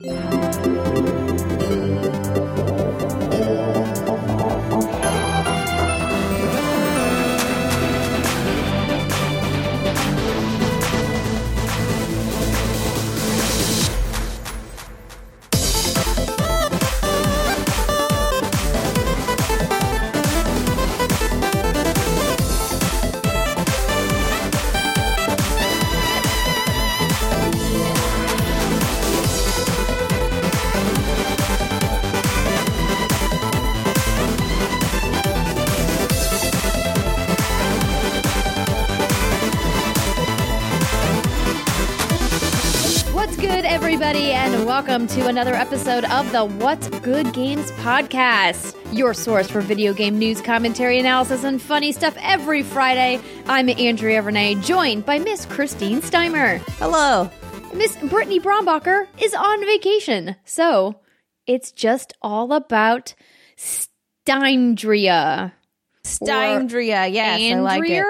What's 0.00 0.34
welcome 45.04 45.22
to 45.22 45.28
another 45.28 45.52
episode 45.52 46.04
of 46.06 46.32
the 46.32 46.46
What's 46.46 46.88
Good 46.88 47.34
Games 47.34 47.70
podcast, 47.72 48.74
your 48.96 49.12
source 49.12 49.50
for 49.50 49.60
video 49.60 49.92
game 49.92 50.18
news, 50.18 50.40
commentary, 50.40 50.98
analysis, 50.98 51.44
and 51.44 51.60
funny 51.60 51.92
stuff 51.92 52.16
every 52.22 52.62
Friday. 52.62 53.20
I'm 53.46 53.68
Andrea 53.68 54.22
Renee, 54.22 54.54
joined 54.62 55.04
by 55.04 55.18
Miss 55.18 55.44
Christine 55.44 56.00
Steimer. 56.00 56.58
Hello. 56.78 57.30
Miss 57.74 57.94
Brittany 57.96 58.40
Brombacher 58.40 59.06
is 59.20 59.34
on 59.34 59.66
vacation, 59.66 60.36
so 60.46 61.00
it's 61.46 61.70
just 61.70 62.14
all 62.22 62.54
about 62.54 63.14
Steindria. 63.58 65.52
Steimdria. 66.02 67.12
Yes, 67.12 67.52
I 67.52 67.60
like 67.60 67.90
it. 67.90 68.06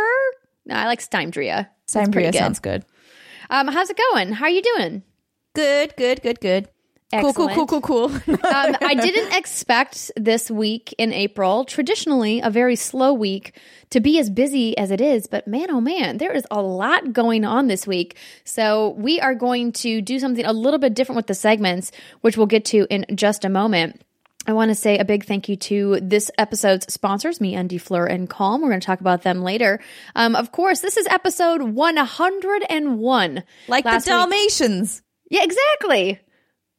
No, 0.65 0.77
I 0.77 0.87
like 0.87 1.01
Steindria. 1.01 1.71
That's 1.93 2.09
pretty 2.11 2.29
Steimdria 2.29 2.33
good. 2.33 2.39
sounds 2.39 2.61
good. 2.61 2.85
Um, 3.51 3.67
how's 3.67 3.91
it 3.91 3.99
going? 4.13 4.31
How 4.31 4.45
are 4.45 4.51
you 4.51 4.63
doing? 4.77 5.03
Good, 5.57 5.95
good, 5.97 6.23
good, 6.23 6.39
good. 6.41 6.69
Cool, 7.21 7.33
cool, 7.35 7.49
cool, 7.49 7.67
cool, 7.67 7.81
cool. 7.81 8.05
um, 8.45 8.77
I 8.81 8.95
didn't 8.95 9.33
expect 9.35 10.11
this 10.17 10.51
week 10.51 10.95
in 10.99 11.13
April, 11.13 11.65
traditionally 11.65 12.41
a 12.41 12.51
very 12.51 12.77
slow 12.77 13.13
week, 13.13 13.59
to 13.91 14.01
be 14.01 14.19
as 14.19 14.31
busy 14.31 14.77
as 14.77 14.91
it 14.91 15.01
is. 15.01 15.27
But 15.27 15.47
man, 15.47 15.71
oh 15.71 15.81
man, 15.81 16.19
there 16.19 16.33
is 16.33 16.47
a 16.51 16.61
lot 16.61 17.13
going 17.13 17.45
on 17.45 17.67
this 17.69 17.87
week. 17.87 18.17
So 18.45 18.91
we 18.99 19.21
are 19.21 19.35
going 19.35 19.73
to 19.73 20.01
do 20.01 20.19
something 20.19 20.45
a 20.45 20.53
little 20.53 20.79
bit 20.79 20.95
different 20.95 21.17
with 21.17 21.27
the 21.27 21.35
segments, 21.35 21.93
which 22.21 22.37
we'll 22.37 22.47
get 22.47 22.65
to 22.67 22.87
in 22.91 23.07
just 23.17 23.45
a 23.45 23.49
moment. 23.49 24.01
I 24.47 24.53
want 24.53 24.69
to 24.71 24.75
say 24.75 24.99
a 24.99 25.07
big 25.07 25.25
thank 25.25 25.49
you 25.49 25.57
to 25.57 26.01
this 26.03 26.31
episode's 26.37 26.93
sponsors, 26.93 27.41
me, 27.41 27.55
Andy 27.55 27.79
Phlur, 27.79 28.07
and 28.11 28.29
Calm. 28.29 28.61
We're 28.61 28.69
going 28.69 28.81
to 28.81 28.87
talk 28.87 29.01
about 29.01 29.23
them 29.23 29.41
later. 29.41 29.81
Um, 30.15 30.37
of 30.37 30.53
course, 30.53 30.81
this 30.81 30.99
is 30.99 31.07
episode 31.07 31.63
101. 31.63 33.43
like 33.69 33.85
Last 33.87 34.05
the 34.05 34.11
week- 34.11 34.19
Dalmatians. 34.19 35.03
Yeah, 35.31 35.45
exactly. 35.45 36.21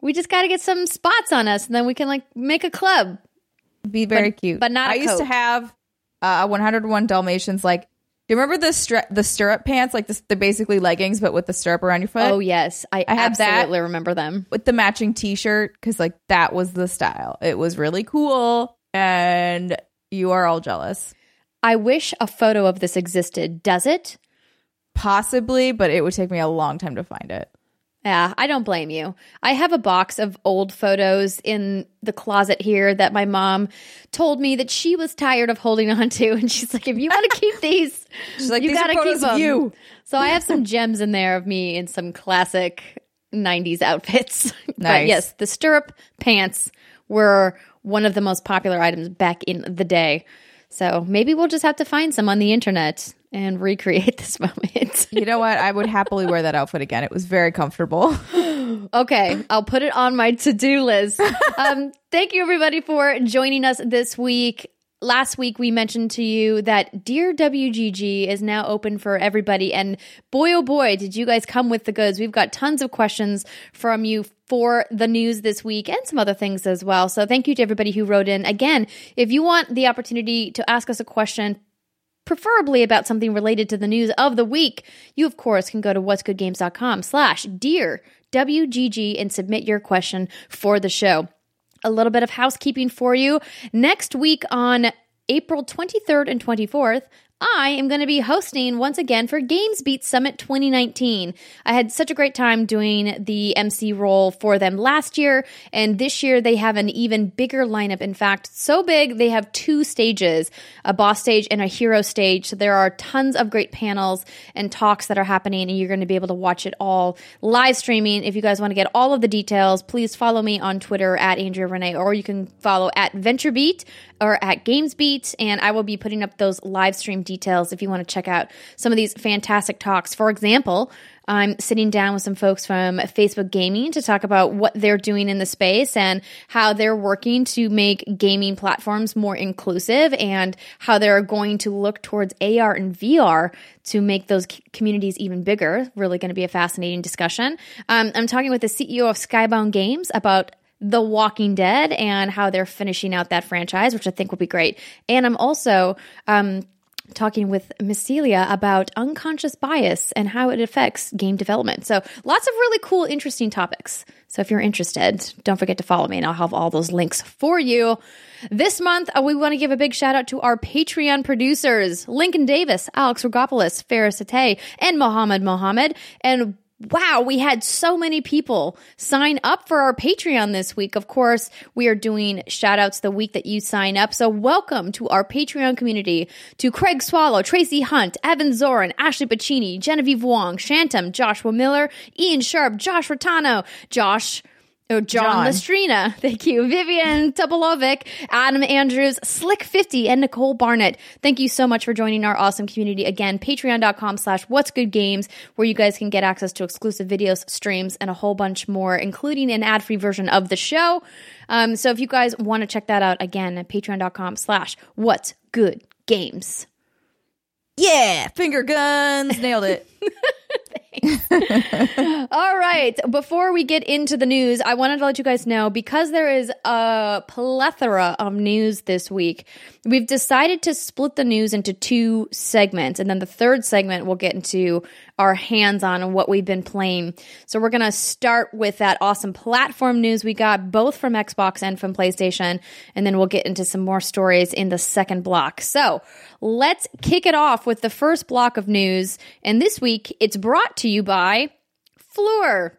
We 0.06 0.14
just 0.14 0.30
got 0.30 0.44
to 0.44 0.48
get 0.48 0.62
some 0.62 0.86
spots 0.86 1.32
on 1.32 1.48
us, 1.48 1.66
and 1.66 1.74
then 1.74 1.88
we 1.88 1.96
can 1.96 2.08
like 2.08 2.24
make 2.36 2.64
a 2.64 2.70
club. 2.70 3.18
Be 3.90 4.06
very 4.06 4.30
But- 4.30 4.40
cute. 4.40 4.60
but 4.60 4.72
not 4.72 4.92
a 4.92 4.94
I 4.94 4.96
used 4.98 5.18
to 5.18 5.26
have 5.26 5.74
uh, 6.22 6.48
101 6.48 7.08
Dalmatians. 7.08 7.64
Like, 7.64 7.82
do 7.82 7.88
you 8.30 8.36
remember 8.40 8.64
the 8.64 8.72
stir- 8.72 9.08
the 9.10 9.24
stirrup 9.24 9.66
pants? 9.66 9.96
Like, 9.96 10.06
the, 10.06 10.22
they're 10.28 10.38
basically 10.38 10.80
leggings, 10.80 11.20
but 11.20 11.34
with 11.34 11.48
the 11.48 11.54
stirrup 11.54 11.82
around 11.82 12.02
your 12.02 12.08
foot. 12.08 12.30
Oh 12.32 12.38
yes, 12.38 12.86
I, 12.92 13.04
I 13.08 13.16
had 13.16 13.36
that. 13.38 13.54
absolutely 13.54 13.80
remember 13.80 14.14
them. 14.14 14.46
with 14.52 14.64
the 14.66 14.74
matching 14.74 15.16
t-shirt 15.16 15.74
because 15.74 16.00
like 16.00 16.14
that 16.30 16.54
was 16.54 16.72
the 16.74 16.88
style. 16.88 17.40
It 17.42 17.58
was 17.58 17.76
really 17.76 18.04
cool, 18.04 18.78
and 18.94 19.76
you 20.12 20.32
are 20.34 20.46
all 20.46 20.60
jealous. 20.60 21.16
I 21.64 21.78
wish 21.78 22.14
a 22.20 22.28
photo 22.28 22.68
of 22.68 22.80
this 22.80 22.96
existed. 22.96 23.64
Does 23.64 23.88
it? 23.88 24.18
Possibly, 24.94 25.72
but 25.72 25.90
it 25.90 26.04
would 26.04 26.14
take 26.14 26.30
me 26.30 26.38
a 26.38 26.48
long 26.48 26.78
time 26.78 26.96
to 26.96 27.04
find 27.04 27.32
it. 27.32 27.50
Yeah, 28.06 28.36
I 28.38 28.46
don't 28.46 28.62
blame 28.64 28.92
you. 28.92 29.16
I 29.42 29.54
have 29.54 29.74
a 29.74 29.80
box 29.80 30.20
of 30.20 30.38
old 30.46 30.72
photos 30.72 31.42
in 31.44 31.88
the 32.04 32.14
closet 32.14 32.62
here 32.62 32.94
that 32.94 33.14
my 33.14 33.26
mom 33.26 33.68
told 34.12 34.40
me 34.40 34.58
that 34.58 34.70
she 34.70 34.96
was 34.96 35.16
tired 35.16 35.50
of 35.50 35.58
holding 35.58 35.90
on 35.92 36.10
to, 36.12 36.30
and 36.34 36.52
she's 36.52 36.72
like, 36.72 36.88
"If 36.88 37.00
you 37.00 37.10
want 37.10 37.32
to 37.32 37.40
keep 37.42 37.60
these, 37.62 38.06
She's 38.38 38.52
like, 38.52 38.62
you 38.62 38.70
"These 38.70 38.78
gotta 38.78 39.02
keep 39.04 39.20
them." 39.20 39.40
you. 39.40 39.74
So 40.04 40.20
I 40.20 40.30
have 40.30 40.44
some 40.44 40.66
gems 40.66 41.02
in 41.02 41.14
there 41.14 41.36
of 41.36 41.48
me 41.48 41.78
in 41.78 41.88
some 41.88 42.14
classic 42.14 43.04
'90s 43.34 43.82
outfits. 43.82 44.54
but 44.78 45.08
yes, 45.08 45.32
the 45.34 45.48
stirrup 45.48 45.92
pants 46.20 46.72
were 47.08 47.58
one 47.82 48.06
of 48.06 48.14
the 48.14 48.22
most 48.22 48.46
popular 48.46 48.80
items 48.80 49.10
back 49.10 49.44
in 49.46 49.62
the 49.62 49.84
day. 49.84 50.26
So 50.70 51.04
maybe 51.08 51.34
we'll 51.34 51.48
just 51.48 51.64
have 51.64 51.78
to 51.78 51.86
find 51.86 52.14
some 52.14 52.30
on 52.30 52.38
the 52.38 52.54
internet 52.54 53.16
and 53.36 53.62
recreate 53.62 54.18
this 54.18 54.40
moment. 54.40 55.08
You 55.12 55.26
know 55.26 55.38
what? 55.38 55.58
I 55.58 55.72
would 55.72 55.86
happily 55.86 56.26
wear 56.26 56.42
that 56.42 56.56
outfit 56.56 56.82
again. 56.82 57.04
It 57.04 57.12
was 57.12 57.26
very 57.26 57.52
comfortable. 57.52 58.16
Okay, 58.94 59.44
I'll 59.50 59.64
put 59.64 59.84
it 59.84 59.96
on 59.96 60.16
my 60.16 60.32
to 60.32 60.52
do 60.52 60.82
list. 60.82 61.20
um, 61.58 61.92
thank 62.12 62.34
you, 62.34 62.42
everybody, 62.42 62.82
for 62.82 63.20
joining 63.20 63.64
us 63.64 63.80
this 63.84 64.18
week. 64.18 64.72
Last 65.02 65.38
week, 65.38 65.60
we 65.60 65.70
mentioned 65.70 66.12
to 66.12 66.24
you 66.24 66.64
that 66.64 67.06
Dear 67.06 67.34
WGG 67.34 68.28
is 68.28 68.42
now 68.42 68.66
open 68.66 68.98
for 68.98 69.18
everybody. 69.18 69.72
And 69.72 69.98
boy, 70.32 70.54
oh 70.54 70.64
boy, 70.64 70.96
did 70.96 71.16
you 71.16 71.28
guys 71.28 71.46
come 71.46 71.70
with 71.70 71.84
the 71.84 71.92
goods. 71.92 72.20
We've 72.20 72.32
got 72.32 72.52
tons 72.52 72.82
of 72.82 72.90
questions 72.90 73.46
from 73.72 74.04
you 74.04 74.26
for 74.48 74.86
the 74.90 75.08
news 75.08 75.42
this 75.42 75.64
week 75.64 75.88
and 75.88 76.00
some 76.06 76.18
other 76.18 76.34
things 76.34 76.66
as 76.66 76.84
well. 76.84 77.08
So, 77.08 77.28
thank 77.28 77.48
you 77.48 77.54
to 77.56 77.62
everybody 77.62 77.92
who 77.92 78.06
wrote 78.06 78.28
in. 78.28 78.46
Again, 78.46 78.88
if 79.16 79.32
you 79.32 79.44
want 79.44 79.74
the 79.74 79.88
opportunity 79.88 80.52
to 80.52 80.68
ask 80.68 80.90
us 80.90 81.00
a 81.00 81.06
question, 81.06 81.60
preferably 82.26 82.84
about 82.84 83.08
something 83.08 83.34
related 83.34 83.70
to 83.70 83.78
the 83.78 83.88
news 83.88 84.12
of 84.18 84.36
the 84.36 84.46
week, 84.46 84.84
you 85.16 85.26
of 85.26 85.38
course 85.38 85.70
can 85.70 85.82
go 85.82 85.94
to 85.94 86.02
what'sgoodgames.com 86.02 87.04
slash 87.04 87.44
dear 87.44 88.02
WGG 88.32 89.20
and 89.20 89.32
submit 89.32 89.64
your 89.64 89.80
question 89.80 90.28
for 90.50 90.80
the 90.80 90.90
show. 90.90 91.28
A 91.84 91.92
little 91.92 92.12
bit 92.12 92.24
of 92.24 92.32
housekeeping 92.32 92.90
for 92.90 93.16
you. 93.16 93.40
Next 93.72 94.16
week 94.16 94.44
on 94.52 94.88
April 95.30 95.64
23rd 95.64 96.30
and 96.30 96.44
24th, 96.44 97.04
I 97.42 97.70
am 97.72 97.90
going 97.90 98.00
to 98.00 98.08
be 98.08 98.22
hosting 98.22 98.78
once 98.78 98.98
again 98.98 99.28
for 99.28 99.42
GamesBeat 99.42 100.04
Summit 100.04 100.38
2019. 100.38 101.34
I 101.66 101.74
had 101.74 101.92
such 101.92 102.10
a 102.10 102.14
great 102.14 102.34
time 102.34 102.66
doing 102.66 103.14
the 103.20 103.58
MC 103.58 103.92
role 103.92 104.32
for 104.32 104.58
them 104.58 104.78
last 104.78 105.18
year, 105.18 105.46
and 105.74 106.00
this 106.00 106.24
year 106.24 106.40
they 106.40 106.56
have 106.56 106.78
an 106.78 106.88
even 106.90 107.28
bigger 107.28 107.66
lineup. 107.66 108.00
In 108.00 108.14
fact, 108.14 108.56
so 108.56 108.84
big 108.84 109.18
they 109.18 109.32
have 109.32 109.52
two 109.52 109.84
stages 109.84 110.50
a 110.86 110.94
boss 110.94 111.20
stage 111.20 111.46
and 111.52 111.62
a 111.62 111.68
hero 111.68 112.02
stage. 112.02 112.46
So 112.46 112.56
there 112.56 112.76
are 112.76 112.92
tons 112.92 113.36
of 113.36 113.50
great 113.50 113.74
panels 113.74 114.24
and 114.54 114.72
talks 114.72 115.08
that 115.08 115.18
are 115.18 115.26
happening, 115.26 115.70
and 115.70 115.78
you're 115.78 115.90
going 115.90 116.00
to 116.00 116.06
be 116.06 116.16
able 116.16 116.30
to 116.30 116.34
watch 116.34 116.66
it 116.66 116.74
all 116.80 117.18
live 117.42 117.76
streaming. 117.76 118.24
If 118.24 118.38
you 118.38 118.42
guys 118.42 118.62
want 118.62 118.72
to 118.72 118.76
get 118.76 118.90
all 118.96 119.14
of 119.14 119.20
the 119.20 119.28
details, 119.28 119.84
please 119.84 120.16
follow 120.16 120.42
me 120.42 120.62
on 120.62 120.80
Twitter 120.80 121.18
at 121.18 121.38
Andrea 121.38 121.68
Renee, 121.68 121.96
or 121.98 122.14
you 122.14 122.24
can 122.24 122.48
follow 122.60 122.92
at 122.96 123.12
VentureBeat 123.12 123.84
or 124.22 124.42
at 124.42 124.64
GamesBeat, 124.64 125.36
and 125.40 125.60
I 125.60 125.72
will 125.72 125.84
be 125.84 125.98
putting 125.98 126.24
up 126.24 126.38
those 126.38 126.64
live 126.64 126.96
stream 126.96 127.24
details 127.26 127.74
if 127.74 127.82
you 127.82 127.90
want 127.90 128.08
to 128.08 128.14
check 128.14 128.28
out 128.28 128.52
some 128.78 128.92
of 128.92 128.96
these 128.96 129.14
fantastic 129.14 129.80
talks. 129.80 130.16
For 130.16 130.30
example, 130.30 130.92
I'm 131.28 131.58
sitting 131.60 131.90
down 131.90 132.14
with 132.14 132.24
some 132.24 132.36
folks 132.36 132.66
from 132.66 133.00
Facebook 133.00 133.50
Gaming 133.50 133.92
to 133.94 134.02
talk 134.02 134.24
about 134.24 134.54
what 134.54 134.74
they're 134.76 134.98
doing 134.98 135.28
in 135.28 135.40
the 135.40 135.46
space 135.46 135.98
and 135.98 136.22
how 136.48 136.74
they're 136.74 136.96
working 136.96 137.46
to 137.46 137.70
make 137.70 138.06
gaming 138.18 138.56
platforms 138.56 139.16
more 139.16 139.36
inclusive 139.36 140.14
and 140.14 140.56
how 140.80 141.00
they're 141.00 141.22
going 141.22 141.58
to 141.60 141.72
look 141.72 142.02
towards 142.02 142.34
AR 142.42 142.74
and 142.74 142.96
VR 142.96 143.54
to 143.86 144.02
make 144.02 144.28
those 144.28 144.46
communities 144.72 145.18
even 145.18 145.44
bigger. 145.44 145.92
Really 145.96 146.20
going 146.20 146.30
to 146.30 146.36
be 146.36 146.44
a 146.44 146.50
fascinating 146.50 147.02
discussion. 147.02 147.58
Um, 147.90 148.12
I'm 148.14 148.28
talking 148.28 148.52
with 148.52 148.62
the 148.62 148.68
CEO 148.68 149.10
of 149.10 149.16
Skybound 149.16 149.72
Games 149.72 150.12
about 150.14 150.52
the 150.82 151.02
Walking 151.02 151.56
Dead 151.56 151.92
and 151.94 152.30
how 152.30 152.50
they're 152.50 152.66
finishing 152.66 153.14
out 153.16 153.30
that 153.30 153.46
franchise, 153.46 153.94
which 153.94 154.08
I 154.08 154.12
think 154.12 154.32
will 154.32 154.38
be 154.38 154.48
great. 154.48 154.78
And 155.10 155.26
I'm 155.26 155.38
also 155.38 155.96
um, 156.28 156.62
talking 157.14 157.50
with 157.50 157.72
Miss 157.82 158.02
Celia 158.02 158.48
about 158.50 158.92
unconscious 158.96 159.56
bias 159.56 160.12
and 160.14 160.28
how 160.28 160.50
it 160.50 160.60
affects 160.60 161.12
game 161.14 161.36
development. 161.36 161.86
So 161.86 162.02
lots 162.24 162.48
of 162.48 162.54
really 162.54 162.80
cool, 162.80 163.06
interesting 163.06 163.50
topics. 163.50 164.06
So 164.28 164.42
if 164.42 164.52
you're 164.52 164.60
interested, 164.60 165.34
don't 165.44 165.58
forget 165.58 165.78
to 165.78 165.84
follow 165.84 166.08
me 166.08 166.18
and 166.18 166.26
I'll 166.26 166.34
have 166.34 166.54
all 166.54 166.70
those 166.70 166.92
links 166.92 167.22
for 167.22 167.60
you. 167.60 167.98
This 168.52 168.82
month, 168.82 169.10
uh, 169.16 169.22
we 169.22 169.34
want 169.34 169.54
to 169.54 169.58
give 169.58 169.72
a 169.72 169.78
big 169.78 169.94
shout 169.94 170.16
out 170.16 170.28
to 170.28 170.42
our 170.42 170.58
Patreon 170.58 171.24
producers, 171.24 172.08
Lincoln 172.08 172.46
Davis, 172.46 172.90
Alex 172.94 173.24
Rigopulos, 173.24 173.84
Faris 173.84 174.22
Attieh, 174.22 174.60
and 174.80 175.00
Mohammed 175.00 175.42
Mohammed. 175.42 175.96
And 176.22 176.58
Wow, 176.82 177.24
we 177.26 177.40
had 177.40 177.64
so 177.64 177.98
many 177.98 178.20
people 178.20 178.78
sign 178.98 179.40
up 179.46 179.66
for 179.66 179.80
our 179.80 179.96
Patreon 179.96 180.52
this 180.52 180.76
week. 180.76 180.98
Of 180.98 181.08
course, 181.08 181.50
we 181.74 181.88
are 181.88 181.96
doing 181.96 182.44
shout 182.48 182.80
outs 182.80 183.00
the 183.00 183.12
week 183.12 183.32
that 183.32 183.46
you 183.46 183.62
sign 183.62 183.96
up. 183.96 184.14
So, 184.14 184.28
welcome 184.28 184.92
to 184.94 185.08
our 185.08 185.24
Patreon 185.24 185.78
community 185.78 186.28
to 186.58 186.72
Craig 186.72 187.02
Swallow, 187.02 187.44
Tracy 187.44 187.80
Hunt, 187.80 188.18
Evan 188.26 188.54
Zoran, 188.54 188.92
Ashley 188.98 189.26
Pacini, 189.26 189.80
Genevieve 189.80 190.22
Wong, 190.22 190.58
Shantum, 190.58 191.14
Joshua 191.14 191.54
Miller, 191.54 191.90
Ian 192.20 192.42
Sharp, 192.42 192.76
Josh 192.76 193.08
Rotano, 193.08 193.66
Josh 193.90 194.44
Oh, 194.88 195.02
John, 195.02 195.24
John. 195.24 195.48
Lestrina. 195.48 196.16
Thank 196.20 196.46
you. 196.46 196.68
Vivian 196.68 197.34
Topolovic, 197.34 198.06
Adam 198.30 198.62
Andrews, 198.62 199.20
Slick50, 199.24 200.08
and 200.08 200.22
Nicole 200.22 200.54
Barnett. 200.54 200.98
Thank 201.24 201.40
you 201.40 201.50
so 201.50 201.66
much 201.66 201.86
for 201.86 201.94
joining 201.94 202.24
our 202.24 202.38
awesome 202.38 202.68
community. 202.68 203.04
Again, 203.06 203.40
patreon.com 203.40 204.18
slash 204.18 204.44
what's 204.44 204.70
good 204.70 204.92
games, 204.92 205.28
where 205.56 205.66
you 205.66 205.74
guys 205.74 205.98
can 205.98 206.12
get 206.12 206.24
access 206.24 206.54
to 206.54 206.64
exclusive 206.64 207.08
videos, 207.08 207.50
streams, 207.50 207.96
and 207.96 208.12
a 208.12 208.14
whole 208.14 208.36
bunch 208.36 208.68
more, 208.68 208.96
including 208.96 209.50
an 209.52 209.64
ad-free 209.64 209.96
version 209.96 210.30
of 210.30 210.50
the 210.50 210.56
show. 210.56 211.02
Um, 211.50 211.76
so 211.76 211.90
if 211.90 212.00
you 212.00 212.08
guys 212.08 212.38
want 212.38 212.62
to 212.62 212.68
check 212.68 212.86
that 212.86 213.02
out, 213.02 213.18
again, 213.20 213.58
at 213.58 213.68
patreon.com 213.68 214.36
slash 214.36 214.78
what's 214.94 215.34
good 215.52 215.82
games. 216.06 216.68
Yeah, 217.78 218.28
finger 218.30 218.62
guns, 218.62 219.40
nailed 219.40 219.64
it. 219.64 219.90
All 222.32 222.58
right. 222.58 222.98
Before 223.10 223.54
we 223.54 223.64
get 223.64 223.84
into 223.84 224.18
the 224.18 224.26
news, 224.26 224.62
I 224.62 224.74
wanted 224.76 225.00
to 225.00 225.06
let 225.06 225.18
you 225.18 225.24
guys 225.24 225.46
know 225.46 225.70
because 225.70 226.12
there 226.12 226.38
is 226.38 226.52
a 226.64 227.24
plethora 227.28 228.16
of 228.20 228.34
news 228.34 228.82
this 228.82 229.10
week, 229.12 229.46
we've 229.86 230.08
decided 230.08 230.62
to 230.64 230.74
split 230.74 231.16
the 231.16 231.24
news 231.24 231.54
into 231.54 231.74
two 231.74 232.28
segments. 232.32 233.00
And 233.00 233.10
then 233.10 233.20
the 233.20 233.26
third 233.26 233.66
segment, 233.66 234.06
we'll 234.06 234.16
get 234.16 234.34
into 234.34 234.84
our 235.18 235.34
hands 235.34 235.84
on 235.84 236.02
and 236.02 236.14
what 236.14 236.28
we've 236.28 236.46
been 236.46 236.64
playing. 236.64 237.14
So 237.46 237.60
we're 237.60 237.70
going 237.70 237.82
to 237.82 237.92
start 237.92 238.54
with 238.54 238.80
that 238.80 238.98
awesome 239.00 239.34
platform 239.34 240.02
news 240.02 240.24
we 240.24 240.34
got 240.34 240.72
both 240.72 240.98
from 240.98 241.14
Xbox 241.14 241.64
and 241.64 241.80
from 241.80 241.94
PlayStation. 241.94 242.60
And 242.96 243.06
then 243.06 243.18
we'll 243.18 243.28
get 243.28 243.46
into 243.46 243.66
some 243.66 243.82
more 243.82 244.02
stories 244.02 244.54
in 244.54 244.70
the 244.70 244.78
second 244.78 245.24
block. 245.24 245.62
So 245.62 246.02
let's 246.42 246.88
kick 247.02 247.26
it 247.26 247.36
off 247.36 247.66
with 247.66 247.82
the 247.82 247.90
first 247.90 248.28
block 248.28 248.58
of 248.58 248.68
news. 248.68 249.18
And 249.44 249.62
this 249.62 249.80
week, 249.80 250.16
it's 250.20 250.38
brought 250.38 250.78
to 250.78 250.90
you 250.90 251.04
by 251.04 251.50
Phlur. 252.16 252.72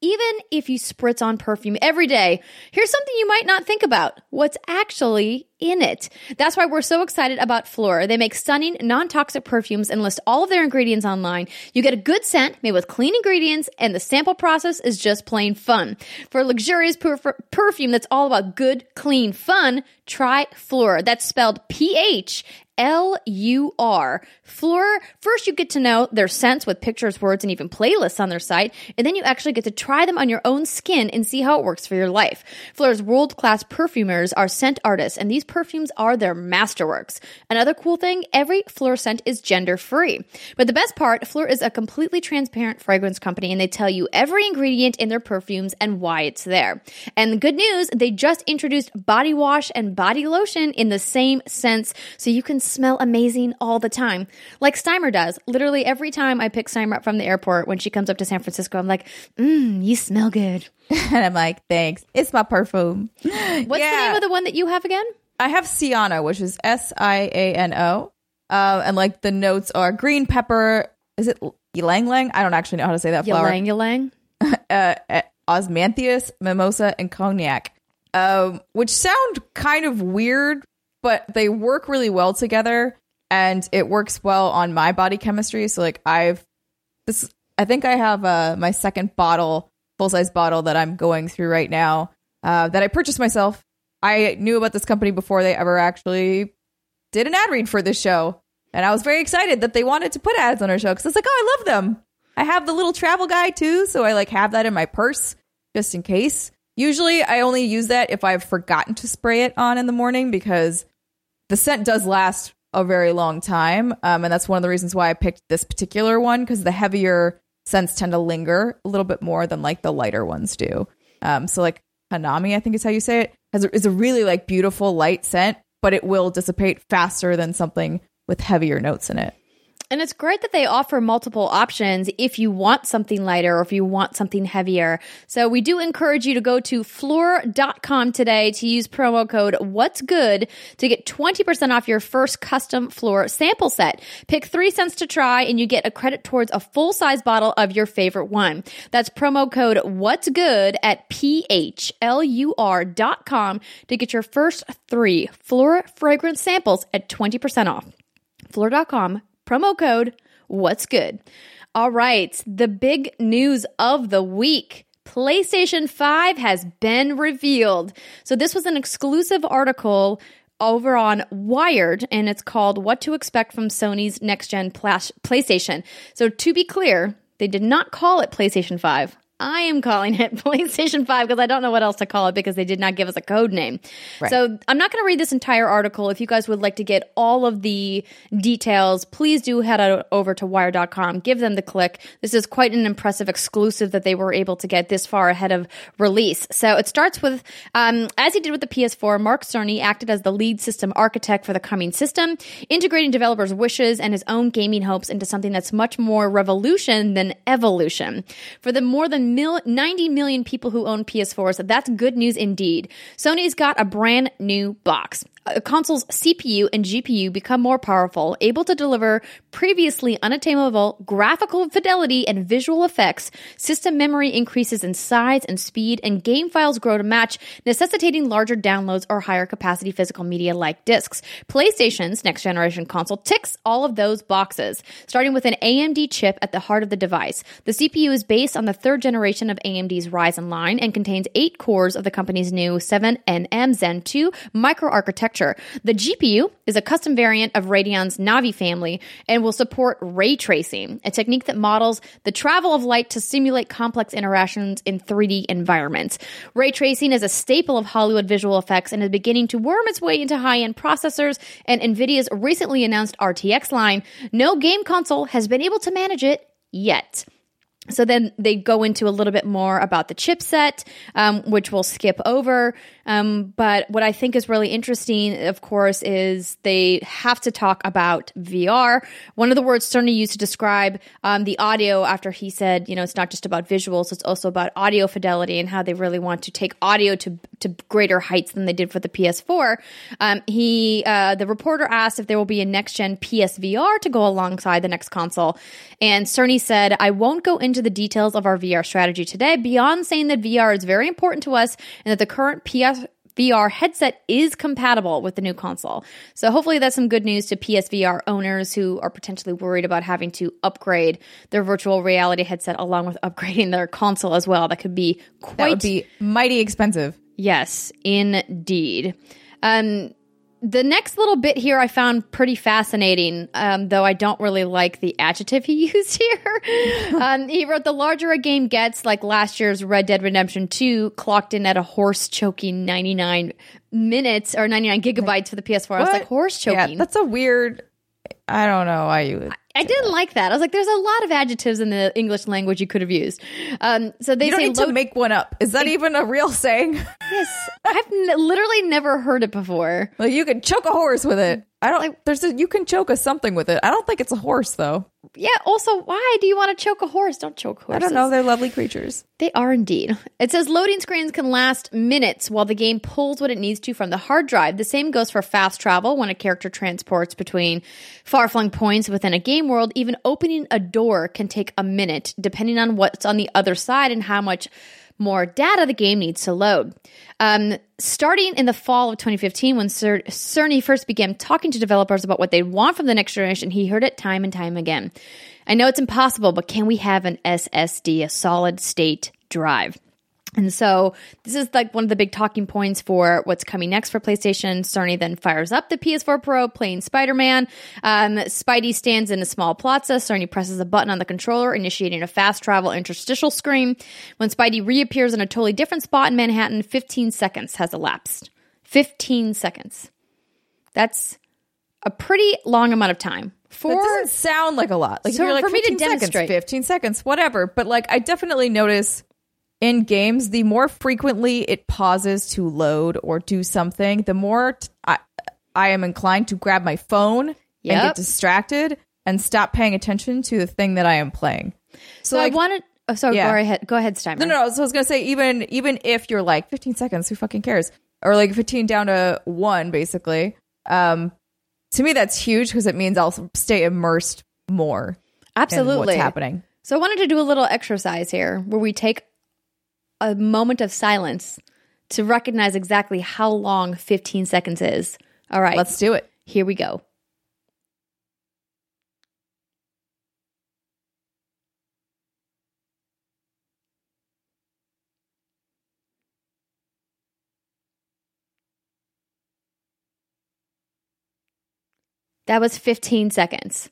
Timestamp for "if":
0.52-0.68, 108.10-108.22, 132.18-132.38, 133.62-133.72, 186.10-186.20, 292.20-292.28, 436.04-436.28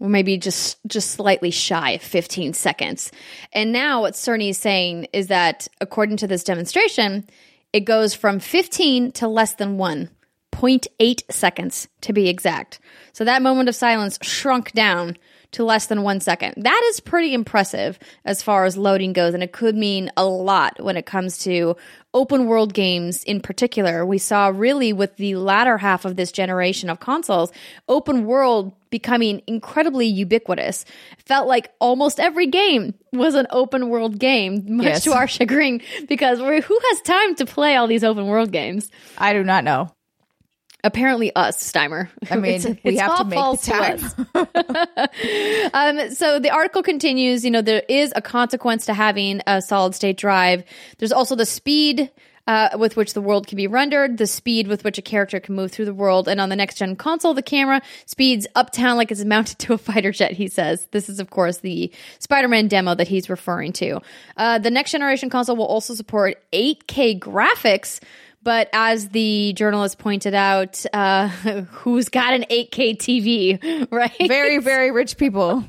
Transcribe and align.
Or 0.00 0.08
maybe 0.08 0.38
just 0.38 0.78
just 0.86 1.10
slightly 1.10 1.50
shy 1.50 1.90
of 1.90 2.02
15 2.02 2.54
seconds. 2.54 3.12
And 3.52 3.70
now 3.70 4.00
what 4.00 4.14
Cerny 4.14 4.50
is 4.50 4.58
saying 4.58 5.08
is 5.12 5.28
that 5.28 5.68
according 5.80 6.16
to 6.18 6.26
this 6.26 6.42
demonstration, 6.42 7.28
it 7.72 7.80
goes 7.80 8.14
from 8.14 8.40
15 8.40 9.12
to 9.12 9.28
less 9.28 9.54
than 9.54 9.76
1. 9.78 10.10
0.8 10.52 11.22
seconds 11.30 11.88
to 12.02 12.12
be 12.12 12.28
exact. 12.28 12.80
So 13.12 13.24
that 13.24 13.40
moment 13.42 13.68
of 13.68 13.74
silence 13.74 14.18
shrunk 14.20 14.72
down 14.72 15.16
to 15.52 15.64
less 15.64 15.86
than 15.86 16.02
one 16.02 16.20
second. 16.20 16.54
That 16.56 16.82
is 16.90 17.00
pretty 17.00 17.34
impressive 17.34 17.98
as 18.24 18.42
far 18.42 18.64
as 18.64 18.76
loading 18.76 19.12
goes, 19.12 19.34
and 19.34 19.42
it 19.42 19.52
could 19.52 19.74
mean 19.74 20.10
a 20.16 20.24
lot 20.24 20.80
when 20.80 20.96
it 20.96 21.06
comes 21.06 21.38
to 21.38 21.76
open 22.14 22.46
world 22.46 22.72
games 22.72 23.24
in 23.24 23.40
particular. 23.40 24.06
We 24.06 24.18
saw 24.18 24.48
really 24.48 24.92
with 24.92 25.16
the 25.16 25.36
latter 25.36 25.78
half 25.78 26.04
of 26.04 26.16
this 26.16 26.30
generation 26.30 26.90
of 26.90 27.00
consoles, 27.00 27.52
open 27.88 28.26
world 28.26 28.72
becoming 28.90 29.42
incredibly 29.46 30.06
ubiquitous. 30.06 30.84
Felt 31.24 31.46
like 31.48 31.70
almost 31.80 32.18
every 32.20 32.46
game 32.46 32.94
was 33.12 33.34
an 33.34 33.46
open 33.50 33.88
world 33.88 34.18
game, 34.18 34.64
much 34.76 34.86
Yes. 34.86 35.04
to 35.04 35.12
our 35.12 35.26
chagrin, 35.28 35.80
because 36.08 36.38
who 36.38 36.78
has 36.90 37.00
time 37.02 37.34
to 37.36 37.46
play 37.46 37.76
all 37.76 37.86
these 37.86 38.04
open 38.04 38.26
world 38.26 38.50
games? 38.52 38.90
I 39.18 39.32
do 39.32 39.42
not 39.44 39.64
know. 39.64 39.92
Apparently, 40.82 41.30
us, 41.36 41.62
Steimer. 41.62 42.08
I 42.30 42.36
mean, 42.36 42.52
It's- 42.54 42.76
we 42.84 42.92
it's 42.92 43.00
have 43.00 43.18
to 43.18 43.24
make 43.24 43.60
time. 43.62 43.98
um, 45.74 46.10
so 46.14 46.38
the 46.38 46.50
article 46.50 46.82
continues. 46.82 47.44
You 47.44 47.50
know, 47.50 47.60
there 47.62 47.82
is 47.88 48.12
a 48.16 48.22
consequence 48.22 48.86
to 48.86 48.94
having 48.94 49.40
a 49.46 49.60
solid 49.60 49.94
state 49.94 50.16
drive. 50.16 50.64
There's 50.98 51.12
also 51.12 51.36
the 51.36 51.46
speed. 51.46 52.10
Uh, 52.50 52.76
with 52.76 52.96
which 52.96 53.14
the 53.14 53.20
world 53.20 53.46
can 53.46 53.54
be 53.54 53.68
rendered, 53.68 54.18
the 54.18 54.26
speed 54.26 54.66
with 54.66 54.82
which 54.82 54.98
a 54.98 55.02
character 55.02 55.38
can 55.38 55.54
move 55.54 55.70
through 55.70 55.84
the 55.84 55.94
world, 55.94 56.26
and 56.26 56.40
on 56.40 56.48
the 56.48 56.56
next 56.56 56.78
gen 56.78 56.96
console, 56.96 57.32
the 57.32 57.44
camera 57.44 57.80
speeds 58.06 58.44
uptown 58.56 58.96
like 58.96 59.12
it's 59.12 59.24
mounted 59.36 59.56
to 59.60 59.72
a 59.72 59.78
fighter 59.78 60.10
jet. 60.10 60.32
He 60.32 60.48
says 60.48 60.88
this 60.90 61.08
is, 61.08 61.20
of 61.20 61.30
course, 61.30 61.58
the 61.58 61.92
Spider-Man 62.18 62.66
demo 62.66 62.96
that 62.96 63.06
he's 63.06 63.30
referring 63.30 63.72
to. 63.74 64.00
Uh, 64.36 64.58
the 64.58 64.68
next 64.68 64.90
generation 64.90 65.30
console 65.30 65.54
will 65.54 65.66
also 65.66 65.94
support 65.94 66.42
8K 66.52 67.20
graphics, 67.20 68.00
but 68.42 68.68
as 68.72 69.10
the 69.10 69.52
journalist 69.52 69.98
pointed 69.98 70.34
out, 70.34 70.84
uh, 70.92 71.28
who's 71.70 72.08
got 72.08 72.34
an 72.34 72.46
8K 72.50 72.96
TV, 72.96 73.88
right? 73.92 74.26
Very, 74.26 74.58
very 74.58 74.90
rich 74.90 75.16
people. 75.18 75.64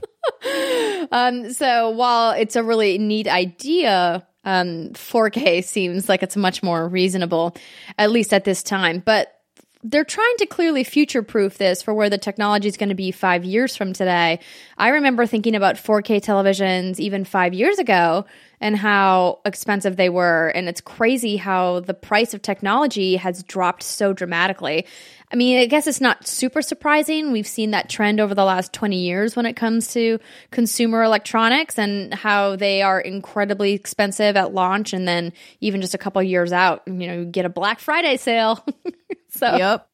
Um, 1.11 1.53
so 1.53 1.91
while 1.91 2.31
it's 2.31 2.55
a 2.55 2.63
really 2.63 2.97
neat 2.97 3.27
idea, 3.27 4.25
um, 4.43 4.89
4K 4.89 5.63
seems 5.63 6.09
like 6.09 6.23
it's 6.23 6.37
much 6.37 6.63
more 6.63 6.87
reasonable, 6.87 7.55
at 7.97 8.11
least 8.11 8.33
at 8.33 8.43
this 8.43 8.63
time. 8.63 9.01
But 9.05 9.37
they're 9.83 10.05
trying 10.05 10.35
to 10.37 10.45
clearly 10.45 10.83
future 10.83 11.23
proof 11.23 11.57
this 11.57 11.81
for 11.81 11.93
where 11.93 12.09
the 12.09 12.17
technology 12.17 12.67
is 12.67 12.77
going 12.77 12.89
to 12.89 12.95
be 12.95 13.11
five 13.11 13.43
years 13.43 13.75
from 13.75 13.93
today. 13.93 14.39
I 14.77 14.89
remember 14.89 15.25
thinking 15.25 15.55
about 15.55 15.75
4K 15.75 16.21
televisions 16.23 16.99
even 16.99 17.25
five 17.25 17.53
years 17.53 17.79
ago 17.79 18.25
and 18.61 18.77
how 18.77 19.39
expensive 19.43 19.97
they 19.97 20.07
were. 20.07 20.49
And 20.49 20.69
it's 20.69 20.79
crazy 20.79 21.35
how 21.35 21.79
the 21.81 21.95
price 21.95 22.33
of 22.33 22.43
technology 22.43 23.15
has 23.15 23.41
dropped 23.43 23.81
so 23.81 24.13
dramatically. 24.13 24.85
I 25.33 25.35
mean, 25.35 25.59
I 25.59 25.65
guess 25.65 25.87
it's 25.87 25.99
not 25.99 26.27
super 26.27 26.61
surprising. 26.61 27.31
We've 27.31 27.47
seen 27.47 27.71
that 27.71 27.89
trend 27.89 28.19
over 28.19 28.35
the 28.35 28.45
last 28.45 28.71
20 28.71 28.97
years 28.97 29.35
when 29.35 29.47
it 29.47 29.55
comes 29.55 29.91
to 29.93 30.19
consumer 30.51 31.03
electronics 31.03 31.79
and 31.79 32.13
how 32.13 32.55
they 32.55 32.83
are 32.83 32.99
incredibly 32.99 33.73
expensive 33.73 34.37
at 34.37 34.53
launch 34.53 34.93
and 34.93 35.07
then 35.07 35.33
even 35.59 35.81
just 35.81 35.95
a 35.95 35.97
couple 35.97 36.21
years 36.21 36.53
out, 36.53 36.83
you 36.85 36.93
know, 37.07 37.19
you 37.19 37.25
get 37.25 37.45
a 37.45 37.49
Black 37.49 37.79
Friday 37.79 38.17
sale. 38.17 38.63
so, 39.29 39.55
yep. 39.55 39.89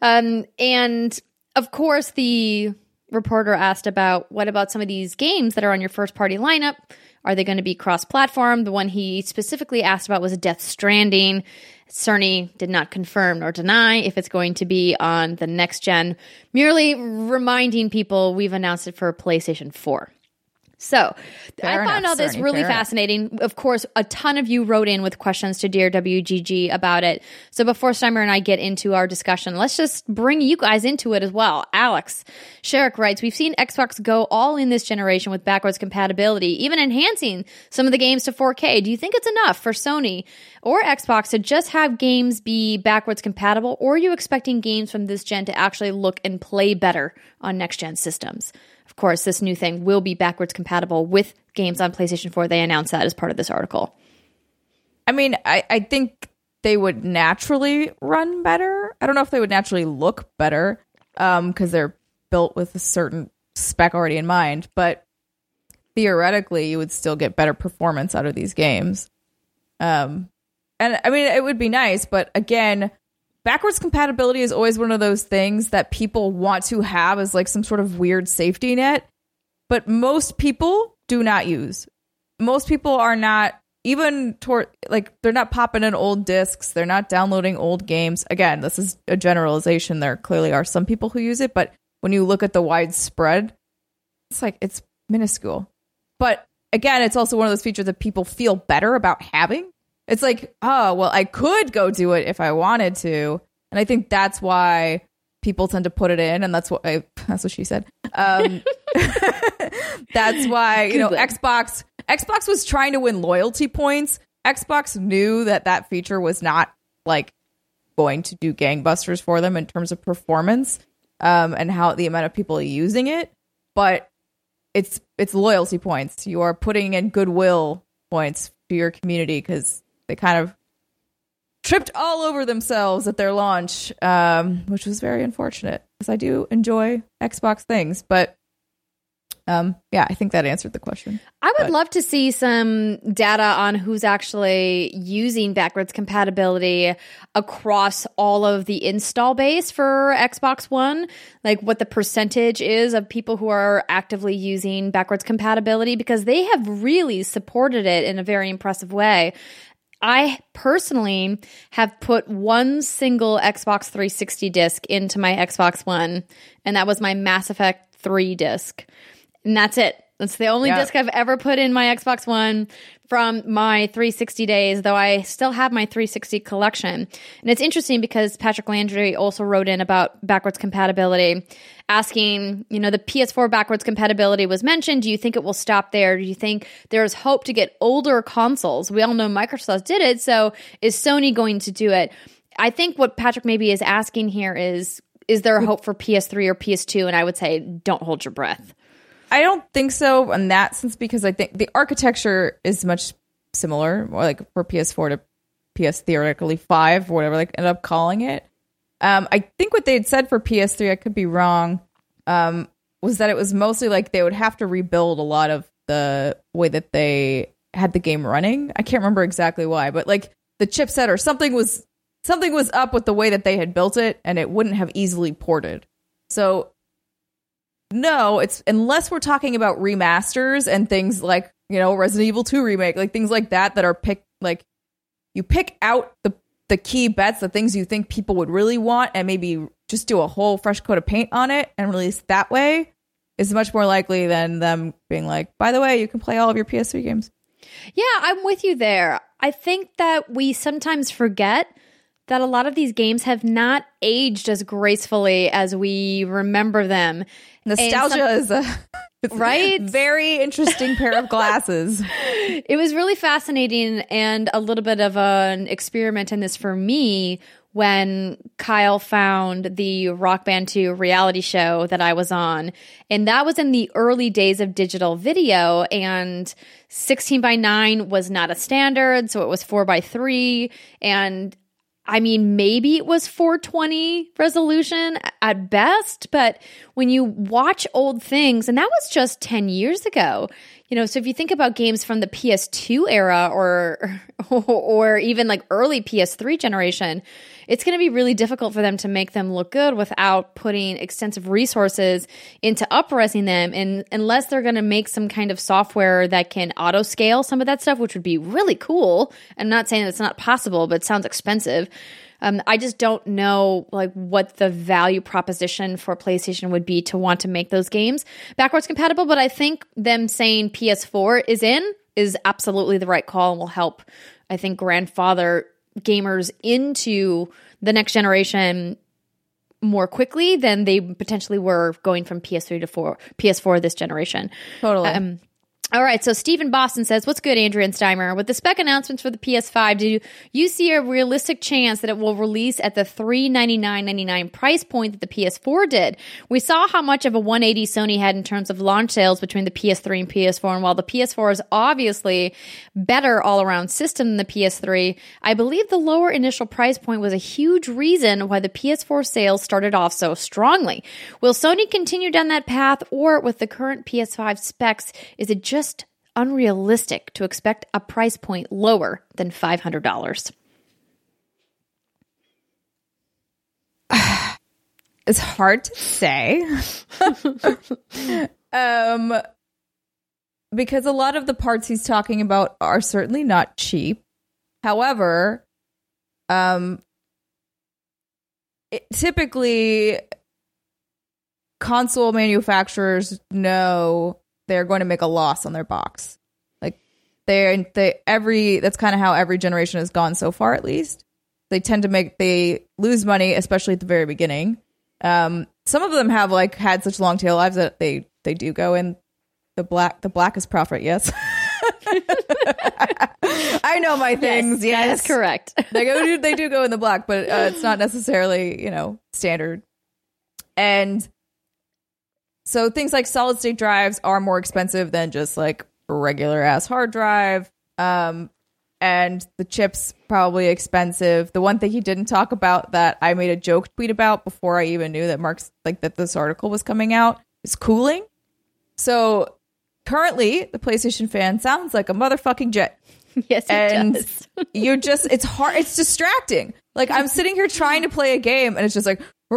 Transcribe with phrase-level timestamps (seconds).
[0.00, 1.20] um, and
[1.56, 2.72] of course, the
[3.10, 6.38] reporter asked about what about some of these games that are on your first party
[6.38, 6.76] lineup?
[7.24, 8.64] Are they going to be cross platform?
[8.64, 11.42] The one he specifically asked about was a Death Stranding.
[11.88, 16.16] Cerny did not confirm nor deny if it's going to be on the next gen,
[16.52, 20.13] merely reminding people we've announced it for PlayStation 4.
[20.84, 21.14] So
[21.58, 22.76] Fair I found enough, all this really fair enough.
[22.76, 23.38] fascinating.
[23.40, 27.22] Of course, a ton of you wrote in with questions to Dear WGG about it.
[27.50, 31.14] So before Steimer and I get into our discussion, let's just bring you guys into
[31.14, 31.64] it as well.
[31.72, 32.24] Alex
[32.62, 37.46] Sherrick writes, We've seen Xbox go all in this generation with backwards compatibility, even enhancing
[37.70, 38.84] some of the games to 4K.
[38.84, 40.24] Do you think it's enough for Sony
[40.62, 45.06] or Xbox to just have games be backwards compatible, or are you expecting games from
[45.06, 48.52] this gen to actually look and play better on next gen systems?
[48.96, 52.46] Of course, this new thing will be backwards compatible with games on PlayStation 4.
[52.46, 53.92] They announced that as part of this article.
[55.06, 56.30] I mean, I, I think
[56.62, 58.94] they would naturally run better.
[59.00, 60.80] I don't know if they would naturally look better
[61.16, 61.96] um, because they're
[62.30, 65.04] built with a certain spec already in mind, but
[65.96, 69.10] theoretically, you would still get better performance out of these games.
[69.80, 70.28] Um,
[70.78, 72.92] and I mean, it would be nice, but again,
[73.44, 77.48] backwards compatibility is always one of those things that people want to have as like
[77.48, 79.08] some sort of weird safety net,
[79.68, 81.86] but most people do not use.
[82.40, 87.08] Most people are not even toward like they're not popping in old discs, they're not
[87.08, 88.24] downloading old games.
[88.30, 90.00] Again, this is a generalization.
[90.00, 93.54] There clearly are some people who use it, but when you look at the widespread,
[94.30, 95.70] it's like it's minuscule.
[96.18, 99.70] But again, it's also one of those features that people feel better about having.
[100.06, 103.40] It's like, oh, well, I could go do it if I wanted to.
[103.70, 105.02] And I think that's why
[105.42, 106.42] people tend to put it in.
[106.42, 107.86] And that's what I, that's what she said.
[108.14, 108.62] Um,
[110.14, 114.18] that's why, you know, Xbox, Xbox was trying to win loyalty points.
[114.46, 116.72] Xbox knew that that feature was not
[117.06, 117.32] like
[117.96, 120.78] going to do gangbusters for them in terms of performance
[121.20, 123.32] um, and how the amount of people using it.
[123.74, 124.08] But
[124.74, 126.26] it's it's loyalty points.
[126.26, 130.54] You are putting in goodwill points to your community because they kind of
[131.62, 136.46] tripped all over themselves at their launch, um, which was very unfortunate because I do
[136.50, 138.02] enjoy Xbox things.
[138.02, 138.36] But
[139.46, 141.20] um, yeah, I think that answered the question.
[141.42, 146.94] I would But- love to see some data on who's actually using backwards compatibility
[147.34, 151.08] across all of the install base for Xbox One,
[151.44, 156.44] like what the percentage is of people who are actively using backwards compatibility because they
[156.44, 159.34] have really supported it in a very impressive way.
[160.06, 161.40] I personally
[161.70, 166.24] have put one single Xbox 360 disc into my Xbox One,
[166.64, 168.84] and that was my Mass Effect 3 disc.
[169.46, 169.96] And that's it.
[170.18, 170.78] That's the only Yeah.
[170.78, 172.68] disc I've ever put in my Xbox One
[173.08, 177.08] from my 360 days, though I still have my 360 collection.
[177.42, 181.46] And it's interesting because Patrick Landry also wrote in about backwards compatibility,
[181.88, 185.02] asking, you know, the PS4 backwards compatibility was mentioned.
[185.02, 186.16] Do you think it will stop there?
[186.16, 188.90] Do you think there's hope to get older consoles?
[188.90, 192.12] We all know Microsoft did it, so is Sony going to do it?
[192.58, 196.48] I think what Patrick maybe is asking here is is there a hope for PS3
[196.48, 197.06] or PS2?
[197.06, 198.74] And I would say don't hold your breath.
[199.30, 203.12] I don't think so in that sense because I think the architecture is much
[203.52, 205.18] similar, like for PS4
[205.76, 208.44] to PS theoretically five whatever they end up calling it.
[209.00, 211.80] Um, I think what they had said for PS3, I could be wrong,
[212.26, 212.68] um,
[213.02, 216.38] was that it was mostly like they would have to rebuild a lot of the
[216.54, 218.72] way that they had the game running.
[218.76, 221.86] I can't remember exactly why, but like the chipset or something was
[222.22, 224.90] something was up with the way that they had built it and it wouldn't have
[224.94, 225.86] easily ported.
[226.30, 226.72] So
[227.94, 232.64] no, it's unless we're talking about remasters and things like, you know, Resident Evil 2
[232.64, 234.64] remake, like things like that that are picked like
[235.32, 236.34] you pick out the
[236.68, 240.20] the key bets, the things you think people would really want and maybe just do
[240.20, 242.92] a whole fresh coat of paint on it and release that way
[243.38, 246.50] is much more likely than them being like, by the way, you can play all
[246.50, 247.30] of your PS3 games.
[247.94, 249.20] Yeah, I'm with you there.
[249.38, 251.68] I think that we sometimes forget
[252.26, 257.24] that a lot of these games have not aged as gracefully as we remember them.
[257.64, 258.80] Nostalgia some, is a
[259.32, 262.02] right very interesting pair of glasses.
[262.66, 267.40] It was really fascinating and a little bit of an experiment in this for me
[267.72, 272.72] when Kyle found the Rock Band 2 reality show that I was on.
[273.10, 275.82] And that was in the early days of digital video.
[275.82, 276.54] And
[276.88, 279.30] 16 by 9 was not a standard.
[279.30, 280.70] So it was 4 by 3.
[281.02, 281.56] And
[282.06, 286.60] I mean, maybe it was 420 resolution at best, but
[286.92, 290.48] when you watch old things, and that was just 10 years ago,
[290.88, 295.48] you know, so if you think about games from the PS2 era or or even
[295.48, 297.22] like early PS3 generation,
[297.68, 300.96] it's going to be really difficult for them to make them look good without putting
[300.96, 302.26] extensive resources
[302.62, 306.72] into upresing them and unless they're going to make some kind of software that can
[306.76, 309.32] auto scale some of that stuff, which would be really cool.
[309.58, 311.88] I'm not saying that it's not possible, but it sounds expensive.
[312.40, 317.16] Um, I just don't know like what the value proposition for PlayStation would be to
[317.16, 318.24] want to make those games
[318.56, 319.24] backwards compatible.
[319.24, 321.82] But I think them saying PS4 is in
[322.16, 324.02] is absolutely the right call and will help.
[324.50, 325.66] I think grandfather
[326.00, 327.52] gamers into
[327.82, 328.96] the next generation
[329.80, 334.50] more quickly than they potentially were going from PS3 to 4 PS4 this generation.
[334.80, 335.10] Totally.
[335.10, 335.40] Um,
[335.94, 338.34] all right, so Stephen Boston says, "What's good, Andrea and Steimer?
[338.34, 340.18] With the spec announcements for the PS5, do
[340.50, 344.24] you see a realistic chance that it will release at the three ninety nine ninety
[344.24, 346.16] nine price point that the PS4 did?
[346.48, 349.64] We saw how much of a 180 Sony had in terms of launch sales between
[349.64, 352.56] the PS3 and PS4, and while the PS4 is obviously
[352.96, 357.32] better all around system than the PS3, I believe the lower initial price point was
[357.32, 361.04] a huge reason why the PS4 sales started off so strongly.
[361.40, 365.83] Will Sony continue down that path, or with the current PS5 specs, is it just
[365.84, 370.52] just unrealistic to expect a price point lower than $500.
[375.26, 376.62] It's hard to say.
[378.74, 379.32] um,
[380.74, 384.22] because a lot of the parts he's talking about are certainly not cheap.
[384.82, 385.66] However,
[386.50, 387.00] um,
[388.90, 390.20] it, typically
[391.80, 396.38] console manufacturers know they're going to make a loss on their box.
[396.80, 396.98] Like
[397.46, 401.24] they they every that's kind of how every generation has gone so far at least.
[401.70, 404.78] They tend to make they lose money especially at the very beginning.
[405.22, 408.72] Um some of them have like had such long tail lives that they they do
[408.72, 409.16] go in
[409.76, 411.30] the black the blackest profit, yes.
[413.84, 414.84] I know my things.
[414.84, 415.26] Yes, yes.
[415.26, 415.74] correct.
[415.92, 416.38] they go.
[416.38, 419.82] They do go in the black, but uh, it's not necessarily you know standard.
[420.76, 421.26] And
[422.64, 427.10] so things like solid state drives are more expensive than just like regular ass hard
[427.10, 427.70] drive.
[427.98, 428.50] Um,
[429.00, 431.52] and the chips probably expensive.
[431.52, 434.78] The one thing he didn't talk about that I made a joke tweet about before
[434.78, 438.24] I even knew that Mark's like that this article was coming out is cooling.
[438.96, 439.56] So
[440.06, 442.98] currently the PlayStation fan sounds like a motherfucking jet.
[443.48, 444.48] Yes, and does.
[444.74, 446.72] you're just it's hard it's distracting.
[446.94, 449.20] Like I'm sitting here trying to play a game and it's just like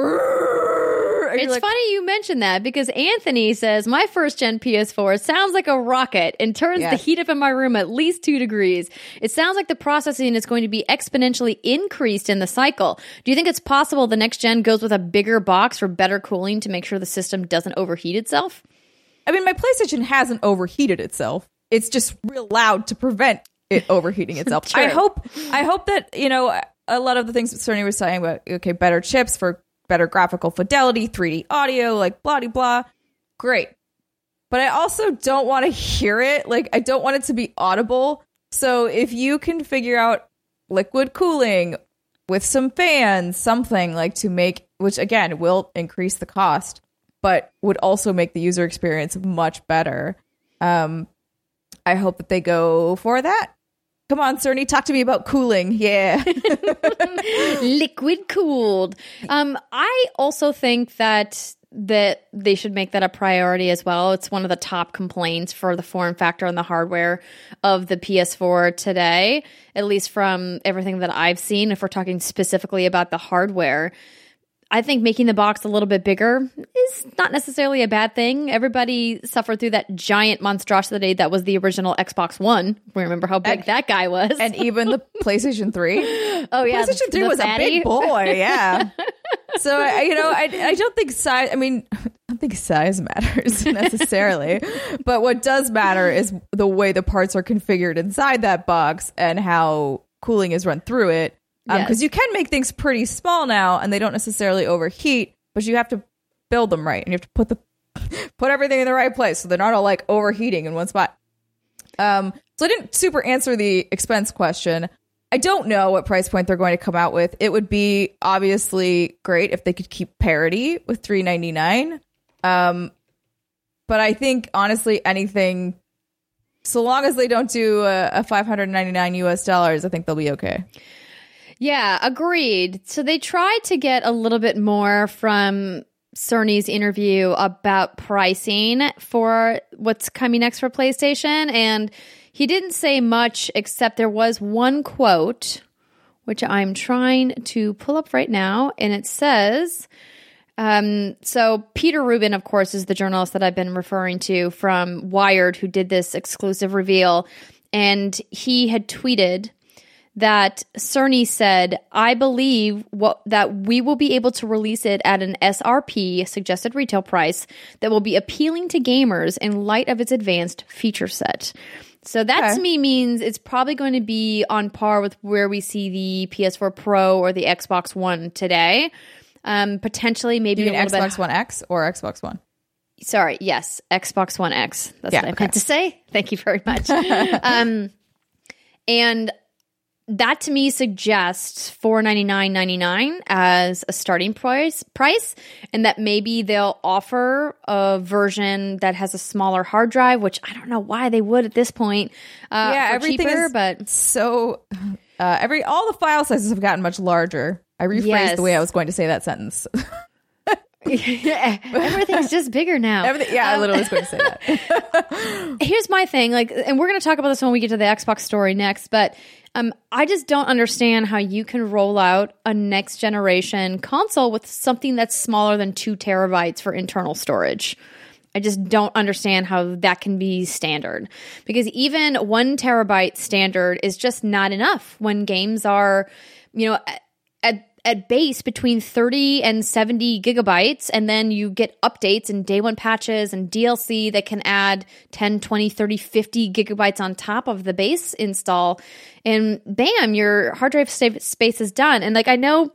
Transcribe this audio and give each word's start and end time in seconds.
it's 1.33 1.51
like, 1.51 1.61
funny 1.61 1.93
you 1.93 2.05
mentioned 2.05 2.41
that 2.41 2.63
because 2.63 2.89
Anthony 2.89 3.53
says 3.53 3.87
my 3.87 4.05
first 4.07 4.39
gen 4.39 4.59
PS4 4.59 5.19
sounds 5.21 5.53
like 5.53 5.67
a 5.67 5.79
rocket 5.79 6.35
and 6.39 6.55
turns 6.55 6.81
the 6.81 6.95
heat 6.95 7.19
up 7.19 7.29
in 7.29 7.37
my 7.37 7.49
room 7.49 7.75
at 7.75 7.89
least 7.89 8.23
two 8.23 8.39
degrees. 8.39 8.89
It 9.21 9.31
sounds 9.31 9.55
like 9.55 9.67
the 9.67 9.75
processing 9.75 10.35
is 10.35 10.45
going 10.45 10.61
to 10.61 10.67
be 10.67 10.85
exponentially 10.89 11.59
increased 11.63 12.29
in 12.29 12.39
the 12.39 12.47
cycle. 12.47 12.99
Do 13.23 13.31
you 13.31 13.35
think 13.35 13.47
it's 13.47 13.59
possible 13.59 14.07
the 14.07 14.17
next 14.17 14.37
gen 14.37 14.61
goes 14.61 14.81
with 14.81 14.91
a 14.91 14.99
bigger 14.99 15.39
box 15.39 15.77
for 15.77 15.87
better 15.87 16.19
cooling 16.19 16.59
to 16.61 16.69
make 16.69 16.85
sure 16.85 16.99
the 16.99 17.05
system 17.05 17.45
doesn't 17.45 17.73
overheat 17.77 18.15
itself? 18.15 18.63
I 19.25 19.31
mean, 19.31 19.43
my 19.43 19.53
PlayStation 19.53 20.03
hasn't 20.03 20.39
overheated 20.43 20.99
itself. 20.99 21.47
It's 21.69 21.89
just 21.89 22.15
real 22.25 22.47
loud 22.49 22.87
to 22.87 22.95
prevent 22.95 23.41
it 23.69 23.85
overheating 23.89 24.37
itself. 24.37 24.73
I 24.75 24.87
hope 24.87 25.27
I 25.51 25.63
hope 25.63 25.87
that, 25.87 26.17
you 26.17 26.29
know, 26.29 26.59
a 26.87 26.99
lot 26.99 27.17
of 27.17 27.27
the 27.27 27.33
things 27.33 27.51
that 27.51 27.57
Sony 27.57 27.83
was 27.83 27.97
saying 27.97 28.19
about 28.19 28.41
okay, 28.49 28.71
better 28.71 29.01
chips 29.01 29.35
for 29.35 29.61
better 29.88 30.08
graphical 30.08 30.52
fidelity, 30.52 31.08
3D 31.08 31.45
audio, 31.50 31.95
like 31.95 32.21
blah 32.23 32.39
blah 32.39 32.50
blah. 32.50 32.84
Great. 33.38 33.69
But 34.50 34.62
I 34.62 34.69
also 34.69 35.12
don't 35.12 35.47
want 35.47 35.65
to 35.65 35.71
hear 35.71 36.21
it. 36.21 36.47
Like 36.47 36.69
I 36.73 36.80
don't 36.80 37.04
want 37.04 37.17
it 37.17 37.23
to 37.26 37.34
be 37.34 37.54
audible. 37.58 38.23
So 38.52 38.86
if 38.86 39.12
you 39.12 39.39
can 39.39 39.63
figure 39.63 39.97
out 39.97 40.28
liquid 40.69 41.13
cooling 41.13 41.76
with 42.30 42.43
some 42.43 42.71
fans, 42.71 43.38
something 43.38 43.93
like 43.93 44.15
to 44.15 44.30
make 44.30 44.67
which 44.78 44.97
again 44.97 45.39
will 45.39 45.71
increase 45.76 46.15
the 46.15 46.26
cost, 46.26 46.82
but 47.21 47.52
would 47.62 47.78
also 47.78 48.13
make 48.13 48.34
the 48.34 48.41
user 48.41 48.63
experience 48.63 49.17
much 49.17 49.65
better. 49.67 50.15
Um 50.62 51.08
I 51.86 51.95
hope 51.95 52.17
that 52.17 52.30
they 52.30 52.41
go 52.41 52.95
for 52.97 53.21
that. 53.21 53.54
Come 54.09 54.21
on, 54.21 54.37
Cerny, 54.37 54.65
talk 54.65 54.85
to 54.85 54.93
me 54.93 55.01
about 55.01 55.25
cooling. 55.25 55.73
Yeah. 55.73 56.23
Liquid 57.61 58.29
cooled. 58.29 58.95
Um, 59.27 59.57
I 59.71 60.05
also 60.15 60.51
think 60.51 60.95
that 60.95 61.53
that 61.73 62.27
they 62.31 62.55
should 62.55 62.71
make 62.71 62.91
that 62.91 63.03
a 63.03 63.09
priority 63.09 63.69
as 63.69 63.85
well. 63.85 64.13
It's 64.13 64.31
one 64.31 64.43
of 64.43 64.49
the 64.49 64.55
top 64.55 64.93
complaints 64.93 65.51
for 65.51 65.75
the 65.75 65.83
form 65.83 66.15
factor 66.15 66.45
and 66.45 66.57
the 66.57 66.63
hardware 66.63 67.21
of 67.61 67.87
the 67.87 67.97
PS4 67.97 68.75
today, 68.77 69.43
at 69.75 69.83
least 69.83 70.09
from 70.09 70.59
everything 70.63 70.99
that 70.99 71.13
I've 71.13 71.37
seen. 71.37 71.71
If 71.71 71.81
we're 71.81 71.89
talking 71.89 72.21
specifically 72.21 72.85
about 72.85 73.11
the 73.11 73.17
hardware, 73.17 73.91
I 74.69 74.82
think 74.82 75.01
making 75.01 75.27
the 75.27 75.34
box 75.34 75.63
a 75.63 75.69
little 75.69 75.88
bit 75.88 76.03
bigger 76.03 76.49
is 76.58 77.08
not 77.17 77.32
necessarily 77.32 77.84
a 77.84 77.88
bad 77.88 78.15
thing. 78.15 78.51
Everybody 78.51 79.21
suffered 79.23 79.60
through 79.62 79.69
that 79.71 79.95
giant 79.95 80.41
monstrosity 80.41 81.13
that 81.13 81.32
was 81.32 81.45
the 81.45 81.58
original 81.58 81.95
Xbox 81.97 82.38
One. 82.39 82.77
We 82.93 83.03
remember 83.03 83.27
how 83.27 83.39
big 83.39 83.60
And- 83.60 83.65
that 83.67 83.88
guy 83.88 84.10
was? 84.10 84.32
and 84.39 84.53
even 84.58 84.89
the 84.89 85.01
PlayStation 85.23 85.73
3. 85.73 85.99
oh 86.51 86.63
yeah, 86.65 86.84
PlayStation 86.84 87.12
3 87.12 87.21
the 87.21 87.27
was 87.27 87.39
a 87.39 87.58
big 87.58 87.84
boy, 87.86 88.34
yeah. 88.36 88.89
so, 89.58 89.80
I- 89.82 90.01
you 90.01 90.15
know, 90.15 90.30
I, 90.30 90.49
I 90.51 90.73
don't 90.75 90.95
think 90.95 91.12
size, 91.12 91.49
I 91.51 91.56
mean, 91.56 91.88
I 91.93 91.97
don't 92.27 92.39
think 92.41 92.56
size 92.56 92.99
matters 92.99 93.65
necessarily. 93.65 94.62
but 95.06 95.21
what 95.21 95.41
does 95.41 95.71
matter 95.71 96.12
is 96.12 96.34
the 96.51 96.67
way 96.67 96.91
the 96.91 97.03
parts 97.03 97.38
are 97.38 97.43
configured 97.43 97.95
inside 97.97 98.41
that 98.41 98.65
box 98.65 99.13
and 99.17 99.39
how 99.39 100.01
cooling 100.21 100.51
is 100.51 100.65
run 100.65 100.82
through 100.82 101.12
it. 101.12 101.38
Because 101.67 101.97
Yes. 101.97 102.01
you 102.01 102.10
can 102.10 102.27
make 102.34 102.49
things 102.49 102.71
pretty 102.71 103.06
small 103.06 103.45
now 103.45 103.80
and 103.80 103.91
they 103.91 103.99
don't 103.99 104.13
necessarily 104.13 104.65
overheat, 104.65 105.36
but 105.53 105.63
you 105.65 105.75
have 105.75 105.89
to 105.89 106.01
build 106.49 106.69
them 106.69 106.88
right 106.88 107.03
and 107.03 107.08
you 107.08 107.13
have 107.15 107.21
to 107.21 107.30
put 107.36 107.49
the 107.49 107.58
put 108.38 108.51
everything 108.51 108.80
in 108.80 108.86
the 108.86 108.93
right 108.93 109.13
place 109.13 109.39
so 109.39 109.47
they're 109.47 109.58
not 109.58 109.73
all 109.73 109.84
like 109.84 110.06
overheating 110.08 110.65
in 110.65 110.73
one 110.73 110.88
spot. 110.88 111.17
Um, 111.99 112.34
so 112.58 112.65
I 112.65 112.69
didn't 112.69 112.95
super 112.95 113.23
answer 113.23 113.56
the 113.56 113.88
expense 113.91 114.32
question. 114.32 114.88
I 115.32 115.38
don't 115.39 115.67
know 115.67 115.91
what 115.91 116.06
price 116.06 116.30
point 116.30 116.47
they're 116.47 116.56
going 116.56 116.77
to 116.77 116.82
come 116.84 116.95
out 116.95 117.12
with. 117.12 117.36
It 117.39 117.51
would 117.51 117.67
be 117.69 118.15
obviously 118.21 119.17
great 119.23 119.51
if 119.51 119.63
they 119.63 119.73
could 119.73 119.89
keep 119.89 120.17
parity 120.19 120.80
with 120.88 121.01
three 121.03 121.21
ninety 121.21 121.51
nine. 121.51 121.99
Um, 122.43 122.91
but 123.88 123.99
I 123.99 124.13
think 124.13 124.49
honestly, 124.53 125.03
anything, 125.06 125.75
so 126.63 126.82
long 126.84 127.03
as 127.03 127.15
they 127.15 127.27
don't 127.27 127.49
do 127.49 127.82
a, 127.84 128.10
a 128.13 128.23
five 128.23 128.45
hundred 128.45 128.69
ninety 128.69 128.91
nine 128.93 129.15
US 129.15 129.43
dollars, 129.43 129.84
I 129.84 129.89
think 129.89 130.06
they'll 130.06 130.15
be 130.15 130.32
okay. 130.32 130.63
Yeah, 131.59 131.99
agreed. 132.01 132.87
So 132.87 133.03
they 133.03 133.19
tried 133.19 133.59
to 133.65 133.77
get 133.77 134.05
a 134.05 134.11
little 134.11 134.39
bit 134.39 134.57
more 134.57 135.07
from 135.07 135.83
Cerny's 136.15 136.69
interview 136.69 137.31
about 137.31 137.97
pricing 137.97 138.81
for 138.99 139.61
what's 139.75 140.09
coming 140.09 140.41
next 140.41 140.59
for 140.59 140.69
PlayStation. 140.69 141.51
And 141.51 141.91
he 142.31 142.47
didn't 142.47 142.73
say 142.73 143.01
much, 143.01 143.49
except 143.55 143.97
there 143.97 144.09
was 144.09 144.41
one 144.41 144.83
quote, 144.83 145.61
which 146.25 146.43
I'm 146.43 146.73
trying 146.73 147.33
to 147.45 147.73
pull 147.75 147.97
up 147.97 148.13
right 148.13 148.29
now. 148.29 148.71
And 148.77 148.93
it 148.93 149.07
says, 149.07 149.87
um, 150.57 151.15
so 151.21 151.63
Peter 151.73 152.03
Rubin, 152.03 152.33
of 152.33 152.43
course, 152.43 152.73
is 152.73 152.85
the 152.85 152.95
journalist 152.95 153.33
that 153.33 153.43
I've 153.43 153.55
been 153.55 153.75
referring 153.75 154.19
to 154.19 154.49
from 154.49 155.09
Wired, 155.09 155.55
who 155.55 155.67
did 155.67 155.89
this 155.89 156.15
exclusive 156.15 156.73
reveal. 156.73 157.27
And 157.71 158.19
he 158.31 158.67
had 158.67 158.87
tweeted 158.87 159.51
that 160.17 160.63
Cerny 160.77 161.25
said, 161.25 161.80
I 161.91 162.15
believe 162.15 162.84
what, 162.91 163.21
that 163.27 163.53
we 163.56 163.82
will 163.82 163.95
be 163.95 164.13
able 164.15 164.32
to 164.32 164.47
release 164.47 164.86
it 164.86 164.99
at 165.06 165.21
an 165.21 165.38
SRP, 165.41 166.27
suggested 166.27 166.75
retail 166.75 167.01
price, 167.03 167.47
that 167.80 167.91
will 167.91 168.01
be 168.01 168.15
appealing 168.15 168.67
to 168.69 168.80
gamers 168.80 169.38
in 169.38 169.65
light 169.65 169.88
of 169.89 170.01
its 170.01 170.12
advanced 170.12 170.65
feature 170.67 171.08
set. 171.08 171.53
So 172.03 172.23
that 172.23 172.43
Okay. 172.45 172.56
to 172.56 172.62
me 172.62 172.77
means 172.77 173.21
it's 173.21 173.38
probably 173.38 173.75
going 173.75 173.93
to 173.93 174.01
be 174.01 174.43
on 174.49 174.69
par 174.69 175.01
with 175.01 175.15
where 175.21 175.47
we 175.47 175.62
see 175.62 175.89
the 175.89 176.36
PS4 176.36 176.75
Pro 176.75 177.19
or 177.19 177.32
the 177.32 177.45
Xbox 177.45 177.95
One 177.95 178.32
today. 178.32 178.91
Um, 179.43 179.77
potentially, 179.80 180.39
maybe 180.39 180.63
You 180.63 180.71
mean 180.71 180.80
Xbox 180.80 181.12
bit. 181.12 181.17
One 181.19 181.30
X 181.30 181.63
or 181.69 181.89
Xbox 181.91 182.23
One? 182.23 182.39
Sorry, 183.01 183.38
yes, 183.39 183.82
Xbox 183.91 184.39
One 184.39 184.51
X. 184.51 184.93
That's 185.01 185.13
Yeah, 185.13 185.19
what 185.21 185.27
I 185.27 185.32
okay. 185.34 185.43
meant 185.43 185.53
to 185.53 185.60
say. 185.60 186.01
Thank 186.12 186.32
you 186.32 186.38
very 186.39 186.62
much. 186.65 186.89
um, 187.43 187.91
and 188.88 189.32
that 190.09 190.41
to 190.41 190.51
me 190.51 190.69
suggests 190.69 191.69
four 191.69 192.01
ninety 192.01 192.23
nine 192.23 192.53
ninety 192.53 192.77
nine 192.77 193.19
as 193.27 193.83
a 193.87 193.93
starting 193.93 194.33
price 194.33 194.83
price, 194.93 195.35
and 195.73 195.85
that 195.85 195.99
maybe 195.99 196.41
they'll 196.43 196.79
offer 196.83 197.55
a 197.67 197.99
version 198.01 198.77
that 198.77 198.95
has 198.95 199.13
a 199.13 199.17
smaller 199.17 199.63
hard 199.63 199.89
drive, 199.89 200.21
which 200.21 200.39
I 200.43 200.53
don't 200.53 200.69
know 200.69 200.79
why 200.79 201.09
they 201.09 201.21
would 201.21 201.45
at 201.45 201.53
this 201.53 201.71
point. 201.71 202.11
Uh, 202.51 202.71
Yeah, 202.73 202.89
everything 202.93 203.27
cheaper, 203.27 203.45
is- 203.45 203.51
but 203.53 203.89
So, 203.89 204.61
uh, 205.19 205.37
every 205.41 205.63
all 205.63 205.91
the 205.91 205.97
file 205.97 206.23
sizes 206.25 206.49
have 206.51 206.61
gotten 206.61 206.81
much 206.81 206.99
larger. 206.99 207.61
I 207.79 207.85
rephrased 207.85 208.05
Yes. 208.07 208.35
the 208.37 208.41
way 208.41 208.55
I 208.55 208.59
was 208.59 208.71
going 208.71 208.87
to 208.87 208.93
say 208.93 209.07
that 209.07 209.23
sentence. 209.23 209.67
everything's 210.85 212.29
just 212.29 212.51
bigger 212.51 212.79
now. 212.79 213.05
Everything, 213.05 213.33
yeah, 213.33 213.49
I 213.49 213.57
literally 213.57 213.81
was 213.81 213.89
going 213.89 214.03
to 214.03 214.09
say 214.09 214.17
that. 214.17 214.87
here's 215.61 215.89
my 215.89 216.05
thing 216.05 216.31
like 216.31 216.51
and 216.51 216.77
we're 216.79 216.87
going 216.87 216.99
to 216.99 217.03
talk 217.03 217.19
about 217.19 217.29
this 217.29 217.41
when 217.41 217.51
we 217.51 217.59
get 217.59 217.69
to 217.69 217.77
the 217.77 217.83
xbox 217.83 218.19
story 218.21 218.53
next 218.53 218.87
but 218.89 219.15
um, 219.55 219.73
i 219.91 220.05
just 220.05 220.27
don't 220.27 220.47
understand 220.47 221.05
how 221.05 221.17
you 221.17 221.45
can 221.45 221.69
roll 221.69 221.97
out 221.97 222.33
a 222.45 222.53
next 222.53 222.97
generation 222.97 223.79
console 223.79 224.31
with 224.31 224.45
something 224.45 224.95
that's 224.95 225.15
smaller 225.15 225.57
than 225.57 225.73
two 225.73 225.95
terabytes 225.95 226.61
for 226.61 226.73
internal 226.73 227.15
storage 227.15 227.77
i 228.35 228.39
just 228.39 228.63
don't 228.65 228.95
understand 228.95 229.45
how 229.45 229.75
that 229.75 230.01
can 230.01 230.17
be 230.17 230.45
standard 230.45 231.09
because 231.45 231.67
even 231.69 232.15
one 232.15 232.57
terabyte 232.57 233.17
standard 233.17 233.79
is 233.83 233.97
just 233.97 234.23
not 234.23 234.51
enough 234.51 234.95
when 234.99 235.25
games 235.25 235.65
are 235.65 236.09
you 236.53 236.69
know 236.69 236.79
at 237.43 237.66
at 237.85 238.09
base 238.09 238.41
between 238.41 238.81
30 238.81 239.43
and 239.43 239.65
70 239.65 240.21
gigabytes 240.21 240.89
and 240.93 241.09
then 241.09 241.31
you 241.31 241.49
get 241.49 241.79
updates 241.81 242.29
and 242.29 242.45
day 242.45 242.61
one 242.61 242.75
patches 242.75 243.33
and 243.33 243.49
DLC 243.49 244.11
that 244.11 244.25
can 244.25 244.41
add 244.43 244.85
10 245.11 245.39
20 245.39 245.69
30 245.69 245.97
50 245.97 246.51
gigabytes 246.51 246.99
on 246.99 247.15
top 247.15 247.47
of 247.47 247.63
the 247.63 247.73
base 247.73 248.13
install. 248.13 248.79
And 249.23 249.61
bam 249.65 250.13
your 250.13 250.53
hard 250.55 250.73
drive 250.73 250.89
space 250.89 251.61
is 251.61 251.71
done. 251.71 252.03
And 252.03 252.15
like 252.15 252.27
I 252.27 252.35
know 252.35 252.71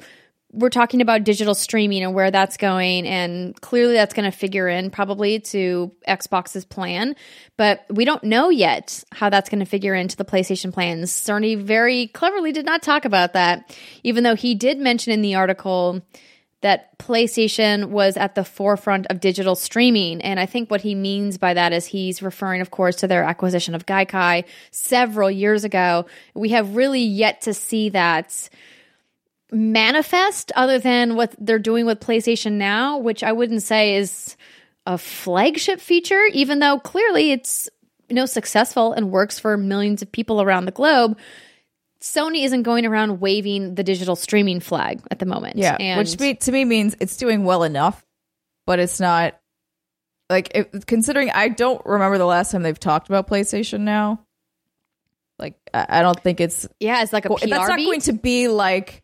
we're 0.53 0.69
talking 0.69 1.01
about 1.01 1.25
digital 1.25 1.55
streaming 1.55 2.03
and 2.03 2.15
where 2.15 2.31
that's 2.31 2.59
going 2.59 3.07
and 3.07 3.59
clearly 3.61 3.95
that's 3.95 4.13
going 4.13 4.31
to 4.31 4.37
figure 4.37 4.69
in 4.69 4.91
probably 4.91 5.41
to 5.41 5.93
Xbox's 6.07 6.65
plan 6.65 7.17
but 7.57 7.85
we 7.89 8.05
don't 8.05 8.23
know 8.25 8.51
yet 8.51 9.03
how 9.13 9.31
that's 9.31 9.49
going 9.49 9.61
to 9.61 9.67
figure 9.67 9.95
into 9.95 10.17
the 10.17 10.25
PlayStation 10.25 10.73
plans 10.73 11.11
Cerny 11.11 11.61
very 11.61 12.07
cleverly 12.09 12.53
did 12.53 12.67
not 12.67 12.83
talk 12.83 13.05
about 13.05 13.33
that 13.33 13.77
even 14.03 14.25
though 14.25 14.37
he 14.37 14.55
did 14.55 14.79
mention 14.79 15.13
in 15.13 15.23
the 15.23 15.35
article 15.35 16.03
that 16.63 16.97
PlayStation 16.99 17.87
was 17.87 18.17
at 18.17 18.35
the 18.35 18.45
forefront 18.45 19.09
of 19.09 19.21
digital 19.21 19.55
streaming. 19.57 20.23
And 20.23 20.39
I 20.41 20.47
think 20.47 20.71
what 20.71 20.81
he 20.81 20.95
means 20.95 21.37
by 21.37 21.55
that 21.55 21.73
is 21.73 21.87
he's 21.87 22.23
referring, 22.23 22.61
of 22.61 22.71
course, 22.71 22.97
to 22.97 23.09
their 23.09 23.25
acquisition 23.25 23.75
of 23.75 23.85
Gaikai 23.85 24.45
several 24.71 25.31
years 25.31 25.65
ago. 25.65 26.07
We 26.35 26.51
have 26.51 26.77
really 26.77 27.03
yet 27.03 27.43
to 27.43 27.55
see 27.55 27.89
that 27.91 28.49
manifest 29.53 30.51
other 30.57 30.79
than 30.79 31.15
what 31.15 31.35
they're 31.39 31.59
doing 31.59 31.87
with 31.87 32.01
PlayStation 32.01 32.53
Now, 32.53 32.99
which 32.99 33.23
I 33.23 33.33
wouldn't 33.33 33.63
say 33.63 33.97
is 33.97 34.37
a 34.87 34.99
flagship 34.99 35.81
feature, 35.81 36.25
even 36.33 36.59
though 36.59 36.79
clearly 36.79 37.33
it's 37.33 37.69
you 38.09 38.17
know 38.17 38.27
successful 38.27 38.93
and 38.93 39.11
works 39.11 39.39
for 39.39 39.57
millions 39.57 40.03
of 40.03 40.11
people 40.11 40.43
around 40.43 40.65
the 40.65 40.73
globe. 40.73 41.19
Sony 42.01 42.45
isn't 42.45 42.65
going 42.65 42.85
around 42.85 43.21
waving 43.21 43.77
the 43.77 43.85
digital 43.85 44.17
streaming 44.17 44.59
flag 44.59 45.01
at 45.11 45.21
the 45.21 45.27
moment. 45.27 45.57
Yeah, 45.57 45.77
and 45.79 45.99
which 45.99 46.19
me, 46.19 46.35
to 46.35 46.51
me 46.51 46.65
means 46.65 46.97
it's 46.99 47.17
doing 47.17 47.45
well 47.45 47.63
enough, 47.63 48.05
but 48.67 48.81
it's 48.81 48.99
not 48.99 49.39
like 50.29 50.51
if, 50.55 50.87
considering 50.87 51.31
I 51.31 51.49
don't 51.49 51.85
remember 51.87 52.19
the 52.19 52.25
last 52.25 52.51
time 52.51 52.63
they've 52.63 52.79
talked 52.79 53.09
about 53.09 53.29
PlayStation 53.29 53.81
now. 53.81 54.25
Like 55.39 55.55
I, 55.73 55.87
I 56.01 56.03
don't 56.03 56.21
think 56.21 56.41
it's 56.41 56.67
yeah, 56.81 57.03
it's 57.03 57.13
like 57.13 57.27
a 57.27 57.29
PR 57.29 57.47
that's 57.47 57.69
not 57.69 57.77
beat. 57.77 57.85
going 57.85 58.01
to 58.01 58.13
be 58.15 58.49
like 58.49 59.03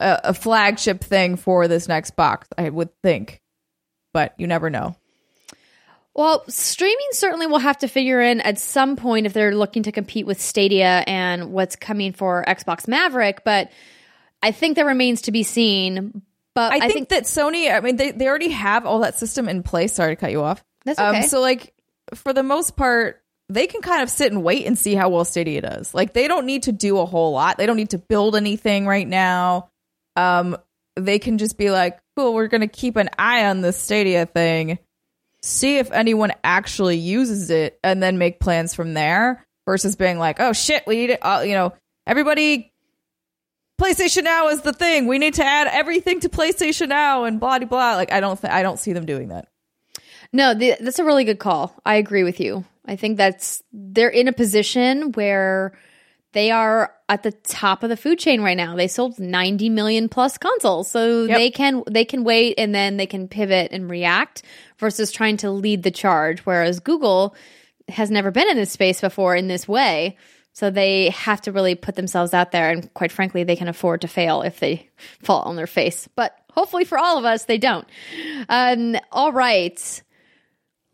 a, 0.00 0.20
a 0.24 0.34
flagship 0.34 1.02
thing 1.02 1.36
for 1.36 1.68
this 1.68 1.88
next 1.88 2.16
box. 2.16 2.48
I 2.56 2.68
would 2.68 2.90
think, 3.02 3.40
but 4.12 4.34
you 4.38 4.46
never 4.46 4.70
know. 4.70 4.96
Well, 6.14 6.44
streaming 6.48 7.08
certainly 7.12 7.46
will 7.46 7.58
have 7.58 7.76
to 7.78 7.88
figure 7.88 8.22
in 8.22 8.40
at 8.40 8.58
some 8.58 8.96
point 8.96 9.26
if 9.26 9.34
they're 9.34 9.54
looking 9.54 9.82
to 9.82 9.92
compete 9.92 10.24
with 10.24 10.40
Stadia 10.40 11.04
and 11.06 11.52
what's 11.52 11.76
coming 11.76 12.14
for 12.14 12.42
Xbox 12.48 12.88
Maverick, 12.88 13.44
but 13.44 13.70
I 14.42 14.50
think 14.50 14.76
that 14.76 14.86
remains 14.86 15.22
to 15.22 15.32
be 15.32 15.42
seen. 15.42 16.22
But 16.54 16.72
I, 16.72 16.86
I, 16.86 16.88
think, 16.88 17.10
that 17.10 17.24
Sony, 17.24 17.70
I 17.70 17.80
mean, 17.80 17.96
they, 17.96 18.12
they 18.12 18.28
already 18.28 18.48
have 18.48 18.86
all 18.86 19.00
that 19.00 19.18
system 19.18 19.46
in 19.46 19.62
place. 19.62 19.92
Sorry 19.92 20.16
to 20.16 20.20
cut 20.20 20.30
you 20.30 20.42
off. 20.42 20.64
That's 20.86 20.98
okay. 20.98 21.18
Um, 21.18 21.22
so, 21.24 21.42
like, 21.42 21.74
for 22.14 22.32
the 22.32 22.42
most 22.42 22.76
part, 22.78 23.22
they 23.50 23.66
can 23.66 23.82
kind 23.82 24.02
of 24.02 24.08
sit 24.08 24.32
and 24.32 24.42
wait 24.42 24.66
and 24.66 24.78
see 24.78 24.94
how 24.94 25.10
well 25.10 25.26
Stadia 25.26 25.60
does. 25.60 25.92
Like, 25.92 26.14
they 26.14 26.28
don't 26.28 26.46
need 26.46 26.62
to 26.62 26.72
do 26.72 26.98
a 26.98 27.04
whole 27.04 27.32
lot. 27.32 27.58
They 27.58 27.66
don't 27.66 27.76
need 27.76 27.90
to 27.90 27.98
build 27.98 28.36
anything 28.36 28.86
right 28.86 29.06
now. 29.06 29.68
Um, 30.16 30.56
they 30.96 31.18
can 31.18 31.38
just 31.38 31.58
be 31.58 31.70
like, 31.70 31.98
cool, 32.16 32.34
we're 32.34 32.48
going 32.48 32.62
to 32.62 32.68
keep 32.68 32.96
an 32.96 33.10
eye 33.18 33.46
on 33.46 33.60
this 33.60 33.76
Stadia 33.76 34.26
thing, 34.26 34.78
see 35.42 35.78
if 35.78 35.92
anyone 35.92 36.32
actually 36.42 36.96
uses 36.96 37.50
it, 37.50 37.78
and 37.84 38.02
then 38.02 38.18
make 38.18 38.40
plans 38.40 38.74
from 38.74 38.94
there 38.94 39.46
versus 39.66 39.96
being 39.96 40.18
like, 40.18 40.40
oh 40.40 40.52
shit, 40.52 40.84
we 40.86 40.96
need 40.96 41.10
it. 41.10 41.18
Uh, 41.20 41.42
you 41.46 41.52
know, 41.52 41.74
everybody 42.06 42.72
PlayStation 43.80 44.24
Now 44.24 44.48
is 44.48 44.62
the 44.62 44.72
thing. 44.72 45.06
We 45.06 45.18
need 45.18 45.34
to 45.34 45.44
add 45.44 45.68
everything 45.70 46.20
to 46.20 46.28
PlayStation 46.28 46.88
Now 46.88 47.24
and 47.24 47.38
blah 47.38 47.58
blah 47.58 47.68
blah. 47.68 47.94
Like 47.94 48.12
I 48.12 48.20
don't 48.20 48.40
th- 48.40 48.52
I 48.52 48.62
don't 48.62 48.78
see 48.78 48.92
them 48.92 49.04
doing 49.04 49.28
that. 49.28 49.48
No, 50.32 50.54
the, 50.54 50.76
that's 50.80 50.98
a 50.98 51.04
really 51.04 51.24
good 51.24 51.38
call. 51.38 51.74
I 51.84 51.96
agree 51.96 52.24
with 52.24 52.40
you. 52.40 52.64
I 52.86 52.96
think 52.96 53.16
that's 53.16 53.62
they're 53.72 54.08
in 54.08 54.28
a 54.28 54.32
position 54.32 55.12
where 55.12 55.72
they 56.36 56.50
are 56.50 56.92
at 57.08 57.22
the 57.22 57.32
top 57.32 57.82
of 57.82 57.88
the 57.88 57.96
food 57.96 58.18
chain 58.18 58.42
right 58.42 58.56
now. 58.56 58.76
They 58.76 58.88
sold 58.88 59.18
90 59.18 59.70
million 59.70 60.08
plus 60.10 60.36
consoles. 60.36 60.90
So 60.90 61.24
Yep. 61.24 61.38
they 61.38 61.50
can 61.50 61.82
they 61.90 62.04
can 62.04 62.24
wait 62.24 62.56
and 62.58 62.74
then 62.74 62.98
they 62.98 63.06
can 63.06 63.26
pivot 63.26 63.72
and 63.72 63.88
react 63.88 64.42
versus 64.78 65.10
trying 65.10 65.38
to 65.38 65.50
lead 65.50 65.82
the 65.82 65.90
charge 65.90 66.40
whereas 66.40 66.80
Google 66.80 67.34
has 67.88 68.10
never 68.10 68.30
been 68.30 68.48
in 68.50 68.56
this 68.56 68.70
space 68.72 69.00
before 69.00 69.34
in 69.34 69.48
this 69.48 69.66
way. 69.66 70.18
So 70.52 70.70
they 70.70 71.10
have 71.10 71.40
to 71.42 71.52
really 71.52 71.74
put 71.74 71.94
themselves 71.94 72.34
out 72.34 72.50
there 72.52 72.70
and 72.70 72.92
quite 72.92 73.12
frankly 73.12 73.44
they 73.44 73.56
can 73.56 73.68
afford 73.68 74.02
to 74.02 74.08
fail 74.08 74.42
if 74.42 74.60
they 74.60 74.90
fall 75.22 75.42
on 75.42 75.56
their 75.56 75.66
face. 75.66 76.06
But 76.16 76.36
hopefully 76.50 76.84
for 76.84 76.98
all 76.98 77.16
of 77.18 77.24
us 77.24 77.44
they 77.46 77.58
don't. 77.58 77.88
Um 78.50 78.96
all 79.10 79.32
right. 79.32 80.02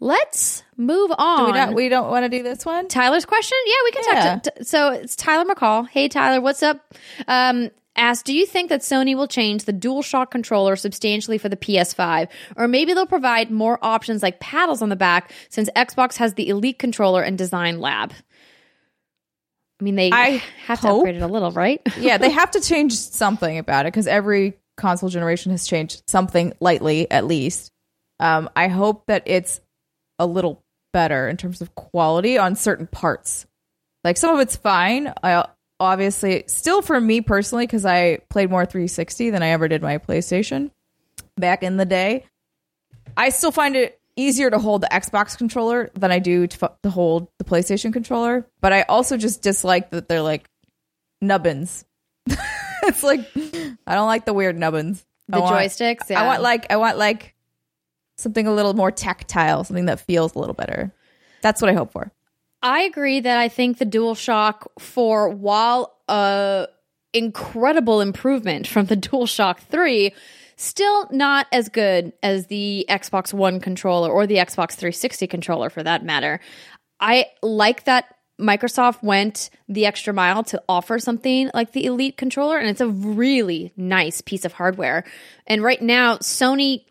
Let's 0.03 0.65
move 0.77 1.13
on. 1.17 1.47
We 1.47 1.53
don't 1.53 1.75
we 1.75 1.89
don't 1.89 2.11
want 2.11 2.25
to 2.25 2.29
do 2.29 2.43
this 2.43 2.67
one. 2.67 2.89
Tyler's 2.89 3.25
question? 3.25 3.57
Yeah, 3.67 3.75
we 3.85 3.91
can 3.93 4.03
Yeah. 4.13 4.35
talk 4.35 4.43
to. 4.57 4.65
so 4.65 4.91
it's 4.95 5.15
Tyler 5.15 5.45
McCall. 5.45 5.89
Hey, 5.89 6.09
Tyler, 6.09 6.41
what's 6.41 6.61
up? 6.61 6.81
Um, 7.29 7.71
asked, 7.95 8.25
do 8.27 8.35
you 8.35 8.45
think 8.45 8.69
that 8.71 8.81
Sony 8.81 9.15
will 9.15 9.29
change 9.29 9.65
the 9.65 9.73
DualShock 9.73 10.33
controller 10.33 10.75
substantially 10.75 11.39
for 11.39 11.49
the 11.49 11.57
PS5? 11.57 12.27
Or 12.57 12.67
maybe 12.67 12.95
they'll 12.95 13.07
provide 13.07 13.53
more 13.53 13.79
options 13.81 14.25
like 14.25 14.41
paddles 14.41 14.83
on 14.83 14.89
the 14.89 14.97
back 14.97 15.31
since 15.51 15.71
Xbox 15.77 16.17
has 16.17 16.35
the 16.35 16.49
Elite 16.49 16.81
controller 16.81 17.23
and 17.23 17.39
Design 17.39 17.79
Lab? 17.81 18.13
I 19.81 19.85
mean, 19.85 19.95
they 19.95 20.11
I 20.11 20.43
have 20.67 20.81
to 20.81 20.89
hope- 20.89 20.97
upgrade 21.03 21.15
it 21.15 21.23
a 21.23 21.29
little, 21.29 21.53
right? 21.53 21.81
yeah, 21.97 22.19
they 22.19 22.31
have 22.41 22.51
to 22.53 22.61
change 22.61 22.95
something 22.95 23.57
about 23.57 23.87
it 23.87 23.93
because 23.93 24.09
every 24.09 24.55
console 24.77 25.11
generation 25.11 25.53
has 25.53 25.65
changed 25.65 26.03
something 26.09 26.55
lightly, 26.59 27.09
at 27.09 27.25
least. 27.25 27.71
Um, 28.19 28.51
I 28.57 28.67
hope 28.67 29.07
that 29.07 29.23
it's 29.27 29.61
a 30.23 30.27
little 30.27 30.63
better 30.93 31.29
in 31.29 31.37
terms 31.37 31.61
of 31.61 31.75
quality 31.75 32.39
on 32.39 32.55
certain 32.55 32.87
parts. 32.87 33.47
Like 34.05 34.17
some 34.17 34.35
of 34.35 34.41
it's 34.41 34.57
fine. 34.57 35.13
I 35.23 35.47
obviously 35.81 36.45
still 36.47 36.81
for 36.83 37.01
me 37.01 37.21
personally 37.21 37.67
because 37.67 37.85
I 37.85 38.19
played 38.31 38.51
more 38.51 38.65
360 38.65 39.31
than 39.31 39.43
I 39.43 39.49
ever 39.49 39.69
did 39.69 39.83
my 39.83 39.99
PlayStation 39.99 40.71
back 41.37 41.63
in 41.63 41.77
the 41.77 41.85
day. 41.85 42.25
I 43.17 43.31
still 43.31 43.51
find 43.51 43.75
it 43.77 44.01
easier 44.17 44.51
to 44.51 44.59
hold 44.59 44.83
the 44.83 44.89
Xbox 44.93 45.37
controller 45.37 45.91
than 45.95 46.13
I 46.13 46.19
do 46.19 46.47
to, 46.47 46.65
f- 46.65 46.77
to 46.83 46.91
hold 46.91 47.29
the 47.39 47.45
PlayStation 47.45 47.93
controller. 47.93 48.47
But 48.61 48.73
I 48.73 48.83
also 48.83 49.17
just 49.17 49.43
dislike 49.43 49.91
that 49.91 50.09
they're 50.09 50.23
like 50.23 50.47
nubbins. 51.21 51.85
it's 52.27 53.03
like 53.03 53.29
I 53.87 53.95
don't 53.95 54.07
like 54.07 54.25
the 54.25 54.35
weird 54.35 54.57
nubbins. 54.57 55.05
The 55.29 55.39
I 55.39 55.41
want- 55.41 55.57
joysticks. 55.57 56.11
Yeah. 56.11 56.23
I 56.23 56.27
want 56.27 56.43
like 56.43 56.71
I 56.71 56.77
want 56.77 56.99
like 56.99 57.32
something 58.23 58.47
a 58.47 58.55
little 58.55 58.75
more 58.75 58.91
tactile, 58.91 59.65
something 59.65 59.87
that 59.87 60.01
feels 60.01 60.35
a 60.35 60.39
little 60.39 60.55
better. 60.55 60.93
That's 61.43 61.61
what 61.61 61.71
I 61.71 61.75
hope 61.75 61.93
for. 61.93 62.13
I 62.63 62.83
agree 62.83 63.21
that 63.21 63.39
I 63.39 63.49
think 63.49 63.79
the 63.79 63.87
DualShock 63.87 64.67
4, 64.79 65.31
while 65.31 65.97
a 66.09 66.69
incredible 67.13 68.01
improvement 68.01 68.67
from 68.67 68.87
the 68.87 68.97
DualShock 68.97 69.59
3, 69.59 70.15
still 70.57 71.09
not 71.11 71.47
as 71.53 71.69
good 71.69 72.13
as 72.23 72.47
the 72.47 72.87
Xbox 72.89 73.33
One 73.35 73.61
controller 73.61 74.11
or 74.11 74.27
the 74.27 74.37
Xbox 74.37 74.73
360 74.75 75.27
controller 75.27 75.71
for 75.71 75.83
that 75.83 76.05
matter. 76.05 76.41
I 77.01 77.27
like 77.43 77.85
that 77.85 78.15
Microsoft 78.41 79.03
went 79.03 79.51
the 79.69 79.87
extra 79.87 80.13
mile 80.13 80.43
to 80.45 80.63
offer 80.69 80.99
something 80.99 81.51
like 81.55 81.73
the 81.73 81.85
Elite 81.85 82.17
controller, 82.17 82.59
and 82.59 82.69
it's 82.69 82.81
a 82.81 82.89
really 82.89 83.73
nice 83.77 84.21
piece 84.21 84.45
of 84.45 84.53
hardware. 84.53 85.05
And 85.47 85.63
right 85.63 85.83
now, 85.83 86.17
Sony 86.19 86.85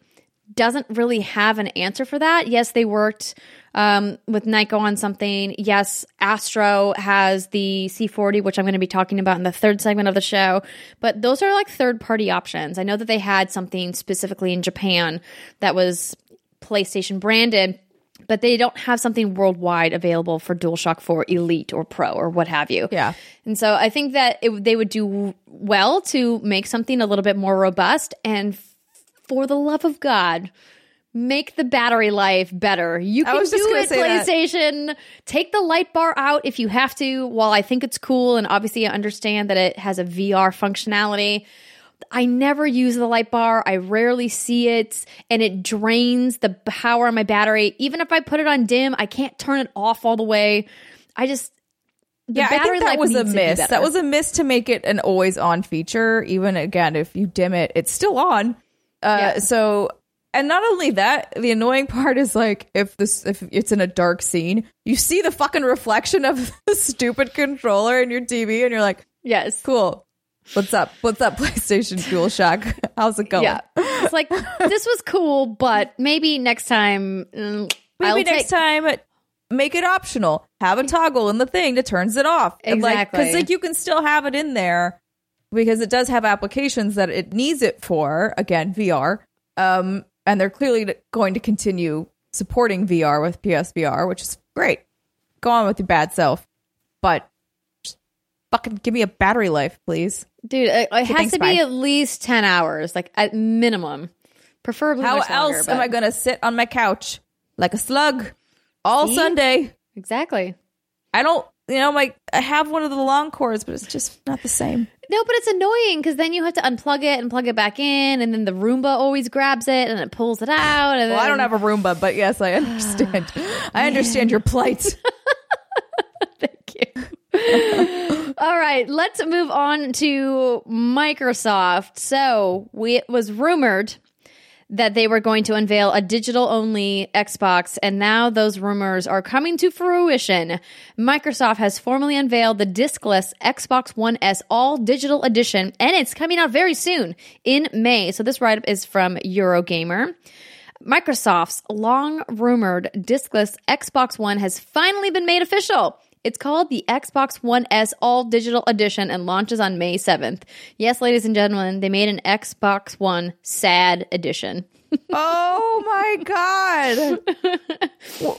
doesn't 0.54 0.86
really 0.90 1.20
have 1.22 1.60
an 1.60 1.68
answer 1.68 2.06
for 2.06 2.20
that. 2.20 2.48
Yes, 2.48 2.72
they 2.72 2.86
worked 2.86 3.36
um, 3.74 4.18
with 4.28 4.46
Nyko 4.46 4.80
on 4.80 4.98
something. 4.98 5.56
Yes, 5.58 6.06
Astro 6.20 6.94
has 6.98 7.48
the 7.48 7.88
C40, 7.90 8.44
which 8.44 8.60
I'm 8.60 8.66
going 8.66 8.74
to 8.74 8.80
be 8.80 8.88
talking 8.88 9.20
about 9.20 9.38
in 9.38 9.44
the 9.44 9.52
third 9.52 9.82
segment 9.82 10.08
of 10.08 10.16
the 10.16 10.22
show. 10.22 10.62
But 11.00 11.22
those 11.22 11.42
are 11.42 11.54
like 11.54 11.70
third 11.70 12.02
party 12.02 12.32
options. 12.32 12.78
I 12.78 12.84
know 12.84 12.98
that 12.98 13.06
they 13.06 13.20
had 13.20 13.52
something 13.52 13.94
specifically 13.94 14.54
in 14.54 14.62
Japan 14.62 15.22
that 15.60 15.76
was 15.76 16.16
PlayStation 16.62 17.20
branded, 17.20 17.80
but 18.28 18.42
they 18.42 18.58
don't 18.58 18.78
have 18.78 19.00
something 19.00 19.34
worldwide 19.34 19.94
available 19.94 20.40
for 20.40 20.56
DualShock 20.56 21.00
4 21.00 21.26
Elite 21.28 21.74
or 21.74 21.84
Pro 21.84 22.12
or 22.12 22.30
what 22.30 22.48
have 22.48 22.70
you. 22.70 22.88
Yeah. 22.92 23.14
And 23.46 23.58
so 23.58 23.74
I 23.74 23.90
think 23.90 24.14
that 24.14 24.38
it, 24.42 24.64
they 24.64 24.76
would 24.76 24.90
do 24.90 25.34
well 25.48 26.02
to 26.02 26.40
make 26.40 26.68
something 26.68 27.02
a 27.02 27.06
little 27.06 27.24
bit 27.24 27.36
more 27.36 27.58
robust 27.58 28.14
and 28.24 28.58
for 29.32 29.48
the 29.48 29.56
love 29.56 29.86
of 29.86 30.02
God, 30.02 30.52
make 31.13 31.56
the 31.56 31.63
battery 31.63 32.12
life 32.12 32.50
better. 32.52 33.00
You 33.00 33.24
can 33.24 33.34
do 33.38 33.76
it, 33.78 33.88
say 33.88 34.02
that. 34.02 34.28
PlayStation. 34.28 34.94
Take 35.26 35.54
the 35.54 35.62
light 35.62 35.94
bar 35.94 36.13
out 36.17 36.41
if 36.44 36.60
you 36.60 36.67
have 36.67 36.94
to. 36.96 37.28
While 37.28 37.54
I 37.54 37.62
think 37.62 37.86
it's 37.86 37.98
cool 37.98 38.36
and 38.36 38.46
obviously 38.46 38.86
I 38.86 38.91
understand 38.91 39.50
that 39.50 39.56
it 39.56 39.80
has 39.80 40.00
a 40.00 40.04
VR 40.04 40.52
functionality. 40.52 41.46
I 42.12 42.26
never 42.26 42.67
use 42.67 42.98
the 42.98 43.08
light 43.08 43.32
bar. 43.32 43.63
I 43.65 43.78
rarely 43.78 44.28
see 44.28 44.67
it, 44.67 45.06
and 45.30 45.41
it 45.41 45.63
drains 45.63 46.39
the 46.39 46.50
power 46.65 47.08
on 47.08 47.15
my 47.15 47.24
battery. 47.24 47.74
Even 47.78 48.02
if 48.02 48.12
I 48.12 48.20
put 48.20 48.41
it 48.41 48.48
on 48.48 48.65
dim, 48.65 48.96
I 48.98 49.06
can't 49.06 49.39
turn 49.39 49.62
it 49.62 49.72
off 49.78 50.04
all 50.04 50.17
the 50.17 50.24
way. 50.24 50.67
I 51.15 51.26
just 51.26 51.54
the 52.28 52.41
yeah, 52.41 52.48
I 52.48 52.50
battery 52.50 52.80
think 52.80 52.84
that 52.84 52.89
life 52.89 53.00
was 53.00 53.15
a 53.15 53.24
miss. 53.24 53.65
That 53.65 53.82
was 53.82 53.96
a 53.96 54.04
miss 54.04 54.34
to 54.34 54.44
make 54.44 54.67
it 54.67 54.84
an 54.84 55.00
always 55.00 55.38
on 55.38 55.63
feature. 55.63 56.22
Even 56.24 56.58
again, 56.58 56.98
if 56.98 57.15
you 57.15 57.28
dim 57.28 57.54
it, 57.54 57.72
it's 57.76 57.94
still 57.94 58.17
on. 58.17 58.58
Uh, 59.04 59.18
Yeah. 59.20 59.40
So, 59.40 59.90
and 60.34 60.48
not 60.48 60.64
only 60.64 60.92
that, 60.92 61.34
the 61.36 61.52
annoying 61.52 61.88
part 61.88 62.18
is 62.18 62.36
like 62.36 62.70
if 62.74 62.96
this 62.98 63.26
if 63.26 63.44
it's 63.52 63.72
in 63.72 63.82
a 63.82 63.88
dark 63.88 64.22
scene, 64.22 64.64
you 64.86 64.96
see 64.96 65.22
the 65.22 65.32
fucking 65.32 65.64
reflection 65.64 66.24
of 66.26 66.52
the 66.68 66.76
stupid 66.76 67.34
controller 67.34 68.02
in 68.02 68.10
your 68.12 68.22
TV, 68.22 68.64
and 68.64 68.72
you're 68.72 68.82
like, 68.82 69.06
yes. 69.24 69.62
cool. 69.62 70.06
What's 70.54 70.74
up? 70.74 70.92
What's 71.02 71.22
up, 71.22 71.38
PlayStation 71.38 71.98
DualShock? 72.00 72.92
How's 72.98 73.20
it 73.20 73.30
going? 73.30 73.44
Yeah. 73.44 73.60
It's 73.78 74.14
like 74.14 74.30
this 74.60 74.86
was 74.86 75.02
cool, 75.06 75.46
but 75.48 75.94
maybe 76.00 76.40
next 76.40 76.66
time 76.66 77.26
mm, 77.36 77.72
Maybe 78.00 78.10
I'll 78.10 78.16
next 78.24 78.50
take- 78.50 78.50
time, 78.50 78.98
make 79.52 79.76
it 79.76 79.84
optional. 79.84 80.46
Have 80.62 80.80
a 80.80 80.84
toggle 80.84 81.30
in 81.30 81.38
the 81.40 81.46
thing 81.46 81.76
that 81.76 81.86
turns 81.86 82.16
it 82.18 82.26
off. 82.26 82.58
Exactly. 82.64 82.80
Because 82.80 83.26
Exactly. 83.28 83.34
like, 83.42 83.50
you 83.50 83.60
can 83.60 83.74
still 83.74 84.02
have 84.02 84.26
it 84.26 84.34
in 84.34 84.54
there 84.54 85.01
because 85.52 85.82
it 85.82 85.90
does 85.90 86.08
have 86.08 86.26
applications 86.26 86.96
that 86.96 87.10
it 87.10 87.34
needs 87.34 87.62
it 87.62 87.84
for. 87.84 88.34
Again, 88.38 88.74
VR. 88.74 89.20
Um, 89.58 90.06
and 90.26 90.40
they're 90.40 90.50
clearly 90.50 90.96
going 91.12 91.34
to 91.34 91.40
continue 91.40 92.08
supporting 92.34 92.88
VR 92.88 93.22
with 93.22 93.42
PSVR, 93.42 94.08
which 94.08 94.22
is 94.22 94.38
great. 94.56 94.82
Go 95.42 95.50
on 95.50 95.68
with 95.68 95.80
your 95.80 95.88
bad 95.88 96.14
self, 96.14 96.48
but 97.02 97.30
just 97.84 97.98
fucking 98.52 98.76
give 98.76 98.94
me 98.94 99.02
a 99.02 99.08
battery 99.08 99.50
life, 99.50 99.80
please. 99.86 100.26
Dude, 100.46 100.70
it, 100.70 100.90
it 100.92 101.06
has 101.06 101.08
thanks, 101.08 101.34
to 101.34 101.40
bye. 101.40 101.54
be 101.54 101.60
at 101.60 101.72
least 101.72 102.22
10 102.24 102.44
hours, 102.44 102.96
like 102.96 103.12
at 103.16 103.34
minimum. 103.34 104.10
Preferably 104.64 105.04
How 105.04 105.18
longer, 105.18 105.34
else 105.34 105.68
am 105.68 105.80
I 105.80 105.88
going 105.88 106.04
to 106.04 106.12
sit 106.12 106.38
on 106.44 106.56
my 106.56 106.68
couch 106.68 107.20
like 107.58 107.74
a 107.74 107.78
slug 107.78 108.32
all 108.86 109.08
See? 109.08 109.16
Sunday? 109.16 109.74
Exactly. 109.96 110.54
I 111.14 111.24
don't, 111.24 111.46
you 111.68 111.80
know, 111.80 111.92
my 111.92 112.14
I 112.32 112.42
have 112.42 112.70
one 112.70 112.84
of 112.84 112.92
the 112.92 112.96
long 112.96 113.32
cords, 113.32 113.64
but 113.64 113.74
it's 113.74 113.88
just 113.88 114.22
not 114.28 114.42
the 114.44 114.48
same. 114.48 114.88
No, 115.12 115.21
but 115.26 115.36
it's 115.36 115.47
annoying 115.47 116.00
because 116.00 116.15
then 116.15 116.32
you 116.32 116.45
have 116.45 116.54
to 116.54 116.62
unplug 116.62 117.04
it 117.04 117.19
and 117.19 117.30
plug 117.30 117.45
it 117.45 117.54
back 117.56 117.80
in, 117.80 118.21
and 118.21 118.34
then 118.34 118.45
the 118.45 118.54
Roomba 118.54 118.86
always 118.86 119.28
grabs 119.28 119.67
it 119.67 119.89
and 119.89 120.00
it 120.00 120.10
pulls 120.10 120.41
it 120.41 120.47
out. 120.47 120.97
And 120.97 121.12
Well, 121.12 121.19
I 121.19 121.28
don't 121.28 121.39
have 121.39 121.52
a 121.52 121.60
Roomba, 121.60 122.00
but 122.00 122.15
yes, 122.15 122.39
I 122.39 122.54
understand. 122.54 123.30
I 123.74 123.88
understand 123.88 124.32
your 124.32 124.39
plight. 124.39 124.97
Thank 126.39 126.76
you. 127.34 128.34
All 128.38 128.58
right, 128.58 128.88
let's 128.88 129.24
move 129.26 129.52
on 129.52 129.91
to 129.93 130.63
Microsoft. 130.65 132.00
So, 132.00 132.69
we, 132.71 132.95
it 132.95 133.10
was 133.10 133.34
rumored 133.34 133.95
that 134.71 134.93
they 134.93 135.07
were 135.07 135.19
going 135.19 135.43
to 135.43 135.53
unveil 135.53 135.91
a 135.91 136.01
digital 136.01 136.47
only 136.47 137.10
Xbox, 137.13 137.77
and 137.84 137.99
now 137.99 138.29
those 138.29 138.57
rumors 138.57 139.05
are 139.05 139.21
coming 139.21 139.57
to 139.57 139.69
fruition. 139.69 140.60
Microsoft 140.97 141.57
has 141.57 141.77
formally 141.77 142.15
unveiled 142.15 142.57
the 142.57 142.65
discless 142.65 143.34
Xbox 143.43 143.91
One 143.91 144.17
S 144.21 144.41
All 144.49 144.77
Digital 144.77 145.21
Edition, 145.23 145.73
and 145.79 145.91
it's 145.91 146.13
coming 146.13 146.39
out 146.39 146.49
very 146.49 146.73
soon 146.73 147.15
in 147.43 147.67
May. 147.73 148.12
So, 148.12 148.23
this 148.23 148.41
write 148.41 148.60
up 148.60 148.63
is 148.67 148.86
from 148.86 149.17
Eurogamer. 149.17 150.15
Microsoft's 150.84 151.62
long 151.69 152.23
rumored 152.29 152.89
discless 152.95 153.55
Xbox 153.67 154.17
One 154.17 154.39
has 154.39 154.57
finally 154.57 155.12
been 155.12 155.25
made 155.25 155.41
official. 155.41 155.99
It's 156.23 156.38
called 156.38 156.69
the 156.69 156.86
Xbox 156.88 157.38
One 157.38 157.65
S 157.71 157.93
All 158.01 158.23
Digital 158.25 158.63
Edition 158.67 159.10
and 159.10 159.25
launches 159.25 159.60
on 159.60 159.79
May 159.79 159.97
7th. 159.97 160.43
Yes, 160.77 161.01
ladies 161.01 161.25
and 161.25 161.34
gentlemen, 161.34 161.79
they 161.79 161.89
made 161.89 162.10
an 162.10 162.21
Xbox 162.23 162.93
One 162.93 163.34
sad 163.41 164.07
edition. 164.12 164.65
oh 165.12 165.84
my 165.86 166.17
god! 166.23 167.19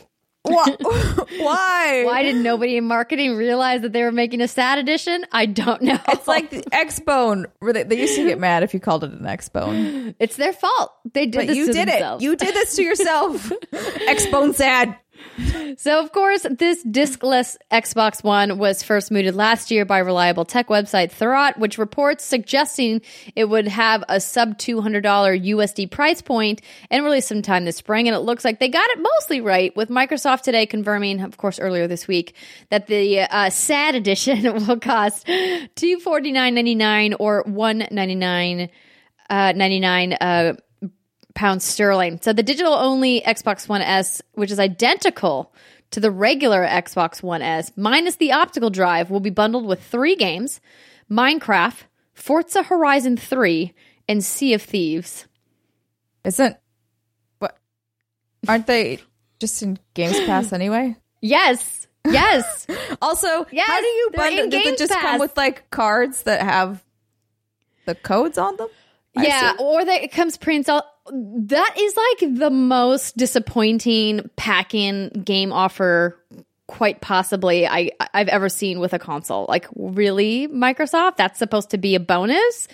Why? 0.45 2.03
Why? 2.05 2.23
Did 2.25 2.37
nobody 2.37 2.77
in 2.77 2.85
marketing 2.85 3.37
realize 3.37 3.83
that 3.83 3.93
they 3.93 4.03
were 4.03 4.11
making 4.13 4.41
a 4.41 4.49
sad 4.49 4.79
edition? 4.79 5.25
I 5.31 5.47
don't 5.47 5.81
know. 5.83 5.99
It's 6.09 6.27
like 6.27 6.51
the 6.51 6.65
X 6.73 6.99
Bone. 6.99 7.47
They, 7.61 7.85
they 7.85 8.01
used 8.01 8.17
to 8.17 8.25
get 8.27 8.41
mad 8.41 8.65
if 8.65 8.75
you 8.75 8.81
called 8.81 9.05
it 9.05 9.13
an 9.13 9.25
X 9.25 9.49
Bone. 9.49 10.17
it's 10.19 10.35
their 10.37 10.53
fault. 10.53 10.93
They 11.15 11.27
did 11.27 11.39
But 11.39 11.47
this 11.47 11.57
you 11.57 11.67
to 11.67 11.73
did 11.73 11.89
themselves. 11.89 12.23
it. 12.23 12.27
You 12.27 12.37
did 12.37 12.55
this 12.55 12.75
to 12.75 12.83
yourself. 12.83 13.53
X 13.73 14.27
Bone 14.27 14.53
sad. 14.53 14.97
So, 15.79 16.01
of 16.01 16.13
course, 16.13 16.47
this 16.51 16.85
diskless 16.85 17.57
Xbox 17.71 18.23
One 18.23 18.59
was 18.59 18.83
first 18.83 19.11
mooted 19.11 19.35
last 19.35 19.71
year 19.71 19.85
by 19.85 19.99
reliable 19.99 20.45
tech 20.45 20.69
website 20.69 21.11
Thurrott, 21.11 21.59
which 21.59 21.79
reports 21.79 22.25
suggesting 22.25 23.01
it 23.35 23.47
would 23.47 23.67
have 23.69 24.05
a 24.09 24.21
sub 24.21 24.59
$200 24.59 25.03
USD 25.03 25.91
price 25.91 26.21
point 26.21 26.61
and 26.91 27.05
release 27.05 27.27
sometime 27.27 27.65
this 27.65 27.77
spring. 27.77 28.07
And 28.09 28.15
it 28.15 28.21
looks 28.21 28.45
like 28.45 28.61
they 28.61 28.69
got 28.69 28.89
it 28.91 29.01
mostly 29.01 29.41
right, 29.41 29.75
with 29.77 29.89
Microsoft 29.89 30.43
today 30.43 30.67
confirming, 30.67 31.21
of 31.21 31.37
course, 31.37 31.59
earlier 31.59 31.87
this 31.87 32.07
week, 32.07 32.35
that 32.71 32.87
the 32.87 33.21
uh, 33.21 33.51
SAD 33.51 33.95
edition 33.95 34.67
will 34.67 34.79
cost 34.79 35.27
two 35.75 35.99
forty 36.01 36.33
nine 36.33 36.55
ninety 36.55 36.75
nine 36.75 37.15
or 37.15 37.43
one 37.47 37.87
ninety 37.91 38.15
nine 38.15 38.69
uh, 39.31 39.53
ninety 39.53 39.81
nine 39.81 40.13
uh, 40.15 40.55
pounds 41.35 41.65
sterling. 41.65 42.19
So 42.23 42.33
the 42.33 42.43
digital 42.43 42.75
only 42.75 43.21
Xbox 43.23 43.69
One 43.69 43.83
S, 43.83 44.23
which 44.33 44.51
is 44.51 44.59
identical 44.59 45.53
to 45.91 46.01
the 46.01 46.11
regular 46.11 46.67
Xbox 46.67 47.23
One 47.23 47.43
S, 47.43 47.73
minus 47.77 48.17
the 48.17 48.33
optical 48.33 48.71
drive, 48.71 49.11
will 49.11 49.21
be 49.21 49.31
bundled 49.31 49.67
with 49.67 49.83
three 49.83 50.17
games 50.17 50.61
Minecraft, 51.11 51.83
Forza 52.15 52.63
Horizon 52.63 53.17
3, 53.17 53.75
and 54.09 54.25
Sea 54.25 54.55
of 54.55 54.63
Thieves. 54.63 55.27
Isn't 56.25 56.57
what? 57.39 57.57
Aren't 58.49 58.67
they 58.67 59.01
just 59.41 59.63
in 59.63 59.79
Games 59.95 60.19
Pass 60.27 60.53
anyway? 60.53 60.97
Yes. 61.21 61.87
Yes. 62.07 62.67
Also, 63.01 63.47
Yes, 63.51 63.67
how 63.69 63.81
do 63.81 63.87
you 63.87 64.11
bundle? 64.15 64.49
Games 64.49 64.67
it 64.67 64.79
just 64.79 64.93
Pass. 64.93 65.03
come 65.03 65.19
with 65.19 65.37
like 65.37 65.69
cards 65.71 66.23
that 66.23 66.41
have 66.41 66.85
the 67.85 67.97
codes 67.97 68.39
on 68.39 68.57
them? 68.57 68.69
I 69.17 69.27
yeah, 69.27 69.55
or 69.59 69.85
that 69.85 70.03
it 70.03 70.13
comes 70.13 70.37
pre-installed. 70.37 70.85
That 71.11 71.75
is 71.77 71.97
like 71.97 72.39
the 72.39 72.51
most 72.51 73.17
disappointing 73.17 74.31
pack-in 74.37 75.09
game 75.25 75.53
offer, 75.53 76.17
quite 76.69 77.01
possibly 77.01 77.67
I 77.67 77.91
I've 78.15 78.29
ever 78.29 78.49
seen 78.49 78.79
with 78.79 78.93
a 78.93 78.99
console. 78.99 79.47
Like, 79.49 79.67
really, 79.75 80.47
Microsoft? 80.47 81.17
That's 81.17 81.39
supposed 81.39 81.71
to 81.71 81.79
be 81.79 81.97
a 81.97 82.01
bonus 82.01 82.69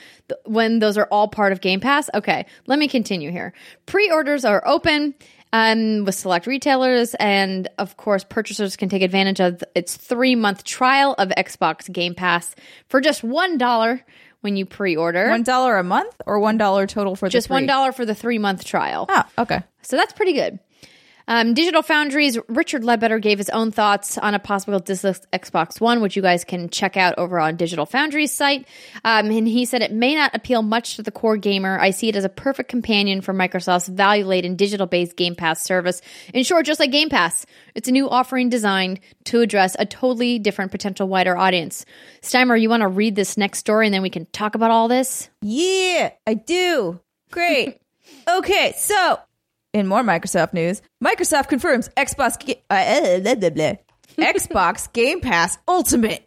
when 0.44 0.78
those 0.78 0.98
are 0.98 1.08
all 1.10 1.28
part 1.28 1.52
of 1.52 1.62
Game 1.62 1.80
Pass. 1.80 2.10
Okay, 2.12 2.44
let 2.66 2.78
me 2.78 2.86
continue 2.86 3.30
here. 3.30 3.54
Pre-orders 3.86 4.44
are 4.44 4.62
open. 4.66 5.14
Um, 5.50 6.04
with 6.04 6.14
select 6.14 6.46
retailers, 6.46 7.14
and 7.14 7.70
of 7.78 7.96
course, 7.96 8.22
purchasers 8.22 8.76
can 8.76 8.90
take 8.90 9.00
advantage 9.00 9.40
of 9.40 9.64
its 9.74 9.96
three 9.96 10.34
month 10.34 10.62
trial 10.62 11.14
of 11.16 11.30
Xbox 11.30 11.90
Game 11.90 12.14
Pass 12.14 12.54
for 12.90 13.00
just 13.00 13.24
one 13.24 13.56
dollar 13.56 14.04
when 14.40 14.56
you 14.56 14.66
pre 14.66 14.96
order. 14.96 15.28
One 15.28 15.42
dollar 15.42 15.76
a 15.78 15.84
month 15.84 16.14
or 16.26 16.38
one 16.38 16.56
dollar 16.58 16.86
total 16.86 17.16
for 17.16 17.28
the 17.28 17.32
Just 17.32 17.50
one 17.50 17.62
three? 17.62 17.66
dollar 17.66 17.92
for 17.92 18.04
the 18.04 18.14
three 18.14 18.38
month 18.38 18.64
trial. 18.64 19.06
Oh, 19.08 19.22
okay. 19.38 19.62
So 19.82 19.96
that's 19.96 20.12
pretty 20.12 20.32
good. 20.34 20.58
Um, 21.28 21.52
Digital 21.52 21.82
Foundry's, 21.82 22.38
Richard 22.48 22.82
Leadbetter 22.82 23.20
gave 23.20 23.36
his 23.36 23.50
own 23.50 23.70
thoughts 23.70 24.16
on 24.16 24.34
a 24.34 24.38
possible 24.38 24.80
diskless 24.80 25.20
Xbox 25.30 25.78
One, 25.78 26.00
which 26.00 26.16
you 26.16 26.22
guys 26.22 26.42
can 26.42 26.70
check 26.70 26.96
out 26.96 27.18
over 27.18 27.38
on 27.38 27.56
Digital 27.56 27.84
Foundry's 27.84 28.32
site. 28.32 28.66
Um, 29.04 29.30
and 29.30 29.46
he 29.46 29.66
said 29.66 29.82
it 29.82 29.92
may 29.92 30.14
not 30.14 30.34
appeal 30.34 30.62
much 30.62 30.96
to 30.96 31.02
the 31.02 31.10
core 31.10 31.36
gamer. 31.36 31.78
I 31.78 31.90
see 31.90 32.08
it 32.08 32.16
as 32.16 32.24
a 32.24 32.30
perfect 32.30 32.70
companion 32.70 33.20
for 33.20 33.34
Microsoft's 33.34 33.88
value 33.88 34.24
laden 34.24 34.56
digital 34.56 34.86
based 34.86 35.16
Game 35.16 35.34
Pass 35.34 35.62
service. 35.62 36.00
In 36.32 36.44
short, 36.44 36.64
just 36.64 36.80
like 36.80 36.90
Game 36.90 37.10
Pass, 37.10 37.44
it's 37.74 37.88
a 37.88 37.92
new 37.92 38.08
offering 38.08 38.48
designed 38.48 39.00
to 39.24 39.42
address 39.42 39.76
a 39.78 39.84
totally 39.84 40.38
different 40.38 40.70
potential 40.70 41.08
wider 41.08 41.36
audience. 41.36 41.84
Steimer, 42.22 42.58
you 42.58 42.70
want 42.70 42.80
to 42.80 42.88
read 42.88 43.14
this 43.14 43.36
next 43.36 43.58
story 43.58 43.86
and 43.86 43.92
then 43.92 44.02
we 44.02 44.10
can 44.10 44.26
talk 44.32 44.54
about 44.54 44.70
all 44.70 44.88
this? 44.88 45.28
Yeah, 45.42 46.10
I 46.26 46.32
do. 46.32 47.00
Great. 47.30 47.78
okay, 48.28 48.72
so 48.78 49.18
in 49.72 49.86
more 49.86 50.02
Microsoft 50.02 50.52
news, 50.54 50.82
Microsoft 51.02 51.48
confirms 51.48 51.88
Xbox 51.90 52.38
Ga- 52.44 52.62
uh, 52.70 53.20
blah, 53.20 53.34
blah, 53.34 53.50
blah. 53.50 53.74
Xbox 54.32 54.92
Game 54.92 55.20
Pass 55.20 55.58
Ultimate 55.68 56.24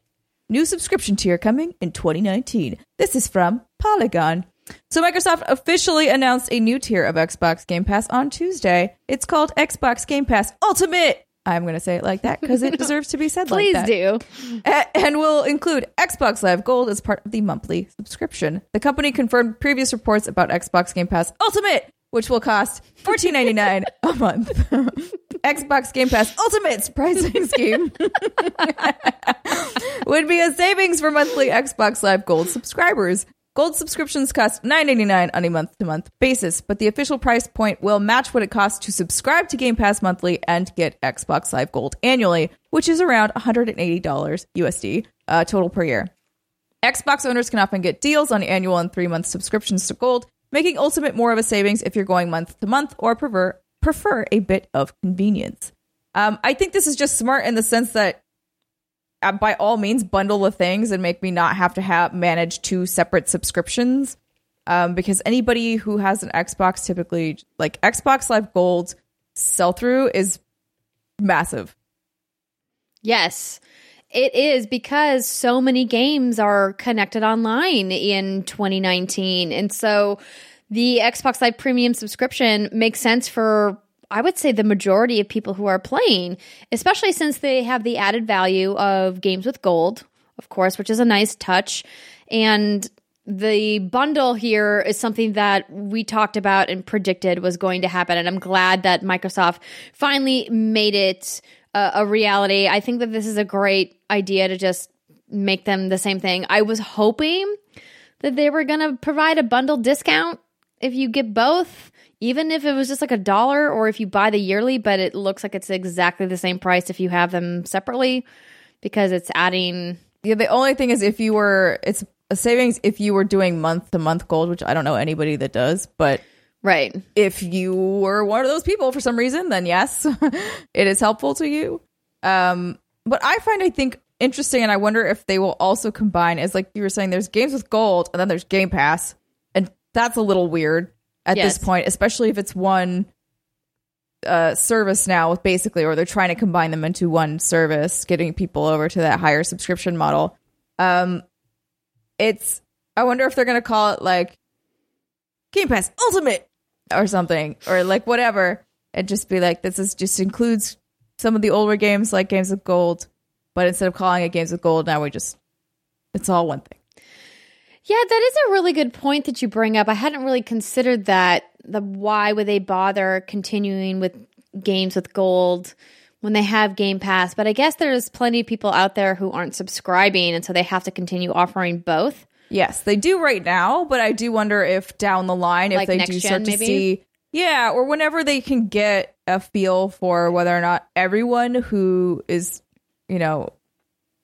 new 0.49 0.65
subscription 0.65 1.15
tier 1.15 1.37
coming 1.37 1.73
in 1.81 1.91
2019. 1.93 2.77
This 2.97 3.15
is 3.15 3.27
from 3.27 3.61
Polygon. 3.79 4.45
So 4.89 5.01
Microsoft 5.01 5.43
officially 5.47 6.09
announced 6.09 6.49
a 6.51 6.59
new 6.59 6.77
tier 6.77 7.05
of 7.05 7.15
Xbox 7.15 7.65
Game 7.65 7.83
Pass 7.85 8.07
on 8.09 8.29
Tuesday. 8.29 8.95
It's 9.07 9.25
called 9.25 9.53
Xbox 9.55 10.05
Game 10.05 10.25
Pass 10.25 10.51
Ultimate. 10.61 11.25
I'm 11.45 11.63
going 11.63 11.73
to 11.73 11.79
say 11.79 11.95
it 11.95 12.03
like 12.03 12.21
that 12.21 12.39
because 12.41 12.61
it 12.61 12.77
deserves 12.77 13.07
to 13.09 13.17
be 13.17 13.27
said 13.29 13.47
Please 13.47 13.73
like 13.73 13.87
that. 13.87 14.21
do. 14.21 14.61
A- 14.65 14.97
and 14.97 15.17
will 15.17 15.43
include 15.43 15.87
Xbox 15.97 16.43
Live 16.43 16.63
Gold 16.63 16.89
as 16.89 17.01
part 17.01 17.21
of 17.25 17.31
the 17.31 17.41
monthly 17.41 17.87
subscription. 17.97 18.61
The 18.73 18.79
company 18.79 19.11
confirmed 19.11 19.59
previous 19.59 19.91
reports 19.93 20.27
about 20.27 20.49
Xbox 20.49 20.93
Game 20.93 21.07
Pass 21.07 21.33
Ultimate, 21.41 21.91
which 22.11 22.29
will 22.29 22.39
cost 22.39 22.83
$14.99 23.03 23.83
a 24.03 24.13
month. 24.13 24.49
Xbox 25.43 25.91
Game 25.91 26.09
Pass 26.09 26.37
Ultimate 26.37 26.91
pricing 26.95 27.47
scheme 27.47 27.91
would 30.05 30.27
be 30.27 30.39
a 30.39 30.51
savings 30.51 31.01
for 31.01 31.09
monthly 31.09 31.47
Xbox 31.47 32.03
Live 32.03 32.25
Gold 32.25 32.49
subscribers. 32.49 33.25
Gold 33.53 33.75
subscriptions 33.75 34.31
cost 34.31 34.63
$9.99 34.63 35.31
on 35.33 35.43
a 35.43 35.49
month 35.49 35.77
to 35.79 35.85
month 35.85 36.09
basis, 36.21 36.61
but 36.61 36.79
the 36.79 36.87
official 36.87 37.17
price 37.17 37.47
point 37.47 37.81
will 37.81 37.99
match 37.99 38.33
what 38.33 38.43
it 38.43 38.51
costs 38.51 38.85
to 38.85 38.93
subscribe 38.93 39.49
to 39.49 39.57
Game 39.57 39.75
Pass 39.75 40.01
monthly 40.01 40.39
and 40.47 40.71
get 40.77 41.01
Xbox 41.01 41.51
Live 41.51 41.71
Gold 41.71 41.95
annually, 42.01 42.49
which 42.69 42.87
is 42.87 43.01
around 43.01 43.33
$180 43.35 44.45
USD 44.57 45.05
uh, 45.27 45.43
total 45.43 45.69
per 45.69 45.83
year. 45.83 46.07
Xbox 46.83 47.29
owners 47.29 47.49
can 47.49 47.59
often 47.59 47.81
get 47.81 47.99
deals 47.99 48.31
on 48.31 48.41
annual 48.41 48.77
and 48.77 48.91
three 48.91 49.07
month 49.07 49.25
subscriptions 49.25 49.85
to 49.87 49.95
Gold, 49.95 50.27
making 50.51 50.77
Ultimate 50.77 51.15
more 51.15 51.31
of 51.31 51.37
a 51.37 51.43
savings 51.43 51.81
if 51.81 51.95
you're 51.95 52.05
going 52.05 52.29
month 52.29 52.59
to 52.59 52.67
month 52.67 52.95
or 52.97 53.15
prefer, 53.15 53.59
prefer 53.81 54.25
a 54.31 54.39
bit 54.39 54.69
of 54.73 54.99
convenience. 55.01 55.71
Um, 56.13 56.39
I 56.43 56.53
think 56.53 56.73
this 56.73 56.87
is 56.87 56.95
just 56.95 57.17
smart 57.17 57.45
in 57.45 57.55
the 57.55 57.63
sense 57.63 57.93
that 57.93 58.23
uh, 59.21 59.31
by 59.31 59.53
all 59.53 59.77
means 59.77 60.03
bundle 60.03 60.39
the 60.39 60.51
things 60.51 60.91
and 60.91 61.01
make 61.01 61.21
me 61.21 61.31
not 61.31 61.55
have 61.55 61.75
to 61.75 61.81
have 61.81 62.13
manage 62.13 62.61
two 62.61 62.85
separate 62.85 63.29
subscriptions 63.29 64.17
um, 64.67 64.93
because 64.93 65.21
anybody 65.25 65.75
who 65.75 65.97
has 65.97 66.23
an 66.23 66.31
xbox 66.33 66.85
typically 66.85 67.37
like 67.59 67.79
xbox 67.81 68.29
live 68.29 68.51
gold 68.51 68.95
sell 69.35 69.73
through 69.73 70.09
is 70.13 70.39
massive 71.19 71.75
Yes. 73.01 73.59
It 74.13 74.35
is 74.35 74.67
because 74.67 75.25
so 75.25 75.61
many 75.61 75.85
games 75.85 76.37
are 76.37 76.73
connected 76.73 77.23
online 77.23 77.91
in 77.91 78.43
2019. 78.43 79.51
And 79.53 79.71
so 79.71 80.19
the 80.69 80.99
Xbox 81.01 81.41
Live 81.41 81.57
Premium 81.57 81.93
subscription 81.93 82.69
makes 82.73 82.99
sense 82.99 83.29
for, 83.29 83.77
I 84.09 84.21
would 84.21 84.37
say, 84.37 84.51
the 84.51 84.65
majority 84.65 85.21
of 85.21 85.29
people 85.29 85.53
who 85.53 85.65
are 85.65 85.79
playing, 85.79 86.37
especially 86.71 87.13
since 87.13 87.37
they 87.37 87.63
have 87.63 87.83
the 87.83 87.97
added 87.97 88.27
value 88.27 88.73
of 88.75 89.21
games 89.21 89.45
with 89.45 89.61
gold, 89.61 90.03
of 90.37 90.49
course, 90.49 90.77
which 90.77 90.89
is 90.89 90.99
a 90.99 91.05
nice 91.05 91.35
touch. 91.35 91.83
And 92.29 92.89
the 93.25 93.79
bundle 93.79 94.33
here 94.33 94.81
is 94.81 94.97
something 94.97 95.33
that 95.33 95.71
we 95.71 96.03
talked 96.03 96.35
about 96.35 96.69
and 96.69 96.85
predicted 96.85 97.39
was 97.39 97.55
going 97.55 97.83
to 97.83 97.87
happen. 97.87 98.17
And 98.17 98.27
I'm 98.27 98.39
glad 98.39 98.83
that 98.83 99.03
Microsoft 99.03 99.59
finally 99.93 100.49
made 100.49 100.95
it 100.95 101.41
a, 101.73 101.91
a 101.95 102.05
reality. 102.05 102.67
I 102.67 102.79
think 102.79 102.99
that 102.99 103.11
this 103.11 103.25
is 103.25 103.37
a 103.37 103.45
great 103.45 103.99
idea 104.09 104.47
to 104.47 104.57
just 104.57 104.91
make 105.29 105.65
them 105.65 105.89
the 105.89 105.97
same 105.97 106.19
thing. 106.19 106.45
I 106.49 106.61
was 106.61 106.79
hoping 106.79 107.55
that 108.19 108.35
they 108.35 108.49
were 108.49 108.63
going 108.63 108.79
to 108.79 108.97
provide 108.97 109.37
a 109.37 109.43
bundle 109.43 109.77
discount 109.77 110.39
if 110.79 110.93
you 110.93 111.09
get 111.09 111.33
both, 111.33 111.91
even 112.19 112.51
if 112.51 112.65
it 112.65 112.73
was 112.73 112.87
just 112.87 113.01
like 113.01 113.11
a 113.11 113.17
dollar 113.17 113.69
or 113.69 113.87
if 113.87 113.99
you 113.99 114.07
buy 114.07 114.29
the 114.29 114.39
yearly, 114.39 114.77
but 114.77 114.99
it 114.99 115.15
looks 115.15 115.43
like 115.43 115.55
it's 115.55 115.69
exactly 115.69 116.25
the 116.25 116.37
same 116.37 116.59
price 116.59 116.89
if 116.89 116.99
you 116.99 117.09
have 117.09 117.31
them 117.31 117.65
separately 117.65 118.25
because 118.81 119.11
it's 119.11 119.31
adding. 119.35 119.97
yeah 120.23 120.35
the 120.35 120.47
only 120.47 120.73
thing 120.73 120.89
is 120.89 121.01
if 121.01 121.19
you 121.19 121.33
were 121.33 121.79
it's 121.83 122.03
a 122.29 122.35
savings 122.35 122.79
if 122.83 122.99
you 122.99 123.13
were 123.13 123.23
doing 123.23 123.61
month 123.61 123.91
to 123.91 123.99
month 123.99 124.27
gold 124.27 124.49
which 124.49 124.63
i 124.63 124.73
don't 124.73 124.85
know 124.85 124.95
anybody 124.95 125.35
that 125.35 125.53
does 125.53 125.85
but 125.97 126.21
Right. 126.63 126.95
if 127.15 127.41
you 127.41 127.73
were 127.73 128.23
one 128.23 128.41
of 128.41 128.47
those 128.47 128.63
people 128.63 128.91
for 128.91 128.99
some 128.99 129.17
reason, 129.17 129.49
then 129.49 129.65
yes, 129.65 130.05
it 130.73 130.87
is 130.87 130.99
helpful 130.99 131.33
to 131.35 131.47
you. 131.47 131.81
Um, 132.23 132.77
but 133.05 133.19
I 133.23 133.37
find 133.39 133.63
I 133.63 133.69
think 133.71 133.99
interesting, 134.19 134.61
and 134.61 134.71
I 134.71 134.77
wonder 134.77 135.03
if 135.05 135.25
they 135.25 135.39
will 135.39 135.55
also 135.59 135.89
combine, 135.91 136.37
as 136.37 136.53
like 136.53 136.69
you 136.75 136.83
were 136.83 136.89
saying, 136.89 137.09
there's 137.09 137.29
games 137.29 137.53
with 137.53 137.69
gold, 137.69 138.09
and 138.13 138.19
then 138.19 138.27
there's 138.27 138.43
Game 138.43 138.69
Pass, 138.69 139.15
and 139.55 139.71
that's 139.93 140.17
a 140.17 140.21
little 140.21 140.47
weird 140.47 140.93
at 141.25 141.37
Yes. 141.37 141.55
this 141.55 141.63
point, 141.65 141.87
especially 141.87 142.29
if 142.29 142.37
it's 142.37 142.53
one 142.55 143.07
uh, 144.27 144.53
service 144.53 145.07
now, 145.07 145.31
with 145.31 145.41
basically, 145.41 145.83
or 145.83 145.95
they're 145.95 146.05
trying 146.05 146.29
to 146.29 146.35
combine 146.35 146.69
them 146.69 146.83
into 146.85 147.09
one 147.09 147.39
service, 147.39 148.05
getting 148.05 148.35
people 148.35 148.65
over 148.65 148.87
to 148.87 148.99
that 148.99 149.19
higher 149.19 149.43
subscription 149.43 149.97
model. 149.97 150.37
Um, 150.77 151.23
it's 152.19 152.61
I 152.95 153.03
wonder 153.05 153.25
if 153.25 153.33
they're 153.33 153.45
gonna 153.45 153.63
call 153.63 153.93
it 153.93 154.01
like 154.03 154.37
Game 155.53 155.67
Pass 155.69 155.91
Ultimate 156.05 156.47
or 156.93 157.07
something, 157.07 157.55
or 157.67 157.83
like 157.83 158.07
whatever, 158.07 158.65
and 158.93 159.07
just 159.07 159.29
be 159.29 159.39
like, 159.39 159.61
this 159.61 159.79
is 159.79 159.95
just 159.95 160.19
includes 160.19 160.77
some 161.17 161.35
of 161.35 161.41
the 161.41 161.51
older 161.51 161.75
games 161.75 162.11
like 162.11 162.29
Games 162.29 162.49
with 162.49 162.63
Gold, 162.63 163.07
but 163.53 163.67
instead 163.67 163.87
of 163.87 163.93
calling 163.93 164.23
it 164.23 164.29
Games 164.29 164.51
with 164.51 164.61
Gold, 164.61 164.87
now 164.87 165.01
we 165.01 165.09
just 165.09 165.37
it's 166.13 166.29
all 166.29 166.47
one 166.47 166.61
thing. 166.61 166.79
Yeah, 167.83 168.03
that 168.07 168.29
is 168.31 168.35
a 168.35 168.51
really 168.51 168.73
good 168.73 168.93
point 168.93 169.25
that 169.25 169.41
you 169.41 169.47
bring 169.47 169.75
up. 169.75 169.87
I 169.87 169.93
hadn't 169.93 170.23
really 170.23 170.43
considered 170.43 171.05
that. 171.05 171.43
The 171.63 171.81
why 171.81 172.33
would 172.33 172.47
they 172.47 172.59
bother 172.59 173.23
continuing 173.27 173.99
with 173.99 174.15
games 174.59 174.95
with 174.95 175.13
gold 175.13 175.73
when 176.21 176.33
they 176.33 176.43
have 176.43 176.75
Game 176.75 176.99
Pass? 176.99 177.33
But 177.33 177.47
I 177.47 177.53
guess 177.53 177.75
there's 177.75 178.09
plenty 178.09 178.41
of 178.41 178.47
people 178.47 178.71
out 178.71 178.95
there 178.95 179.15
who 179.15 179.31
aren't 179.31 179.55
subscribing, 179.55 180.33
and 180.33 180.45
so 180.45 180.53
they 180.53 180.63
have 180.63 180.83
to 180.83 180.91
continue 180.91 181.31
offering 181.31 181.79
both. 181.79 182.27
Yes, 182.51 182.81
they 182.81 182.97
do 182.97 183.21
right 183.21 183.43
now, 183.43 183.85
but 183.85 184.01
I 184.01 184.11
do 184.11 184.31
wonder 184.31 184.61
if 184.61 184.97
down 184.97 185.25
the 185.25 185.35
line, 185.35 185.71
if 185.71 185.87
they 185.87 185.99
do 185.99 186.19
gen, 186.19 186.19
start 186.19 186.43
to 186.43 186.51
maybe? 186.51 186.65
see, 186.65 187.05
yeah, 187.31 187.71
or 187.73 187.85
whenever 187.85 188.25
they 188.25 188.41
can 188.41 188.67
get 188.67 189.15
a 189.25 189.39
feel 189.39 189.87
for 189.87 190.29
whether 190.31 190.55
or 190.55 190.59
not 190.59 190.85
everyone 190.93 191.55
who 191.55 192.21
is, 192.27 192.61
you 193.07 193.19
know, 193.19 193.53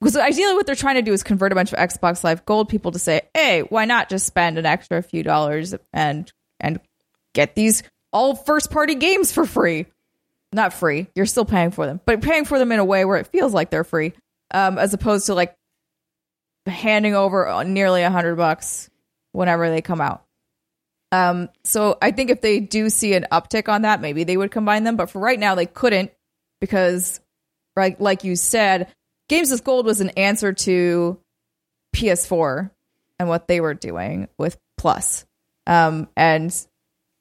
because 0.02 0.18
ideally 0.18 0.56
what 0.56 0.66
they're 0.66 0.76
trying 0.76 0.96
to 0.96 1.02
do 1.02 1.14
is 1.14 1.24
convert 1.24 1.54
a 1.54 1.56
bunch 1.56 1.72
of 1.72 1.80
Xbox 1.80 2.24
Live 2.24 2.46
Gold 2.46 2.68
people 2.68 2.92
to 2.92 3.00
say, 3.00 3.22
hey, 3.34 3.62
why 3.62 3.86
not 3.86 4.10
just 4.10 4.28
spend 4.28 4.58
an 4.58 4.66
extra 4.66 5.02
few 5.02 5.24
dollars 5.24 5.74
and 5.94 6.32
and 6.60 6.82
get 7.34 7.56
these 7.56 7.82
all 8.12 8.36
first 8.36 8.72
party 8.72 8.96
games 8.96 9.32
for 9.32 9.46
free? 9.46 9.86
Not 10.52 10.74
free, 10.74 11.08
you're 11.16 11.26
still 11.26 11.46
paying 11.46 11.72
for 11.72 11.86
them, 11.86 12.02
but 12.06 12.22
paying 12.22 12.44
for 12.44 12.60
them 12.60 12.74
in 12.74 12.80
a 12.80 12.86
way 12.86 13.06
where 13.06 13.18
it 13.18 13.28
feels 13.28 13.54
like 13.54 13.70
they're 13.70 13.86
free, 13.86 14.14
um, 14.54 14.78
as 14.78 14.94
opposed 14.94 15.28
to 15.28 15.34
like 15.34 15.56
handing 16.68 17.16
over 17.16 17.64
nearly 17.64 18.04
a 18.04 18.12
hundred 18.12 18.36
bucks 18.36 18.90
whenever 19.32 19.70
they 19.70 19.82
come 19.82 20.02
out. 20.02 20.24
Um, 21.12 21.50
so 21.64 21.98
I 22.02 22.12
think 22.12 22.30
if 22.30 22.42
they 22.42 22.60
do 22.60 22.90
see 22.90 23.14
an 23.14 23.28
uptick 23.32 23.70
on 23.70 23.84
that, 23.84 24.02
maybe 24.02 24.24
they 24.24 24.38
would 24.38 24.52
combine 24.52 24.84
them. 24.84 24.98
But 24.98 25.10
for 25.10 25.20
right 25.20 25.40
now, 25.40 25.56
they 25.56 25.66
couldn't 25.66 26.12
because, 26.60 27.22
right, 27.76 28.00
like 28.00 28.24
you 28.24 28.36
said, 28.36 28.94
Games 29.30 29.52
with 29.52 29.64
Gold 29.64 29.86
was 29.86 30.02
an 30.02 30.10
answer 30.12 30.54
to 30.54 31.20
PS4 31.96 32.72
and 33.20 33.30
what 33.30 33.48
they 33.48 33.62
were 33.62 33.74
doing 33.74 34.28
with 34.38 34.58
Plus. 34.78 35.26
Um, 35.66 36.08
and 36.16 36.54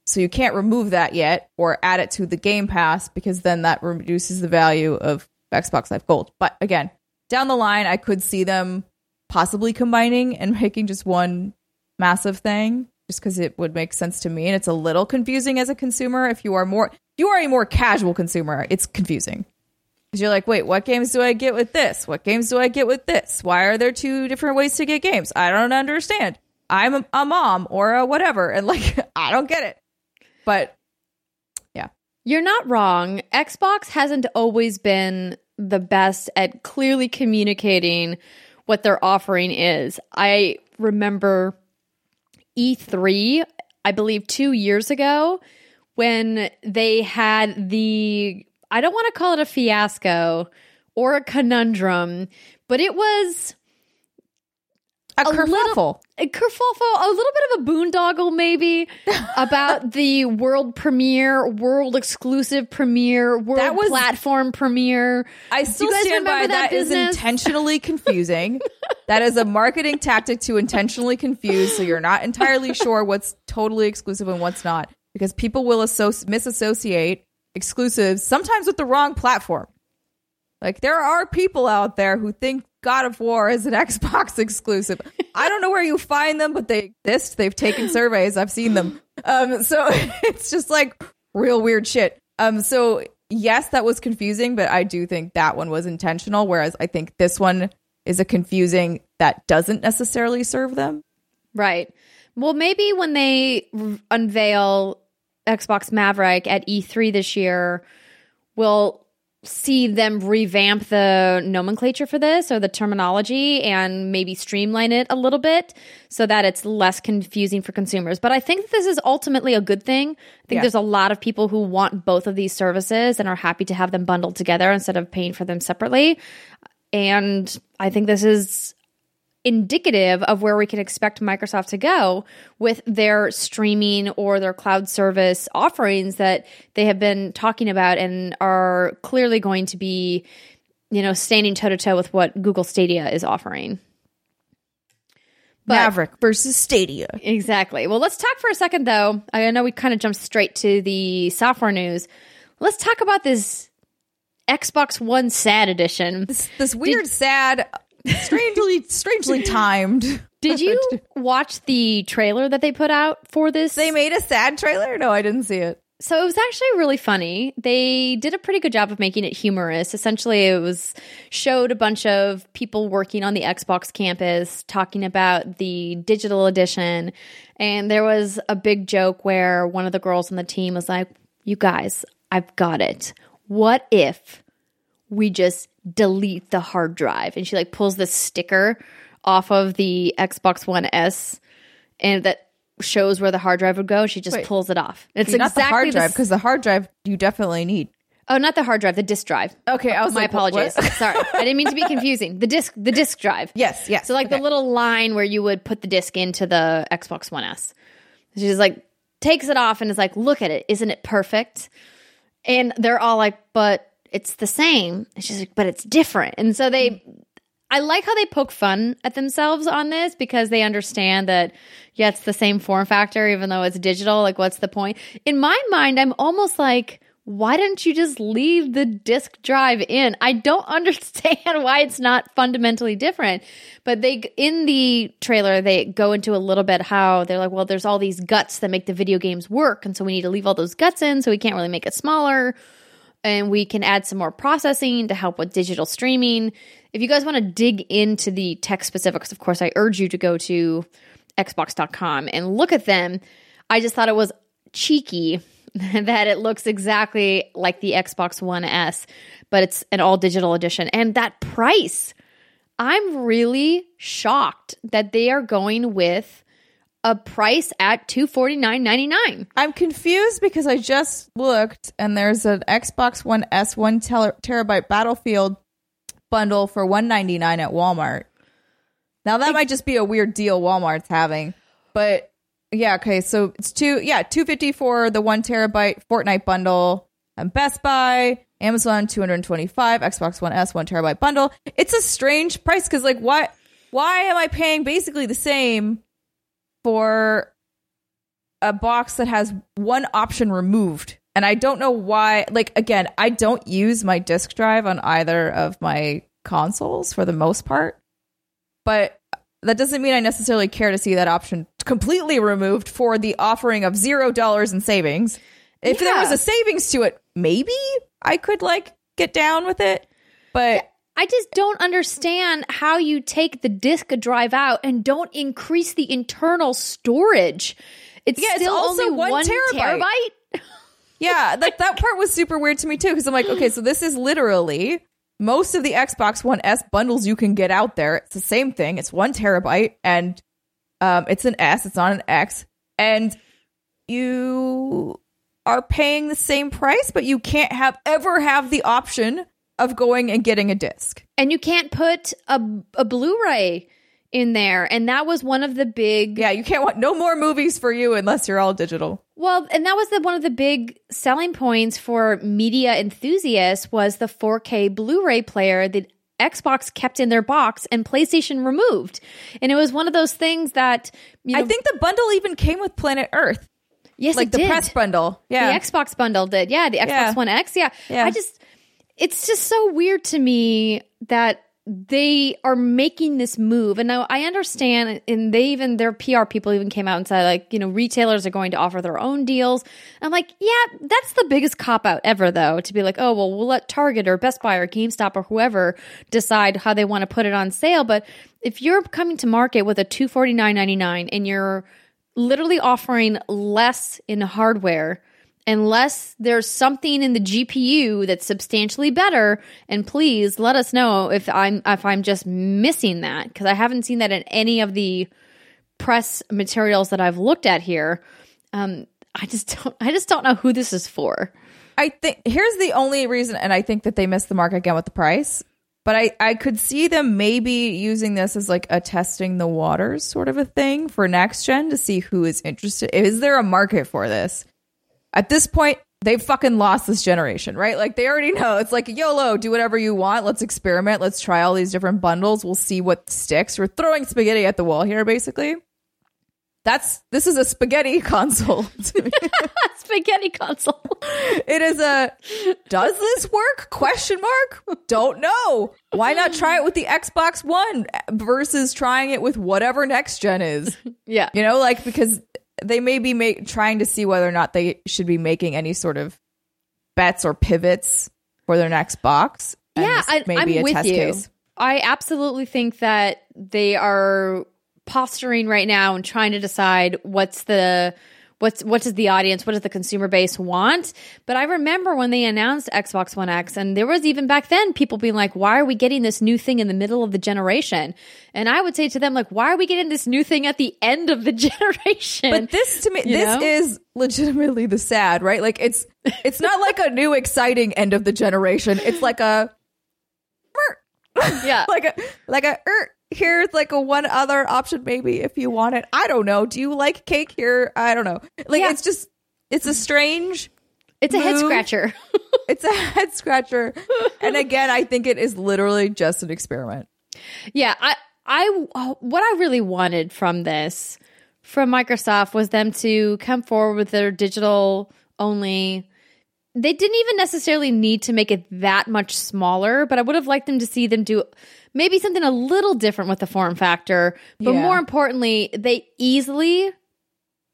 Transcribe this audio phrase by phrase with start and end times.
[0.07, 3.63] so you can't remove that yet or add it to the Game Pass because then
[3.63, 6.33] that reduces the value of Xbox Live Gold.
[6.39, 6.91] But again,
[7.29, 8.85] down the line, I could see them
[9.29, 11.53] possibly combining and making just one
[11.99, 14.47] massive thing just because it would make sense to me.
[14.47, 17.47] And it's a little confusing as a consumer if you are more you are a
[17.47, 19.45] more casual consumer it's confusing.
[20.11, 22.07] Because you're like wait what games do i get with this?
[22.07, 23.43] What games do i get with this?
[23.43, 25.33] Why are there two different ways to get games?
[25.35, 26.39] I don't understand.
[26.69, 29.79] I'm a, a mom or a whatever and like i don't get it.
[30.45, 30.77] But
[31.75, 31.89] yeah.
[32.25, 33.23] You're not wrong.
[33.33, 38.19] Xbox hasn't always been the best at clearly communicating
[38.67, 39.99] what their offering is.
[40.15, 41.59] I remember
[42.59, 43.45] E3,
[43.85, 45.41] I believe 2 years ago
[45.95, 50.51] when they had the I don't want to call it a fiasco
[50.95, 52.29] or a conundrum,
[52.69, 53.55] but it was
[55.19, 58.87] a, A kerfuffle little- a kerfuffle, a little bit of a boondoggle, maybe
[59.37, 65.27] about the world premiere, world exclusive premiere, world That was- platform premiere.
[65.51, 68.61] I still you guys stand by that that is intentionally confusing.
[69.09, 73.87] that is a marketing tactic to intentionally confuse so you're not entirely sure what's totally
[73.87, 77.23] exclusive and what's not because people will associ- misassociate
[77.55, 79.67] exclusives sometimes with the wrong platform.
[80.61, 85.01] Like there are people out there who think God of War is an Xbox exclusive.
[85.35, 87.37] I don't know where you find them, but they exist.
[87.37, 88.37] They've taken surveys.
[88.37, 89.01] I've seen them.
[89.25, 91.03] Um, so it's just like
[91.35, 92.17] real weird shit.
[92.39, 96.47] Um, so yes, that was confusing, but I do think that one was intentional.
[96.47, 97.71] Whereas I think this one
[98.05, 101.03] is a confusing that doesn't necessarily serve them.
[101.57, 101.93] Right.
[102.37, 105.01] Well, maybe when they r- unveil
[105.45, 107.83] Xbox Maverick at E3 this year,
[108.55, 109.06] we'll
[109.47, 115.17] see them revamp the nomenclature for this or the terminology and maybe streamline it a
[115.17, 115.75] little bit
[116.09, 118.19] so that it's less confusing for consumers.
[118.19, 120.11] But I think this is ultimately a good thing.
[120.11, 120.61] I think Yeah.
[120.63, 123.75] there's a lot of people who want both of these services and are happy to
[123.75, 126.19] have them bundled together instead of paying for them separately.
[126.93, 128.75] And I think this is
[129.47, 132.25] indicative of where we can expect Microsoft to go
[132.59, 138.37] with their streaming or their cloud service offerings that they have been talking about and
[138.41, 140.25] are clearly going to be,
[140.91, 143.79] you know, standing toe to toe with what Google Stadia is offering.
[145.65, 147.09] But- Maverick versus Stadia.
[147.23, 147.87] Exactly.
[147.87, 149.23] Well, let's talk for a second, though.
[149.33, 152.09] I know we kind of jumped straight to the software news.
[152.59, 153.71] Let's talk about this
[154.49, 156.27] Xbox One Sad Edition.
[156.27, 157.69] This, this weird, sad,
[158.07, 160.21] strangely, strangely timed.
[160.41, 160.81] Did you
[161.17, 163.75] watch the trailer that they put out for this?
[163.75, 164.99] They made a sad trailer?
[164.99, 165.81] No, I didn't see it.
[165.99, 167.55] So it was actually really funny.
[167.57, 169.95] They did a pretty good job of making it humorous.
[169.95, 170.93] Essentially, it was
[171.31, 177.13] showed a bunch of people working on the Xbox campus talking about the digital edition.
[177.57, 180.89] And there was a big joke where one of the girls on the team was
[180.89, 181.09] like,
[181.45, 183.15] You guys, I've got it.
[183.47, 184.43] What if
[185.09, 187.37] we just delete the hard drive?
[187.37, 188.79] And she like pulls this sticker
[189.25, 191.41] off of the Xbox One S
[192.01, 192.49] and that
[192.81, 194.07] shows where the hard drive would go.
[194.07, 194.47] She just Wait.
[194.47, 195.09] pulls it off.
[195.15, 197.89] It's not exactly the hard drive because the hard drive you definitely need.
[198.29, 199.55] Oh, not the hard drive, the disk drive.
[199.69, 200.73] Okay, I was My like, apologies.
[200.97, 202.41] Sorry, I didn't mean to be confusing.
[202.41, 203.53] The disk, the disk drive.
[203.55, 204.09] Yes, yes.
[204.09, 207.45] So like the little line where you would put the disc into the Xbox One
[207.45, 207.73] S.
[208.37, 208.85] She's like
[209.21, 211.71] takes it off and is like, "Look at it, isn't it perfect?"
[212.45, 216.71] And they're all like, "But it's the same." She's like, "But it's different." And so
[216.71, 217.03] they
[217.71, 221.53] I like how they poke fun at themselves on this because they understand that
[221.95, 224.23] yeah, it's the same form factor even though it's digital.
[224.23, 224.99] Like what's the point?
[225.25, 230.17] In my mind, I'm almost like why don't you just leave the disk drive in?
[230.21, 233.43] I don't understand why it's not fundamentally different.
[233.83, 237.65] But they, in the trailer, they go into a little bit how they're like, well,
[237.65, 239.85] there's all these guts that make the video games work.
[239.85, 241.21] And so we need to leave all those guts in.
[241.21, 242.55] So we can't really make it smaller.
[243.27, 246.53] And we can add some more processing to help with digital streaming.
[246.93, 250.09] If you guys want to dig into the tech specifics, of course, I urge you
[250.11, 250.85] to go to
[251.37, 253.21] Xbox.com and look at them.
[253.69, 254.31] I just thought it was
[254.73, 255.41] cheeky
[255.75, 259.09] that it looks exactly like the Xbox One S,
[259.51, 260.87] but it's an all digital edition.
[260.91, 262.15] And that price,
[262.79, 266.45] I'm really shocked that they are going with
[267.07, 269.47] a price at two forty nine ninety nine.
[269.57, 274.89] I'm confused because I just looked and there's an Xbox One S one ter- terabyte
[274.89, 275.57] Battlefield
[276.33, 278.25] bundle for one ninety nine at Walmart.
[279.25, 281.55] Now that might just be a weird deal Walmart's having,
[281.95, 282.33] but
[282.73, 283.21] yeah, okay.
[283.21, 287.09] So it's two, yeah, two fifty for the one terabyte Fortnite bundle.
[287.39, 291.53] And Best Buy, Amazon, two hundred twenty five, Xbox One S, one terabyte bundle.
[291.77, 293.51] It's a strange price because, like, why?
[293.91, 296.03] Why am I paying basically the same
[296.87, 297.53] for
[298.63, 301.19] a box that has one option removed?
[301.35, 302.45] And I don't know why.
[302.49, 307.33] Like, again, I don't use my disk drive on either of my consoles for the
[307.33, 307.99] most part,
[308.85, 309.21] but
[309.65, 313.83] that doesn't mean I necessarily care to see that option completely removed for the offering
[313.83, 315.41] of zero dollars in savings.
[315.83, 316.13] If yeah.
[316.13, 317.73] there was a savings to it, maybe
[318.23, 320.07] I could like get down with it.
[320.53, 325.95] But I just don't understand how you take the disk drive out and don't increase
[325.95, 327.77] the internal storage.
[328.27, 330.01] It's yeah, still it's only one, one terabyte.
[330.03, 330.61] terabyte?
[331.19, 333.81] yeah, that that part was super weird to me too because I'm like, okay, so
[333.81, 335.05] this is literally
[335.41, 338.17] most of the Xbox One S bundles you can get out there.
[338.17, 338.99] It's the same thing.
[338.99, 340.41] It's one terabyte and
[341.01, 341.87] um, it's an S.
[341.87, 342.67] It's not an X,
[342.99, 343.37] and
[344.09, 345.21] you
[345.65, 349.45] are paying the same price, but you can't have ever have the option
[349.79, 351.23] of going and getting a disc.
[351.37, 352.61] And you can't put a
[352.95, 353.89] a Blu-ray
[354.33, 354.91] in there.
[354.93, 357.93] And that was one of the big Yeah, you can't want no more movies for
[357.93, 359.25] you unless you're all digital.
[359.37, 364.17] Well, and that was the, one of the big selling points for media enthusiasts was
[364.17, 366.11] the 4K Blu-ray player that
[366.41, 369.21] Xbox kept in their box and PlayStation removed.
[369.63, 371.11] And it was one of those things that
[371.45, 373.69] you know, I think the bundle even came with Planet Earth.
[374.19, 374.69] Yes, like the did.
[374.69, 375.43] press bundle.
[375.51, 376.71] Yeah, the Xbox bundle did.
[376.71, 377.35] Yeah, the Xbox yeah.
[377.35, 377.77] One X.
[377.77, 377.91] Yeah.
[378.09, 378.63] yeah, I just
[379.17, 384.01] it's just so weird to me that they are making this move.
[384.01, 387.45] And now i understand and they even their pr people even came out and said
[387.45, 389.85] like you know retailers are going to offer their own deals.
[390.21, 393.57] I'm like yeah that's the biggest cop out ever though to be like oh well
[393.57, 395.95] we'll let target or best buy or gamestop or whoever
[396.31, 398.03] decide how they want to put it on sale.
[398.03, 398.27] But
[398.63, 401.85] if you're coming to market with a 249.99 and you're
[402.35, 405.23] literally offering less in hardware
[405.67, 409.61] unless there's something in the GPU that's substantially better.
[409.89, 414.05] And please let us know if I'm if I'm just missing that because I haven't
[414.05, 415.29] seen that in any of the
[415.99, 418.23] press materials that I've looked at here.
[418.73, 421.53] Um, I just don't I just don't know who this is for.
[421.99, 424.95] I think here's the only reason, and I think that they missed the mark again
[424.95, 425.65] with the price.
[426.05, 430.23] But I, I could see them maybe using this as like a testing the waters
[430.23, 433.11] sort of a thing for next gen to see who is interested.
[433.13, 434.65] Is there a market for this?
[435.37, 437.99] At this point, they've fucking lost this generation, right?
[437.99, 438.79] Like they already know.
[438.79, 440.47] It's like YOLO, do whatever you want.
[440.47, 441.21] Let's experiment.
[441.21, 442.65] Let's try all these different bundles.
[442.65, 443.79] We'll see what sticks.
[443.79, 445.77] We're throwing spaghetti at the wall here, basically.
[446.87, 448.85] That's this is a spaghetti console.
[449.97, 451.03] spaghetti console.
[451.67, 452.33] It is a
[452.89, 453.91] does this work?
[453.91, 454.99] Question mark?
[455.09, 455.93] Don't know.
[456.13, 460.63] Why not try it with the Xbox One versus trying it with whatever next gen
[460.63, 460.97] is?
[461.29, 461.51] Yeah.
[461.55, 462.41] You know, like because
[462.85, 465.93] they may be make, trying to see whether or not they should be making any
[465.93, 466.39] sort of
[467.15, 468.31] bets or pivots
[468.67, 469.77] for their next box.
[469.97, 471.13] Yeah, I, am with you.
[471.13, 471.49] Case.
[471.77, 474.67] I absolutely think that they are
[475.07, 478.15] posturing right now and trying to decide what's the
[478.59, 481.13] what's what does the audience what does the consumer base want?
[481.45, 484.93] But i remember when they announced xbox one x and there was even back then
[484.93, 487.39] people being like why are we getting this new thing in the middle of the
[487.39, 488.15] generation?
[488.55, 490.79] And i would say to them like why are we getting this new thing at
[490.79, 492.51] the end of the generation?
[492.51, 493.67] But this to me you this know?
[493.67, 495.61] is legitimately the sad right?
[495.61, 496.07] Like it's
[496.45, 498.99] it's not like a new exciting end of the generation.
[499.03, 499.71] It's like a
[501.65, 501.85] yeah.
[501.89, 502.15] like a
[502.49, 506.05] like a er, here's like a one other option maybe if you want it.
[506.13, 506.67] I don't know.
[506.67, 507.93] Do you like cake here?
[507.97, 508.41] I don't know.
[508.67, 508.91] Like yeah.
[508.91, 509.29] it's just
[509.71, 510.71] it's a strange
[511.21, 512.15] it's a head scratcher.
[512.69, 513.95] it's a head scratcher.
[514.41, 517.09] and again, I think it is literally just an experiment.
[517.73, 518.87] Yeah, I I
[519.21, 521.19] what I really wanted from this
[521.63, 526.09] from Microsoft was them to come forward with their digital only
[526.77, 530.47] they didn't even necessarily need to make it that much smaller, but I would have
[530.47, 531.43] liked them to see them do
[531.97, 534.37] maybe something a little different with the form factor.
[534.61, 534.83] But Yeah.
[534.83, 536.91] more importantly, they easily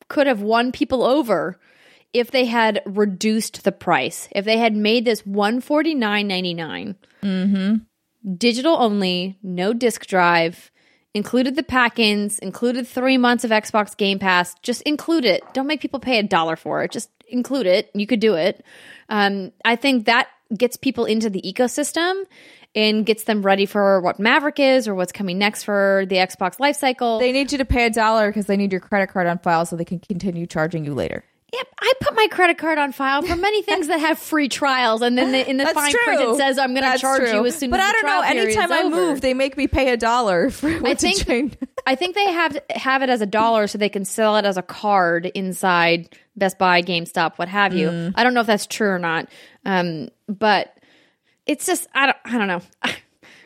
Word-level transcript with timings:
could 0.08 0.26
have 0.26 0.40
won 0.42 0.72
people 0.72 1.02
over 1.02 1.58
if 2.12 2.30
they 2.30 2.44
had 2.44 2.82
reduced 2.86 3.64
the 3.64 3.72
price. 3.72 4.28
If 4.32 4.44
they 4.44 4.58
had 4.58 4.76
made 4.76 5.04
this 5.04 5.24
one 5.26 5.60
forty 5.60 5.94
nine 5.94 6.28
ninety 6.28 6.54
nine, 6.54 6.96
Mm-hmm. 7.22 7.76
digital 8.36 8.76
only, 8.78 9.38
no 9.42 9.72
disk 9.72 10.06
drive, 10.06 10.70
included 11.14 11.56
the 11.56 11.62
pack-ins, 11.62 12.38
included 12.38 12.86
three 12.86 13.18
months 13.18 13.44
of 13.44 13.50
Xbox 13.50 13.96
Game 13.96 14.18
Pass. 14.18 14.54
Just 14.62 14.82
include 14.82 15.24
it. 15.24 15.42
Don't 15.52 15.66
make 15.66 15.80
people 15.80 16.00
pay 16.00 16.18
a 16.18 16.22
dollar 16.22 16.56
for 16.56 16.82
it. 16.84 16.90
Just 16.90 17.10
include 17.28 17.66
it. 17.66 17.90
You 17.94 18.06
could 18.06 18.20
do 18.20 18.34
it. 18.34 18.64
Um, 19.08 19.52
I 19.64 19.76
think 19.76 20.06
that 20.06 20.28
gets 20.56 20.76
people 20.76 21.04
into 21.06 21.28
the 21.30 21.40
ecosystem 21.42 22.24
and 22.74 23.04
gets 23.04 23.24
them 23.24 23.42
ready 23.42 23.66
for 23.66 24.00
what 24.00 24.18
Maverick 24.18 24.58
is 24.58 24.88
or 24.88 24.94
what's 24.94 25.12
coming 25.12 25.38
next 25.38 25.64
for 25.64 26.04
the 26.08 26.16
Xbox 26.16 26.56
lifecycle. 26.56 27.20
They 27.20 27.32
need 27.32 27.52
you 27.52 27.58
to 27.58 27.64
pay 27.64 27.86
a 27.86 27.90
dollar 27.90 28.28
because 28.28 28.46
they 28.46 28.56
need 28.56 28.72
your 28.72 28.80
credit 28.80 29.08
card 29.08 29.26
on 29.26 29.38
file 29.38 29.66
so 29.66 29.76
they 29.76 29.84
can 29.84 29.98
continue 29.98 30.46
charging 30.46 30.84
you 30.84 30.94
later. 30.94 31.24
Yep, 31.52 31.66
I 31.80 31.92
put 32.00 32.16
my 32.16 32.28
credit 32.30 32.56
card 32.56 32.78
on 32.78 32.92
file 32.92 33.20
for 33.20 33.36
many 33.36 33.60
things 33.64 33.88
that 33.88 34.00
have 34.00 34.18
free 34.18 34.48
trials, 34.48 35.02
and 35.02 35.18
then 35.18 35.32
the, 35.32 35.50
in 35.50 35.58
the 35.58 35.64
That's 35.64 35.74
fine 35.74 35.90
true. 35.90 36.00
print 36.04 36.20
it 36.22 36.36
says 36.38 36.58
I'm 36.58 36.72
going 36.72 36.90
to 36.90 36.98
charge 36.98 37.28
true. 37.28 37.40
you 37.40 37.46
as 37.46 37.58
soon 37.58 37.68
but 37.68 37.78
as 37.78 37.84
I 37.84 37.92
the 37.92 37.98
don't 38.00 38.06
know. 38.06 38.22
Anytime 38.22 38.72
I 38.72 38.82
over. 38.84 38.96
move, 38.96 39.20
they 39.20 39.34
make 39.34 39.58
me 39.58 39.66
pay 39.66 39.90
a 39.90 39.98
dollar 39.98 40.48
for 40.50 40.68
I 40.86 40.94
think. 40.94 41.58
I 41.86 41.94
think 41.94 42.14
they 42.14 42.32
have 42.32 42.58
have 42.70 43.02
it 43.02 43.10
as 43.10 43.20
a 43.20 43.26
dollar 43.26 43.66
so 43.66 43.76
they 43.76 43.90
can 43.90 44.06
sell 44.06 44.36
it 44.36 44.46
as 44.46 44.56
a 44.56 44.62
card 44.62 45.26
inside 45.26 46.16
Best 46.36 46.56
Buy, 46.56 46.80
GameStop, 46.80 47.36
what 47.36 47.48
have 47.48 47.74
you. 47.74 47.88
Mm. 47.88 48.12
I 48.14 48.24
don't 48.24 48.32
know 48.32 48.40
if 48.40 48.46
that's 48.46 48.66
true 48.66 48.88
or 48.88 48.98
not, 48.98 49.28
um, 49.66 50.08
but 50.28 50.74
it's 51.46 51.66
just 51.66 51.86
I 51.94 52.06
don't 52.06 52.18
I 52.24 52.38
don't 52.38 52.48
know. 52.48 52.62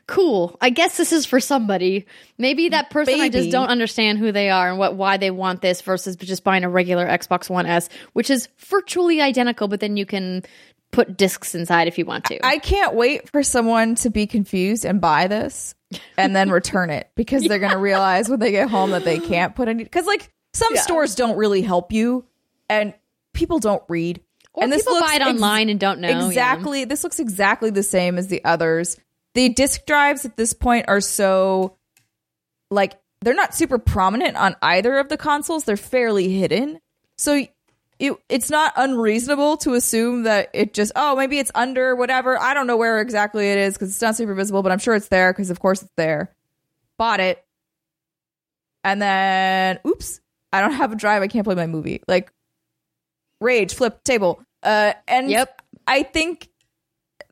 cool. 0.06 0.56
I 0.60 0.70
guess 0.70 0.96
this 0.96 1.12
is 1.12 1.26
for 1.26 1.40
somebody. 1.40 2.06
Maybe 2.38 2.68
that 2.70 2.90
person 2.90 3.20
I 3.20 3.28
just 3.28 3.50
don't 3.50 3.68
understand 3.68 4.18
who 4.18 4.32
they 4.32 4.50
are 4.50 4.68
and 4.70 4.78
what 4.78 4.94
why 4.94 5.16
they 5.16 5.30
want 5.30 5.62
this 5.62 5.82
versus 5.82 6.16
just 6.16 6.44
buying 6.44 6.64
a 6.64 6.68
regular 6.68 7.06
Xbox 7.06 7.50
One 7.50 7.66
S, 7.66 7.88
which 8.12 8.30
is 8.30 8.48
virtually 8.58 9.20
identical, 9.20 9.68
but 9.68 9.80
then 9.80 9.96
you 9.96 10.06
can 10.06 10.44
put 10.92 11.16
discs 11.16 11.54
inside 11.54 11.88
if 11.88 11.98
you 11.98 12.04
want 12.06 12.24
to. 12.26 12.44
I 12.46 12.58
can't 12.58 12.94
wait 12.94 13.28
for 13.30 13.42
someone 13.42 13.96
to 13.96 14.10
be 14.10 14.26
confused 14.26 14.84
and 14.84 15.00
buy 15.00 15.26
this 15.26 15.74
and 16.16 16.34
then 16.34 16.50
return 16.50 16.90
it 16.90 17.10
because 17.16 17.42
they're 17.44 17.58
going 17.58 17.72
to 17.72 17.78
realize 17.78 18.28
when 18.28 18.38
they 18.38 18.52
get 18.52 18.70
home 18.70 18.90
that 18.92 19.04
they 19.04 19.18
can't 19.18 19.54
put 19.54 19.68
any. 19.68 19.84
Because, 19.84 20.06
like, 20.06 20.32
some 20.54 20.74
Yeah. 20.74 20.80
stores 20.80 21.14
don't 21.16 21.36
really 21.36 21.60
help 21.62 21.92
you 21.92 22.24
and 22.70 22.94
people 23.34 23.58
don't 23.58 23.82
read. 23.88 24.20
Or 24.56 24.64
and 24.64 24.72
people 24.72 24.98
buy 24.98 25.14
it 25.14 25.22
ex- 25.22 25.30
online 25.30 25.68
and 25.68 25.78
don't 25.78 26.00
know. 26.00 26.08
yeah. 26.08 26.26
Exactly. 26.26 26.84
This 26.84 27.04
looks 27.04 27.20
exactly 27.20 27.70
the 27.70 27.82
same 27.82 28.18
as 28.18 28.28
the 28.28 28.44
others. 28.44 28.96
The 29.34 29.50
disk 29.50 29.84
drives 29.86 30.24
at 30.24 30.36
this 30.36 30.54
point 30.54 30.86
are 30.88 31.00
so 31.00 31.76
like 32.70 32.98
they're 33.20 33.34
not 33.34 33.54
super 33.54 33.78
prominent 33.78 34.36
on 34.36 34.56
either 34.62 34.98
of 34.98 35.08
the 35.08 35.16
consoles. 35.18 35.64
They're 35.64 35.76
fairly 35.76 36.30
hidden. 36.30 36.80
So 37.18 37.46
it, 37.98 38.16
it's 38.28 38.50
not 38.50 38.72
unreasonable 38.76 39.58
to 39.58 39.74
assume 39.74 40.22
that 40.24 40.50
it 40.54 40.72
just 40.74 40.92
oh 40.96 41.16
maybe 41.16 41.38
it's 41.38 41.52
under 41.54 41.94
whatever. 41.94 42.40
I 42.40 42.54
don't 42.54 42.66
know 42.66 42.78
where 42.78 43.00
exactly 43.00 43.50
it 43.50 43.58
is 43.58 43.74
because 43.74 43.90
it's 43.90 44.00
not 44.02 44.16
super 44.16 44.34
visible, 44.34 44.62
but 44.62 44.72
I'm 44.72 44.78
sure 44.78 44.94
it's 44.94 45.08
there 45.08 45.32
because 45.32 45.50
of 45.50 45.60
course 45.60 45.82
it's 45.82 45.92
there. 45.96 46.34
Bought 46.98 47.20
it, 47.20 47.44
and 48.84 49.02
then 49.02 49.80
oops, 49.86 50.20
I 50.50 50.62
don't 50.62 50.72
have 50.72 50.92
a 50.92 50.96
drive. 50.96 51.22
I 51.22 51.28
can't 51.28 51.44
play 51.44 51.54
my 51.54 51.66
movie. 51.66 52.02
Like 52.08 52.32
rage, 53.40 53.74
flip 53.74 54.02
table. 54.04 54.42
Uh, 54.66 54.92
and 55.06 55.30
Yep. 55.30 55.62
I 55.86 56.02
think 56.02 56.48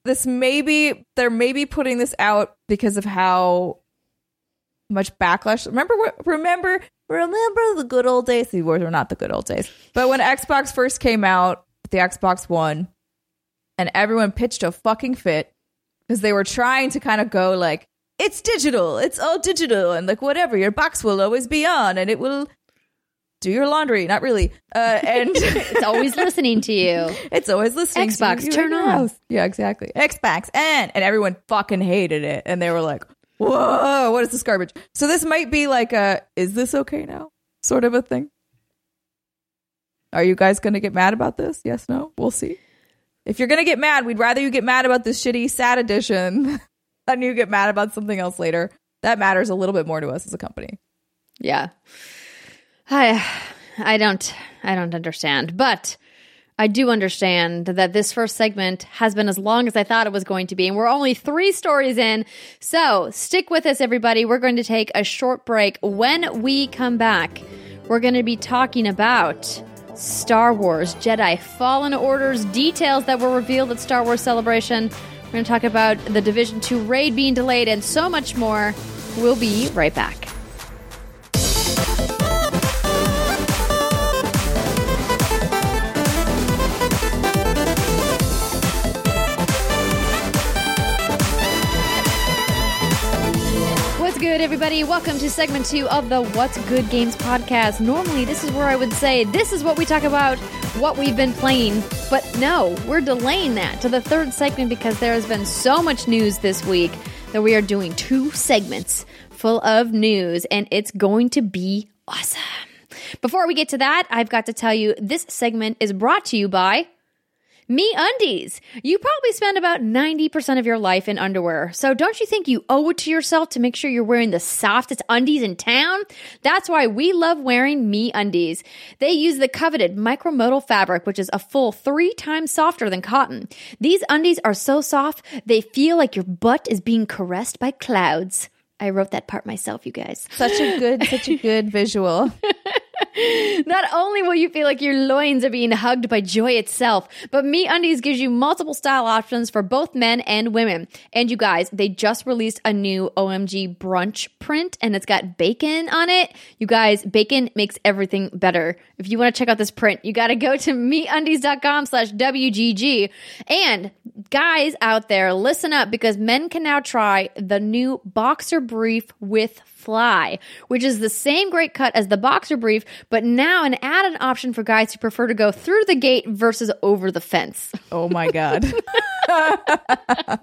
this 0.04 0.26
maybe 0.26 1.06
they're 1.16 1.30
maybe 1.30 1.66
putting 1.66 1.98
this 1.98 2.14
out 2.18 2.56
because 2.68 2.96
of 2.96 3.04
how 3.04 3.78
much 4.88 5.16
backlash. 5.18 5.66
Remember, 5.66 5.94
remember, 6.24 6.80
remember 7.08 7.60
the 7.76 7.84
good 7.88 8.06
old 8.06 8.26
days. 8.26 8.50
These 8.50 8.62
were 8.62 8.78
not 8.78 9.08
the 9.08 9.16
good 9.16 9.32
old 9.32 9.46
days, 9.46 9.68
but 9.94 10.08
when 10.08 10.20
Xbox 10.20 10.72
first 10.72 11.00
came 11.00 11.24
out, 11.24 11.64
the 11.90 11.98
Xbox 11.98 12.48
One, 12.48 12.88
and 13.78 13.90
everyone 13.94 14.30
pitched 14.30 14.62
a 14.62 14.70
fucking 14.70 15.16
fit 15.16 15.52
because 16.06 16.20
they 16.20 16.32
were 16.32 16.44
trying 16.44 16.90
to 16.90 17.00
kind 17.00 17.20
of 17.20 17.30
go 17.30 17.56
like, 17.56 17.88
it's 18.18 18.40
digital, 18.42 18.98
it's 18.98 19.18
all 19.18 19.38
digital, 19.40 19.92
and 19.92 20.06
like 20.06 20.22
whatever, 20.22 20.56
your 20.56 20.70
box 20.70 21.02
will 21.02 21.20
always 21.20 21.48
be 21.48 21.66
on, 21.66 21.98
and 21.98 22.08
it 22.08 22.20
will 22.20 22.46
do 23.44 23.50
your 23.50 23.68
laundry. 23.68 24.06
Not 24.06 24.22
really, 24.22 24.52
uh, 24.74 24.78
and 25.02 25.30
It's 25.34 25.82
always 25.82 26.16
listening 26.16 26.60
to 26.62 26.72
you. 26.72 27.06
it's 27.32 27.48
always 27.48 27.76
listening. 27.76 28.08
to 28.08 28.14
Xbox, 28.14 28.44
you 28.44 28.50
turn 28.50 28.72
house. 28.72 29.14
Yeah, 29.28 29.44
exactly. 29.44 29.92
Xbox 29.94 30.50
and 30.54 30.90
and 30.94 31.04
everyone 31.04 31.36
fucking 31.48 31.80
hated 31.80 32.24
it, 32.24 32.42
and 32.46 32.60
they 32.60 32.70
were 32.70 32.80
like, 32.80 33.04
"Whoa, 33.38 34.10
what 34.10 34.24
is 34.24 34.30
this 34.30 34.42
garbage?" 34.42 34.72
So 34.94 35.06
this 35.06 35.24
might 35.24 35.50
be 35.50 35.66
like 35.66 35.92
a, 35.92 36.22
"Is 36.36 36.54
this 36.54 36.74
okay 36.74 37.04
now?" 37.04 37.30
sort 37.62 37.84
of 37.84 37.94
a 37.94 38.02
thing. 38.02 38.30
Are 40.12 40.22
you 40.22 40.34
guys 40.34 40.60
gonna 40.60 40.80
get 40.80 40.94
mad 40.94 41.12
about 41.14 41.36
this? 41.36 41.60
Yes, 41.64 41.88
no. 41.88 42.12
We'll 42.18 42.30
see. 42.30 42.58
If 43.26 43.38
you're 43.38 43.48
gonna 43.48 43.64
get 43.64 43.78
mad, 43.78 44.06
we'd 44.06 44.18
rather 44.18 44.40
you 44.40 44.50
get 44.50 44.64
mad 44.64 44.86
about 44.86 45.04
this 45.04 45.22
shitty 45.22 45.50
sad 45.50 45.78
edition 45.78 46.60
than 47.06 47.22
you 47.22 47.34
get 47.34 47.48
mad 47.50 47.70
about 47.70 47.94
something 47.94 48.18
else 48.18 48.38
later. 48.38 48.70
That 49.02 49.18
matters 49.18 49.50
a 49.50 49.54
little 49.54 49.72
bit 49.72 49.86
more 49.86 50.00
to 50.00 50.08
us 50.08 50.26
as 50.26 50.32
a 50.34 50.38
company. 50.38 50.78
Yeah. 51.40 51.70
I 52.90 53.24
I 53.78 53.96
don't 53.96 54.34
I 54.62 54.74
don't 54.74 54.94
understand, 54.94 55.56
but 55.56 55.96
I 56.56 56.68
do 56.68 56.90
understand 56.90 57.66
that 57.66 57.92
this 57.92 58.12
first 58.12 58.36
segment 58.36 58.84
has 58.84 59.14
been 59.14 59.28
as 59.28 59.38
long 59.38 59.66
as 59.66 59.74
I 59.74 59.82
thought 59.82 60.06
it 60.06 60.12
was 60.12 60.22
going 60.22 60.46
to 60.48 60.54
be, 60.54 60.68
and 60.68 60.76
we're 60.76 60.86
only 60.86 61.12
three 61.12 61.50
stories 61.50 61.98
in. 61.98 62.24
So 62.60 63.10
stick 63.10 63.50
with 63.50 63.66
us, 63.66 63.80
everybody. 63.80 64.24
We're 64.24 64.38
going 64.38 64.56
to 64.56 64.64
take 64.64 64.92
a 64.94 65.02
short 65.02 65.44
break. 65.44 65.78
When 65.82 66.42
we 66.42 66.68
come 66.68 66.96
back, 66.96 67.42
we're 67.88 67.98
going 67.98 68.14
to 68.14 68.22
be 68.22 68.36
talking 68.36 68.86
about 68.86 69.44
Star 69.96 70.54
Wars 70.54 70.94
Jedi 70.96 71.40
Fallen 71.40 71.92
Orders 71.92 72.44
details 72.46 73.04
that 73.06 73.18
were 73.18 73.34
revealed 73.34 73.72
at 73.72 73.80
Star 73.80 74.04
Wars 74.04 74.20
Celebration. 74.20 74.90
We're 75.24 75.32
going 75.32 75.44
to 75.44 75.48
talk 75.48 75.64
about 75.64 75.98
the 76.04 76.20
Division 76.20 76.60
2 76.60 76.84
raid 76.84 77.16
being 77.16 77.34
delayed 77.34 77.66
and 77.66 77.82
so 77.82 78.08
much 78.08 78.36
more. 78.36 78.74
We'll 79.16 79.36
be 79.36 79.68
right 79.74 79.94
back. 79.94 80.28
Good, 94.34 94.40
everybody? 94.40 94.82
Welcome 94.82 95.16
to 95.18 95.30
segment 95.30 95.64
two 95.64 95.88
of 95.90 96.08
the 96.08 96.24
What's 96.30 96.58
Good 96.66 96.90
Games 96.90 97.14
podcast. 97.14 97.78
Normally, 97.78 98.24
this 98.24 98.42
is 98.42 98.50
where 98.50 98.64
I 98.64 98.74
would 98.74 98.92
say, 98.92 99.22
This 99.22 99.52
is 99.52 99.62
what 99.62 99.78
we 99.78 99.84
talk 99.84 100.02
about, 100.02 100.38
what 100.80 100.98
we've 100.98 101.14
been 101.14 101.32
playing. 101.34 101.84
But 102.10 102.28
no, 102.40 102.74
we're 102.84 103.00
delaying 103.00 103.54
that 103.54 103.80
to 103.82 103.88
the 103.88 104.00
third 104.00 104.32
segment 104.32 104.70
because 104.70 104.98
there 104.98 105.12
has 105.12 105.24
been 105.24 105.46
so 105.46 105.80
much 105.80 106.08
news 106.08 106.38
this 106.38 106.66
week 106.66 106.90
that 107.30 107.42
we 107.42 107.54
are 107.54 107.62
doing 107.62 107.94
two 107.94 108.32
segments 108.32 109.06
full 109.30 109.60
of 109.60 109.92
news, 109.92 110.46
and 110.46 110.66
it's 110.72 110.90
going 110.90 111.28
to 111.28 111.40
be 111.40 111.88
awesome. 112.08 112.40
Before 113.20 113.46
we 113.46 113.54
get 113.54 113.68
to 113.68 113.78
that, 113.78 114.08
I've 114.10 114.30
got 114.30 114.46
to 114.46 114.52
tell 114.52 114.74
you 114.74 114.96
this 114.98 115.26
segment 115.28 115.76
is 115.78 115.92
brought 115.92 116.24
to 116.26 116.36
you 116.36 116.48
by 116.48 116.88
MeUndies. 117.68 118.60
You 118.82 118.98
probably 118.98 119.32
spend 119.32 119.56
about 119.56 119.80
90% 119.80 120.58
of 120.58 120.66
your 120.66 120.78
life 120.78 121.08
in 121.08 121.18
underwear. 121.18 121.72
So 121.72 121.94
don't 121.94 122.20
you 122.20 122.26
think 122.26 122.46
you 122.46 122.64
owe 122.68 122.90
it 122.90 122.98
to 122.98 123.10
yourself 123.10 123.48
to 123.50 123.60
make 123.60 123.74
sure 123.74 123.90
you're 123.90 124.04
wearing 124.04 124.30
the 124.30 124.40
softest 124.40 125.02
undies 125.08 125.42
in 125.42 125.56
town? 125.56 126.00
That's 126.42 126.68
why 126.68 126.86
we 126.86 127.12
love 127.12 127.38
wearing 127.38 127.90
MeUndies. 127.90 128.62
They 128.98 129.12
use 129.12 129.38
the 129.38 129.48
coveted 129.48 129.96
micromodal 129.96 130.66
fabric, 130.66 131.06
which 131.06 131.18
is 131.18 131.30
a 131.32 131.38
full 131.38 131.72
three 131.72 132.12
times 132.14 132.52
softer 132.52 132.90
than 132.90 133.00
cotton. 133.00 133.48
These 133.80 134.04
undies 134.08 134.38
are 134.44 134.54
so 134.54 134.80
soft, 134.80 135.24
they 135.46 135.60
feel 135.60 135.96
like 135.96 136.16
your 136.16 136.24
butt 136.24 136.66
is 136.70 136.80
being 136.80 137.06
caressed 137.06 137.58
by 137.58 137.70
clouds. 137.70 138.50
I 138.78 138.90
wrote 138.90 139.12
that 139.12 139.28
part 139.28 139.46
myself, 139.46 139.86
you 139.86 139.92
guys. 139.92 140.28
Such 140.32 140.60
a 140.60 140.78
good, 140.78 141.04
such 141.04 141.28
a 141.28 141.36
good 141.36 141.70
visual. 141.70 142.30
Not 143.66 143.84
only 143.92 144.22
will 144.22 144.34
you 144.34 144.48
feel 144.48 144.66
like 144.66 144.80
your 144.80 144.94
loins 144.94 145.44
are 145.44 145.50
being 145.50 145.70
hugged 145.70 146.08
by 146.08 146.20
joy 146.20 146.52
itself, 146.52 147.08
but 147.30 147.44
MeUndies 147.44 148.02
gives 148.02 148.20
you 148.20 148.30
multiple 148.30 148.74
style 148.74 149.06
options 149.06 149.50
for 149.50 149.62
both 149.62 149.94
men 149.94 150.20
and 150.22 150.54
women. 150.54 150.88
And 151.12 151.30
you 151.30 151.36
guys, 151.36 151.68
they 151.72 151.88
just 151.88 152.26
released 152.26 152.60
a 152.64 152.72
new 152.72 153.10
OMG 153.16 153.76
brunch 153.76 154.28
print 154.38 154.76
and 154.80 154.94
it's 154.94 155.06
got 155.06 155.36
bacon 155.36 155.88
on 155.88 156.10
it. 156.10 156.34
You 156.58 156.66
guys, 156.66 157.04
bacon 157.04 157.50
makes 157.54 157.78
everything 157.84 158.30
better. 158.32 158.76
If 158.98 159.08
you 159.08 159.18
want 159.18 159.34
to 159.34 159.38
check 159.38 159.48
out 159.48 159.58
this 159.58 159.70
print, 159.70 160.04
you 160.04 160.12
got 160.12 160.28
to 160.28 160.36
go 160.36 160.56
to 160.56 160.72
meundies.com 160.72 161.86
slash 161.86 162.12
WGG. 162.12 163.10
And 163.46 163.90
guys 164.30 164.74
out 164.80 165.08
there, 165.08 165.32
listen 165.34 165.72
up 165.72 165.90
because 165.90 166.16
men 166.16 166.48
can 166.48 166.62
now 166.62 166.80
try 166.80 167.30
the 167.36 167.60
new 167.60 168.00
boxer 168.04 168.60
brief 168.60 169.06
with 169.20 169.60
Fly, 169.84 170.38
which 170.68 170.82
is 170.82 170.98
the 170.98 171.10
same 171.10 171.50
great 171.50 171.74
cut 171.74 171.94
as 171.94 172.08
the 172.08 172.16
boxer 172.16 172.56
brief, 172.56 172.84
but 173.10 173.24
now 173.24 173.64
an 173.64 173.74
added 173.82 174.16
option 174.20 174.52
for 174.52 174.62
guys 174.62 174.92
who 174.92 174.98
prefer 174.98 175.26
to 175.26 175.34
go 175.34 175.52
through 175.52 175.84
the 175.86 175.94
gate 175.94 176.26
versus 176.26 176.70
over 176.82 177.10
the 177.10 177.20
fence. 177.20 177.70
Oh 177.92 178.08
my 178.08 178.30
god. 178.30 178.64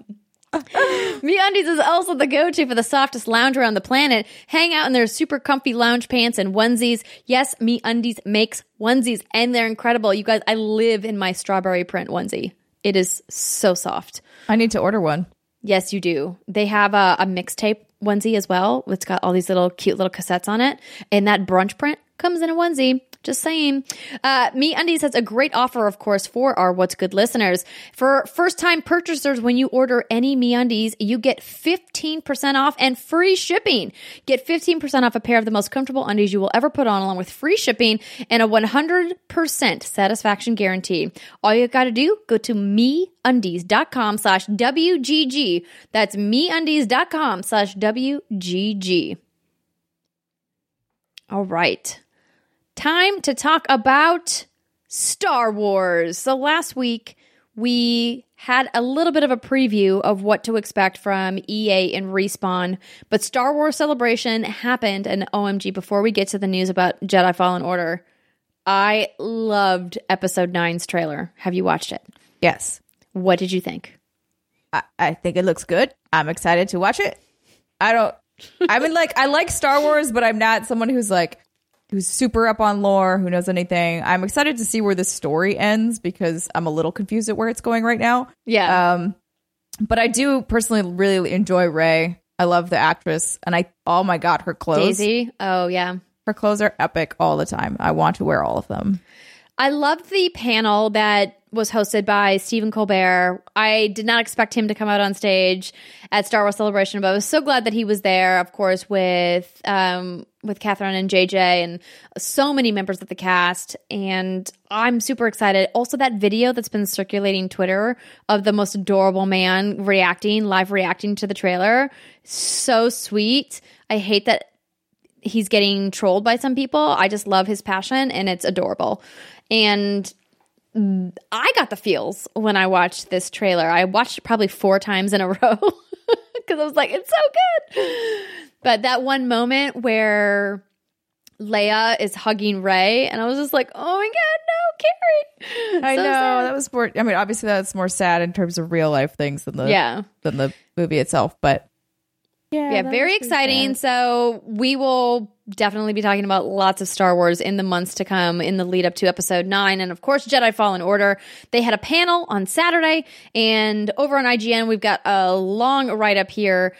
MeUndies 0.52 1.66
is 1.66 1.78
also 1.78 2.14
the 2.14 2.26
go-to 2.26 2.66
for 2.66 2.74
the 2.74 2.82
softest 2.82 3.26
lounger 3.26 3.62
on 3.62 3.72
the 3.72 3.80
planet. 3.80 4.26
Hang 4.46 4.74
out 4.74 4.86
in 4.86 4.92
their 4.92 5.06
super 5.06 5.38
comfy 5.38 5.72
lounge 5.72 6.08
pants 6.08 6.38
and 6.38 6.54
onesies. 6.54 7.02
Yes, 7.24 7.54
MeUndies 7.54 8.18
makes 8.26 8.62
onesies 8.78 9.22
and 9.32 9.54
they're 9.54 9.66
incredible. 9.66 10.12
You 10.12 10.24
guys, 10.24 10.42
I 10.46 10.56
live 10.56 11.06
in 11.06 11.16
my 11.16 11.32
strawberry 11.32 11.84
print 11.84 12.10
onesie. 12.10 12.52
It 12.82 12.96
is 12.96 13.22
so 13.30 13.72
soft. 13.72 14.20
I 14.48 14.56
need 14.56 14.72
to 14.72 14.80
order 14.80 15.00
one. 15.00 15.26
Yes, 15.62 15.92
you 15.92 16.00
do. 16.00 16.36
They 16.48 16.66
have 16.66 16.92
a, 16.92 17.16
a 17.20 17.24
mixtape 17.24 17.84
onesie 18.02 18.36
as 18.36 18.48
well. 18.48 18.84
It's 18.86 19.04
got 19.04 19.20
all 19.22 19.32
these 19.32 19.48
little 19.48 19.70
cute 19.70 19.96
little 19.96 20.10
cassettes 20.10 20.48
on 20.48 20.60
it. 20.60 20.78
And 21.10 21.26
that 21.28 21.46
brunch 21.46 21.78
print 21.78 21.98
comes 22.18 22.40
in 22.40 22.50
a 22.50 22.54
onesie. 22.54 23.00
Just 23.22 23.40
saying. 23.40 23.84
Uh, 24.24 24.50
MeUndies 24.50 25.02
has 25.02 25.14
a 25.14 25.22
great 25.22 25.54
offer, 25.54 25.86
of 25.86 25.98
course, 25.98 26.26
for 26.26 26.58
our 26.58 26.72
What's 26.72 26.96
Good 26.96 27.14
listeners. 27.14 27.64
For 27.92 28.26
first 28.26 28.58
time 28.58 28.82
purchasers, 28.82 29.40
when 29.40 29.56
you 29.56 29.68
order 29.68 30.04
any 30.10 30.36
MeUndies, 30.36 30.96
you 30.98 31.18
get 31.18 31.40
15% 31.40 32.54
off 32.54 32.74
and 32.78 32.98
free 32.98 33.36
shipping. 33.36 33.92
Get 34.26 34.46
15% 34.46 35.02
off 35.04 35.14
a 35.14 35.20
pair 35.20 35.38
of 35.38 35.44
the 35.44 35.52
most 35.52 35.70
comfortable 35.70 36.04
undies 36.04 36.32
you 36.32 36.40
will 36.40 36.50
ever 36.52 36.68
put 36.68 36.88
on, 36.88 37.02
along 37.02 37.16
with 37.16 37.30
free 37.30 37.56
shipping 37.56 38.00
and 38.28 38.42
a 38.42 38.48
100% 38.48 39.82
satisfaction 39.82 40.54
guarantee. 40.56 41.12
All 41.44 41.54
you 41.54 41.68
got 41.68 41.84
to 41.84 41.92
do, 41.92 42.18
go 42.26 42.38
to 42.38 42.54
meundies.com 42.54 44.18
slash 44.18 44.46
WGG. 44.46 45.64
That's 45.92 46.16
meundies.com 46.16 47.44
slash 47.44 47.76
WGG. 47.76 49.16
All 51.30 51.44
right 51.44 52.00
time 52.76 53.20
to 53.22 53.34
talk 53.34 53.66
about 53.68 54.46
Star 54.88 55.50
Wars. 55.50 56.18
So 56.18 56.36
last 56.36 56.76
week, 56.76 57.16
we 57.54 58.24
had 58.34 58.68
a 58.74 58.82
little 58.82 59.12
bit 59.12 59.22
of 59.22 59.30
a 59.30 59.36
preview 59.36 60.00
of 60.00 60.22
what 60.22 60.44
to 60.44 60.56
expect 60.56 60.98
from 60.98 61.38
EA 61.48 61.94
and 61.94 62.06
Respawn, 62.06 62.78
but 63.08 63.22
Star 63.22 63.54
Wars 63.54 63.76
Celebration 63.76 64.42
happened, 64.42 65.06
and 65.06 65.28
OMG, 65.32 65.72
before 65.72 66.02
we 66.02 66.10
get 66.10 66.28
to 66.28 66.38
the 66.38 66.48
news 66.48 66.68
about 66.68 67.00
Jedi 67.02 67.34
Fallen 67.36 67.62
Order, 67.62 68.04
I 68.66 69.10
loved 69.18 69.98
Episode 70.08 70.52
9's 70.52 70.86
trailer. 70.86 71.32
Have 71.36 71.54
you 71.54 71.64
watched 71.64 71.92
it? 71.92 72.02
Yes. 72.40 72.80
What 73.12 73.38
did 73.38 73.52
you 73.52 73.60
think? 73.60 73.98
I, 74.72 74.82
I 74.98 75.14
think 75.14 75.36
it 75.36 75.44
looks 75.44 75.64
good. 75.64 75.94
I'm 76.12 76.28
excited 76.28 76.68
to 76.68 76.80
watch 76.80 77.00
it. 77.00 77.18
I 77.80 77.92
don't. 77.92 78.14
I 78.68 78.78
mean, 78.78 78.94
like, 78.94 79.16
I 79.16 79.26
like 79.26 79.50
Star 79.50 79.80
Wars, 79.80 80.10
but 80.10 80.24
I'm 80.24 80.38
not 80.38 80.66
someone 80.66 80.88
who's 80.88 81.10
like, 81.10 81.38
who's 81.92 82.08
super 82.08 82.48
up 82.48 82.58
on 82.58 82.80
lore, 82.80 83.18
who 83.18 83.28
knows 83.30 83.48
anything. 83.48 84.02
I'm 84.02 84.24
excited 84.24 84.56
to 84.56 84.64
see 84.64 84.80
where 84.80 84.94
this 84.94 85.12
story 85.12 85.56
ends 85.56 85.98
because 85.98 86.48
I'm 86.54 86.66
a 86.66 86.70
little 86.70 86.90
confused 86.90 87.28
at 87.28 87.36
where 87.36 87.50
it's 87.50 87.60
going 87.60 87.84
right 87.84 88.00
now. 88.00 88.28
Yeah. 88.46 88.94
Um, 88.94 89.14
but 89.78 89.98
I 89.98 90.08
do 90.08 90.40
personally 90.40 90.82
really 90.82 91.32
enjoy 91.32 91.66
Rey. 91.66 92.18
I 92.38 92.44
love 92.44 92.70
the 92.70 92.78
actress, 92.78 93.38
and 93.42 93.54
I 93.54 93.70
oh 93.86 94.02
my 94.02 94.18
god, 94.18 94.42
her 94.42 94.54
clothes. 94.54 94.98
Daisy. 94.98 95.30
Oh 95.38 95.68
yeah. 95.68 95.96
Her 96.26 96.34
clothes 96.34 96.62
are 96.62 96.74
epic 96.78 97.14
all 97.20 97.36
the 97.36 97.46
time. 97.46 97.76
I 97.78 97.92
want 97.92 98.16
to 98.16 98.24
wear 98.24 98.42
all 98.42 98.56
of 98.56 98.68
them. 98.68 99.00
I 99.58 99.68
love 99.68 100.08
the 100.08 100.30
panel 100.34 100.90
that 100.90 101.41
was 101.52 101.70
hosted 101.70 102.06
by 102.06 102.38
Stephen 102.38 102.70
Colbert. 102.70 103.42
I 103.54 103.88
did 103.88 104.06
not 104.06 104.20
expect 104.20 104.54
him 104.54 104.68
to 104.68 104.74
come 104.74 104.88
out 104.88 105.02
on 105.02 105.12
stage 105.12 105.72
at 106.10 106.26
Star 106.26 106.42
Wars 106.44 106.56
Celebration, 106.56 107.00
but 107.02 107.08
I 107.08 107.12
was 107.12 107.26
so 107.26 107.42
glad 107.42 107.64
that 107.64 107.74
he 107.74 107.84
was 107.84 108.00
there. 108.00 108.38
Of 108.38 108.52
course, 108.52 108.88
with 108.88 109.60
um, 109.64 110.24
with 110.42 110.60
Catherine 110.60 110.94
and 110.94 111.10
JJ 111.10 111.34
and 111.34 111.80
so 112.16 112.54
many 112.54 112.72
members 112.72 113.02
of 113.02 113.08
the 113.08 113.14
cast, 113.14 113.76
and 113.90 114.50
I'm 114.70 114.98
super 114.98 115.26
excited. 115.26 115.68
Also, 115.74 115.98
that 115.98 116.14
video 116.14 116.52
that's 116.52 116.68
been 116.68 116.86
circulating 116.86 117.50
Twitter 117.50 117.98
of 118.30 118.44
the 118.44 118.52
most 118.52 118.74
adorable 118.74 119.26
man 119.26 119.84
reacting 119.84 120.44
live, 120.44 120.72
reacting 120.72 121.16
to 121.16 121.26
the 121.26 121.34
trailer, 121.34 121.90
so 122.24 122.88
sweet. 122.88 123.60
I 123.90 123.98
hate 123.98 124.24
that 124.24 124.52
he's 125.20 125.48
getting 125.48 125.90
trolled 125.90 126.24
by 126.24 126.36
some 126.36 126.54
people. 126.54 126.80
I 126.80 127.08
just 127.08 127.26
love 127.26 127.46
his 127.46 127.60
passion, 127.60 128.10
and 128.10 128.28
it's 128.28 128.46
adorable. 128.46 129.02
And 129.50 130.12
I 130.74 131.52
got 131.54 131.70
the 131.70 131.76
feels 131.76 132.26
when 132.34 132.56
I 132.56 132.66
watched 132.66 133.10
this 133.10 133.28
trailer. 133.30 133.68
I 133.68 133.84
watched 133.84 134.18
it 134.18 134.22
probably 134.22 134.48
four 134.48 134.78
times 134.78 135.12
in 135.12 135.20
a 135.20 135.28
row 135.28 135.58
because 136.36 136.58
I 136.60 136.64
was 136.64 136.74
like, 136.74 136.90
it's 136.92 137.10
so 137.10 137.16
good. 137.74 138.26
But 138.62 138.82
that 138.82 139.02
one 139.02 139.28
moment 139.28 139.76
where 139.76 140.64
Leia 141.40 142.00
is 142.00 142.14
hugging 142.14 142.62
Rey, 142.62 143.08
and 143.08 143.20
I 143.20 143.26
was 143.26 143.36
just 143.38 143.52
like, 143.52 143.70
oh 143.74 143.96
my 143.98 144.08
god, 144.08 144.40
no, 144.48 145.80
Carrie. 145.80 145.84
I 145.84 145.96
So 145.96 146.02
know 146.04 146.12
sad. 146.12 146.42
that 146.44 146.54
was 146.54 146.72
more. 146.72 146.90
I 146.96 147.02
mean, 147.02 147.16
obviously 147.16 147.48
that's 147.48 147.74
more 147.74 147.88
sad 147.88 148.22
in 148.22 148.32
terms 148.32 148.58
of 148.58 148.70
real 148.72 148.90
life 148.90 149.16
things 149.16 149.44
than 149.44 149.56
the 149.56 149.68
Yeah. 149.68 150.02
than 150.22 150.36
the 150.36 150.52
movie 150.76 150.98
itself. 150.98 151.36
But 151.40 151.68
yeah, 152.52 152.70
yeah, 152.72 152.82
very 152.90 153.16
exciting. 153.16 153.74
sad. 153.74 153.78
So 153.78 154.42
we 154.46 154.76
will 154.76 155.34
definitely 155.56 155.92
be 155.92 156.02
talking 156.02 156.24
about 156.24 156.46
lots 156.46 156.80
of 156.80 156.88
Star 156.88 157.14
Wars 157.14 157.40
in 157.40 157.56
the 157.56 157.62
months 157.62 157.94
to 157.94 158.04
come 158.04 158.40
in 158.40 158.56
the 158.56 158.64
lead 158.64 158.86
up 158.86 158.94
to 158.96 159.06
episode 159.06 159.46
nine. 159.46 159.80
And 159.80 159.92
of 159.92 160.00
course, 160.00 160.26
Jedi 160.26 160.54
Fallen 160.54 160.82
Order. 160.82 161.18
They 161.50 161.62
had 161.62 161.74
a 161.74 161.78
panel 161.78 162.26
on 162.28 162.46
Saturday 162.46 163.04
and 163.34 163.90
over 163.96 164.18
on 164.18 164.24
IGN, 164.24 164.68
we've 164.68 164.80
got 164.80 165.00
a 165.04 165.34
long 165.34 165.90
write 165.90 166.16
up 166.16 166.30
here 166.30 166.74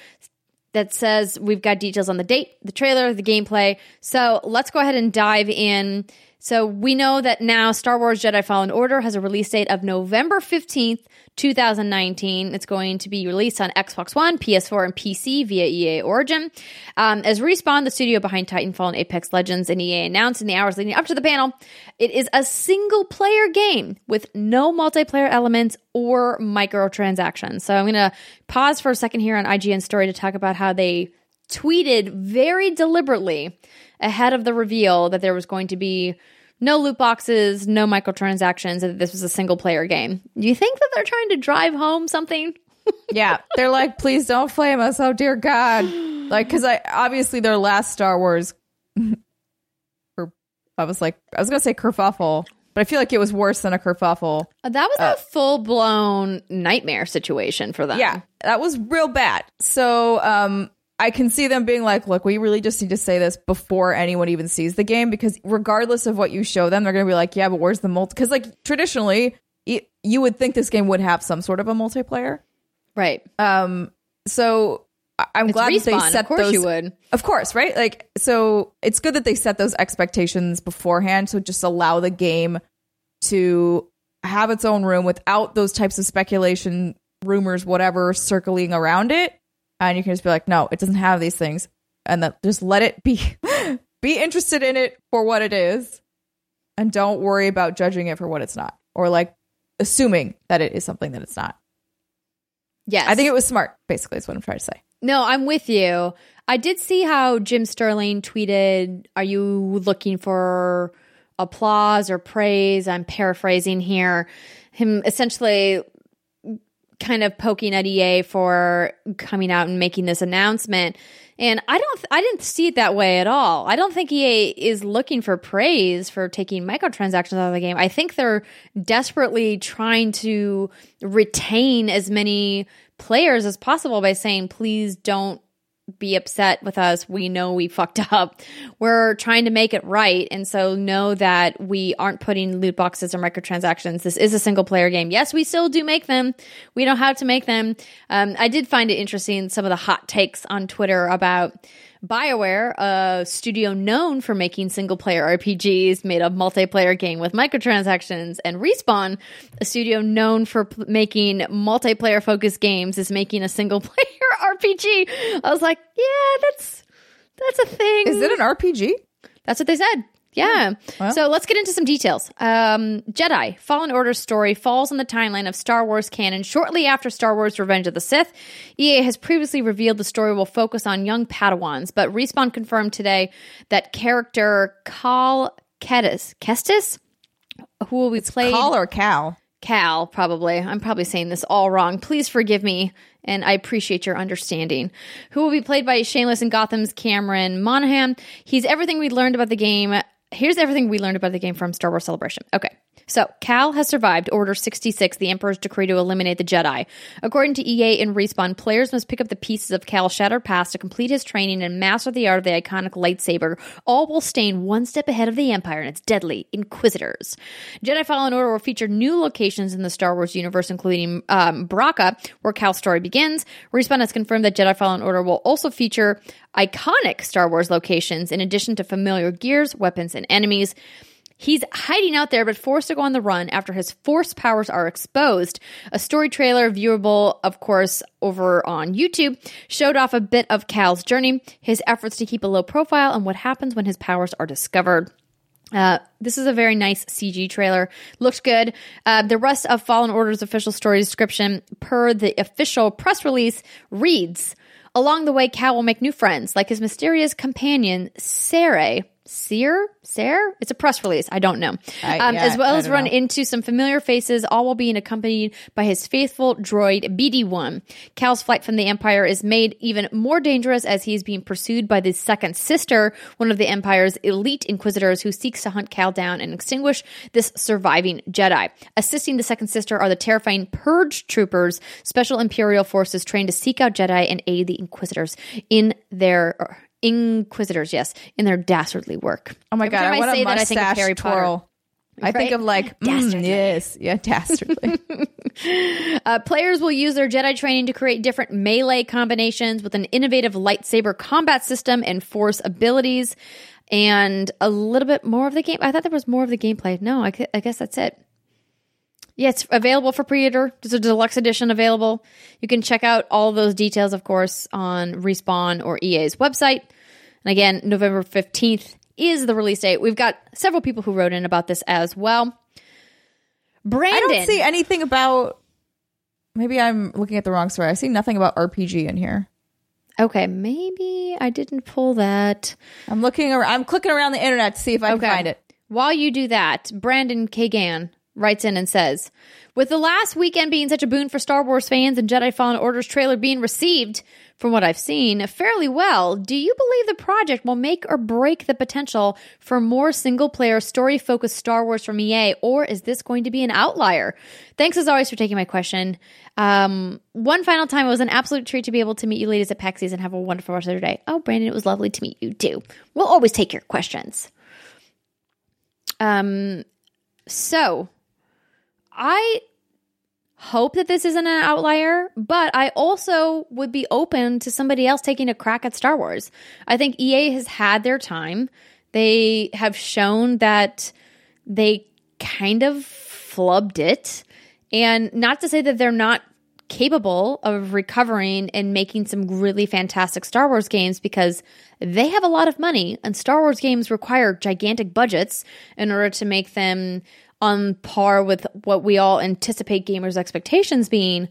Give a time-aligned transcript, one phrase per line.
[0.73, 3.77] that says we've got details on the date, the trailer, the gameplay.
[4.01, 6.07] So let's go ahead and dive in.
[6.45, 9.85] So we know that now Star Wars Jedi Fallen Order has a release date of
[9.85, 11.05] November 15th,
[11.37, 12.53] 2019.
[12.53, 16.51] It's going to be released on Xbox One, PS4, and PC via EA Origin.
[16.97, 20.57] Um, as Respawn, the studio behind Titanfall and Apex Legends, and EA announced in the
[20.57, 21.53] hours leading up to the panel,
[22.01, 27.61] it is a single player game with no multiplayer elements or microtransactions.
[27.61, 28.11] So I'm going to
[28.49, 31.13] pause for a second here on IGN Story to talk about how they
[31.53, 33.59] tweeted very deliberately
[34.01, 36.15] ahead of the reveal that there was going to be
[36.61, 40.21] no loot boxes, no microtransactions, and that this was a single player game.
[40.39, 42.55] Do you think that they're trying to drive home something?
[43.13, 44.99] yeah, they're like, please don't flame us.
[44.99, 48.55] Oh dear God, like because I obviously their last Star Wars.
[50.17, 50.33] or
[50.79, 52.45] I was like, I was gonna say kerfuffle,
[52.75, 54.47] but I feel like it was worse than a kerfuffle.
[54.65, 57.99] Uh, That was a full blown nightmare situation for them.
[57.99, 59.45] Yeah, that was real bad.
[59.61, 60.71] So, um,
[61.03, 63.93] I can see them being like, look, we really just need to say this before
[63.93, 67.11] anyone even sees the game because regardless of what you show them, they're going to
[67.11, 68.13] be like, yeah, but where's the multi?
[68.15, 69.35] Because, like, traditionally,
[69.67, 72.39] y- you would think this game would have some sort of a multiplayer.
[72.95, 73.21] Right.
[73.39, 73.91] Um,
[74.29, 74.87] so
[75.35, 76.11] I'm It's glad that they Respawn.
[76.13, 76.53] set Of course those.
[76.53, 76.93] you would.
[77.13, 77.75] Of course, right?
[77.75, 81.29] Like, so it's good that they set those expectations beforehand.
[81.29, 82.59] So just allow the game
[83.23, 83.89] to
[84.23, 86.95] have its own room without those types of speculation,
[87.25, 89.37] rumors, whatever, circling around it.
[89.89, 91.69] And you can just be like, no, it doesn't have these things.
[92.07, 93.21] And then just let it be,
[94.03, 96.01] be interested in it for what it is.
[96.77, 99.35] And don't worry about judging it for what it's not or like
[99.79, 101.59] assuming that it is something that it's not.
[102.87, 103.07] Yes.
[103.09, 104.83] I think it was smart, basically, is what I'm trying to say.
[105.03, 106.15] No, I'm with you.
[106.49, 110.93] I did see how Jim Sterling tweeted, Are you looking for
[111.39, 112.89] applause or praise?
[112.89, 114.29] I'm paraphrasing here.
[114.73, 115.83] Him essentially
[117.03, 120.97] kind of poking at EA for coming out and making this announcement.
[121.39, 123.67] And I don't, I didn't see it that way at all.
[123.67, 127.77] I don't think EA is looking for praise for taking microtransactions out of the game.
[127.77, 128.45] I think they're
[128.81, 132.67] desperately trying to retain as many
[132.99, 135.41] players as possible by saying, please don't
[135.99, 137.09] be upset with us.
[137.09, 138.41] We know we fucked up.
[138.79, 140.29] We're trying to make it right.
[140.31, 144.03] And so know that we aren't putting loot boxes or microtransactions.
[144.03, 145.11] This is a single player game.
[145.11, 146.35] Yes, we still do make them.
[146.75, 147.77] We know how to make them.
[148.11, 151.67] Um, I did find it interesting some of the hot takes on Twitter about
[152.05, 158.39] BioWare, a studio known for making single player RPGs, made a multiplayer game with microtransactions,
[158.45, 159.19] and Respawn,
[159.61, 164.07] a studio known for p- making multiplayer focused games, is making a single player
[164.57, 165.09] RPG.
[165.45, 166.83] I was like, yeah, that's
[167.39, 168.09] that's a thing.
[168.09, 168.91] Is it an RPG?
[169.45, 170.05] That's what they said.
[170.33, 170.75] Yeah.
[170.99, 171.13] Well.
[171.13, 172.31] So let's get into some details.
[172.39, 177.11] Um, Jedi Fallen Order story falls in the timeline of Star Wars canon shortly after
[177.11, 178.33] Star Wars Revenge of the Sith.
[178.79, 183.31] EA has previously revealed the story will focus on young Padawans, but Respawn confirmed today
[183.69, 186.99] that character Cal Kestis, Kestis,
[187.89, 189.37] who will be played Cal or Cal?
[189.61, 190.59] Cal, probably.
[190.59, 191.99] I'm probably saying this all wrong.
[191.99, 192.93] Please forgive me,
[193.25, 194.91] and I appreciate your understanding.
[195.31, 198.17] Who will be played by Shameless and Gotham's Cameron Monaghan.
[198.45, 199.95] He's everything we learned about the game.
[200.33, 202.45] Here's everything we learned about the game from Star Wars Celebration.
[202.55, 202.77] Okay.
[203.13, 206.87] So, Cal has survived Order 66, the Emperor's decree to eliminate the Jedi.
[207.23, 210.73] According to EA and Respawn, players must pick up the pieces of Cal's shattered past
[210.73, 214.63] to complete his training and master the art of the iconic lightsaber, all while staying
[214.63, 217.37] one step ahead of the Empire and its deadly Inquisitors.
[217.85, 222.17] Jedi Fallen Order will feature new locations in the Star Wars universe, including um, Bracca,
[222.41, 223.45] where Cal's story begins.
[223.75, 226.19] Respawn has confirmed that Jedi Fallen Order will also feature
[226.57, 230.75] iconic Star Wars locations in addition to familiar gears, weapons, and enemies.
[231.43, 234.71] He's hiding out there, but forced to go on the run after his force powers
[234.71, 235.59] are exposed.
[235.91, 239.37] A story trailer, viewable, of course, over on YouTube,
[239.67, 243.25] showed off a bit of Cal's journey, his efforts to keep a low profile, and
[243.25, 245.11] what happens when his powers are discovered.
[245.73, 247.89] Uh, this is a very nice CG trailer.
[248.21, 248.73] Looked good.
[249.05, 254.55] Uh, the rest of Fallen Order's official story description, per the official press release, reads
[254.95, 259.03] Along the way, Cal will make new friends, like his mysterious companion, Saray.
[259.25, 259.89] Seer?
[260.03, 260.55] Ser?
[260.61, 261.29] It's a press release.
[261.31, 261.77] I don't know.
[262.03, 263.11] I- um, yeah, as well as run know.
[263.11, 267.83] into some familiar faces, all while being accompanied by his faithful droid BD1.
[268.17, 271.87] Cal's flight from the Empire is made even more dangerous as he is being pursued
[271.87, 276.11] by the second sister, one of the Empire's elite inquisitors who seeks to hunt Cal
[276.11, 278.71] down and extinguish this surviving Jedi.
[278.97, 283.81] Assisting the second sister are the terrifying Purge troopers, special Imperial forces trained to seek
[283.81, 285.37] out Jedi and aid the Inquisitors
[285.71, 286.79] in their.
[287.03, 289.57] Or, Inquisitors, yes, in their dastardly work.
[289.71, 291.35] Oh my Every god, I want say a that, I think of Harry Potter.
[291.41, 291.69] twirl.
[292.21, 294.99] I think of like mm, yes, yeah, dastardly.
[296.25, 300.55] Uh, players will use their Jedi training to create different melee combinations with an innovative
[300.55, 303.37] lightsaber combat system and force abilities,
[303.91, 305.77] and a little bit more of the game.
[305.83, 306.99] I thought there was more of the gameplay.
[307.03, 308.19] No, I, I guess that's it.
[309.43, 310.73] Yeah, it's available for pre-order.
[310.81, 312.25] There's a deluxe edition available.
[312.61, 316.83] You can check out all those details, of course, on Respawn or EA's website.
[317.45, 320.01] And again, November 15th is the release date.
[320.01, 322.57] We've got several people who wrote in about this as well.
[323.85, 324.17] Brandon.
[324.17, 325.59] I don't see anything about.
[326.55, 327.89] Maybe I'm looking at the wrong story.
[327.89, 329.49] I see nothing about RPG in here.
[330.21, 332.77] Okay, maybe I didn't pull that.
[333.09, 333.53] I'm looking.
[333.53, 335.27] Around, I'm clicking around the internet to see if I Okay.
[335.27, 335.59] can find it.
[335.89, 339.31] While you do that, Brandon Kagan writes in and says,
[339.75, 342.77] With the last weekend being such a boon for Star Wars fans and Jedi Fallen
[342.77, 344.23] Order's trailer being received,
[344.63, 348.67] from what I've seen, fairly well, do you believe the project will make or break
[348.67, 353.23] the potential for more single player, story focused Star Wars from EA, or is this
[353.23, 354.37] going to be an outlier?
[354.79, 356.17] Thanks as always for taking my question.
[356.57, 359.49] Um, one final time, it was an absolute treat to be able to meet you
[359.49, 361.21] ladies at PAX and have a wonderful rest of your day.
[361.27, 362.85] Oh, Brandon, it was lovely to meet you too.
[363.15, 364.53] We'll always take your questions.
[366.21, 366.85] Um,
[367.49, 368.09] so
[369.17, 369.61] I
[370.57, 375.21] hope that this isn't an outlier, but I also would be open to somebody else
[375.21, 376.51] taking a crack at Star Wars.
[376.87, 378.71] I think EA has had their time.
[379.11, 381.13] They have shown that
[381.67, 382.07] they
[382.39, 384.45] kind of flubbed it.
[384.93, 386.43] And not to say that they're not
[386.89, 391.63] capable of recovering and making some really fantastic Star Wars games because
[392.01, 395.65] they have a lot of money and Star Wars games require gigantic budgets
[395.97, 397.23] in order to make them
[397.63, 401.49] on par with what we all anticipate gamers' expectations being.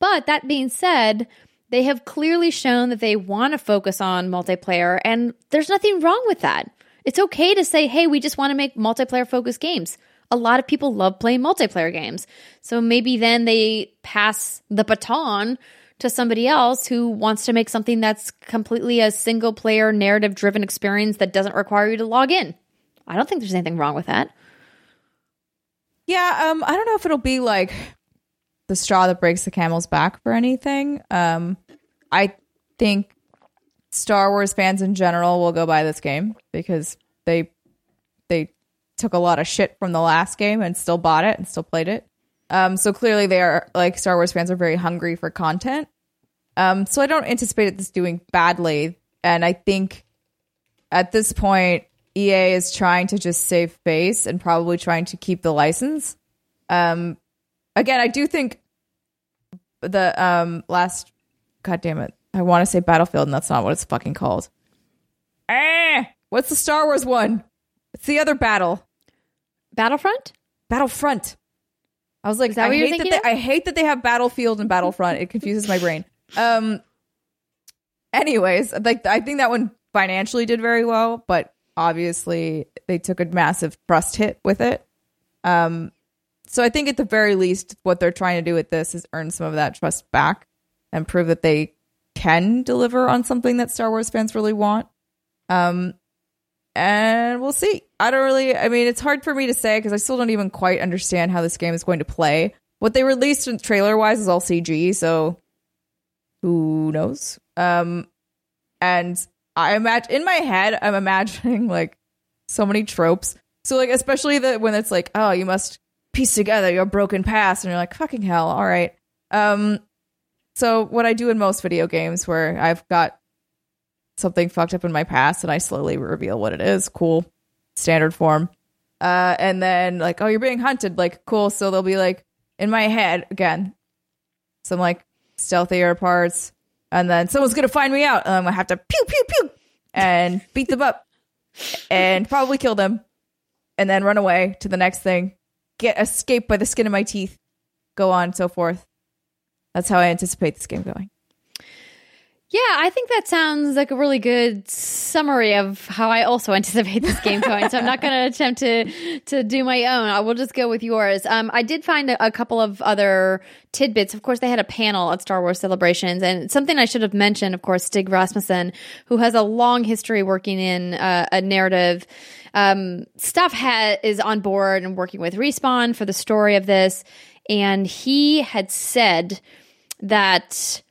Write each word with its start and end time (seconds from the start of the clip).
But 0.00 0.26
that 0.26 0.48
being 0.48 0.70
said, 0.70 1.28
they 1.68 1.82
have 1.84 2.06
clearly 2.06 2.50
shown 2.50 2.88
that 2.88 3.00
they 3.00 3.14
want 3.14 3.52
to 3.52 3.58
focus 3.58 4.00
on 4.00 4.30
multiplayer, 4.30 4.98
and 5.04 5.34
there's 5.50 5.68
nothing 5.68 6.00
wrong 6.00 6.22
with 6.26 6.40
that. 6.40 6.70
It's 7.04 7.18
okay 7.18 7.54
to 7.54 7.64
say, 7.64 7.86
hey, 7.86 8.06
we 8.06 8.20
just 8.20 8.38
want 8.38 8.50
to 8.50 8.56
make 8.56 8.74
multiplayer 8.74 9.28
focused 9.28 9.60
games. 9.60 9.98
A 10.30 10.36
lot 10.36 10.60
of 10.60 10.66
people 10.66 10.94
love 10.94 11.18
playing 11.18 11.40
multiplayer 11.40 11.92
games. 11.92 12.26
So 12.62 12.80
maybe 12.80 13.16
then 13.16 13.44
they 13.44 13.92
pass 14.02 14.62
the 14.70 14.84
baton 14.84 15.58
to 15.98 16.08
somebody 16.08 16.46
else 16.48 16.86
who 16.86 17.08
wants 17.08 17.44
to 17.44 17.52
make 17.52 17.68
something 17.68 18.00
that's 18.00 18.30
completely 18.30 19.00
a 19.00 19.10
single 19.10 19.52
player 19.52 19.92
narrative 19.92 20.34
driven 20.34 20.62
experience 20.62 21.18
that 21.18 21.32
doesn't 21.32 21.54
require 21.54 21.90
you 21.90 21.98
to 21.98 22.06
log 22.06 22.30
in. 22.30 22.54
I 23.06 23.16
don't 23.16 23.28
think 23.28 23.40
there's 23.40 23.54
anything 23.54 23.76
wrong 23.76 23.94
with 23.94 24.06
that. 24.06 24.30
Yeah, 26.10 26.48
um, 26.50 26.64
I 26.66 26.74
don't 26.74 26.86
know 26.86 26.96
if 26.96 27.06
it'll 27.06 27.18
be 27.18 27.38
like 27.38 27.72
the 28.66 28.74
straw 28.74 29.06
that 29.06 29.20
breaks 29.20 29.44
the 29.44 29.52
camel's 29.52 29.86
back 29.86 30.20
for 30.24 30.32
anything. 30.32 31.00
Um, 31.08 31.56
I 32.10 32.34
think 32.80 33.14
Star 33.92 34.32
Wars 34.32 34.52
fans 34.52 34.82
in 34.82 34.96
general 34.96 35.38
will 35.38 35.52
go 35.52 35.66
buy 35.66 35.84
this 35.84 36.00
game 36.00 36.34
because 36.52 36.96
they 37.26 37.52
they 38.28 38.50
took 38.98 39.14
a 39.14 39.18
lot 39.18 39.38
of 39.38 39.46
shit 39.46 39.76
from 39.78 39.92
the 39.92 40.00
last 40.00 40.36
game 40.36 40.62
and 40.62 40.76
still 40.76 40.98
bought 40.98 41.24
it 41.24 41.38
and 41.38 41.46
still 41.46 41.62
played 41.62 41.86
it. 41.86 42.04
Um, 42.50 42.76
so 42.76 42.92
clearly 42.92 43.28
they 43.28 43.40
are 43.40 43.68
like 43.72 43.96
Star 43.96 44.16
Wars 44.16 44.32
fans 44.32 44.50
are 44.50 44.56
very 44.56 44.74
hungry 44.74 45.14
for 45.14 45.30
content. 45.30 45.86
Um, 46.56 46.86
so 46.86 47.00
I 47.00 47.06
don't 47.06 47.24
anticipate 47.24 47.78
this 47.78 47.92
doing 47.92 48.20
badly, 48.32 48.98
and 49.22 49.44
I 49.44 49.52
think 49.52 50.04
at 50.90 51.12
this 51.12 51.32
point 51.32 51.84
EA 52.28 52.52
is 52.52 52.72
trying 52.72 53.06
to 53.08 53.18
just 53.18 53.46
save 53.46 53.72
face 53.84 54.26
and 54.26 54.40
probably 54.40 54.76
trying 54.76 55.04
to 55.06 55.16
keep 55.16 55.42
the 55.42 55.52
license. 55.52 56.16
Um, 56.68 57.16
again, 57.76 58.00
I 58.00 58.08
do 58.08 58.26
think 58.26 58.60
the 59.80 60.22
um 60.22 60.62
last, 60.68 61.10
god 61.62 61.80
damn 61.80 61.98
it, 61.98 62.14
I 62.34 62.42
want 62.42 62.62
to 62.62 62.66
say 62.66 62.80
Battlefield, 62.80 63.28
and 63.28 63.34
that's 63.34 63.50
not 63.50 63.64
what 63.64 63.72
it's 63.72 63.84
fucking 63.84 64.14
called. 64.14 64.48
Eh, 65.48 66.04
what's 66.28 66.48
the 66.48 66.56
Star 66.56 66.86
Wars 66.86 67.04
one? 67.04 67.42
It's 67.94 68.06
the 68.06 68.20
other 68.20 68.34
battle, 68.34 68.86
Battlefront? 69.74 70.32
Battlefront. 70.68 71.36
I 72.22 72.28
was 72.28 72.38
like, 72.38 72.50
Is 72.50 72.56
that 72.56 72.66
I 72.66 72.68
what 72.68 72.76
you're 72.76 72.88
hate 72.88 72.98
that 72.98 73.22
they, 73.24 73.30
I 73.30 73.34
hate 73.34 73.64
that 73.64 73.74
they 73.74 73.84
have 73.84 74.02
Battlefield 74.02 74.60
and 74.60 74.68
Battlefront. 74.68 75.20
It 75.20 75.30
confuses 75.30 75.68
my 75.68 75.78
brain. 75.78 76.04
Um. 76.36 76.82
Anyways, 78.12 78.72
like 78.72 79.06
I 79.06 79.20
think 79.20 79.38
that 79.38 79.50
one 79.50 79.70
financially 79.92 80.46
did 80.46 80.60
very 80.60 80.84
well, 80.84 81.24
but 81.26 81.54
obviously 81.80 82.66
they 82.86 82.98
took 82.98 83.20
a 83.20 83.24
massive 83.24 83.78
trust 83.88 84.16
hit 84.16 84.38
with 84.44 84.60
it. 84.60 84.86
Um. 85.42 85.90
So 86.46 86.64
I 86.64 86.68
think 86.68 86.88
at 86.88 86.96
the 86.96 87.04
very 87.04 87.36
least, 87.36 87.76
what 87.84 88.00
they're 88.00 88.10
trying 88.10 88.44
to 88.44 88.50
do 88.50 88.54
with 88.54 88.70
this 88.70 88.94
is 88.94 89.06
earn 89.12 89.30
some 89.30 89.46
of 89.46 89.54
that 89.54 89.76
trust 89.76 90.10
back 90.10 90.48
and 90.92 91.06
prove 91.06 91.28
that 91.28 91.42
they 91.42 91.74
can 92.16 92.64
deliver 92.64 93.08
on 93.08 93.22
something 93.22 93.58
that 93.58 93.70
Star 93.70 93.88
Wars 93.88 94.10
fans 94.10 94.34
really 94.34 94.52
want. 94.52 94.88
Um, 95.48 95.94
and 96.74 97.40
we'll 97.40 97.52
see. 97.52 97.82
I 97.98 98.10
don't 98.10 98.24
really. 98.24 98.56
I 98.56 98.68
mean, 98.68 98.86
it's 98.86 99.00
hard 99.00 99.24
for 99.24 99.34
me 99.34 99.46
to 99.46 99.54
say 99.54 99.78
because 99.78 99.92
I 99.92 99.96
still 99.96 100.16
don't 100.16 100.30
even 100.30 100.50
quite 100.50 100.80
understand 100.80 101.30
how 101.30 101.40
this 101.40 101.56
game 101.56 101.74
is 101.74 101.84
going 101.84 102.00
to 102.00 102.04
play. 102.04 102.54
What 102.78 102.94
they 102.94 103.04
released 103.04 103.48
trailer 103.62 103.96
wise 103.96 104.20
is 104.20 104.28
all 104.28 104.40
CG, 104.40 104.94
so 104.94 105.38
who 106.42 106.90
knows? 106.92 107.38
Um, 107.56 108.08
and 108.80 109.16
I 109.60 109.76
imagine 109.76 110.12
in 110.12 110.24
my 110.24 110.32
head, 110.34 110.78
I'm 110.80 110.94
imagining 110.94 111.68
like 111.68 111.96
so 112.48 112.66
many 112.66 112.84
tropes. 112.84 113.36
So 113.64 113.76
like, 113.76 113.90
especially 113.90 114.38
the 114.38 114.58
when 114.58 114.74
it's 114.74 114.90
like, 114.90 115.10
oh, 115.14 115.30
you 115.30 115.46
must 115.46 115.78
piece 116.12 116.34
together 116.34 116.70
your 116.70 116.86
broken 116.86 117.22
past, 117.22 117.64
and 117.64 117.70
you're 117.70 117.78
like, 117.78 117.94
fucking 117.94 118.22
hell, 118.22 118.48
all 118.48 118.66
right. 118.66 118.94
Um, 119.30 119.78
so 120.56 120.84
what 120.84 121.06
I 121.06 121.12
do 121.12 121.30
in 121.30 121.38
most 121.38 121.62
video 121.62 121.86
games 121.86 122.26
where 122.26 122.60
I've 122.60 122.86
got 122.88 123.18
something 124.16 124.48
fucked 124.48 124.74
up 124.74 124.84
in 124.84 124.92
my 124.92 125.04
past 125.04 125.44
and 125.44 125.50
I 125.50 125.58
slowly 125.58 125.96
reveal 125.96 126.38
what 126.38 126.52
it 126.52 126.60
is. 126.60 126.88
Cool. 126.88 127.24
Standard 127.76 128.12
form. 128.12 128.50
Uh, 129.00 129.34
and 129.38 129.62
then 129.62 129.98
like, 129.98 130.20
oh, 130.20 130.26
you're 130.26 130.40
being 130.40 130.58
hunted. 130.58 130.98
Like, 130.98 131.24
cool. 131.24 131.50
So 131.50 131.70
they'll 131.70 131.82
be 131.82 131.96
like 131.96 132.24
in 132.58 132.70
my 132.70 132.82
head 132.82 133.26
again, 133.30 133.74
some 134.64 134.78
like 134.78 135.04
stealthier 135.38 135.94
parts. 135.94 136.52
And 136.92 137.08
then 137.08 137.28
someone's 137.28 137.54
to 137.62 137.68
find 137.68 137.92
me 137.92 138.04
out 138.04 138.26
and 138.26 138.34
I'm 138.34 138.44
to 138.44 138.56
have 138.56 138.66
to 138.68 138.76
pew, 138.76 139.04
pew, 139.06 139.24
pew 139.28 139.50
and 139.94 140.40
beat 140.54 140.68
them 140.68 140.82
up 140.82 141.06
and 141.90 142.28
probably 142.28 142.58
kill 142.58 142.74
them 142.74 143.00
and 143.78 143.88
then 143.88 144.04
run 144.04 144.18
away 144.18 144.56
to 144.60 144.68
the 144.68 144.76
next 144.76 145.00
thing, 145.00 145.32
get 145.78 145.98
escape 145.98 146.48
by 146.48 146.56
the 146.56 146.66
skin 146.66 146.86
of 146.86 146.92
my 146.92 147.02
teeth, 147.02 147.36
go 147.96 148.10
on 148.10 148.24
and 148.24 148.36
so 148.36 148.48
forth. 148.48 148.86
That's 149.74 149.88
how 149.88 149.98
I 149.98 150.06
anticipate 150.06 150.56
this 150.56 150.66
game 150.66 150.82
going. 150.82 151.10
Yeah, 152.52 152.60
I 152.78 152.90
think 152.90 153.10
that 153.10 153.28
sounds 153.28 153.76
like 153.76 153.92
a 153.92 153.96
really 153.96 154.18
good 154.18 154.68
summary 154.68 155.54
of 155.54 155.86
how 155.86 156.10
I 156.10 156.24
also 156.24 156.52
anticipate 156.60 157.00
this 157.00 157.20
game 157.20 157.40
going. 157.40 157.68
so 157.68 157.78
I'm 157.78 157.84
not 157.84 158.00
going 158.00 158.12
to 158.12 158.34
attempt 158.34 158.58
to 158.58 159.20
to 159.26 159.44
do 159.44 159.62
my 159.62 159.84
own. 159.84 160.08
I 160.08 160.18
will 160.18 160.34
just 160.34 160.52
go 160.52 160.68
with 160.68 160.82
yours. 160.82 161.24
Um, 161.26 161.52
I 161.54 161.62
did 161.62 161.84
find 161.84 162.10
a, 162.10 162.26
a, 162.26 162.32
couple 162.32 162.60
of 162.60 162.82
other 162.82 163.40
tidbits. 163.70 164.14
Of 164.14 164.22
course, 164.22 164.40
they 164.40 164.48
had 164.48 164.58
a 164.58 164.64
panel 164.64 165.12
at 165.12 165.22
Star 165.22 165.40
Wars 165.40 165.60
Celebrations, 165.60 166.24
and 166.24 166.50
something 166.50 166.76
I 166.76 166.86
should 166.86 167.02
have 167.02 167.14
mentioned. 167.14 167.54
Of 167.54 167.62
course, 167.62 167.84
Stig 167.84 168.10
Asmussen, 168.10 168.72
who 169.06 169.18
has 169.18 169.34
a 169.34 169.42
long 169.42 169.84
history 169.84 170.24
working 170.24 170.58
in 170.58 170.94
uh, 170.94 171.26
a 171.30 171.40
narrative 171.40 172.04
um, 172.52 173.04
stuff, 173.16 173.54
is 174.02 174.18
on 174.18 174.40
board 174.40 174.82
and 174.82 174.96
working 174.96 175.20
with 175.20 175.34
Respawn 175.34 175.94
for 175.94 176.04
the 176.04 176.12
story 176.12 176.56
of 176.56 176.66
this, 176.66 177.04
and 177.48 177.86
he 177.86 178.42
had 178.42 178.72
said 178.72 179.40
that 180.00 180.82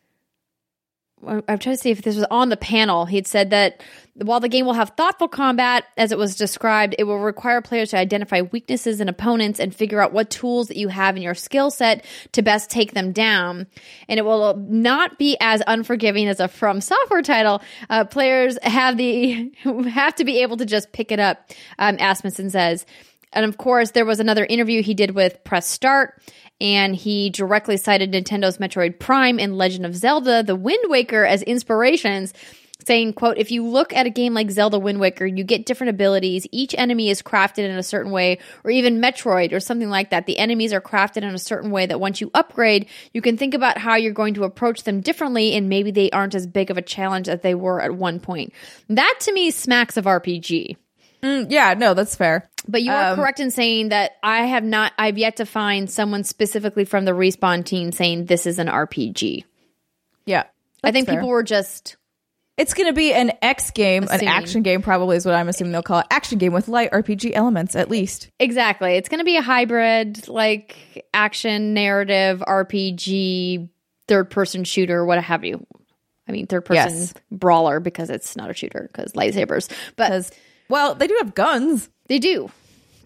I'm 1.26 1.60
trying 1.60 1.76
to 1.76 1.78
see 1.78 1.92
if 1.92 2.02
this 2.02 2.16
was 2.16 2.26
on 2.32 2.50
the 2.50 2.58
panel. 2.58 3.06
He'd 3.06 3.28
said 3.28 3.50
that 3.50 3.84
while 4.16 4.40
the 4.40 4.50
game 4.50 4.66
will 4.66 4.74
have 4.74 4.92
thoughtful 4.92 5.28
combat, 5.28 5.86
as 5.98 6.12
it 6.12 6.18
was 6.18 6.36
described, 6.36 6.96
it 6.98 7.04
will 7.04 7.20
require 7.20 7.62
players 7.62 7.90
to 7.90 7.98
identify 7.98 8.42
weaknesses 8.42 9.02
in 9.02 9.10
opponents 9.10 9.60
and 9.60 9.76
figure 9.76 10.02
out 10.02 10.14
what 10.14 10.30
tools 10.30 10.68
that 10.68 10.78
you 10.78 10.88
have 10.88 11.18
in 11.18 11.22
your 11.22 11.36
skill 11.36 11.72
set 11.72 12.06
to 12.32 12.42
best 12.42 12.70
take 12.70 12.94
them 12.94 13.12
down. 13.12 13.68
And 14.08 14.18
it 14.18 14.24
will 14.24 14.56
not 14.58 15.18
be 15.18 15.38
as 15.42 15.62
unforgiving 15.68 16.28
as 16.28 16.40
a 16.40 16.48
From 16.48 16.82
Software 16.82 17.22
title. 17.22 17.62
Uh, 17.90 18.06
players 18.06 18.58
have 18.64 18.98
the 18.98 19.52
have 19.90 20.16
to 20.16 20.24
be 20.24 20.42
able 20.42 20.58
to 20.58 20.66
just 20.66 20.92
pick 20.92 21.12
it 21.12 21.20
up. 21.20 21.52
Um, 21.78 21.98
Asmussen 22.00 22.50
says. 22.50 22.86
And 23.32 23.46
of 23.46 23.58
course, 23.58 23.92
there 23.92 24.06
was 24.06 24.20
another 24.20 24.44
interview 24.44 24.82
he 24.82 24.96
did 24.96 25.12
with 25.12 25.44
Press 25.44 25.68
Start, 25.68 26.20
and 26.62 26.96
he 26.96 27.30
directly 27.30 27.78
cited 27.78 28.12
Nintendo's 28.12 28.58
Metroid 28.58 29.00
Prime 29.00 29.40
and 29.40 29.58
Legend 29.58 29.86
of 29.86 29.96
Zelda: 29.96 30.44
The 30.44 30.56
Wind 30.56 30.84
Waker 30.88 31.26
as 31.26 31.42
inspirations, 31.44 32.34
saying, 32.86 33.14
"quote 33.14 33.38
If 33.38 33.52
you 33.52 33.66
look 33.66 33.94
at 33.94 34.06
a 34.06 34.10
game 34.10 34.34
like 34.34 34.52
Zelda 34.52 34.80
Wind 34.80 35.00
Waker, 35.00 35.26
you 35.26 35.44
get 35.44 35.66
different 35.66 35.90
abilities. 35.90 36.48
Each 36.52 36.74
enemy 36.78 37.10
is 37.10 37.22
crafted 37.22 37.70
in 37.70 37.78
a 37.78 37.84
certain 37.84 38.12
way, 38.12 38.40
or 38.64 38.72
even 38.72 39.02
Metroid 39.02 39.54
or 39.54 39.60
something 39.60 39.90
like 39.90 40.10
that. 40.10 40.26
The 40.26 40.38
enemies 40.38 40.74
are 40.74 40.82
crafted 40.82 41.24
in 41.24 41.36
a 41.36 41.40
certain 41.40 41.72
way 41.72 41.86
that 41.86 42.00
once 42.00 42.22
you 42.22 42.32
upgrade, 42.34 42.88
you 43.14 43.22
can 43.22 43.38
think 43.38 43.54
about 43.54 43.78
how 43.78 43.96
you're 43.96 44.14
going 44.14 44.34
to 44.36 44.44
approach 44.44 44.84
them 44.84 45.02
differently, 45.02 45.54
and 45.56 45.70
maybe 45.70 45.92
they 45.92 46.10
aren't 46.12 46.36
as 46.36 46.48
big 46.48 46.72
of 46.72 46.78
a 46.78 46.82
challenge 46.82 47.30
as 47.30 47.42
they 47.42 47.56
were 47.56 47.82
at 47.82 47.96
one 47.96 48.20
point. 48.20 48.54
That 48.88 49.16
to 49.22 49.34
me 49.34 49.52
smacks 49.52 49.98
of 49.98 50.06
RPG." 50.06 50.78
Mm, 51.22 51.48
yeah, 51.50 51.74
no, 51.74 51.94
that's 51.94 52.16
fair. 52.16 52.50
But 52.68 52.82
you 52.82 52.92
are 52.92 53.12
Um, 53.12 53.16
correct 53.18 53.40
in 53.40 53.52
saying 53.52 53.90
that 53.90 54.12
I 54.24 54.46
have 54.46 54.64
not, 54.64 54.94
I've 54.98 55.18
yet 55.18 55.38
to 55.38 55.46
find 55.46 55.90
someone 55.90 56.24
specifically 56.24 56.86
from 56.86 57.06
the 57.06 57.12
Respawn 57.12 57.66
team 57.66 57.92
saying 57.92 58.26
this 58.26 58.46
is 58.46 58.60
an 58.60 58.68
RPG. 58.68 59.44
Yeah. 60.26 60.44
I 60.84 60.92
think 60.92 61.08
fair. 61.08 61.16
people 61.16 61.30
were 61.30 61.44
just, 61.44 61.98
It's 62.58 62.74
going 62.74 62.88
to 62.88 62.94
be 62.94 63.14
an 63.14 63.32
X 63.42 63.72
game, 63.72 64.04
an 64.10 64.26
action 64.28 64.62
game, 64.64 64.82
probably 64.82 65.18
is 65.18 65.26
what 65.26 65.36
I'm 65.36 65.50
assuming 65.50 65.72
they'll 65.74 65.82
call 65.84 66.00
it. 66.00 66.06
Action 66.12 66.38
game 66.38 66.54
with 66.54 66.68
light 66.68 66.92
RPG 66.92 67.32
elements, 67.34 67.76
at 67.76 67.90
least. 67.90 68.30
exactly. 68.40 68.94
It's 68.96 69.10
going 69.10 69.20
to 69.20 69.26
be 69.26 69.36
a 69.38 69.42
hybrid, 69.42 70.28
like 70.30 71.06
action, 71.14 71.74
narrative, 71.74 72.42
RPG, 72.46 73.70
third 74.08 74.30
person 74.30 74.64
shooter, 74.64 75.06
what 75.06 75.22
have 75.24 75.44
you. 75.44 75.66
I 76.28 76.32
mean, 76.32 76.48
third 76.48 76.66
person 76.66 76.92
Yes. 76.92 77.14
brawler 77.32 77.80
because 77.80 78.10
it's 78.10 78.36
not 78.36 78.50
a 78.50 78.54
shooter 78.54 78.90
because 78.92 79.14
lightsabers. 79.14 79.70
But 79.96 80.32
well, 80.70 80.96
they 80.96 81.08
do 81.08 81.16
have 81.22 81.34
guns. 81.36 81.90
They 82.08 82.20
do. 82.20 82.50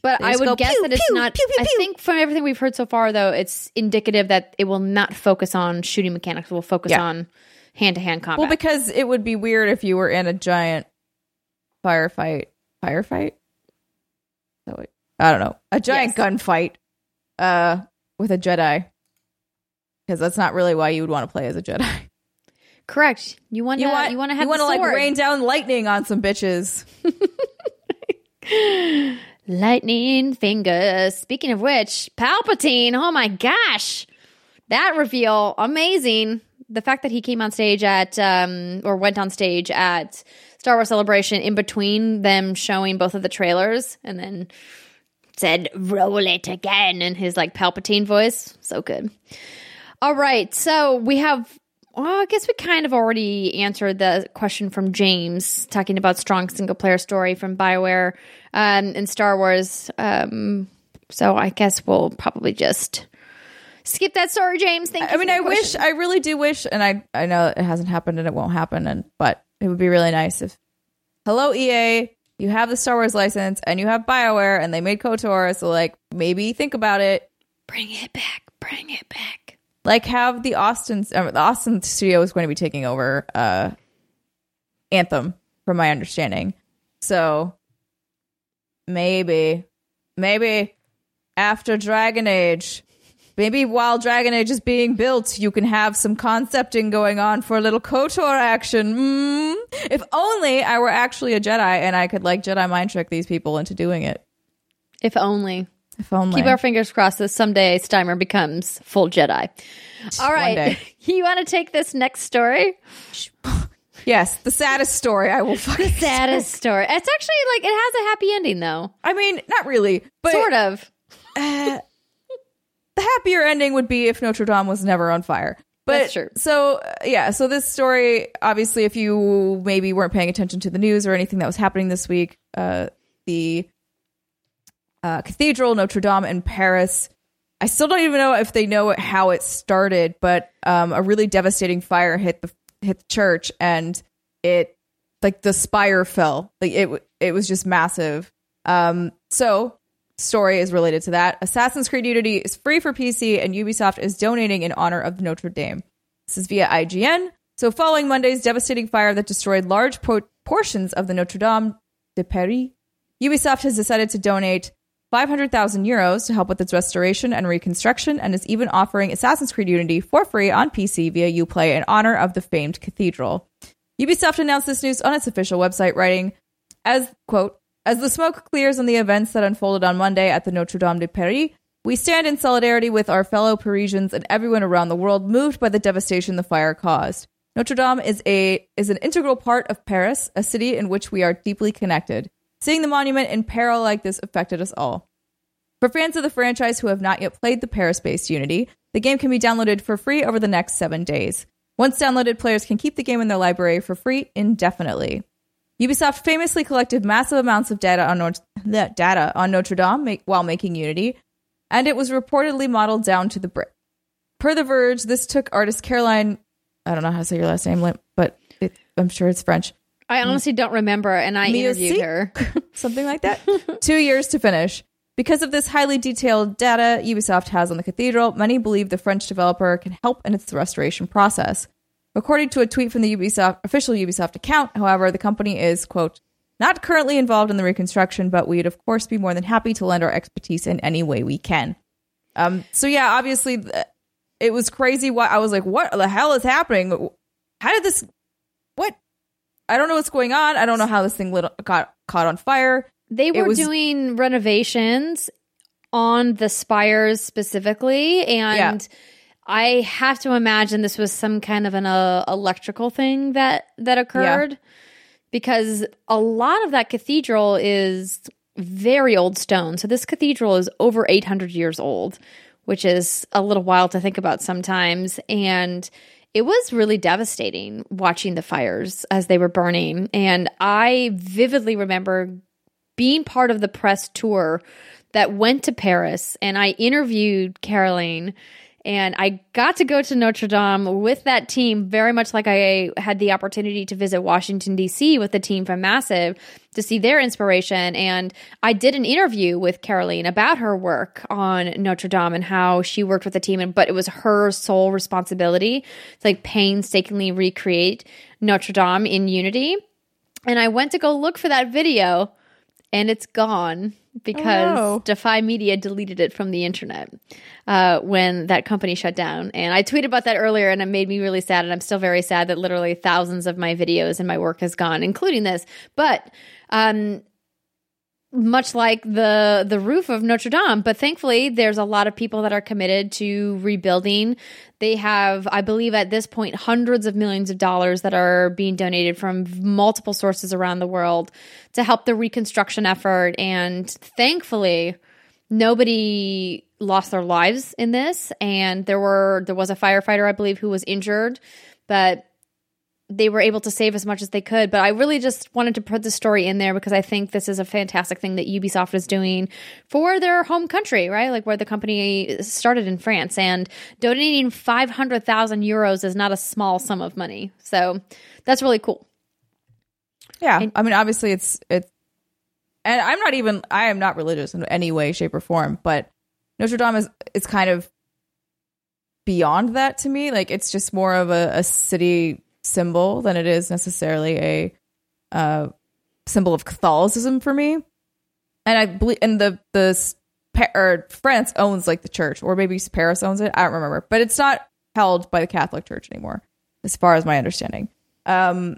But 0.02 0.20
They 0.20 0.28
I 0.28 0.36
would 0.36 0.46
go 0.48 0.56
guess 0.56 0.76
that 0.82 0.92
it's 0.92 1.06
pew, 1.08 1.16
not. 1.16 1.34
pew, 1.34 1.46
pew, 1.48 1.56
I 1.64 1.68
think 1.78 1.98
from 1.98 2.18
everything 2.18 2.44
we've 2.44 2.58
heard 2.58 2.76
so 2.76 2.86
far, 2.86 3.14
though, 3.14 3.30
it's 3.32 3.72
indicative 3.74 4.28
that 4.28 4.54
it 4.58 4.66
will 4.66 4.80
not 4.80 5.14
focus 5.14 5.56
on 5.56 5.82
shooting 5.82 6.12
mechanics. 6.12 6.52
It 6.52 6.54
will 6.54 6.62
focus 6.62 6.90
Yeah. 6.92 7.02
on 7.04 7.28
hand 7.74 7.96
to 7.96 8.02
hand 8.02 8.22
combat. 8.22 8.40
Well, 8.40 8.50
because 8.50 8.90
it 8.90 9.08
would 9.08 9.24
be 9.24 9.38
weird 9.38 9.70
if 9.70 9.84
you 9.86 9.96
were 9.96 10.10
in 10.10 10.28
a 10.28 10.34
giant 10.34 10.88
firefight. 11.86 12.48
Firefight? 12.84 13.32
So 14.68 14.84
I 15.20 15.32
don't 15.32 15.40
know. 15.40 15.56
A 15.72 15.80
giant 15.80 16.14
Yes. 16.18 16.28
gunfight 16.28 16.72
uh, 17.40 17.78
with 18.20 18.32
a 18.32 18.38
Jedi. 18.38 18.86
Because 20.06 20.20
that's 20.20 20.38
not 20.38 20.54
really 20.54 20.76
why 20.76 20.90
you 20.90 21.02
would 21.04 21.10
want 21.10 21.30
to 21.30 21.32
play 21.32 21.48
as 21.48 21.56
a 21.56 21.62
Jedi. 21.62 21.88
Correct. 22.88 23.38
You 23.50 23.64
want. 23.64 23.80
You 23.80 23.88
You 23.88 23.94
want 23.94 24.18
want 24.18 24.32
to 24.32 24.36
have 24.36 24.44
you 24.44 24.50
want 24.50 24.60
to 24.60 24.66
like 24.66 24.82
rain 24.82 25.14
down 25.14 25.42
lightning 25.44 25.88
on 25.88 26.04
some 26.04 26.22
bitches. 26.22 26.84
Lightning 29.48 30.34
fingers. 30.34 31.16
Speaking 31.16 31.52
of 31.52 31.62
which, 31.62 32.10
Palpatine. 32.18 32.94
Oh 32.94 33.12
my 33.12 33.28
gosh, 33.28 34.08
that 34.70 34.96
reveal 34.98 35.54
amazing. 35.58 36.42
The 36.70 36.82
fact 36.82 37.04
that 37.04 37.12
he 37.12 37.22
came 37.22 37.42
on 37.42 37.52
stage 37.52 37.84
at 37.84 38.18
um 38.18 38.82
or 38.84 38.96
went 38.96 39.18
on 39.18 39.30
stage 39.30 39.70
at 39.70 40.24
Star 40.58 40.76
Wars 40.76 40.88
Celebration 40.88 41.42
in 41.42 41.56
between 41.56 42.22
them 42.22 42.56
showing 42.56 42.98
both 42.98 43.16
of 43.16 43.22
the 43.22 43.30
trailers 43.30 43.98
and 44.04 44.18
then 44.18 44.48
said 45.36 45.70
roll 45.76 46.18
it 46.18 46.48
again 46.48 47.02
in 47.02 47.16
his 47.16 47.36
like 47.36 47.54
Palpatine 47.54 48.06
voice. 48.06 48.58
So 48.62 48.82
good. 48.82 49.12
All 50.02 50.16
right, 50.16 50.54
so 50.54 50.98
we 50.98 51.18
have 51.18 51.50
well, 51.94 52.22
I 52.22 52.26
guess 52.26 52.48
we 52.48 52.54
kind 52.56 52.86
of 52.86 52.94
already 52.94 53.62
answered 53.62 54.00
the 54.00 54.28
question 54.34 54.70
from 54.70 54.94
James 54.94 55.68
talking 55.68 55.98
about 55.98 56.18
strong 56.18 56.50
single 56.50 56.76
player 56.76 56.98
story 56.98 57.36
from 57.36 57.56
Bioware 57.56 58.14
um, 58.54 58.86
in 58.96 59.06
Star 59.06 59.38
Wars. 59.38 59.92
Um, 59.98 60.68
so 61.10 61.36
I 61.36 61.50
guess 61.50 61.86
we'll 61.86 62.10
probably 62.10 62.54
just 62.54 63.06
skip 63.84 64.16
that 64.16 64.32
story, 64.32 64.58
James. 64.58 64.90
Thank 64.90 65.10
you. 65.10 65.16
I 65.16 65.18
mean, 65.18 65.30
I 65.30 65.42
wish, 65.42 65.76
I 65.76 65.90
really 65.90 66.20
do 66.20 66.38
wish, 66.38 66.66
and 66.72 66.82
I 66.82 67.04
I 67.14 67.28
know 67.28 67.54
it 67.56 67.62
hasn't 67.62 67.90
happened 67.90 68.18
and 68.18 68.28
it 68.28 68.34
won't 68.34 68.54
happen, 68.54 68.88
and 68.88 69.04
but 69.20 69.44
it 69.62 69.68
would 69.68 69.78
be 69.78 69.90
really 69.90 70.12
nice 70.12 70.42
if, 70.42 70.58
hello 71.26 71.54
EA, 71.54 72.10
you 72.40 72.50
have 72.50 72.70
the 72.70 72.78
Star 72.78 72.96
Wars 72.96 73.14
license 73.14 73.62
and 73.66 73.80
you 73.80 73.88
have 73.88 74.06
Bioware 74.08 74.62
and 74.62 74.74
they 74.74 74.82
made 74.82 75.00
Kotor, 75.00 75.56
so 75.56 75.70
like 75.70 75.96
maybe 76.14 76.54
think 76.54 76.74
about 76.74 77.02
it, 77.02 77.30
bring 77.68 77.92
it 77.92 78.12
back, 78.14 78.44
bring 78.60 78.90
it 78.90 79.08
back. 79.10 79.43
Like 79.86 80.06
have 80.06 80.44
the 80.44 80.56
Austin, 80.56 81.06
uh, 81.14 81.32
the 81.32 81.40
Austin 81.40 81.82
studio 81.82 82.22
is 82.22 82.32
going 82.32 82.46
to 82.46 82.50
be 82.50 82.56
taking 82.56 82.86
over 82.86 83.26
uh, 83.36 83.72
Anthem, 84.92 85.34
from 85.66 85.78
my 85.78 85.92
understanding. 85.92 86.54
So 87.02 87.56
maybe, 88.88 89.66
maybe 90.18 90.76
after 91.36 91.78
Dragon 91.78 92.28
Age, 92.28 92.84
maybe 93.38 93.66
while 93.66 93.98
Dragon 93.98 94.34
Age 94.34 94.52
is 94.52 94.60
being 94.60 94.96
built, 94.96 95.38
you 95.38 95.52
can 95.52 95.64
have 95.64 95.98
some 95.98 96.16
concepting 96.16 96.90
going 96.90 97.20
on 97.20 97.42
for 97.42 97.58
a 97.58 97.62
little 97.62 97.82
KOTOR 97.82 98.40
action. 98.40 98.96
Mm. 98.96 99.56
If 99.92 100.04
only 100.12 100.64
I 100.64 100.80
were 100.80 100.90
actually 100.90 101.34
a 101.34 101.42
Jedi 101.42 101.60
and 101.60 101.96
I 101.96 102.08
could 102.08 102.24
like 102.24 102.44
Jedi 102.44 102.70
mind 102.70 102.92
trick 102.92 103.10
these 103.10 103.26
people 103.26 103.58
into 103.58 103.74
doing 103.74 104.04
it. 104.04 104.24
If 105.02 105.18
only. 105.18 105.68
If 106.00 106.12
only. 106.14 106.42
Keep 106.42 106.50
our 106.50 106.58
fingers 106.58 106.92
crossed 106.92 107.20
that 107.20 107.30
someday 107.30 107.80
Steimer 107.80 108.18
becomes 108.18 108.80
full 108.84 109.10
Jedi. 109.10 109.50
All 110.22 110.34
right. 110.34 110.78
You 111.06 111.22
want 111.24 111.40
to 111.40 111.46
take 111.46 111.74
this 111.74 111.94
next 111.94 112.22
story? 112.22 112.78
Yes, 114.06 114.36
the 114.38 114.52
saddest 114.52 114.96
story 114.96 115.30
I 115.30 115.42
will 115.42 115.56
fucking. 115.56 115.86
The 115.86 115.92
saddest 115.92 116.54
story. 116.56 116.86
It's 116.90 117.10
actually 117.10 117.36
like 117.56 117.64
it 117.64 117.74
has 117.74 117.94
a 117.96 118.10
happy 118.10 118.34
ending 118.34 118.60
though. 118.60 118.94
I 119.04 119.14
mean, 119.14 119.42
not 119.48 119.66
really, 119.66 120.04
but 120.22 120.32
sort 120.32 120.54
of. 120.54 120.92
Uh, 121.36 121.80
the 122.96 123.02
happier 123.02 123.42
ending 123.44 123.74
would 123.74 123.88
be 123.88 124.08
if 124.08 124.22
Notre 124.22 124.46
Dame 124.46 124.68
was 124.68 124.84
never 124.84 125.10
on 125.10 125.22
fire. 125.22 125.58
But 125.86 126.00
That's 126.00 126.14
true. 126.14 126.30
So 126.36 126.78
uh, 126.78 126.94
yeah, 127.06 127.32
so 127.32 127.48
this 127.48 127.68
story, 127.68 128.28
obviously, 128.42 128.86
if 128.86 128.96
you 128.96 129.62
maybe 129.66 129.94
weren't 129.94 130.14
paying 130.14 130.30
attention 130.30 130.60
to 130.62 130.70
the 130.70 130.80
news 130.80 131.06
or 131.06 131.14
anything 131.14 131.40
that 131.40 131.46
was 131.46 131.58
happening 131.58 131.88
this 131.90 132.08
week, 132.08 132.38
uh, 132.56 132.88
the 133.26 133.68
uh, 135.04 135.22
Cathedral 135.22 135.76
Notre 135.76 136.02
Dame 136.02 136.26
in 136.26 136.42
Paris. 136.42 137.10
I 137.62 137.68
still 137.68 137.88
don't 137.88 138.00
even 138.00 138.18
know 138.18 138.34
if 138.34 138.54
they 138.54 138.66
know 138.66 138.96
how 138.98 139.30
it 139.30 139.44
started, 139.44 140.16
but 140.22 140.52
um, 140.66 140.92
a 140.94 141.02
really 141.02 141.28
devastating 141.28 141.82
fire 141.82 142.18
hit 142.18 142.42
the 142.42 142.52
hit 142.82 143.00
the 143.00 143.06
church, 143.10 143.52
and 143.60 144.02
it 144.42 144.76
like 145.22 145.42
the 145.42 145.54
spire 145.54 146.06
fell. 146.06 146.54
Like 146.60 146.72
it 146.72 147.08
it 147.20 147.32
was 147.34 147.48
just 147.48 147.66
massive. 147.66 148.32
Um, 148.66 149.12
so 149.30 149.78
story 150.18 150.60
is 150.60 150.72
related 150.72 151.04
to 151.04 151.12
that. 151.12 151.38
Assassin's 151.42 151.90
Creed 151.90 152.06
Unity 152.06 152.38
is 152.38 152.56
free 152.56 152.80
for 152.80 152.94
PC, 152.94 153.44
and 153.44 153.54
Ubisoft 153.54 154.00
is 154.00 154.18
donating 154.18 154.64
in 154.64 154.72
honor 154.72 155.02
of 155.02 155.22
Notre 155.22 155.50
Dame. 155.50 155.84
This 156.28 156.38
is 156.38 156.48
via 156.48 156.68
IGN. 156.68 157.30
So, 157.58 157.72
following 157.72 158.08
Monday's 158.08 158.42
devastating 158.42 158.88
fire 158.88 159.14
that 159.14 159.28
destroyed 159.28 159.66
large 159.66 160.02
po- 160.02 160.28
portions 160.46 160.94
of 160.94 161.08
the 161.08 161.14
Notre 161.14 161.38
Dame 161.38 161.76
de 162.16 162.24
Paris, 162.24 162.70
Ubisoft 163.22 163.64
has 163.64 163.76
decided 163.76 164.10
to 164.12 164.18
donate 164.18 164.72
500,000 165.14 165.86
euros 165.86 166.26
to 166.26 166.34
help 166.34 166.50
with 166.50 166.60
its 166.60 166.74
restoration 166.74 167.34
and 167.34 167.48
reconstruction, 167.48 168.20
and 168.20 168.34
is 168.34 168.48
even 168.48 168.68
offering 168.70 169.12
Assassin's 169.12 169.52
Creed 169.52 169.70
Unity 169.70 170.00
for 170.00 170.26
free 170.26 170.50
on 170.50 170.72
PC 170.72 171.14
via 171.14 171.46
Uplay 171.46 171.78
in 171.78 171.86
honor 171.88 172.16
of 172.16 172.34
the 172.34 172.42
famed 172.42 172.82
cathedral. 172.82 173.48
Ubisoft 174.02 174.40
announced 174.40 174.66
this 174.66 174.82
news 174.82 175.02
on 175.02 175.14
its 175.14 175.28
official 175.28 175.60
website, 175.60 175.96
writing, 175.96 176.34
as 176.84 177.14
quote, 177.28 177.60
as 177.86 178.00
the 178.00 178.10
smoke 178.10 178.50
clears 178.50 178.80
on 178.80 178.88
the 178.88 178.96
events 178.96 179.34
that 179.34 179.44
unfolded 179.44 179.84
on 179.84 179.98
Monday 179.98 180.32
at 180.32 180.46
the 180.46 180.52
Notre 180.52 180.80
Dame 180.80 180.98
de 180.98 181.08
Paris, 181.08 181.52
we 181.86 181.96
stand 181.96 182.26
in 182.26 182.36
solidarity 182.36 182.90
with 182.90 183.08
our 183.08 183.24
fellow 183.24 183.56
Parisians 183.56 184.16
and 184.16 184.26
everyone 184.32 184.64
around 184.64 184.90
the 184.90 184.96
world 184.96 185.30
moved 185.30 185.60
by 185.60 185.70
the 185.70 185.78
devastation 185.78 186.38
the 186.38 186.44
fire 186.44 186.74
caused. 186.74 187.28
Notre 187.56 187.76
Dame 187.76 188.00
is 188.00 188.24
a 188.26 188.68
is 188.78 188.90
an 188.90 188.98
integral 188.98 189.36
part 189.36 189.68
of 189.68 189.86
Paris, 189.86 190.32
a 190.36 190.42
city 190.42 190.76
in 190.76 190.90
which 190.90 191.12
we 191.12 191.22
are 191.22 191.34
deeply 191.34 191.72
connected. 191.72 192.32
Seeing 192.64 192.82
the 192.82 192.88
monument 192.88 193.30
in 193.30 193.44
peril 193.44 193.82
like 193.82 194.04
this 194.04 194.22
affected 194.24 194.62
us 194.62 194.72
all. 194.78 195.10
For 195.82 195.90
fans 195.90 196.16
of 196.16 196.24
the 196.24 196.30
franchise 196.30 196.80
who 196.80 196.88
have 196.88 197.02
not 197.02 197.22
yet 197.22 197.38
played 197.42 197.60
the 197.60 197.68
Paris-based 197.68 198.30
Unity, 198.30 198.70
the 198.94 199.02
game 199.02 199.18
can 199.18 199.30
be 199.30 199.38
downloaded 199.38 199.82
for 199.82 199.98
free 199.98 200.24
over 200.24 200.40
the 200.40 200.48
next 200.48 200.76
7 200.76 201.04
days. 201.04 201.46
Once 201.78 202.00
downloaded, 202.00 202.40
players 202.40 202.64
can 202.64 202.78
keep 202.78 202.96
the 202.96 203.04
game 203.04 203.20
in 203.20 203.28
their 203.28 203.38
library 203.38 203.82
for 203.82 203.96
free 203.96 204.32
indefinitely. 204.34 205.24
Ubisoft 205.82 206.24
famously 206.24 206.64
collected 206.64 207.04
massive 207.04 207.38
amounts 207.38 207.70
of 207.70 207.82
data 207.82 208.10
on, 208.10 208.34
data 208.96 209.34
on 209.36 209.52
Notre 209.52 209.76
Dame 209.76 210.06
make, 210.06 210.22
while 210.24 210.44
making 210.44 210.76
Unity, 210.76 211.18
and 211.70 211.86
it 211.86 211.98
was 211.98 212.12
reportedly 212.12 212.70
modeled 212.70 213.04
down 213.04 213.28
to 213.28 213.40
the 213.40 213.50
brick. 213.50 213.74
Per 214.40 214.56
The 214.56 214.64
Verge, 214.64 215.04
this 215.04 215.28
took 215.28 215.50
artist 215.52 215.84
Caroline, 215.84 216.38
I 216.86 216.94
don't 216.94 217.04
know 217.04 217.12
how 217.12 217.20
to 217.20 217.26
say 217.26 217.36
your 217.36 217.48
last 217.48 217.66
name, 217.66 217.94
but 218.16 218.40
it, 218.62 218.72
I'm 218.96 219.10
sure 219.10 219.28
it's 219.28 219.44
French. 219.44 219.74
I 220.14 220.24
honestly 220.24 220.54
don't 220.54 220.74
remember, 220.74 221.12
and 221.12 221.38
I 221.38 221.48
interviewed 221.48 222.02
her. 222.02 222.32
Something 222.74 223.06
like 223.06 223.22
that. 223.22 223.42
Two 223.82 223.96
years 223.96 224.28
to 224.30 224.40
finish. 224.40 224.84
Because 225.16 225.42
of 225.44 225.52
this 225.52 225.68
highly 225.68 225.98
detailed 225.98 226.58
data 226.58 227.02
Ubisoft 227.04 227.50
has 227.50 227.70
on 227.70 227.78
the 227.78 227.84
cathedral, 227.84 228.32
many 228.32 228.58
believe 228.58 228.90
the 228.90 228.98
French 228.98 229.28
developer 229.28 229.78
can 229.78 229.98
help 230.04 230.22
in 230.26 230.34
its 230.34 230.52
restoration 230.52 231.06
process. 231.06 231.68
According 232.16 232.50
to 232.50 232.62
a 232.62 232.68
tweet 232.68 232.92
from 232.92 233.02
the 233.02 233.16
Ubisoft 233.16 233.60
official 233.64 233.94
Ubisoft 233.94 234.36
account, 234.36 234.72
however, 234.76 235.12
the 235.12 235.18
company 235.18 235.60
is, 235.60 235.86
quote, 235.86 236.20
not 236.60 236.82
currently 236.82 237.18
involved 237.18 237.52
in 237.52 237.58
the 237.58 237.64
reconstruction, 237.64 238.30
but 238.30 238.48
we'd 238.48 238.66
of 238.66 238.78
course 238.86 239.08
be 239.08 239.18
more 239.18 239.34
than 239.34 239.44
happy 239.44 239.74
to 239.74 239.86
lend 239.86 240.04
our 240.04 240.12
expertise 240.12 240.68
in 240.68 240.80
any 240.80 241.04
way 241.04 241.24
we 241.24 241.38
can. 241.38 241.76
Um, 242.36 242.64
so 242.72 242.88
yeah, 242.88 243.14
obviously 243.14 243.64
it 244.40 244.54
was 244.54 244.70
crazy. 244.70 245.12
What 245.12 245.32
I 245.32 245.40
was 245.40 245.52
like, 245.52 245.66
what 245.66 245.92
the 245.92 246.08
hell 246.08 246.34
is 246.34 246.44
happening? 246.44 247.10
How 247.62 247.74
did 247.74 247.84
this? 247.84 248.04
I 249.70 249.78
don't 249.78 249.88
know 249.88 249.96
what's 249.96 250.10
going 250.10 250.34
on. 250.34 250.58
I 250.58 250.66
don't 250.66 250.78
know 250.78 250.88
how 250.88 251.04
this 251.04 251.16
thing 251.16 251.32
lit, 251.32 251.46
got 251.64 251.94
caught 252.08 252.28
on 252.28 252.38
fire. 252.38 252.92
They 253.10 253.32
were 253.32 253.46
was, 253.46 253.58
doing 253.58 254.16
renovations 254.16 255.30
on 255.92 256.34
the 256.36 256.50
spires 256.50 257.22
specifically, 257.22 258.26
and. 258.26 258.82
Yeah 258.82 258.96
I 259.46 259.82
have 259.82 260.20
to 260.20 260.34
imagine 260.34 260.82
this 260.82 260.98
was 260.98 261.12
some 261.12 261.42
kind 261.42 261.68
of 261.68 261.74
an 261.74 261.86
uh, 261.86 262.24
electrical 262.28 262.90
thing 262.90 263.34
that 263.34 263.68
that 263.78 263.98
occurred 263.98 264.52
yeah. 264.52 264.58
because 265.32 265.86
a 266.08 266.18
lot 266.18 266.64
of 266.64 266.72
that 266.72 266.90
cathedral 266.90 267.56
is 267.56 268.22
very 268.58 269.18
old 269.18 269.38
stone. 269.38 269.78
So 269.78 269.88
this 269.88 270.06
cathedral 270.06 270.56
is 270.56 270.70
over 270.80 271.06
800 271.10 271.52
years 271.52 271.80
old, 271.80 272.20
which 272.66 272.86
is 272.86 273.28
a 273.32 273.42
little 273.42 273.64
wild 273.64 273.92
to 273.92 274.00
think 274.00 274.18
about 274.18 274.42
sometimes 274.42 275.20
and 275.28 275.90
it 276.34 276.42
was 276.44 276.74
really 276.74 276.98
devastating 276.98 277.86
watching 277.90 278.36
the 278.36 278.42
fires 278.42 279.06
as 279.12 279.28
they 279.28 279.38
were 279.38 279.50
burning. 279.50 280.10
And 280.14 280.50
I 280.60 281.12
vividly 281.14 281.76
remember 281.76 282.36
being 282.96 283.24
part 283.24 283.52
of 283.52 283.62
the 283.62 283.68
press 283.68 284.10
tour 284.10 284.62
that 285.14 285.34
went 285.34 285.64
to 285.64 285.72
Paris 285.72 286.38
and 286.42 286.58
I 286.58 286.70
interviewed 286.72 287.62
Caroline 287.62 288.34
and 288.86 289.16
I 289.18 289.40
got 289.54 289.78
to 289.78 289.86
go 289.86 290.02
to 290.02 290.16
Notre 290.16 290.48
Dame 290.48 291.02
with 291.02 291.24
that 291.24 291.48
team, 291.48 291.88
very 291.88 292.12
much 292.12 292.34
like 292.34 292.48
I 292.48 292.92
had 292.98 293.18
the 293.18 293.32
opportunity 293.32 293.86
to 293.86 293.96
visit 293.96 294.22
Washington, 294.22 294.76
D.C. 294.76 295.18
with 295.20 295.32
the 295.32 295.40
team 295.40 295.64
from 295.64 295.80
Massive 295.80 296.38
to 296.74 296.82
see 296.82 297.00
their 297.00 297.22
inspiration. 297.22 297.96
And 297.96 298.34
I 298.62 298.74
did 298.74 298.94
an 298.94 299.06
interview 299.06 299.58
with 299.58 299.82
Caroline 299.82 300.26
about 300.26 300.58
her 300.58 300.76
work 300.76 301.26
on 301.30 301.74
Notre 301.78 302.10
Dame 302.10 302.34
and 302.34 302.44
how 302.44 302.82
she 302.82 303.04
worked 303.04 303.24
with 303.24 303.34
the 303.34 303.40
team, 303.40 303.72
but 303.72 303.88
it 303.88 303.94
was 303.94 304.08
her 304.08 304.52
sole 304.52 304.92
responsibility 304.92 305.82
to 306.20 306.28
like 306.28 306.44
painstakingly 306.44 307.32
recreate 307.32 308.04
Notre 308.42 308.74
Dame 308.74 309.06
in 309.06 309.30
Unity. 309.30 309.78
And 310.46 310.60
I 310.60 310.68
went 310.68 310.92
to 310.92 311.00
go 311.00 311.18
look 311.18 311.38
for 311.38 311.48
that 311.48 311.72
video 311.72 312.34
and 312.92 313.10
it's 313.10 313.26
gone 313.26 313.94
because 314.24 314.78
oh, 314.78 314.94
no. 314.96 315.00
Defy 315.00 315.42
Media 315.42 315.76
deleted 315.76 316.20
it 316.20 316.32
from 316.34 316.52
the 316.52 316.66
internet 316.66 317.12
uh, 317.68 318.00
when 318.02 318.48
that 318.48 318.66
company 318.66 318.96
shut 318.96 319.16
down. 319.16 319.50
And 319.52 319.74
I 319.74 319.84
tweeted 319.84 320.06
about 320.06 320.26
that 320.26 320.38
earlier, 320.38 320.70
and 320.70 320.82
it 320.82 320.86
made 320.86 321.10
me 321.10 321.20
really 321.20 321.42
sad. 321.42 321.66
And 321.66 321.74
I'm 321.74 321.82
still 321.82 322.00
very 322.00 322.22
sad 322.22 322.48
that 322.50 322.58
literally 322.58 322.94
thousands 322.94 323.48
of 323.48 323.58
my 323.58 323.76
videos 323.76 324.20
and 324.20 324.28
my 324.28 324.38
work 324.38 324.60
has 324.60 324.76
gone, 324.76 325.04
including 325.04 325.44
this. 325.44 325.66
But 325.96 326.32
um, 326.70 327.24
much 328.34 328.74
like 328.74 329.04
the 329.04 329.64
the 329.68 329.80
roof 329.80 330.10
of 330.10 330.24
Notre 330.24 330.50
Dame. 330.50 330.82
But 330.82 330.98
thankfully, 330.98 331.50
there's 331.50 331.78
a 331.78 331.84
lot 331.84 332.08
of 332.08 332.16
people 332.16 332.42
that 332.42 332.52
are 332.52 332.62
committed 332.62 333.12
to 333.14 333.60
rebuilding. 333.60 334.38
They 334.80 334.96
have, 334.96 335.48
I 335.52 335.62
believe, 335.62 335.94
at 335.94 336.10
this 336.10 336.26
point, 336.26 336.56
hundreds 336.56 337.06
of 337.06 337.16
millions 337.16 337.50
of 337.50 337.58
dollars 337.58 338.02
that 338.02 338.14
are 338.14 338.50
being 338.50 338.76
donated 338.76 339.18
from 339.18 339.46
multiple 339.62 340.14
sources 340.14 340.52
around 340.54 340.80
the 340.80 340.88
world 340.88 341.32
to 341.74 341.84
help 341.84 342.06
the 342.06 342.16
reconstruction 342.16 342.86
effort. 342.86 343.36
And 343.38 343.90
thankfully, 343.90 344.96
nobody 345.50 346.66
lost 346.80 347.12
their 347.12 347.24
lives 347.24 347.74
in 347.78 347.92
this. 347.92 348.34
And 348.42 348.86
there 348.86 349.00
were 349.00 349.44
there 349.46 349.56
was 349.56 349.70
a 349.70 349.76
firefighter, 349.76 350.28
I 350.28 350.32
believe, 350.32 350.58
who 350.58 350.70
was 350.70 350.84
injured 350.86 351.40
but 351.88 352.26
they 353.18 353.30
were 353.30 353.40
able 353.42 353.60
to 353.62 353.72
save 353.72 353.96
as 353.96 354.06
much 354.06 354.22
as 354.22 354.30
they 354.30 354.42
could. 354.42 354.72
But 354.72 354.82
I 354.82 354.90
really 354.90 355.20
just 355.20 355.54
wanted 355.54 355.76
to 355.76 355.82
put 355.82 356.04
the 356.04 356.12
story 356.12 356.46
in 356.48 356.58
there 356.58 356.74
because 356.74 356.94
I 356.94 357.02
think 357.02 357.32
this 357.32 357.48
is 357.48 357.60
a 357.60 357.66
fantastic 357.66 358.20
thing 358.20 358.36
that 358.36 358.48
Ubisoft 358.48 358.94
is 358.94 359.08
doing 359.08 359.50
for 359.90 360.20
their 360.20 360.44
home 360.44 360.68
country, 360.68 361.10
right? 361.10 361.30
Like 361.30 361.46
where 361.46 361.58
the 361.58 361.66
company 361.66 362.42
started 362.42 362.88
in 362.88 362.98
France. 362.98 363.38
And 363.38 363.70
donating 364.00 364.50
500,000 364.50 365.62
euros 365.62 366.04
is 366.04 366.16
not 366.16 366.32
a 366.32 366.38
small 366.38 366.80
sum 366.80 367.02
of 367.02 367.16
money. 367.18 367.52
So 367.60 368.02
that's 368.46 368.62
really 368.62 368.80
cool. 368.80 369.08
Yeah, 370.42 370.60
And- 370.62 370.72
I 370.76 370.82
mean, 370.82 370.94
obviously, 370.94 371.32
it's 371.32 371.60
it's, 371.70 371.90
and 372.86 373.00
I'm 373.00 373.20
not 373.20 373.34
even 373.34 373.62
I 373.72 373.86
am 373.86 374.00
not 374.00 374.18
religious 374.18 374.54
in 374.54 374.66
any 374.66 374.92
way, 374.92 375.12
shape, 375.14 375.34
or 375.34 375.40
form, 375.40 375.80
but 375.84 376.10
Notre 376.60 376.78
Dame 376.78 376.96
is 376.96 377.10
is 377.34 377.48
kind 377.48 377.70
of 377.70 377.90
beyond 379.26 379.76
that 379.78 380.00
to 380.00 380.10
me. 380.10 380.32
Like, 380.32 380.52
it's 380.52 380.70
just 380.72 380.94
more 380.94 381.16
of 381.16 381.30
a, 381.30 381.52
a 381.54 381.64
city 381.64 382.42
symbol 382.64 383.22
than 383.22 383.38
it 383.38 383.46
is 383.46 383.70
necessarily 383.70 384.38
a 384.38 384.74
uh, 385.32 385.68
symbol 386.26 386.54
of 386.54 386.66
Catholicism 386.66 387.40
for 387.40 387.54
me. 387.54 387.74
And 388.66 388.78
I 388.78 388.86
believe, 388.86 389.18
and 389.22 389.40
the 389.42 389.60
the 389.74 390.14
or 390.76 391.08
France 391.10 391.52
owns 391.56 391.88
like 391.88 392.02
the 392.02 392.10
church, 392.10 392.42
or 392.44 392.56
maybe 392.56 392.80
Paris 392.92 393.24
owns 393.24 393.42
it. 393.42 393.52
I 393.56 393.64
don't 393.64 393.74
remember, 393.74 394.06
but 394.10 394.22
it's 394.22 394.38
not 394.38 394.66
held 394.96 395.30
by 395.32 395.42
the 395.42 395.48
Catholic 395.48 395.86
Church 395.86 396.10
anymore, 396.12 396.42
as 396.84 396.96
far 396.96 397.16
as 397.16 397.26
my 397.26 397.38
understanding. 397.38 397.90
Um, 398.26 398.78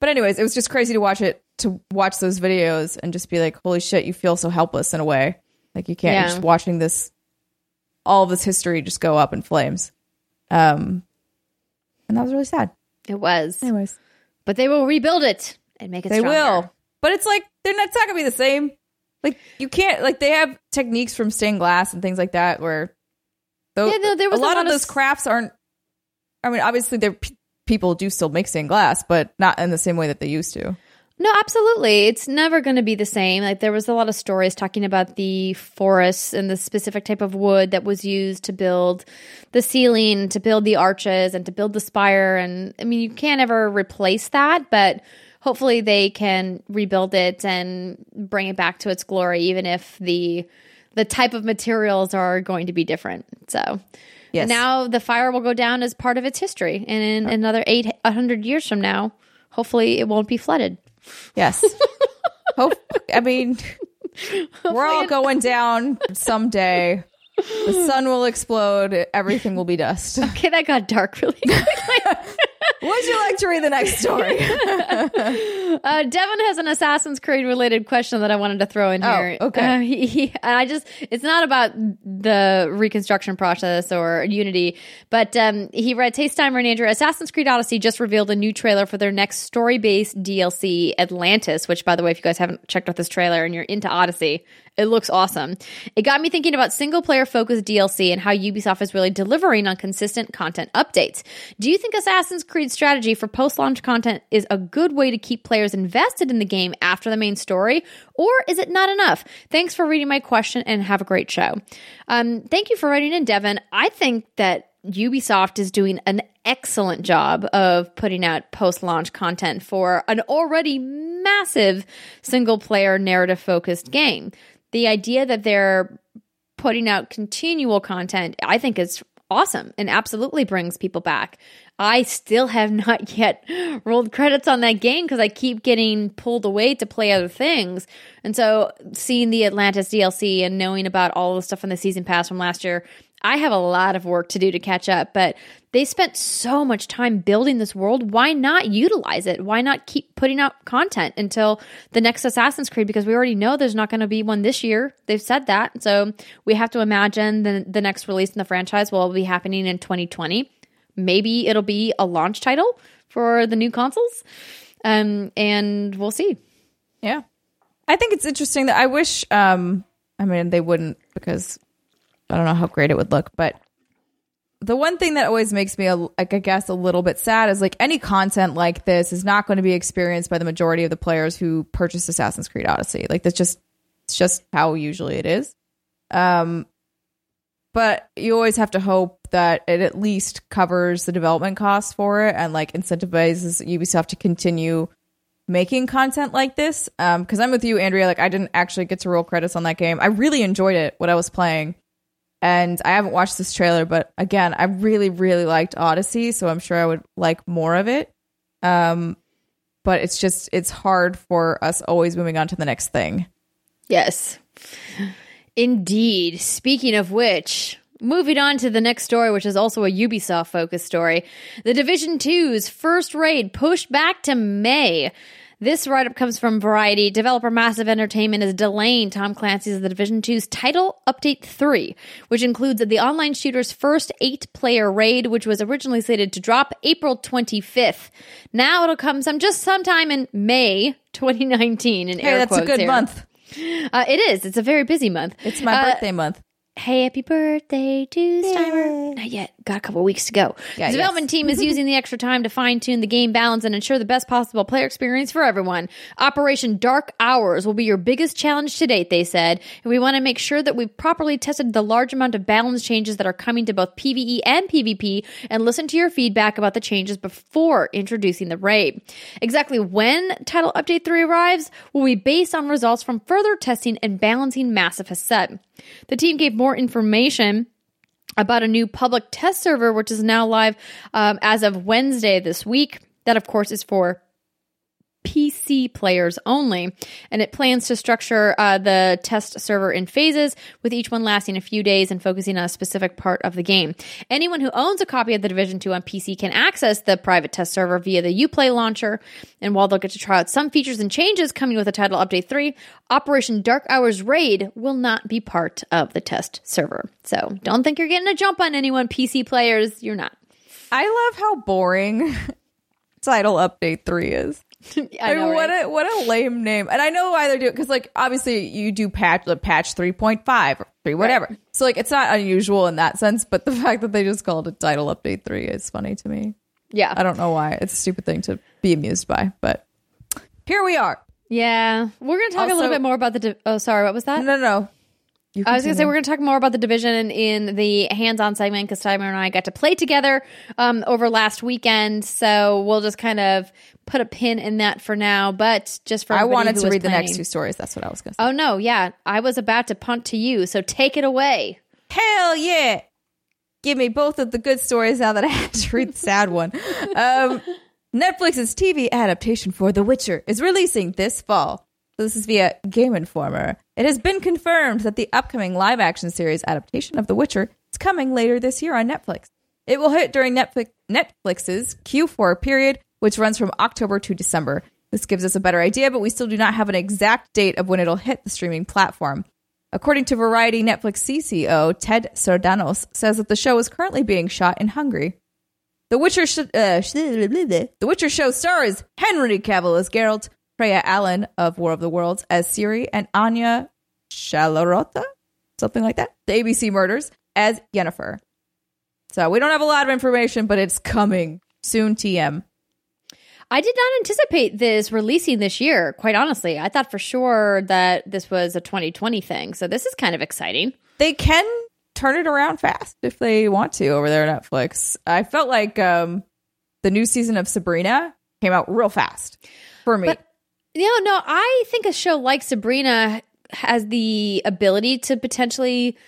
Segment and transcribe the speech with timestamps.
[0.00, 3.28] but anyways, it was just crazy to watch it to watch those videos and just
[3.28, 5.36] be like, holy shit, you feel so helpless in a way.
[5.74, 6.20] Like you can't Yeah.
[6.22, 7.12] you're just watching this
[8.04, 9.92] all of this history just go up in flames.
[10.50, 11.02] Um
[12.12, 12.70] and that was really sad.
[13.08, 13.62] It was.
[13.62, 13.98] Anyways.
[14.44, 16.36] But they will rebuild it and make it They stronger.
[16.38, 16.72] will.
[17.00, 18.70] But it's like they're not it's not gonna be the same.
[19.24, 22.94] Like you can't like they have techniques from stained glass and things like that where
[23.76, 25.52] though Yeah, no, there was a a lot, lot of those crafts aren't
[26.44, 27.16] I mean, obviously there
[27.66, 30.54] people do still make stained glass, but not in the same way that they used
[30.54, 30.76] to.
[31.22, 32.08] No, absolutely.
[32.08, 33.44] It's never going to be the same.
[33.44, 37.20] Like there was a lot of stories talking about the forests and the specific type
[37.20, 39.04] of wood that was used to build
[39.52, 42.36] the ceiling, to build the arches, and to build the spire.
[42.36, 45.00] And I mean, you can't ever replace that, but
[45.38, 50.48] hopefully they can rebuild it and bring it back to its glory, even if the
[50.94, 53.26] the type of materials are going to be different.
[53.46, 53.78] So
[54.32, 54.48] Yes.
[54.48, 57.86] now the fire will go down as part of its history, and in another eight
[58.04, 59.12] hundred years from now,
[59.50, 60.78] hopefully it won't be flooded.
[61.34, 61.64] Yes.
[62.56, 62.74] Hope
[63.12, 63.56] I mean
[64.64, 67.04] we're all going down someday.
[67.36, 70.18] The sun will explode, everything will be dust.
[70.18, 72.36] Okay, that got dark really quickly.
[72.82, 74.38] Would you like to read the next story?
[75.84, 79.16] uh, Devin has an Assassin's Creed related question that I wanted to throw in Oh,
[79.16, 79.36] here.
[79.40, 79.76] okay.
[79.76, 84.76] Uh, he, he- I just, it's not about the reconstruction process or Unity,
[85.10, 88.86] but um, he writes Hey, and Andrea, Assassin's Creed Odyssey just revealed a new trailer
[88.86, 92.66] for their next story based DLC, Atlantis, which, by the way, if you guys haven't
[92.68, 94.44] checked out this trailer and you're into Odyssey,
[94.76, 95.56] it looks awesome.
[95.96, 99.66] It got me thinking about single player focused DLC and how Ubisoft is really delivering
[99.66, 101.22] on consistent content updates.
[101.60, 105.18] Do you think Assassin's Creed strategy for post launch content is a good way to
[105.18, 107.84] keep players invested in the game after the main story,
[108.14, 109.24] or is it not enough?
[109.50, 111.54] Thanks for reading my question and have a great show.
[112.08, 113.60] Um, thank you for writing in, Devin.
[113.72, 119.62] I think that Ubisoft is doing an excellent job of putting out post launch content
[119.62, 121.86] for an already massive
[122.22, 124.32] single player narrative focused game.
[124.72, 125.98] The idea that they're
[126.58, 131.38] putting out continual content, I think is awesome and absolutely brings people back.
[131.78, 133.44] I still have not yet
[133.84, 137.86] rolled credits on that game because I keep getting pulled away to play other things.
[138.22, 142.04] And so seeing the Atlantis DLC and knowing about all the stuff on the season
[142.04, 142.84] pass from last year,
[143.22, 145.36] I have a lot of work to do to catch up, but
[145.72, 148.12] they spent so much time building this world.
[148.12, 149.44] Why not utilize it?
[149.44, 151.60] Why not keep putting out content until
[151.92, 152.86] the next Assassin's Creed?
[152.86, 154.94] Because we already know there's not going to be one this year.
[155.06, 155.82] They've said that.
[155.82, 156.12] So
[156.44, 159.78] we have to imagine the, the next release in the franchise will be happening in
[159.78, 160.50] 2020.
[160.94, 162.78] Maybe it'll be a launch title
[163.08, 164.24] for the new consoles.
[164.84, 166.36] Um, and we'll see.
[167.00, 167.22] Yeah.
[167.88, 169.84] I think it's interesting that I wish um
[170.18, 171.58] I mean they wouldn't because
[172.32, 173.60] I don't know how great it would look, but
[174.60, 177.60] the one thing that always makes me like I guess a little bit sad is
[177.60, 180.90] like any content like this is not going to be experienced by the majority of
[180.90, 183.06] the players who purchased Assassin's Creed Odyssey.
[183.10, 183.58] Like that's just
[184.04, 185.54] it's just how usually it is.
[186.10, 186.66] Um
[187.74, 192.26] but you always have to hope that it at least covers the development costs for
[192.26, 194.88] it and like incentivizes Ubisoft to continue
[195.48, 196.88] making content like this.
[196.98, 198.06] Um, because I'm with you, Andrea.
[198.06, 200.00] Like I didn't actually get to roll credits on that game.
[200.00, 201.74] I really enjoyed it what I was playing,
[202.42, 206.58] and I haven't watched this trailer, but again, I really, really liked Odyssey, so I'm
[206.58, 208.12] sure I would like more of it.
[208.64, 209.16] Um,
[209.84, 213.26] but it's just it's hard for us always moving on to the next thing.
[213.88, 214.38] Yes.
[215.54, 216.40] Indeed.
[216.40, 220.86] Speaking of which, moving on to the next story, which is also a Ubisoft focused
[220.86, 221.24] story.
[221.64, 225.12] The Division 2's first raid pushed back to May.
[225.62, 227.08] This write up comes from Variety.
[227.12, 231.94] Developer Massive Entertainment is delaying Tom Clancy's The Division 2's title update 3,
[232.26, 236.74] which includes the online shooter's first eight player raid, which was originally slated to drop
[236.82, 238.10] April 25th.
[238.52, 242.08] Now it'll come some just sometime in May 2019.
[242.08, 242.88] In Hey, that's a good here.
[242.88, 243.24] month.
[243.92, 244.44] Uh, it is.
[244.44, 245.36] It's a very busy month.
[245.44, 246.40] It's my Uh, birthday month.
[246.74, 249.14] Hey, Happy birthday to Steimer.
[249.14, 249.52] Not yet.
[249.64, 250.56] Got a couple weeks to go.
[250.76, 251.30] Yeah, the development yes.
[251.30, 254.04] team is using the extra time to fine tune the game balance and ensure the
[254.04, 255.88] best possible player experience for everyone.
[256.18, 260.16] Operation Dark Hours will be your biggest challenge to date, they said, and we want
[260.16, 263.32] to make sure that we've properly tested the large amount of balance changes that are
[263.32, 267.88] coming to both PvE and PvP and listen to your feedback about the changes before
[267.92, 269.02] introducing the raid.
[269.40, 274.20] Exactly when Title Update 3 arrives will be based on results from further testing and
[274.20, 275.60] balancing Massive has said.
[276.08, 277.66] The team gave more information
[278.36, 280.76] about a new public test server, which is now live
[281.14, 283.00] um, as of Wednesday this week.
[283.24, 284.21] That, of course, is for
[285.24, 286.94] PC players only.
[287.30, 291.56] And it plans to structure uh, the test server in phases, with each one lasting
[291.56, 293.94] a few days and focusing on a specific part of the game.
[294.30, 297.52] Anyone who owns a copy of the Division 2 on PC can access the private
[297.52, 299.20] test server via the Uplay launcher.
[299.60, 302.18] And while they'll get to try out some features and changes coming with the title
[302.18, 302.74] update 3,
[303.10, 307.10] Operation Dark Hours Raid will not be part of the test server.
[307.24, 310.02] So don't think you're getting a jump on anyone, PC players.
[310.02, 310.36] You're not.
[310.90, 312.34] I love how boring
[313.22, 314.62] title update three is.
[315.20, 315.84] I know, what right?
[315.84, 316.88] a what a lame name.
[316.90, 320.12] And I know why they're doing because like obviously you do patch the patch three
[320.12, 321.56] point five or three whatever.
[321.72, 324.68] So like it's not unusual in that sense, but the fact that they just called
[324.68, 326.54] it title update three is funny to me.
[326.90, 327.14] yeah.
[327.16, 327.78] I don't know why.
[327.80, 329.86] It's a stupid thing to be amused by, but
[330.66, 331.20] here we are.
[331.48, 333.38] Yeah, we're going to talk a little bit more about the.
[333.40, 334.42] Di- oh, sorry, what was that?
[334.42, 334.88] No, no, no.
[335.66, 338.08] I was going to say we're going to talk more about the division in the
[338.10, 340.42] hands-on segment because Steimer and I got to play together
[340.78, 343.70] um, over last weekend, so we'll just kind of
[344.12, 345.50] put a pin in that for now.
[345.50, 347.76] But just for I wanted to read the next two stories.
[347.76, 348.46] That's what I was going to say.
[348.46, 351.80] Oh no, yeah, I was about to punt to you, so take it away.
[352.10, 353.00] Hell yeah.
[353.82, 356.50] Give me both of the good stories now that I had to read the sad
[356.50, 356.72] one.
[357.16, 357.62] Um,
[358.14, 361.88] Netflix's TV adaptation for The Witcher is releasing this fall.
[362.20, 363.78] So this is via Game Informer.
[363.96, 367.98] It has been confirmed that the upcoming live action series adaptation of The Witcher is
[367.98, 369.46] coming later this year on Netflix.
[369.86, 374.82] It will hit during Netflix Netflix's Q4 period, which runs from October to December.
[375.12, 377.78] This gives us a better idea, but we still do not have an exact date
[377.78, 379.44] of when it'll hit the streaming platform.
[379.92, 384.80] According to Variety, Netflix CCO Ted Sarandos says that the show is currently being shot
[384.80, 385.38] in Hungary.
[386.10, 391.46] The Witcher, sh- uh, sh- The Witcher show stars Henry Cavill as Geralt, Freya Allan
[391.56, 393.88] of War of the Worlds as Ciri, and Anya
[394.32, 395.22] Shalarota,
[395.78, 396.30] something like that.
[396.48, 398.38] The ABC Murders as Yennefer.
[399.30, 402.16] So we don't have a lot of information, but it's coming soon.
[402.16, 402.64] TM.
[403.72, 406.12] I did not anticipate this releasing this year.
[406.12, 409.72] Quite honestly, I thought for sure that this was a 2020 thing.
[409.74, 410.92] So this is kind of exciting.
[411.18, 411.64] they can
[412.14, 415.16] turn it around fast if they want to over there at Netflix.
[415.26, 416.42] I felt like um,
[417.02, 419.56] the new season of Sabrina came out real fast
[420.04, 420.28] for me.
[420.28, 420.44] But-
[420.94, 423.40] You know, no, I think a show like Sabrina
[423.70, 426.18] has the ability to potentially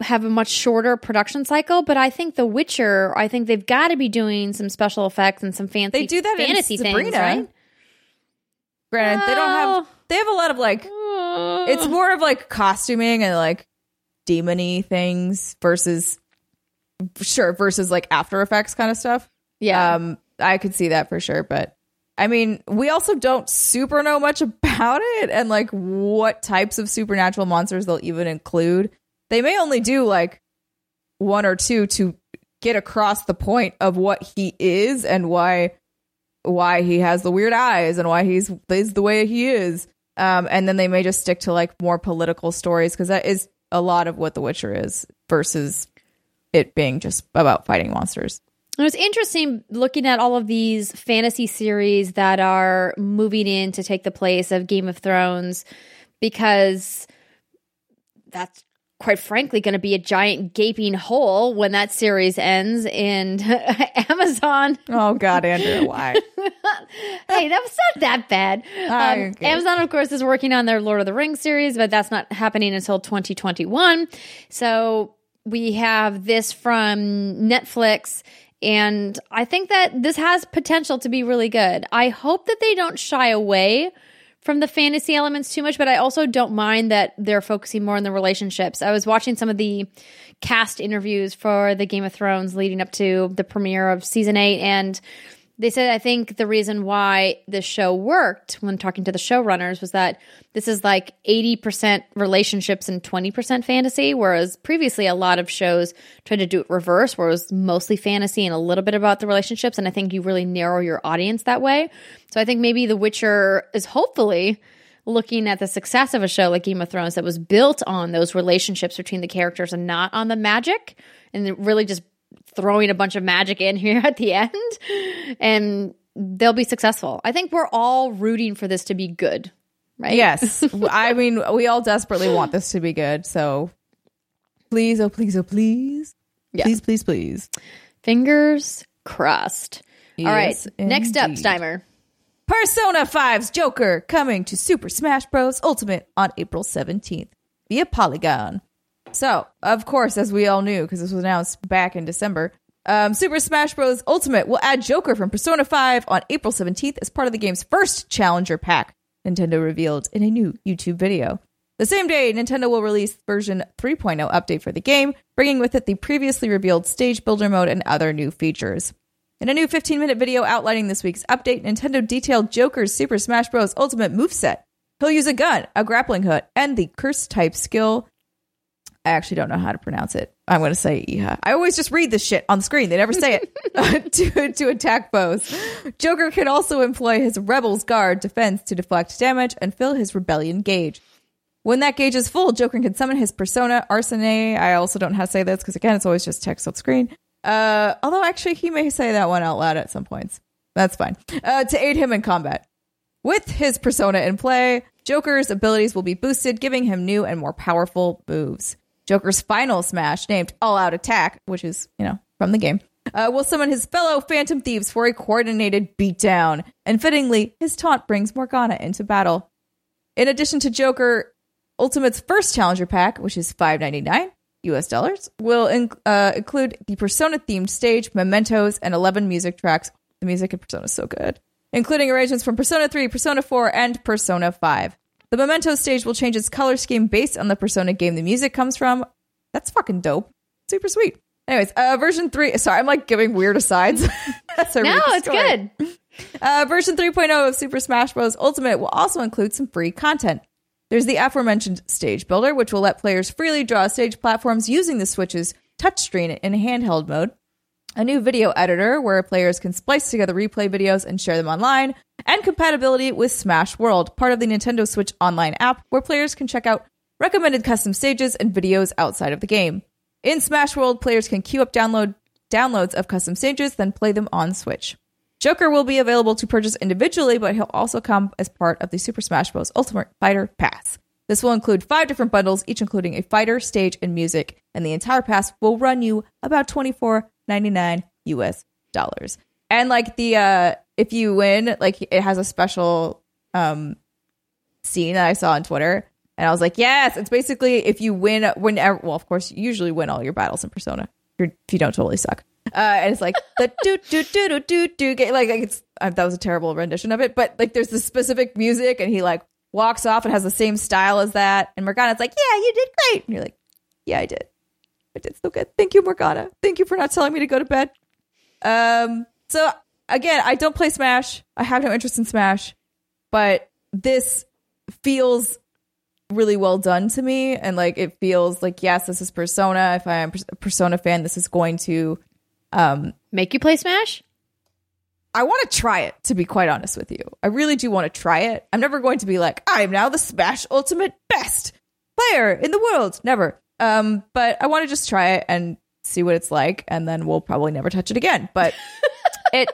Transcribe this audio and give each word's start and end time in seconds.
have 0.00 0.24
a 0.24 0.30
much 0.30 0.48
shorter 0.48 0.96
production 0.96 1.44
cycle, 1.44 1.82
but 1.82 1.96
I 1.96 2.10
think 2.10 2.36
The 2.36 2.46
Witcher, 2.46 3.16
I 3.16 3.28
think 3.28 3.46
they've 3.46 3.64
got 3.64 3.88
to 3.88 3.96
be 3.96 4.08
doing 4.08 4.52
some 4.52 4.68
special 4.68 5.06
effects 5.06 5.42
and 5.42 5.54
some 5.54 5.68
fancy 5.68 6.00
they 6.00 6.06
do 6.06 6.20
that 6.22 6.36
fantasy 6.36 6.74
in 6.74 6.78
Sabrina. 6.78 7.10
things, 7.10 7.14
right? 7.14 7.48
Granted, 8.92 9.26
they 9.26 9.34
don't 9.34 9.48
have. 9.50 9.86
They 10.08 10.14
have 10.16 10.28
a 10.28 10.32
lot 10.32 10.50
of 10.50 10.58
like. 10.58 10.88
It's 11.70 11.86
more 11.86 12.12
of 12.12 12.20
like 12.20 12.48
costuming 12.48 13.22
and 13.22 13.34
like 13.36 13.66
demony 14.26 14.84
things 14.84 15.56
versus 15.60 16.18
sure 17.20 17.52
versus 17.52 17.90
like 17.90 18.06
After 18.10 18.40
Effects 18.42 18.74
kind 18.74 18.90
of 18.90 18.96
stuff. 18.96 19.28
yeah. 19.60 19.94
Um, 19.94 20.18
I 20.38 20.58
could 20.58 20.74
see 20.74 20.88
that 20.88 21.08
for 21.08 21.20
sure, 21.20 21.42
but 21.42 21.76
I 22.16 22.26
mean, 22.26 22.62
we 22.68 22.90
also 22.90 23.14
don't 23.14 23.48
super 23.48 24.02
know 24.02 24.18
much 24.20 24.40
about 24.42 25.00
it 25.02 25.30
and 25.30 25.48
like 25.48 25.70
what 25.70 26.42
types 26.42 26.78
of 26.78 26.88
supernatural 26.88 27.46
monsters 27.46 27.86
they'll 27.86 28.00
even 28.02 28.26
include. 28.26 28.90
They 29.30 29.42
may 29.42 29.58
only 29.58 29.80
do 29.80 30.04
like 30.04 30.40
one 31.18 31.46
or 31.46 31.56
two 31.56 31.86
to 31.86 32.14
get 32.60 32.76
across 32.76 33.24
the 33.24 33.34
point 33.34 33.74
of 33.80 33.96
what 33.96 34.32
he 34.36 34.54
is 34.58 35.04
and 35.04 35.28
why 35.28 35.72
why 36.42 36.82
he 36.82 37.00
has 37.00 37.22
the 37.22 37.30
weird 37.30 37.52
eyes 37.52 37.98
and 37.98 38.08
why 38.08 38.24
he's 38.24 38.50
is 38.70 38.94
the 38.94 39.02
way 39.02 39.26
he 39.26 39.48
is. 39.48 39.86
Um, 40.16 40.48
and 40.50 40.66
then 40.66 40.76
they 40.76 40.88
may 40.88 41.02
just 41.02 41.20
stick 41.20 41.40
to 41.40 41.52
like 41.52 41.80
more 41.80 41.98
political 41.98 42.50
stories 42.52 42.92
because 42.92 43.08
that 43.08 43.26
is 43.26 43.48
a 43.70 43.80
lot 43.80 44.08
of 44.08 44.16
what 44.16 44.34
The 44.34 44.40
Witcher 44.40 44.74
is 44.74 45.06
versus 45.28 45.86
it 46.52 46.74
being 46.74 47.00
just 47.00 47.24
about 47.34 47.66
fighting 47.66 47.92
monsters. 47.92 48.40
It 48.78 48.82
was 48.82 48.94
interesting 48.94 49.64
looking 49.70 50.06
at 50.06 50.20
all 50.20 50.36
of 50.36 50.46
these 50.46 50.92
fantasy 50.92 51.46
series 51.46 52.12
that 52.12 52.40
are 52.40 52.94
moving 52.96 53.46
in 53.46 53.72
to 53.72 53.82
take 53.82 54.04
the 54.04 54.10
place 54.10 54.52
of 54.52 54.66
Game 54.66 54.88
of 54.88 54.98
Thrones 54.98 55.64
because 56.20 57.06
that's 58.28 58.62
quite 59.00 59.18
frankly 59.18 59.60
going 59.60 59.74
to 59.74 59.78
be 59.78 59.94
a 59.94 59.98
giant 59.98 60.54
gaping 60.54 60.92
hole 60.94 61.54
when 61.54 61.72
that 61.72 61.92
series 61.92 62.36
ends 62.36 62.86
and 62.90 63.40
Amazon 64.10 64.76
Oh 64.88 65.14
God, 65.14 65.44
Andrea, 65.44 65.84
why? 65.88 66.14
hey, 67.28 67.48
that 67.48 67.62
was 67.62 67.78
not 67.94 68.00
that 68.00 68.28
bad. 68.28 68.62
Um. 68.88 69.34
Amazon, 69.40 69.80
of 69.80 69.90
course, 69.90 70.10
is 70.12 70.22
working 70.24 70.52
on 70.52 70.66
their 70.66 70.80
Lord 70.80 71.00
of 71.00 71.06
the 71.06 71.14
Rings 71.14 71.40
series, 71.40 71.76
but 71.76 71.90
that's 71.90 72.10
not 72.10 72.30
happening 72.32 72.74
until 72.74 72.98
2021. 72.98 74.08
So 74.48 75.14
we 75.44 75.72
have 75.72 76.24
this 76.24 76.52
from 76.52 76.98
Netflix. 77.36 78.22
And 78.60 79.18
I 79.30 79.44
think 79.44 79.68
that 79.68 80.02
this 80.02 80.16
has 80.16 80.44
potential 80.44 80.98
to 80.98 81.08
be 81.08 81.22
really 81.22 81.48
good. 81.48 81.86
I 81.92 82.08
hope 82.08 82.46
that 82.46 82.56
they 82.60 82.74
don't 82.74 82.98
shy 82.98 83.28
away 83.28 83.92
from 84.48 84.60
the 84.60 84.66
fantasy 84.66 85.14
elements 85.14 85.52
too 85.52 85.62
much, 85.62 85.76
but 85.76 85.88
I 85.88 85.96
also 85.96 86.24
don't 86.24 86.54
mind 86.54 86.90
that 86.90 87.12
they're 87.18 87.42
focusing 87.42 87.84
more 87.84 87.98
on 87.98 88.02
the 88.02 88.10
relationships. 88.10 88.80
I 88.80 88.92
was 88.92 89.06
watching 89.06 89.36
some 89.36 89.50
of 89.50 89.58
the 89.58 89.86
cast 90.40 90.80
interviews 90.80 91.34
for 91.34 91.74
the 91.74 91.84
Game 91.84 92.02
of 92.02 92.14
Thrones 92.14 92.56
leading 92.56 92.80
up 92.80 92.90
to 92.92 93.30
the 93.34 93.44
premiere 93.44 93.90
of 93.90 94.06
season 94.06 94.38
eight, 94.38 94.60
and 94.60 94.98
they 95.58 95.70
said 95.70 95.90
I 95.90 95.98
think 95.98 96.36
the 96.36 96.46
reason 96.46 96.84
why 96.84 97.40
this 97.48 97.64
show 97.64 97.94
worked 97.94 98.54
when 98.60 98.78
talking 98.78 99.04
to 99.04 99.12
the 99.12 99.18
showrunners 99.18 99.80
was 99.80 99.90
that 99.90 100.20
this 100.52 100.68
is 100.68 100.84
like 100.84 101.14
80% 101.24 102.04
relationships 102.14 102.88
and 102.88 103.02
20% 103.02 103.64
fantasy, 103.64 104.14
whereas 104.14 104.56
previously 104.56 105.06
a 105.06 105.14
lot 105.14 105.38
of 105.38 105.50
shows 105.50 105.94
tried 106.24 106.38
to 106.38 106.46
do 106.46 106.60
it 106.60 106.70
reverse, 106.70 107.18
where 107.18 107.28
it 107.28 107.32
was 107.32 107.50
mostly 107.50 107.96
fantasy 107.96 108.46
and 108.46 108.54
a 108.54 108.58
little 108.58 108.84
bit 108.84 108.94
about 108.94 109.18
the 109.18 109.26
relationships. 109.26 109.78
And 109.78 109.88
I 109.88 109.90
think 109.90 110.12
you 110.12 110.22
really 110.22 110.44
narrow 110.44 110.80
your 110.80 111.00
audience 111.02 111.42
that 111.44 111.60
way. 111.60 111.90
So 112.32 112.40
I 112.40 112.44
think 112.44 112.60
maybe 112.60 112.86
The 112.86 112.96
Witcher 112.96 113.64
is 113.74 113.84
hopefully 113.84 114.62
looking 115.06 115.48
at 115.48 115.58
the 115.58 115.66
success 115.66 116.14
of 116.14 116.22
a 116.22 116.28
show 116.28 116.50
like 116.50 116.62
Game 116.62 116.82
of 116.82 116.88
Thrones 116.88 117.16
that 117.16 117.24
was 117.24 117.38
built 117.38 117.82
on 117.86 118.12
those 118.12 118.34
relationships 118.34 118.96
between 118.96 119.22
the 119.22 119.28
characters 119.28 119.72
and 119.72 119.86
not 119.86 120.12
on 120.14 120.28
the 120.28 120.36
magic, 120.36 121.00
and 121.32 121.66
really 121.66 121.84
just 121.84 122.02
throwing 122.58 122.90
a 122.90 122.94
bunch 122.94 123.14
of 123.16 123.22
magic 123.22 123.60
in 123.60 123.76
here 123.84 124.00
at 124.04 124.16
the 124.16 124.32
end 124.32 125.36
and 125.40 125.94
they'll 126.16 126.52
be 126.52 126.64
successful. 126.64 127.20
I 127.24 127.32
think 127.32 127.52
we're 127.52 127.68
all 127.68 128.12
rooting 128.12 128.54
for 128.54 128.66
this 128.66 128.84
to 128.84 128.94
be 128.94 129.08
good, 129.08 129.52
right? 129.98 130.14
Yes. 130.14 130.64
I 130.90 131.12
mean, 131.12 131.42
we 131.52 131.66
all 131.68 131.80
desperately 131.80 132.28
want 132.32 132.52
this 132.52 132.72
to 132.72 132.80
be 132.80 132.92
good. 132.92 133.24
So 133.24 133.70
please, 134.70 135.00
oh, 135.00 135.08
please, 135.08 135.36
oh, 135.36 135.42
please. 135.42 136.14
Yeah. 136.52 136.64
Please, 136.64 136.80
please, 136.80 137.04
please. 137.04 137.50
Fingers 138.02 138.84
crossed. 139.04 139.82
all 140.18 140.24
right. 140.24 140.48
Yes, 140.48 140.66
Next 140.78 141.16
up, 141.16 141.30
indeed. 141.30 141.44
Steimer. 141.44 141.82
Persona 142.46 143.00
5's 143.00 143.50
Joker 143.50 144.00
coming 144.08 144.44
to 144.46 144.56
Super 144.56 144.88
Smash 144.88 145.26
Bros. 145.26 145.60
Ultimate 145.62 146.08
on 146.16 146.30
April 146.38 146.64
17th 146.64 147.28
via 147.68 147.84
Polygon. 147.84 148.62
So, 149.12 149.46
of 149.62 149.84
course, 149.84 150.16
as 150.16 150.32
we 150.32 150.46
all 150.46 150.62
knew, 150.62 150.82
because 150.82 151.00
this 151.00 151.12
was 151.12 151.24
announced 151.24 151.66
back 151.68 151.96
in 151.96 152.04
December, 152.04 152.52
um, 152.86 153.14
Super 153.14 153.38
Smash 153.40 153.74
Bros. 153.74 154.02
Ultimate 154.06 154.48
will 154.48 154.60
add 154.62 154.82
Joker 154.82 155.14
from 155.14 155.30
Persona 155.30 155.64
5 155.64 156.04
on 156.08 156.22
April 156.30 156.52
17th 156.52 156.98
as 157.02 157.10
part 157.10 157.26
of 157.26 157.32
the 157.32 157.38
game's 157.38 157.62
first 157.62 158.08
Challenger 158.08 158.58
Pack, 158.58 158.94
Nintendo 159.26 159.62
revealed 159.62 160.08
in 160.12 160.22
a 160.22 160.30
new 160.30 160.54
YouTube 160.66 160.96
video. 160.96 161.40
The 161.78 161.86
same 161.86 162.08
day, 162.08 162.32
Nintendo 162.32 162.68
will 162.68 162.82
release 162.82 163.16
version 163.26 163.62
3.0 163.78 164.32
update 164.32 164.62
for 164.62 164.72
the 164.72 164.80
game, 164.80 165.14
bringing 165.36 165.60
with 165.60 165.74
it 165.74 165.86
the 165.86 165.94
previously 165.94 166.48
revealed 166.48 166.86
stage 166.86 167.24
builder 167.24 167.48
mode 167.48 167.68
and 167.68 167.82
other 167.86 168.12
new 168.12 168.30
features. 168.30 168.92
In 169.40 169.48
a 169.48 169.54
new 169.54 169.68
15 169.68 170.00
minute 170.00 170.18
video 170.18 170.42
outlining 170.42 170.88
this 170.88 171.04
week's 171.04 171.24
update, 171.30 171.62
Nintendo 171.62 172.04
detailed 172.04 172.50
Joker's 172.50 172.92
Super 172.92 173.18
Smash 173.18 173.48
Bros. 173.50 173.74
Ultimate 173.76 174.12
moveset. 174.12 174.62
He'll 174.98 175.12
use 175.12 175.28
a 175.28 175.32
gun, 175.32 175.68
a 175.76 175.84
grappling 175.84 176.24
hook, 176.24 176.44
and 176.56 176.76
the 176.76 176.90
curse 176.96 177.28
type 177.28 177.54
skill. 177.54 178.08
I 179.08 179.12
actually 179.12 179.36
don't 179.36 179.48
know 179.48 179.56
how 179.56 179.72
to 179.72 179.78
pronounce 179.78 180.14
it. 180.14 180.34
I'm 180.46 180.60
going 180.60 180.70
to 180.70 180.74
say 180.74 181.02
Iha. 181.08 181.38
I 181.42 181.52
always 181.52 181.76
just 181.76 181.90
read 181.90 182.10
this 182.10 182.22
shit 182.22 182.44
on 182.46 182.58
the 182.58 182.62
screen. 182.62 182.90
They 182.90 182.98
never 182.98 183.14
say 183.14 183.40
it 183.40 184.12
to, 184.12 184.52
to 184.52 184.68
attack 184.68 185.10
foes. 185.10 185.50
Joker 185.98 186.30
can 186.30 186.46
also 186.46 186.82
employ 186.82 187.20
his 187.20 187.38
Rebel's 187.38 187.84
Guard 187.84 188.20
defense 188.20 188.62
to 188.64 188.74
deflect 188.74 189.18
damage 189.18 189.54
and 189.62 189.74
fill 189.74 189.94
his 189.94 190.14
Rebellion 190.14 190.60
gauge. 190.60 191.00
When 191.62 191.80
that 191.80 191.96
gauge 191.96 192.14
is 192.14 192.28
full, 192.28 192.52
Joker 192.52 192.80
can 192.80 192.94
summon 192.94 193.16
his 193.16 193.32
persona, 193.32 193.86
Arsene. 193.88 194.58
I 194.58 194.74
also 194.74 194.98
don't 194.98 195.12
know 195.12 195.18
how 195.18 195.24
to 195.24 195.30
say 195.30 195.42
this 195.42 195.60
because, 195.60 195.76
again, 195.76 195.96
it's 195.96 196.04
always 196.04 196.24
just 196.24 196.42
text 196.42 196.68
on 196.68 196.74
screen. 196.74 197.16
Uh, 197.42 197.94
although, 198.02 198.24
actually, 198.24 198.54
he 198.54 198.68
may 198.68 198.90
say 198.90 199.12
that 199.12 199.30
one 199.30 199.42
out 199.42 199.58
loud 199.58 199.78
at 199.78 199.90
some 199.90 200.04
points. 200.04 200.38
That's 200.74 200.96
fine. 200.96 201.16
Uh, 201.42 201.64
to 201.64 201.82
aid 201.82 201.96
him 201.96 202.12
in 202.12 202.20
combat. 202.20 202.68
With 203.24 203.50
his 203.50 203.78
persona 203.78 204.20
in 204.20 204.36
play, 204.36 204.84
Joker's 205.04 205.50
abilities 205.50 205.94
will 205.94 206.02
be 206.02 206.12
boosted, 206.12 206.60
giving 206.60 206.84
him 206.84 207.06
new 207.06 207.24
and 207.24 207.40
more 207.40 207.54
powerful 207.54 208.22
moves. 208.28 208.76
Joker's 209.08 209.40
final 209.40 209.82
smash, 209.82 210.28
named 210.28 210.52
All 210.60 210.76
Out 210.76 210.92
Attack, 210.92 211.40
which 211.46 211.64
is, 211.64 211.88
you 211.98 212.04
know, 212.04 212.18
from 212.38 212.52
the 212.52 212.58
game, 212.58 212.80
uh, 213.14 213.30
will 213.32 213.42
summon 213.42 213.70
his 213.70 213.86
fellow 213.86 214.20
Phantom 214.20 214.60
Thieves 214.60 214.92
for 214.92 215.06
a 215.06 215.14
coordinated 215.14 215.96
beatdown. 215.96 216.62
And 216.84 217.00
fittingly, 217.00 217.56
his 217.58 217.74
taunt 217.74 218.06
brings 218.06 218.36
Morgana 218.36 218.76
into 218.78 219.04
battle. 219.04 219.50
In 220.14 220.28
addition 220.28 220.60
to 220.60 220.70
Joker, 220.70 221.32
Ultimate's 221.78 222.20
first 222.20 222.54
challenger 222.54 222.84
pack, 222.84 223.18
which 223.18 223.38
is 223.38 223.50
five 223.52 223.80
ninety 223.80 224.02
nine 224.02 224.30
US 224.64 224.88
dollars, 224.88 225.30
will 225.40 225.68
in- 225.68 225.90
uh, 226.04 226.32
include 226.36 226.76
the 226.86 226.96
Persona 226.96 227.38
themed 227.38 227.70
stage, 227.70 228.10
mementos, 228.14 228.76
and 228.78 228.92
11 228.92 229.26
music 229.26 229.56
tracks. 229.56 229.90
The 230.20 230.26
music 230.26 230.52
in 230.52 230.58
Persona 230.58 230.84
is 230.84 230.92
so 230.92 231.06
good, 231.06 231.40
including 231.72 232.10
arrangements 232.10 232.44
from 232.44 232.56
Persona 232.56 232.88
3, 232.88 233.08
Persona 233.08 233.40
4, 233.40 233.74
and 233.74 234.04
Persona 234.04 234.52
5. 234.52 234.98
The 235.30 235.36
mementos 235.36 235.80
stage 235.80 236.04
will 236.06 236.14
change 236.14 236.36
its 236.36 236.48
color 236.48 236.76
scheme 236.76 237.06
based 237.06 237.36
on 237.36 237.48
the 237.48 237.56
Persona 237.56 237.92
game 237.92 238.14
the 238.14 238.22
music 238.22 238.52
comes 238.54 238.76
from. 238.76 239.04
That's 239.52 239.70
fucking 239.70 240.00
dope. 240.00 240.30
Super 240.70 240.88
sweet. 240.88 241.18
Anyways, 241.46 241.70
uh, 241.72 241.96
version 241.98 242.28
3. 242.30 242.58
Sorry, 242.58 242.78
I'm 242.78 242.86
like 242.86 243.06
giving 243.06 243.32
weird 243.34 243.56
asides. 243.56 244.06
That's 244.56 244.76
a 244.76 244.82
No, 244.82 245.00
it's 245.08 245.24
story. 245.26 245.70
good. 245.78 245.98
Uh, 246.42 246.64
version 246.68 246.96
3.0 246.96 247.48
of 247.48 247.54
Super 247.54 247.78
Smash 247.78 248.12
Bros. 248.12 248.34
Ultimate 248.40 248.78
will 248.80 248.88
also 248.88 249.20
include 249.20 249.54
some 249.54 249.68
free 249.68 249.92
content. 249.92 250.42
There's 250.90 251.06
the 251.06 251.14
aforementioned 251.14 251.82
Stage 251.86 252.26
Builder, 252.26 252.56
which 252.56 252.72
will 252.72 252.80
let 252.80 252.98
players 253.00 253.30
freely 253.30 253.62
draw 253.62 253.86
stage 253.86 254.20
platforms 254.20 254.68
using 254.68 254.98
the 254.98 255.06
Switch's 255.06 255.54
touchscreen 255.80 256.36
in 256.42 256.54
handheld 256.54 257.06
mode. 257.06 257.30
A 257.94 258.02
new 258.02 258.18
video 258.20 258.50
editor 258.50 259.00
where 259.00 259.22
players 259.22 259.60
can 259.60 259.72
splice 259.72 260.10
together 260.10 260.34
replay 260.34 260.68
videos 260.68 261.04
and 261.04 261.20
share 261.20 261.36
them 261.36 261.46
online, 261.46 261.94
and 262.28 262.44
compatibility 262.44 263.10
with 263.10 263.32
Smash 263.32 263.78
World, 263.78 264.14
part 264.16 264.32
of 264.32 264.38
the 264.38 264.46
Nintendo 264.46 264.86
Switch 264.86 265.12
Online 265.20 265.54
app, 265.58 265.84
where 265.88 266.02
players 266.02 266.34
can 266.34 266.46
check 266.46 266.66
out 266.66 266.86
recommended 267.18 267.64
custom 267.64 267.94
stages 267.94 268.36
and 268.36 268.54
videos 268.54 268.92
outside 268.98 269.32
of 269.32 269.40
the 269.40 269.46
game. 269.46 269.82
In 270.22 270.40
Smash 270.40 270.76
World, 270.76 271.00
players 271.00 271.26
can 271.26 271.42
queue 271.42 271.62
up 271.62 271.72
download 271.72 272.14
downloads 272.50 272.94
of 272.94 273.08
custom 273.08 273.34
stages, 273.34 273.74
then 273.74 273.92
play 273.92 274.12
them 274.12 274.28
on 274.32 274.54
Switch. 274.54 274.96
Joker 275.40 275.70
will 275.70 275.84
be 275.84 275.98
available 275.98 276.34
to 276.34 276.46
purchase 276.46 276.76
individually, 276.76 277.38
but 277.38 277.54
he'll 277.54 277.70
also 277.70 278.00
come 278.00 278.32
as 278.38 278.48
part 278.48 278.80
of 278.82 278.90
the 278.90 278.98
Super 278.98 279.20
Smash 279.20 279.50
Bros. 279.52 279.72
Ultimate 279.74 280.08
Fighter 280.20 280.48
Pass. 280.58 280.98
This 281.28 281.42
will 281.42 281.52
include 281.52 281.84
five 281.84 282.08
different 282.08 282.32
bundles, 282.32 282.64
each 282.66 282.80
including 282.80 283.14
a 283.14 283.22
fighter, 283.22 283.60
stage, 283.60 283.98
and 284.02 284.14
music, 284.14 284.62
and 284.74 284.84
the 284.84 284.92
entire 284.92 285.22
pass 285.22 285.52
will 285.60 285.78
run 285.78 286.02
you 286.02 286.24
about 286.42 286.68
twenty 286.68 286.92
four 286.92 287.30
ninety 287.46 287.70
nine 287.70 288.04
US 288.24 288.64
dollars. 288.92 289.38
And 289.70 289.88
like 289.88 290.16
the 290.16 290.36
uh 290.36 290.74
if 290.98 291.12
you 291.12 291.34
win, 291.34 291.76
like 291.80 292.02
it 292.02 292.20
has 292.20 292.36
a 292.36 292.44
special 292.44 293.22
um 293.54 293.96
scene 294.82 295.14
that 295.14 295.26
I 295.26 295.32
saw 295.32 295.52
on 295.52 295.62
Twitter. 295.62 296.10
And 296.36 296.46
I 296.46 296.50
was 296.50 296.60
like, 296.60 296.78
yes, 296.78 297.16
it's 297.16 297.30
basically 297.30 297.86
if 297.86 298.00
you 298.00 298.14
win 298.14 298.44
whenever 298.56 299.00
well, 299.02 299.14
of 299.14 299.26
course, 299.26 299.50
you 299.50 299.62
usually 299.62 299.92
win 299.92 300.10
all 300.10 300.22
your 300.22 300.32
battles 300.32 300.62
in 300.64 300.70
Persona. 300.70 301.08
If 301.38 301.52
you 301.70 301.78
don't 301.78 301.94
totally 301.94 302.16
suck. 302.16 302.44
Uh, 302.74 302.78
and 302.78 303.12
it's 303.12 303.20
like 303.20 303.34
the 303.56 303.72
do 303.82 303.96
do 304.10 304.22
do 304.24 304.48
do 304.48 304.60
do 304.60 304.88
do 304.88 305.14
ga- 305.14 305.32
like, 305.32 305.48
like 305.48 305.62
it's 305.62 305.82
uh, 306.00 306.10
that 306.10 306.24
was 306.24 306.34
a 306.34 306.38
terrible 306.38 306.74
rendition 306.74 307.12
of 307.12 307.20
it, 307.20 307.34
but 307.34 307.54
like 307.58 307.72
there's 307.72 307.88
this 307.88 308.04
specific 308.04 308.56
music 308.58 309.00
and 309.00 309.10
he 309.10 309.22
like 309.22 309.42
walks 309.72 310.04
off 310.04 310.24
and 310.24 310.32
has 310.32 310.42
the 310.42 310.50
same 310.50 310.76
style 310.76 311.20
as 311.20 311.32
that. 311.32 311.72
And 311.76 311.84
Morgana's 311.84 312.20
like, 312.20 312.34
Yeah, 312.36 312.56
you 312.58 312.72
did 312.74 312.88
great. 312.96 313.24
And 313.26 313.34
you're 313.34 313.42
like, 313.42 313.56
Yeah, 314.04 314.18
I 314.18 314.26
did. 314.26 314.44
I 315.16 315.20
did 315.20 315.36
so 315.42 315.50
good. 315.50 315.68
Thank 315.76 315.94
you, 315.94 316.02
Morgana. 316.02 316.50
Thank 316.62 316.78
you 316.78 316.84
for 316.84 316.96
not 316.96 317.10
telling 317.10 317.32
me 317.32 317.40
to 317.40 317.46
go 317.46 317.58
to 317.58 317.64
bed. 317.64 317.90
Um, 318.62 319.26
so 319.48 319.70
again, 320.08 320.42
I 320.44 320.54
don't 320.54 320.74
play 320.74 320.90
Smash. 320.90 321.42
I 321.56 321.64
have 321.64 321.82
no 321.82 321.92
interest 321.92 322.18
in 322.18 322.24
Smash, 322.24 322.74
but 323.30 323.70
this 323.92 324.44
feels 325.02 325.58
really 326.30 326.56
well 326.56 326.78
done 326.78 327.08
to 327.10 327.22
me. 327.22 327.56
And 327.56 327.76
like 327.76 327.98
it 327.98 328.18
feels 328.20 328.62
like 328.62 328.82
yes 328.82 329.06
this 329.06 329.20
is 329.22 329.30
persona. 329.30 329.94
If 329.96 330.06
i'm 330.06 330.32
a 330.50 330.56
persona 330.56 330.98
fan 330.98 331.22
this 331.22 331.36
is 331.36 331.48
going 331.48 331.78
to 331.78 332.18
um 332.72 333.14
Make 333.32 333.54
you 333.54 333.60
play 333.60 333.76
Smash? 333.76 334.22
i 335.34 335.42
want 335.42 335.70
to 335.70 335.76
try 335.76 336.00
it 336.00 336.14
to 336.24 336.34
be 336.34 336.44
quite 336.44 336.68
honest 336.68 336.96
with 336.96 337.10
you. 337.10 337.18
I 337.42 337.48
really 337.48 337.76
do 337.76 337.90
want 337.90 338.12
to 338.12 338.20
try 338.20 338.40
it. 338.40 338.66
I'm 338.72 338.80
never 338.80 339.00
going 339.00 339.18
to 339.20 339.26
be 339.26 339.38
like 339.38 339.62
i 339.68 339.82
am 339.82 339.90
now 339.90 340.08
the 340.08 340.18
smash 340.18 340.66
ultimate 340.70 341.14
best 341.28 341.72
player 342.18 342.52
in 342.52 342.70
the 342.70 342.90
world. 342.92 343.20
Never. 343.24 343.60
Um 343.80 344.22
but 344.34 344.58
i 344.60 344.66
want 344.66 344.84
to 344.84 344.88
just 344.88 345.08
try 345.08 345.30
it 345.32 345.44
and 345.48 345.78
see 346.04 346.22
what 346.22 346.34
it's 346.34 346.50
like 346.50 346.84
and 346.88 347.08
then 347.08 347.26
we'll 347.26 347.40
probably 347.40 347.72
never 347.72 347.88
touch 347.88 348.10
it 348.10 348.16
again. 348.18 348.50
But 348.52 348.74
it 349.54 349.68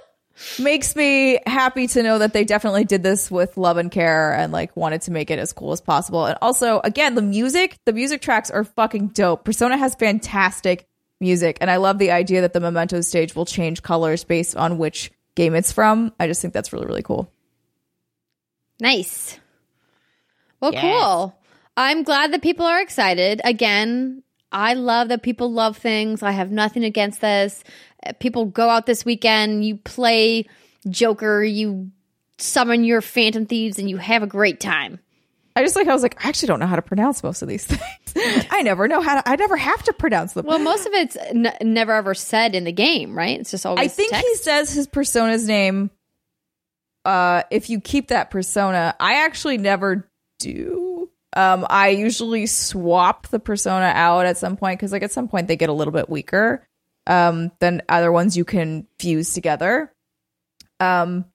makes 0.58 0.96
me 0.96 1.38
happy 1.46 1.86
to 1.88 2.02
know 2.02 2.18
that 2.18 2.32
they 2.32 2.44
definitely 2.44 2.84
did 2.84 3.02
this 3.02 3.30
with 3.30 3.56
love 3.56 3.76
and 3.76 3.90
care 3.90 4.32
and 4.34 4.52
like 4.52 4.76
wanted 4.76 5.02
to 5.02 5.10
make 5.10 5.30
it 5.30 5.38
as 5.38 5.52
cool 5.52 5.72
as 5.72 5.80
possible. 5.80 6.26
And 6.26 6.36
also, 6.42 6.80
again, 6.82 7.14
the 7.14 7.22
music, 7.22 7.76
the 7.84 7.92
music 7.92 8.20
tracks 8.20 8.50
are 8.50 8.64
fucking 8.64 9.08
dope. 9.08 9.44
Persona 9.44 9.76
has 9.76 9.94
fantastic 9.94 10.86
music, 11.20 11.58
and 11.60 11.70
I 11.70 11.76
love 11.76 11.98
the 11.98 12.10
idea 12.10 12.40
that 12.40 12.52
the 12.52 12.60
memento 12.60 13.00
stage 13.00 13.34
will 13.36 13.46
change 13.46 13.82
colors 13.82 14.24
based 14.24 14.56
on 14.56 14.78
which 14.78 15.10
game 15.36 15.54
it's 15.54 15.72
from. 15.72 16.12
I 16.18 16.26
just 16.26 16.42
think 16.42 16.52
that's 16.54 16.72
really, 16.72 16.86
really 16.86 17.02
cool. 17.02 17.30
Nice. 18.80 19.38
Well, 20.60 20.72
Yes. 20.72 20.82
cool. 20.82 21.38
I'm 21.76 22.02
glad 22.02 22.32
that 22.32 22.42
people 22.42 22.66
are 22.66 22.80
excited. 22.80 23.40
Again, 23.44 24.22
I 24.52 24.74
love 24.74 25.08
that 25.08 25.22
people 25.22 25.52
love 25.52 25.76
things. 25.76 26.22
I 26.22 26.30
have 26.30 26.50
nothing 26.50 26.84
against 26.84 27.20
this. 27.20 27.64
Uh, 28.06 28.12
People 28.20 28.46
go 28.46 28.68
out 28.68 28.86
this 28.86 29.04
weekend, 29.04 29.64
you 29.64 29.76
play 29.76 30.46
Joker, 30.88 31.42
you 31.42 31.90
summon 32.38 32.84
your 32.84 33.00
Phantom 33.00 33.46
Thieves, 33.46 33.78
and 33.78 33.88
you 33.88 33.96
have 33.96 34.22
a 34.22 34.26
great 34.26 34.60
time. 34.60 34.98
I 35.56 35.62
just 35.62 35.76
like 35.76 35.86
I 35.86 35.92
was 35.92 36.02
like 36.02 36.24
I 36.24 36.28
actually 36.28 36.48
don't 36.48 36.58
know 36.58 36.66
how 36.66 36.74
to 36.74 36.82
pronounce 36.82 37.22
most 37.22 37.40
of 37.40 37.46
these 37.48 37.64
things. 38.06 38.44
I 38.50 38.62
never 38.62 38.88
know 38.88 39.00
how 39.00 39.20
to. 39.20 39.28
I 39.28 39.36
never 39.36 39.56
have 39.56 39.82
to 39.84 39.92
pronounce 39.92 40.32
them. 40.32 40.46
Well, 40.46 40.58
most 40.58 40.84
of 40.84 40.92
it's 40.94 41.16
n- 41.16 41.54
never 41.62 41.92
ever 41.92 42.12
said 42.14 42.56
in 42.56 42.64
the 42.64 42.72
game, 42.72 43.16
right? 43.16 43.38
It's 43.38 43.52
just 43.52 43.64
always 43.64 43.84
I 43.84 43.88
think 43.88 44.10
text. 44.10 44.26
he 44.26 44.34
says 44.34 44.72
his 44.72 44.88
persona's 44.88 45.46
name. 45.46 45.90
Uh, 47.04 47.42
if 47.50 47.70
you 47.70 47.80
keep 47.80 48.08
that 48.08 48.30
persona, 48.30 48.96
I 48.98 49.24
actually 49.24 49.58
never 49.58 50.08
do. 50.40 51.10
Um, 51.36 51.66
I 51.68 51.88
usually 51.90 52.46
swap 52.46 53.28
the 53.28 53.38
persona 53.38 53.92
out 53.94 54.24
at 54.26 54.38
some 54.38 54.56
point 54.56 54.78
because, 54.78 54.90
like, 54.92 55.02
at 55.02 55.12
some 55.12 55.28
point 55.28 55.46
they 55.48 55.56
get 55.56 55.68
a 55.68 55.72
little 55.72 55.92
bit 55.92 56.08
weaker. 56.08 56.66
Um, 57.06 57.52
than 57.60 57.82
other 57.88 58.10
ones 58.10 58.36
you 58.36 58.44
can 58.46 58.86
fuse 58.98 59.34
together. 59.34 59.92
Um, 60.80 61.26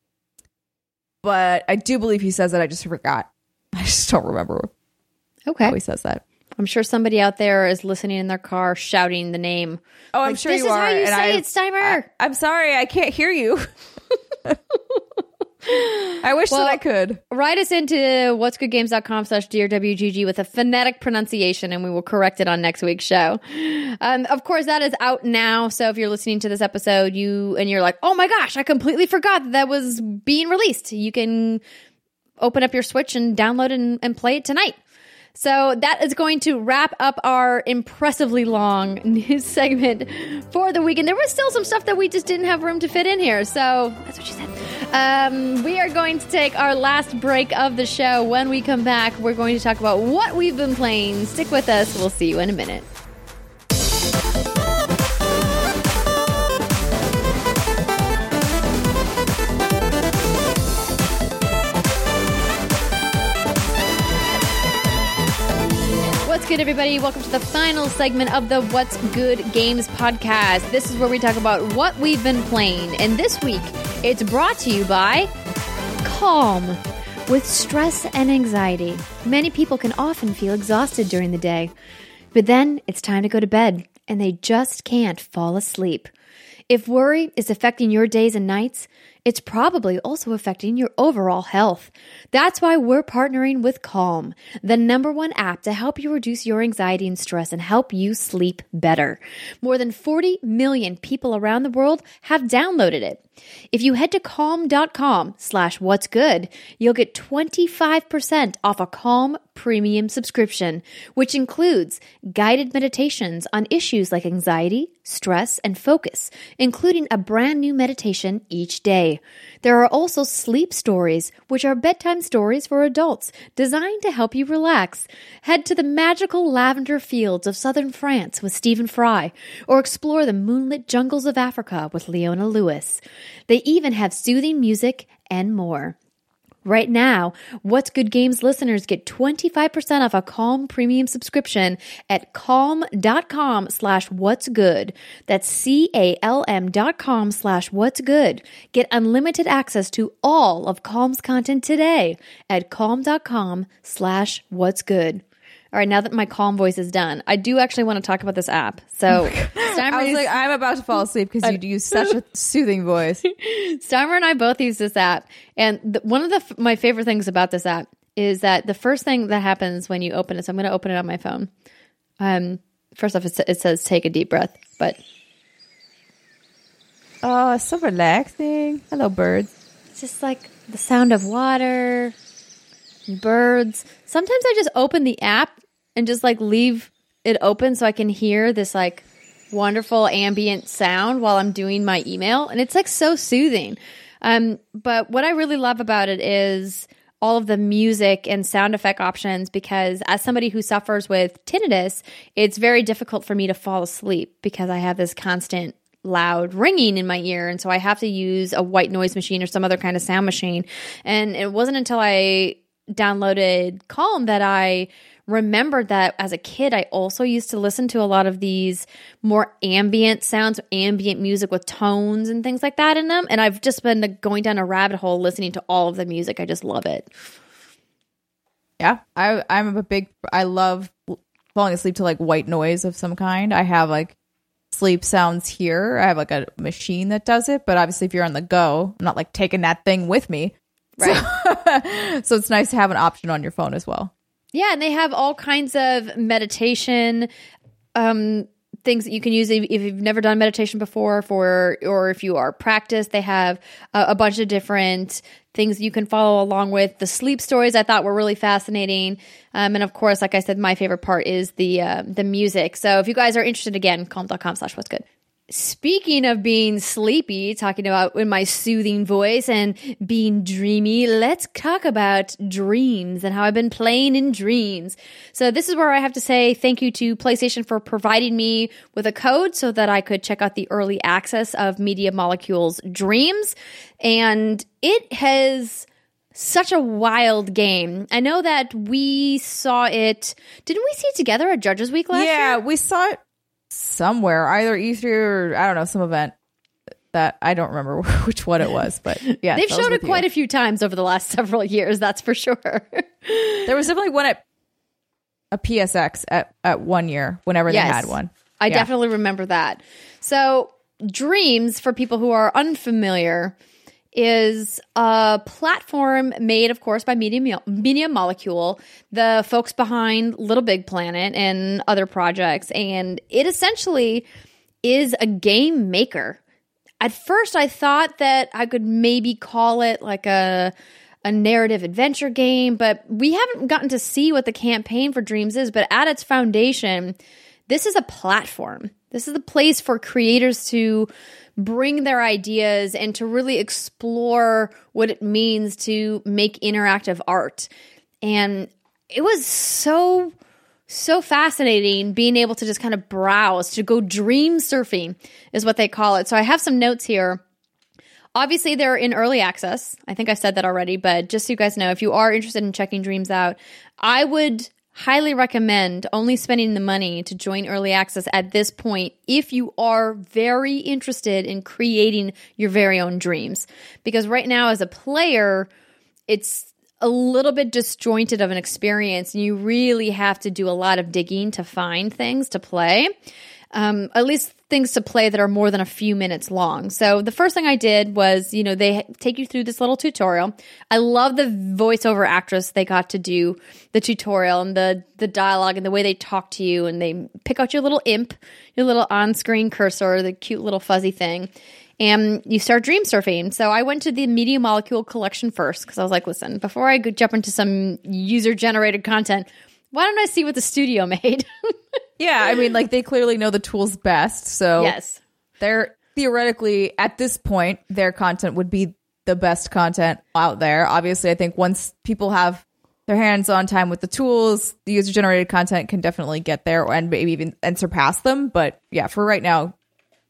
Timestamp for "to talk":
49.56-49.80, 157.98-158.24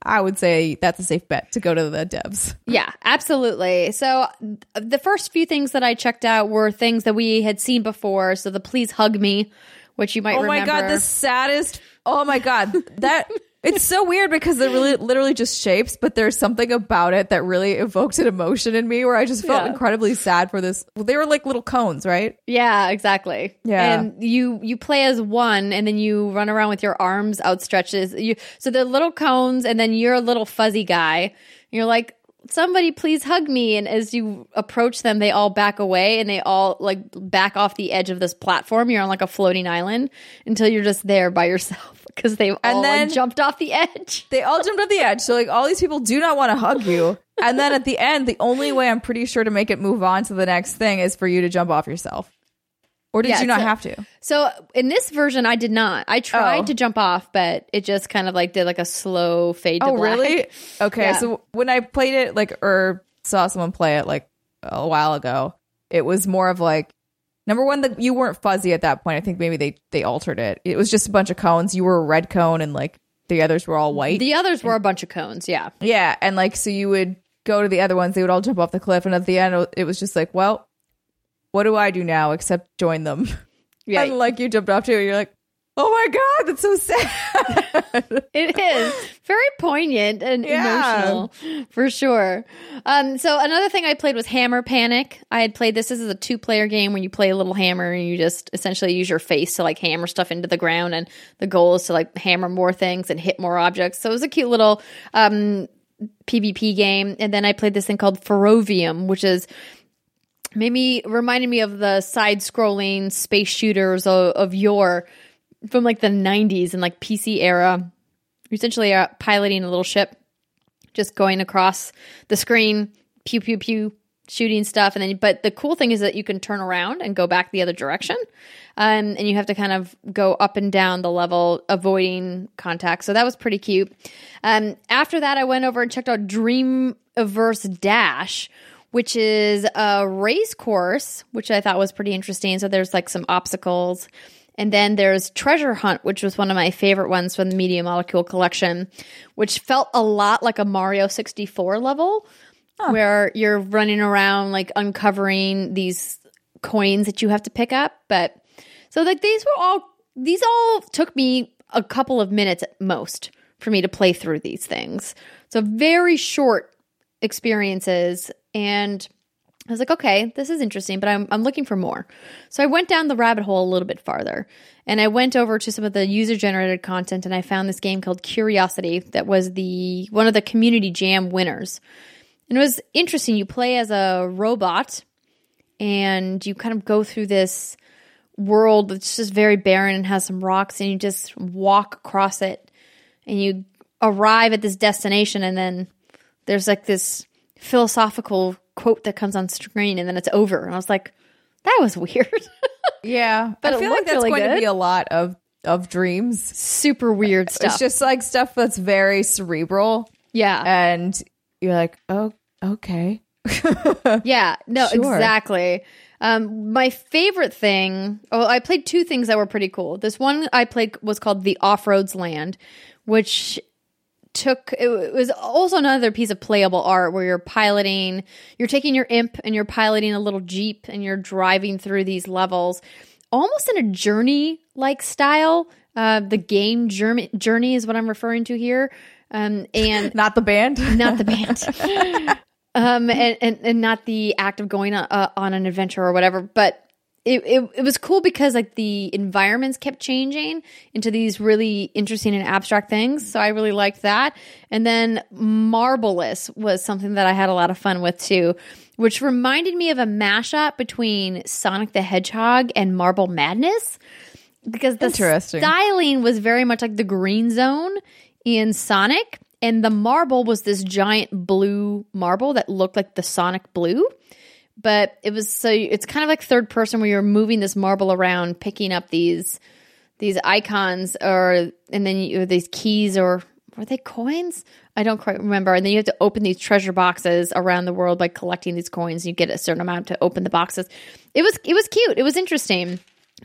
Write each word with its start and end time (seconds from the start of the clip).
I 0.03 0.21
would 0.21 0.37
say 0.37 0.75
that's 0.75 0.99
a 0.99 1.03
safe 1.03 1.27
bet 1.27 1.51
to 1.53 1.59
go 1.59 1.73
to 1.73 1.89
the 1.89 2.05
devs. 2.05 2.55
Yeah, 2.65 2.91
absolutely. 3.03 3.91
So 3.91 4.27
th- 4.39 4.59
the 4.73 4.97
first 4.97 5.31
few 5.33 5.45
things 5.45 5.71
that 5.73 5.83
I 5.83 5.93
checked 5.93 6.23
out 6.23 6.49
were 6.49 6.71
things 6.71 7.03
that 7.03 7.15
we 7.15 7.41
had 7.41 7.59
seen 7.59 7.83
before. 7.83 8.35
So 8.35 8.49
the 8.49 8.61
Please 8.61 8.91
Hug 8.91 9.19
Me, 9.19 9.51
which 9.97 10.15
you 10.15 10.21
might 10.21 10.37
Oh 10.37 10.43
my 10.43 10.65
god, 10.65 10.89
the 10.89 10.99
saddest. 10.99 11.81
Oh 12.05 12.23
my 12.23 12.39
god, 12.39 12.73
that 12.97 13.29
it's 13.61 13.83
so 13.83 14.05
weird 14.05 14.31
because 14.31 14.57
they're 14.57 14.69
really 14.69 14.95
literally 14.95 15.33
just 15.33 15.61
shapes, 15.61 15.97
but 15.99 16.15
there's 16.15 16.37
something 16.37 16.71
about 16.71 17.13
it 17.13 17.29
that 17.29 17.43
really 17.43 17.73
evoked 17.73 18.17
an 18.19 18.27
emotion 18.27 18.73
in 18.75 18.87
me 18.87 19.03
where 19.03 19.15
I 19.17 19.25
just 19.25 19.45
felt 19.45 19.65
Yeah. 19.65 19.71
incredibly 19.71 20.13
sad 20.15 20.49
for 20.49 20.61
this. 20.61 20.85
Well, 20.95 21.03
they 21.05 21.17
were 21.17 21.25
like 21.25 21.45
little 21.45 21.61
cones, 21.61 22.05
right? 22.05 22.37
Yeah, 22.47 22.89
exactly. 22.89 23.57
Yeah. 23.65 23.99
and 23.99 24.23
you 24.23 24.59
you 24.63 24.77
play 24.77 25.03
as 25.03 25.21
one, 25.21 25.73
and 25.73 25.85
then 25.85 25.97
you 25.97 26.31
run 26.31 26.49
around 26.49 26.69
with 26.69 26.83
your 26.83 26.95
arms 27.01 27.41
outstretched. 27.41 27.93
You 27.93 28.35
so 28.59 28.71
they're 28.71 28.85
little 28.85 29.11
cones, 29.11 29.65
and 29.65 29.79
then 29.79 29.93
you're 29.93 30.13
a 30.15 30.21
little 30.21 30.45
fuzzy 30.45 30.85
guy. 30.85 31.33
You're 31.71 31.85
like, 31.85 32.15
somebody 32.49 32.91
please 32.91 33.23
hug 33.23 33.47
me. 33.49 33.75
And 33.75 33.87
as 33.87 34.13
you 34.13 34.47
approach 34.53 35.03
them, 35.03 35.19
they 35.19 35.31
all 35.31 35.49
back 35.49 35.79
away, 35.79 36.19
and 36.19 36.29
they 36.29 36.39
all 36.39 36.77
like 36.79 36.99
back 37.13 37.57
off 37.57 37.75
the 37.75 37.91
edge 37.91 38.09
of 38.09 38.19
this 38.21 38.33
platform. 38.33 38.89
You're 38.89 39.01
on 39.03 39.09
like 39.09 39.21
a 39.21 39.27
floating 39.27 39.67
island 39.67 40.09
until 40.45 40.67
you're 40.67 40.83
just 40.83 41.05
there 41.05 41.29
by 41.29 41.45
yourself 41.45 41.98
because 42.19 42.35
they've 42.37 42.57
all 42.63 42.81
then- 42.81 43.07
like, 43.07 43.13
jumped 43.15 43.39
off 43.39 43.57
the 43.57 43.73
edge. 43.73 44.25
They 44.29 44.43
all 44.43 44.61
jumped 44.63 44.81
off 44.81 44.89
the 44.89 44.99
edge. 44.99 45.21
So 45.21 45.33
like 45.33 45.47
all 45.47 45.67
these 45.67 45.79
people 45.79 45.99
do 45.99 46.19
not 46.19 46.37
want 46.37 46.51
to 46.51 46.55
hug 46.57 46.83
you. 46.83 47.17
And 47.41 47.57
then 47.57 47.73
at 47.73 47.85
the 47.85 47.97
end, 47.97 48.27
the 48.27 48.37
only 48.39 48.71
way 48.71 48.89
I'm 48.89 49.01
pretty 49.01 49.25
sure 49.25 49.43
to 49.43 49.51
make 49.51 49.69
it 49.69 49.79
move 49.79 50.03
on 50.03 50.23
to 50.25 50.33
the 50.33 50.45
next 50.45 50.75
thing 50.75 50.99
is 50.99 51.15
for 51.15 51.27
you 51.27 51.41
to 51.41 51.49
jump 51.49 51.69
off 51.69 51.87
yourself. 51.87 52.29
Or 53.11 53.23
did 53.23 53.29
Yeah, 53.29 53.41
you 53.41 53.47
not 53.47 53.59
so- 53.61 53.65
have 53.65 53.81
to? 53.83 54.05
So 54.21 54.49
in 54.75 54.87
this 54.89 55.09
version, 55.09 55.45
I 55.47 55.55
did 55.55 55.71
not. 55.71 56.05
I 56.07 56.19
tried 56.19 56.59
Oh. 56.61 56.65
to 56.65 56.73
jump 56.75 56.97
off, 56.97 57.31
but 57.33 57.67
it 57.73 57.83
just 57.85 58.07
kind 58.09 58.27
of 58.29 58.35
like 58.35 58.53
did 58.53 58.65
like 58.65 58.77
a 58.77 58.85
slow 58.85 59.53
fade 59.53 59.81
to 59.81 59.87
Oh, 59.87 59.95
black. 59.97 60.17
really? 60.17 60.45
Okay. 60.81 61.01
Yeah. 61.01 61.17
So 61.17 61.41
when 61.53 61.69
I 61.69 61.79
played 61.79 62.13
it, 62.13 62.35
like, 62.35 62.53
or 62.61 63.03
saw 63.23 63.47
someone 63.47 63.71
play 63.71 63.97
it, 63.97 64.05
like, 64.05 64.27
a 64.61 64.87
while 64.87 65.13
ago, 65.15 65.55
it 65.89 66.03
was 66.05 66.27
more 66.27 66.49
of 66.49 66.59
like, 66.59 66.89
number 67.49 67.65
one, 67.65 67.81
that 67.81 67.99
you 67.99 68.13
weren't 68.13 68.41
fuzzy 68.41 68.71
at 68.71 68.81
that 68.81 69.03
point. 69.03 69.17
I 69.17 69.21
think 69.21 69.39
maybe 69.39 69.57
they 69.57 69.75
they 69.91 70.03
altered 70.03 70.39
it. 70.39 70.61
It 70.63 70.77
was 70.77 70.89
just 70.89 71.09
a 71.09 71.11
bunch 71.11 71.31
of 71.31 71.35
cones. 71.35 71.75
You 71.75 71.83
were 71.83 71.97
a 71.97 72.03
red 72.03 72.29
cone, 72.29 72.61
and 72.61 72.71
like 72.71 72.97
the 73.27 73.41
others 73.41 73.67
were 73.67 73.75
all 73.75 73.93
white. 73.93 74.19
The 74.19 74.35
others 74.35 74.63
were 74.63 74.75
a 74.75 74.79
bunch 74.79 75.03
of 75.03 75.09
cones. 75.09 75.49
Yeah. 75.49 75.71
yeah, 75.81 76.15
and 76.21 76.35
like 76.35 76.55
so 76.55 76.69
you 76.69 76.87
would 76.89 77.17
go 77.45 77.63
to 77.63 77.67
the 77.67 77.81
other 77.81 77.95
ones. 77.95 78.15
They 78.15 78.21
would 78.21 78.29
all 78.29 78.41
jump 78.41 78.59
off 78.59 78.71
the 78.71 78.79
cliff, 78.79 79.05
and 79.05 79.15
at 79.15 79.25
the 79.25 79.39
end, 79.39 79.67
it 79.75 79.83
was 79.83 79.99
just 79.99 80.15
like, 80.15 80.33
well, 80.33 80.69
what 81.51 81.63
do 81.63 81.75
I 81.75 81.91
do 81.91 82.03
now 82.03 82.31
except 82.31 82.69
join 82.77 83.03
them? 83.03 83.27
Yeah. 83.85 84.03
and 84.03 84.17
like 84.17 84.39
you 84.39 84.47
jumped 84.47 84.69
off 84.69 84.85
too, 84.85 84.93
and 84.93 85.03
you're 85.03 85.15
like, 85.15 85.33
oh 85.81 85.89
my 85.89 86.07
god, 86.13 86.47
that's 86.47 86.61
so 86.61 86.75
sad. 86.75 88.23
It 88.33 88.59
is 88.59 88.93
very 89.25 89.45
poignant 89.59 90.21
and 90.21 90.43
Yeah. 90.45 91.03
emotional 91.03 91.33
for 91.71 91.89
sure. 91.89 92.43
Um, 92.85 93.17
so 93.17 93.39
another 93.39 93.69
thing 93.69 93.85
I 93.85 93.93
played 93.93 94.15
was 94.15 94.25
Hammer 94.25 94.61
Panic. 94.61 95.21
I 95.31 95.39
had 95.41 95.55
played 95.55 95.75
this. 95.75 95.87
This 95.87 95.99
is 95.99 96.09
a 96.09 96.15
two 96.15 96.37
player 96.37 96.67
game 96.67 96.91
where 96.93 97.01
you 97.01 97.09
play 97.09 97.29
a 97.29 97.35
little 97.35 97.53
hammer 97.53 97.91
and 97.91 98.05
you 98.05 98.17
just 98.17 98.49
essentially 98.51 98.93
use 98.93 99.09
your 99.09 99.19
face 99.19 99.55
to 99.55 99.63
like 99.63 99.79
hammer 99.79 100.07
stuff 100.07 100.31
into 100.31 100.47
the 100.47 100.57
ground, 100.57 100.93
and 100.93 101.09
the 101.37 101.47
goal 101.47 101.75
is 101.75 101.83
to 101.83 101.93
like 101.93 102.15
hammer 102.17 102.49
more 102.49 102.73
things 102.73 103.09
and 103.09 103.19
hit 103.19 103.39
more 103.39 103.57
objects. 103.57 103.99
So 103.99 104.09
it 104.09 104.13
was 104.13 104.23
a 104.23 104.27
cute 104.27 104.49
little 104.49 104.81
um, 105.13 105.67
PvP 106.27 106.75
game. 106.75 107.15
And 107.19 107.33
then 107.33 107.45
I 107.45 107.53
played 107.53 107.73
this 107.73 107.85
thing 107.87 107.97
called 107.97 108.21
Ferrovium, 108.21 109.07
which 109.07 109.23
is 109.23 109.47
maybe 110.55 111.01
reminded 111.05 111.47
me 111.49 111.61
of 111.61 111.77
the 111.77 112.01
side 112.01 112.39
scrolling 112.39 113.11
space 113.11 113.47
shooters 113.47 114.07
of, 114.07 114.33
of 114.33 114.53
yore 114.53 115.07
from 115.67 115.83
like 115.83 115.99
the 115.99 116.07
90s 116.07 116.73
and 116.73 116.81
like 116.81 116.99
PC 116.99 117.39
era. 117.41 117.91
Essentially 118.51 118.93
uh, 118.93 119.07
piloting 119.19 119.63
a 119.63 119.69
little 119.69 119.83
ship, 119.83 120.15
just 120.93 121.13
going 121.13 121.39
across 121.39 121.91
the 122.29 122.35
screen, 122.35 122.91
pew 123.23 123.39
pew 123.39 123.59
pew, 123.59 123.93
shooting 124.27 124.63
stuff, 124.63 124.95
and 124.95 125.03
then. 125.03 125.17
But 125.17 125.43
the 125.43 125.51
cool 125.51 125.75
thing 125.75 125.91
is 125.91 125.99
that 125.99 126.15
you 126.15 126.23
can 126.23 126.39
turn 126.39 126.59
around 126.59 127.01
and 127.01 127.15
go 127.15 127.27
back 127.27 127.51
the 127.51 127.61
other 127.61 127.73
direction, 127.73 128.17
um, 128.77 129.15
and 129.17 129.27
you 129.27 129.35
have 129.35 129.45
to 129.47 129.55
kind 129.55 129.71
of 129.71 129.95
go 130.11 130.33
up 130.33 130.57
and 130.57 130.71
down 130.71 131.03
the 131.03 131.11
level, 131.11 131.63
avoiding 131.69 132.49
contact. 132.57 133.03
So 133.03 133.13
that 133.13 133.23
was 133.23 133.35
pretty 133.35 133.59
cute. 133.59 133.91
Um, 134.43 134.77
after 134.89 135.19
that, 135.19 135.37
I 135.37 135.43
went 135.43 135.65
over 135.65 135.83
and 135.83 135.91
checked 135.91 136.09
out 136.09 136.27
Dreamiverse 136.27 137.79
Dash. 137.79 138.49
Which 138.91 139.15
is 139.15 139.67
a 139.75 140.09
race 140.09 140.55
course, 140.55 141.23
which 141.31 141.51
I 141.51 141.61
thought 141.61 141.77
was 141.77 141.91
pretty 141.91 142.11
interesting. 142.11 142.57
So 142.57 142.67
there's 142.67 142.91
like 142.91 143.07
some 143.07 143.23
obstacles, 143.29 144.07
and 144.59 144.73
then 144.73 144.97
there's 144.97 145.29
Treasure 145.29 145.73
Hunt, 145.73 146.03
which 146.03 146.21
was 146.21 146.37
one 146.37 146.51
of 146.51 146.55
my 146.55 146.69
favorite 146.69 147.09
ones 147.09 147.33
from 147.33 147.49
the 147.49 147.55
Media 147.55 147.81
Molecule 147.81 148.25
collection, 148.25 148.89
which 149.35 149.59
felt 149.59 149.87
a 149.93 150.03
lot 150.03 150.43
like 150.43 150.59
a 150.59 150.65
Mario 150.65 151.07
64 151.07 151.79
level 151.79 152.27
where 152.89 153.31
you're 153.35 153.59
running 153.59 154.01
around 154.01 154.51
like 154.51 154.69
uncovering 154.75 155.73
these 155.73 156.19
coins 156.61 157.05
that 157.05 157.21
you 157.21 157.29
have 157.29 157.43
to 157.43 157.49
pick 157.49 157.71
up. 157.71 157.93
But 158.09 158.35
so 158.89 159.01
like 159.03 159.21
these 159.21 159.45
were 159.45 159.63
all 159.63 159.83
these 160.17 160.43
all 160.43 160.81
took 160.91 161.15
me 161.15 161.55
a 161.69 161.81
couple 161.81 162.19
of 162.19 162.31
minutes 162.31 162.61
at 162.63 162.79
most 162.81 163.31
for 163.59 163.71
me 163.71 163.81
to 163.81 163.87
play 163.87 164.11
through 164.11 164.39
these 164.39 164.65
things. 164.65 165.15
So 165.47 165.61
very 165.61 166.17
short 166.17 166.75
experiences 167.21 168.29
and 168.53 169.07
I 169.69 169.73
was 169.73 169.79
like, 169.79 169.91
okay, 169.91 170.33
this 170.35 170.49
is 170.49 170.61
interesting, 170.61 170.99
but 170.99 171.09
I'm, 171.09 171.27
I'm 171.29 171.43
looking 171.43 171.63
for 171.63 171.75
more. 171.75 172.07
So 172.49 172.63
I 172.63 172.65
went 172.65 172.87
down 172.87 173.07
the 173.07 173.15
rabbit 173.15 173.43
hole 173.43 173.63
a 173.63 173.71
little 173.71 173.87
bit 173.87 173.99
farther 173.99 174.47
and 174.87 174.99
I 174.99 175.07
went 175.07 175.35
over 175.35 175.59
to 175.59 175.71
some 175.71 175.85
of 175.85 175.93
the 175.93 176.07
user 176.07 176.35
generated 176.35 176.81
content 176.81 177.25
and 177.25 177.35
I 177.35 177.43
found 177.43 177.69
this 177.69 177.79
game 177.79 178.01
called 178.01 178.23
Curiosity 178.23 178.99
that 178.99 179.27
was 179.27 179.53
the 179.53 180.07
one 180.09 180.27
of 180.27 180.33
the 180.33 180.41
community 180.41 180.89
jam 180.89 181.29
winners. 181.29 181.79
And 182.49 182.57
it 182.57 182.61
was 182.61 182.81
interesting. 182.93 183.37
You 183.37 183.45
play 183.45 183.77
as 183.77 183.91
a 183.91 184.27
robot 184.27 185.03
and 185.79 186.43
you 186.43 186.55
kind 186.55 186.73
of 186.73 186.83
go 186.83 187.03
through 187.03 187.27
this 187.27 187.77
world 188.37 188.89
that's 188.89 189.17
just 189.17 189.33
very 189.33 189.57
barren 189.57 189.95
and 189.95 190.07
has 190.07 190.25
some 190.25 190.43
rocks 190.43 190.81
and 190.81 190.89
you 190.89 190.97
just 190.97 191.37
walk 191.37 191.95
across 191.95 192.41
it 192.41 192.71
and 193.27 193.39
you 193.39 193.65
arrive 194.01 194.53
at 194.53 194.61
this 194.61 194.75
destination 194.75 195.43
and 195.43 195.57
then 195.57 195.87
there's 196.45 196.67
like 196.67 196.85
this 196.85 197.27
philosophical 197.59 198.55
quote 198.79 199.03
that 199.03 199.15
comes 199.15 199.35
on 199.35 199.49
screen 199.49 199.99
and 199.99 200.07
then 200.07 200.15
it's 200.15 200.29
over. 200.31 200.63
And 200.63 200.73
I 200.73 200.77
was 200.77 200.89
like, 200.89 201.13
that 201.65 201.77
was 201.81 201.97
weird. 201.97 202.27
Yeah, 203.03 203.53
But 203.61 203.75
I 203.75 203.79
feel 203.79 203.91
like 203.91 204.05
that's 204.05 204.15
really 204.17 204.29
going 204.31 204.49
to 204.49 204.55
be 204.57 204.65
a 204.65 204.73
lot 204.73 205.07
of 205.09 205.37
of 205.63 205.87
dreams. 205.87 206.41
Super 206.43 207.13
weird 207.13 207.49
stuff. 207.49 207.71
It's 207.71 207.79
just 207.79 208.01
like 208.01 208.21
stuff 208.23 208.53
that's 208.55 208.77
very 208.77 209.23
cerebral, 209.23 210.09
yeah. 210.33 210.61
and 210.65 211.21
you're 211.61 211.73
like, 211.75 211.97
oh, 212.09 212.33
okay. 212.61 213.21
Yeah, 214.25 214.57
no, 214.67 214.87
Sure. 214.87 215.15
exactly. 215.15 215.83
Um, 216.19 216.73
my 216.73 216.89
favorite 216.89 217.53
thing, 217.53 218.19
oh, 218.33 218.45
I 218.45 218.59
played 218.59 218.85
two 218.85 219.05
things 219.05 219.27
that 219.27 219.37
were 219.37 219.45
pretty 219.45 219.69
cool. 219.69 219.97
This 219.97 220.19
one 220.19 220.49
I 220.51 220.65
played 220.65 220.97
was 221.01 221.19
called 221.19 221.43
The 221.43 221.57
Off 221.61 221.87
Roads 221.87 222.15
Land, 222.15 222.57
which 223.05 223.59
took 224.33 224.73
it 224.77 225.13
was 225.13 225.29
also 225.31 225.77
another 225.77 226.11
piece 226.11 226.29
of 226.29 226.39
playable 226.39 226.81
art 226.83 227.13
where 227.13 227.23
you're 227.23 227.39
piloting, 227.39 228.23
you're 228.57 228.67
taking 228.67 228.95
your 228.95 229.07
imp 229.09 229.39
and 229.43 229.55
you're 229.55 229.65
piloting 229.65 230.13
a 230.13 230.19
little 230.19 230.39
jeep 230.39 230.85
and 230.89 231.03
you're 231.03 231.17
driving 231.17 231.77
through 231.77 232.03
these 232.03 232.27
levels, 232.27 232.81
almost 233.31 233.69
in 233.69 233.77
a 233.77 233.91
journey 233.91 234.59
like 234.75 235.01
style. 235.01 235.67
Uh, 235.95 236.19
the 236.19 236.37
game 236.37 236.87
journey, 236.87 237.29
journey 237.37 237.75
is 237.75 237.85
what 237.87 237.95
I'm 237.95 238.07
referring 238.07 238.43
to 238.45 238.57
here. 238.57 238.91
Um, 239.31 239.65
and 239.73 240.13
Not 240.15 240.35
the 240.35 240.41
band. 240.41 240.79
not 240.97 241.17
the 241.17 241.23
band 241.23 242.39
um 242.75 243.09
and, 243.09 243.37
and 243.41 243.59
and 243.63 243.81
not 243.81 244.05
the 244.05 244.35
act 244.37 244.59
of 244.59 244.69
going 244.69 244.93
on, 244.93 245.07
uh, 245.09 245.29
on 245.35 245.53
an 245.53 245.65
adventure 245.65 246.03
or 246.03 246.13
whatever 246.13 246.41
but 246.41 246.88
it, 247.29 247.45
it, 247.45 247.69
it 247.75 247.81
was 247.83 247.97
cool 247.97 248.21
because 248.21 248.55
like 248.55 248.75
the 248.75 249.13
environments 249.13 249.77
kept 249.77 249.99
changing 249.99 250.63
into 250.93 251.11
these 251.11 251.39
really 251.39 251.91
interesting 251.93 252.35
and 252.35 252.47
abstract 252.47 252.89
things. 252.89 253.29
So 253.31 253.39
i 253.39 253.49
really 253.49 253.71
liked 253.71 254.01
that. 254.01 254.35
And 254.71 254.85
then 254.85 255.23
marvelous 255.31 256.49
was 256.55 256.83
something 256.83 257.13
that 257.15 257.27
i 257.27 257.33
had 257.33 257.49
a 257.49 257.53
lot 257.53 257.69
of 257.69 257.77
fun 257.77 258.01
with 258.01 258.17
too 258.19 258.55
which 258.95 259.21
reminded 259.21 259.75
me 259.75 259.91
of 259.91 259.97
a 259.97 260.05
mashup 260.05 260.75
between 260.75 261.45
sonic 261.45 261.93
the 261.93 262.01
hedgehog 262.01 262.69
and 262.75 262.97
marble 262.97 263.27
madness 263.27 263.97
because 264.69 264.97
the 264.97 265.09
styling 265.61 266.21
was 266.21 266.39
very 266.39 266.65
much 266.65 266.81
like 266.81 266.95
the 266.95 267.03
green 267.03 267.49
zone 267.49 267.95
in 268.45 268.73
Sonic, 268.73 269.39
and 269.61 269.83
the 269.83 269.89
marble 269.89 270.43
was 270.43 270.61
this 270.63 270.83
giant 270.83 271.29
blue 271.31 272.05
marble 272.13 272.53
that 272.53 272.69
looked 272.69 272.95
like 272.95 273.15
the 273.15 273.23
Sonic 273.23 273.73
blue. 273.73 274.07
But 274.81 275.17
it 275.23 275.33
was 275.33 275.49
so 275.49 275.69
it's 275.69 276.05
kind 276.05 276.23
of 276.23 276.29
like 276.29 276.41
third 276.41 276.69
person 276.69 277.01
where 277.01 277.09
you're 277.09 277.21
moving 277.21 277.59
this 277.59 277.75
marble 277.75 278.13
around, 278.13 278.59
picking 278.59 278.93
up 278.93 279.09
these 279.09 279.59
these 280.19 280.37
icons, 280.43 281.17
or 281.19 281.71
and 281.91 282.05
then 282.05 282.17
you, 282.17 282.45
these 282.45 282.69
keys, 282.71 283.17
or 283.17 283.43
were 283.75 283.85
they 283.85 283.97
coins? 283.97 284.63
I 284.95 285.03
don't 285.03 285.19
quite 285.19 285.37
remember. 285.39 285.73
And 285.73 285.85
then 285.85 285.91
you 285.91 285.97
have 285.97 286.05
to 286.05 286.15
open 286.19 286.43
these 286.43 286.59
treasure 286.59 286.91
boxes 286.91 287.53
around 287.55 287.85
the 287.85 287.93
world 287.93 288.19
by 288.19 288.27
collecting 288.27 288.75
these 288.75 288.89
coins. 288.89 289.25
You 289.25 289.33
get 289.33 289.49
a 289.49 289.57
certain 289.57 289.81
amount 289.81 290.07
to 290.07 290.17
open 290.21 290.43
the 290.43 290.49
boxes. 290.49 290.87
It 291.33 291.41
was 291.41 291.57
it 291.63 291.73
was 291.73 291.87
cute. 291.87 292.17
It 292.17 292.23
was 292.23 292.35
interesting. 292.35 292.99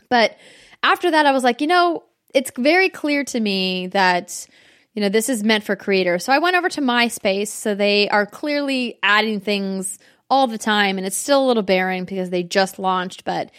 But 0.09 0.37
after 0.83 1.11
that, 1.11 1.25
I 1.25 1.31
was 1.31 1.43
like, 1.43 1.61
you 1.61 1.67
know, 1.67 2.03
it's 2.33 2.51
very 2.57 2.89
clear 2.89 3.23
to 3.23 3.39
me 3.39 3.87
that, 3.87 4.47
you 4.93 5.01
know, 5.01 5.09
this 5.09 5.29
is 5.29 5.43
meant 5.43 5.63
for 5.63 5.75
creators. 5.75 6.25
So 6.25 6.33
I 6.33 6.39
went 6.39 6.55
over 6.55 6.69
to 6.69 6.81
MySpace. 6.81 7.47
So 7.47 7.73
they 7.73 8.09
are 8.09 8.25
clearly 8.25 8.99
adding 9.01 9.39
things 9.39 9.97
all 10.29 10.47
the 10.47 10.57
time. 10.57 10.97
And 10.97 11.05
it's 11.05 11.15
still 11.15 11.43
a 11.43 11.47
little 11.47 11.63
barren 11.63 12.05
because 12.05 12.29
they 12.29 12.43
just 12.43 12.79
launched, 12.79 13.23
but 13.23 13.51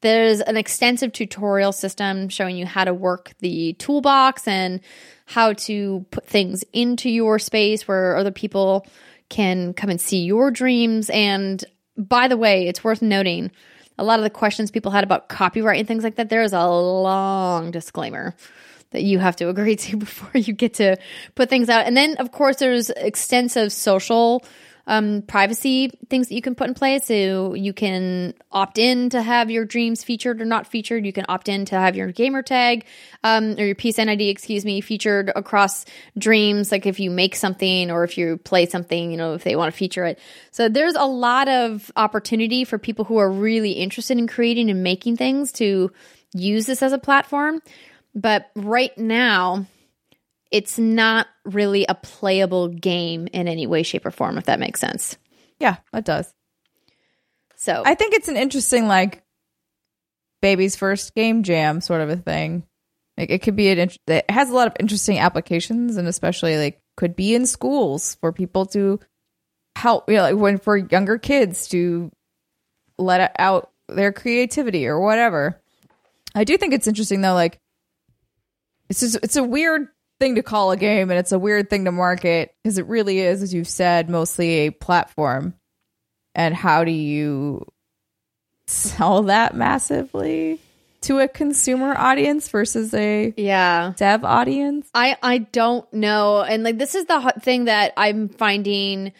there's 0.00 0.40
an 0.40 0.56
extensive 0.56 1.12
tutorial 1.12 1.72
system 1.72 2.28
showing 2.28 2.56
you 2.56 2.66
how 2.66 2.84
to 2.84 2.94
work 2.94 3.32
the 3.40 3.74
toolbox 3.74 4.48
and 4.48 4.80
how 5.26 5.52
to 5.52 6.06
put 6.10 6.26
things 6.26 6.64
into 6.72 7.10
your 7.10 7.38
space 7.38 7.86
where 7.86 8.16
other 8.16 8.30
people 8.30 8.86
can 9.28 9.74
come 9.74 9.90
and 9.90 10.00
see 10.00 10.24
your 10.24 10.50
dreams. 10.50 11.10
And 11.10 11.62
by 11.96 12.28
the 12.28 12.36
way, 12.36 12.66
it's 12.66 12.82
worth 12.82 13.02
noting 13.02 13.50
a 13.98 14.04
lot 14.04 14.18
of 14.18 14.22
the 14.22 14.30
questions 14.30 14.70
people 14.70 14.90
had 14.90 15.04
about 15.04 15.28
copyright 15.28 15.78
and 15.78 15.86
things 15.86 16.02
like 16.02 16.16
that, 16.16 16.30
there 16.30 16.42
is 16.42 16.54
a 16.54 16.66
long 16.66 17.70
disclaimer 17.70 18.34
that 18.90 19.02
you 19.02 19.18
have 19.18 19.36
to 19.36 19.48
agree 19.48 19.76
to 19.76 19.96
before 19.98 20.40
you 20.40 20.54
get 20.54 20.74
to 20.74 20.96
put 21.34 21.50
things 21.50 21.68
out. 21.68 21.86
And 21.86 21.96
then, 21.96 22.16
of 22.16 22.32
course, 22.32 22.56
there's 22.56 22.90
extensive 22.90 23.72
social 23.72 24.42
um, 24.86 25.22
privacy 25.22 25.90
things 26.08 26.28
that 26.28 26.34
you 26.34 26.42
can 26.42 26.54
put 26.54 26.68
in 26.68 26.74
place. 26.74 27.06
So 27.06 27.54
you 27.54 27.72
can 27.72 28.34
opt 28.50 28.78
in 28.78 29.10
to 29.10 29.22
have 29.22 29.50
your 29.50 29.64
dreams 29.64 30.02
featured 30.02 30.40
or 30.40 30.44
not 30.44 30.66
featured. 30.66 31.06
You 31.06 31.12
can 31.12 31.26
opt 31.28 31.48
in 31.48 31.64
to 31.66 31.76
have 31.76 31.96
your 31.96 32.12
gamer 32.12 32.42
tag 32.42 32.86
um, 33.22 33.54
or 33.58 33.64
your 33.64 33.74
PSN 33.74 34.08
ID, 34.08 34.28
excuse 34.28 34.64
me, 34.64 34.80
featured 34.80 35.30
across 35.34 35.84
dreams. 36.18 36.72
Like 36.72 36.86
if 36.86 37.00
you 37.00 37.10
make 37.10 37.36
something 37.36 37.90
or 37.90 38.04
if 38.04 38.18
you 38.18 38.38
play 38.38 38.66
something, 38.66 39.10
you 39.10 39.16
know, 39.16 39.34
if 39.34 39.44
they 39.44 39.56
want 39.56 39.72
to 39.72 39.76
feature 39.76 40.04
it. 40.04 40.18
So 40.50 40.68
there's 40.68 40.94
a 40.94 41.04
lot 41.04 41.48
of 41.48 41.90
opportunity 41.96 42.64
for 42.64 42.78
people 42.78 43.04
who 43.04 43.18
are 43.18 43.30
really 43.30 43.72
interested 43.72 44.18
in 44.18 44.26
creating 44.26 44.70
and 44.70 44.82
making 44.82 45.16
things 45.16 45.52
to 45.52 45.92
use 46.32 46.66
this 46.66 46.82
as 46.82 46.92
a 46.92 46.98
platform. 46.98 47.60
But 48.14 48.50
right 48.54 48.96
now, 48.98 49.66
it's 50.50 50.78
not 50.78 51.26
really 51.44 51.86
a 51.88 51.94
playable 51.94 52.68
game 52.68 53.28
in 53.32 53.48
any 53.48 53.66
way, 53.66 53.82
shape, 53.82 54.04
or 54.06 54.10
form, 54.10 54.38
if 54.38 54.46
that 54.46 54.60
makes 54.60 54.80
sense. 54.80 55.16
Yeah, 55.58 55.76
it 55.92 56.04
does. 56.04 56.32
So 57.56 57.82
I 57.84 57.94
think 57.94 58.14
it's 58.14 58.28
an 58.28 58.36
interesting 58.36 58.88
like 58.88 59.22
baby's 60.40 60.76
first 60.76 61.14
game 61.14 61.42
jam 61.42 61.80
sort 61.80 62.00
of 62.00 62.08
a 62.08 62.16
thing. 62.16 62.64
Like 63.18 63.30
it 63.30 63.42
could 63.42 63.54
be 63.54 63.68
an 63.68 63.78
int- 63.78 63.98
it 64.06 64.30
has 64.30 64.48
a 64.48 64.54
lot 64.54 64.66
of 64.66 64.76
interesting 64.80 65.18
applications 65.18 65.98
and 65.98 66.08
especially 66.08 66.56
like 66.56 66.80
could 66.96 67.14
be 67.14 67.34
in 67.34 67.44
schools 67.44 68.16
for 68.20 68.32
people 68.32 68.64
to 68.66 68.98
help 69.76 70.08
you 70.10 70.16
know 70.16 70.22
like 70.22 70.36
when 70.36 70.58
for 70.58 70.76
younger 70.76 71.18
kids 71.18 71.68
to 71.68 72.10
let 72.98 73.34
out 73.38 73.70
their 73.88 74.12
creativity 74.12 74.86
or 74.86 74.98
whatever. 74.98 75.60
I 76.34 76.44
do 76.44 76.56
think 76.56 76.72
it's 76.72 76.88
interesting 76.88 77.20
though 77.20 77.34
like 77.34 77.58
it's 78.88 79.00
just 79.00 79.18
it's 79.22 79.36
a 79.36 79.44
weird 79.44 79.88
thing 80.20 80.36
to 80.36 80.42
call 80.42 80.70
a 80.70 80.76
game 80.76 81.10
and 81.10 81.18
it's 81.18 81.32
a 81.32 81.38
weird 81.38 81.70
thing 81.70 81.86
to 81.86 81.92
market 81.92 82.54
because 82.62 82.78
it 82.78 82.86
really 82.86 83.20
is 83.20 83.42
as 83.42 83.52
you've 83.52 83.66
said 83.66 84.08
mostly 84.08 84.66
a 84.66 84.70
platform 84.70 85.54
and 86.34 86.54
how 86.54 86.84
do 86.84 86.92
you 86.92 87.66
sell 88.66 89.22
that 89.24 89.56
massively 89.56 90.60
to 91.00 91.18
a 91.18 91.26
consumer 91.26 91.94
audience 91.96 92.48
versus 92.50 92.92
a 92.92 93.32
yeah. 93.36 93.94
dev 93.96 94.24
audience 94.24 94.88
I 94.94 95.16
I 95.22 95.38
don't 95.38 95.90
know, 95.92 96.42
and 96.42 96.62
like 96.62 96.78
this 96.78 96.94
is 96.94 97.06
the 97.06 97.18
hot 97.18 97.42
thing 97.42 97.64
that 97.64 97.92
I'm 97.96 98.28
finding. 98.28 99.12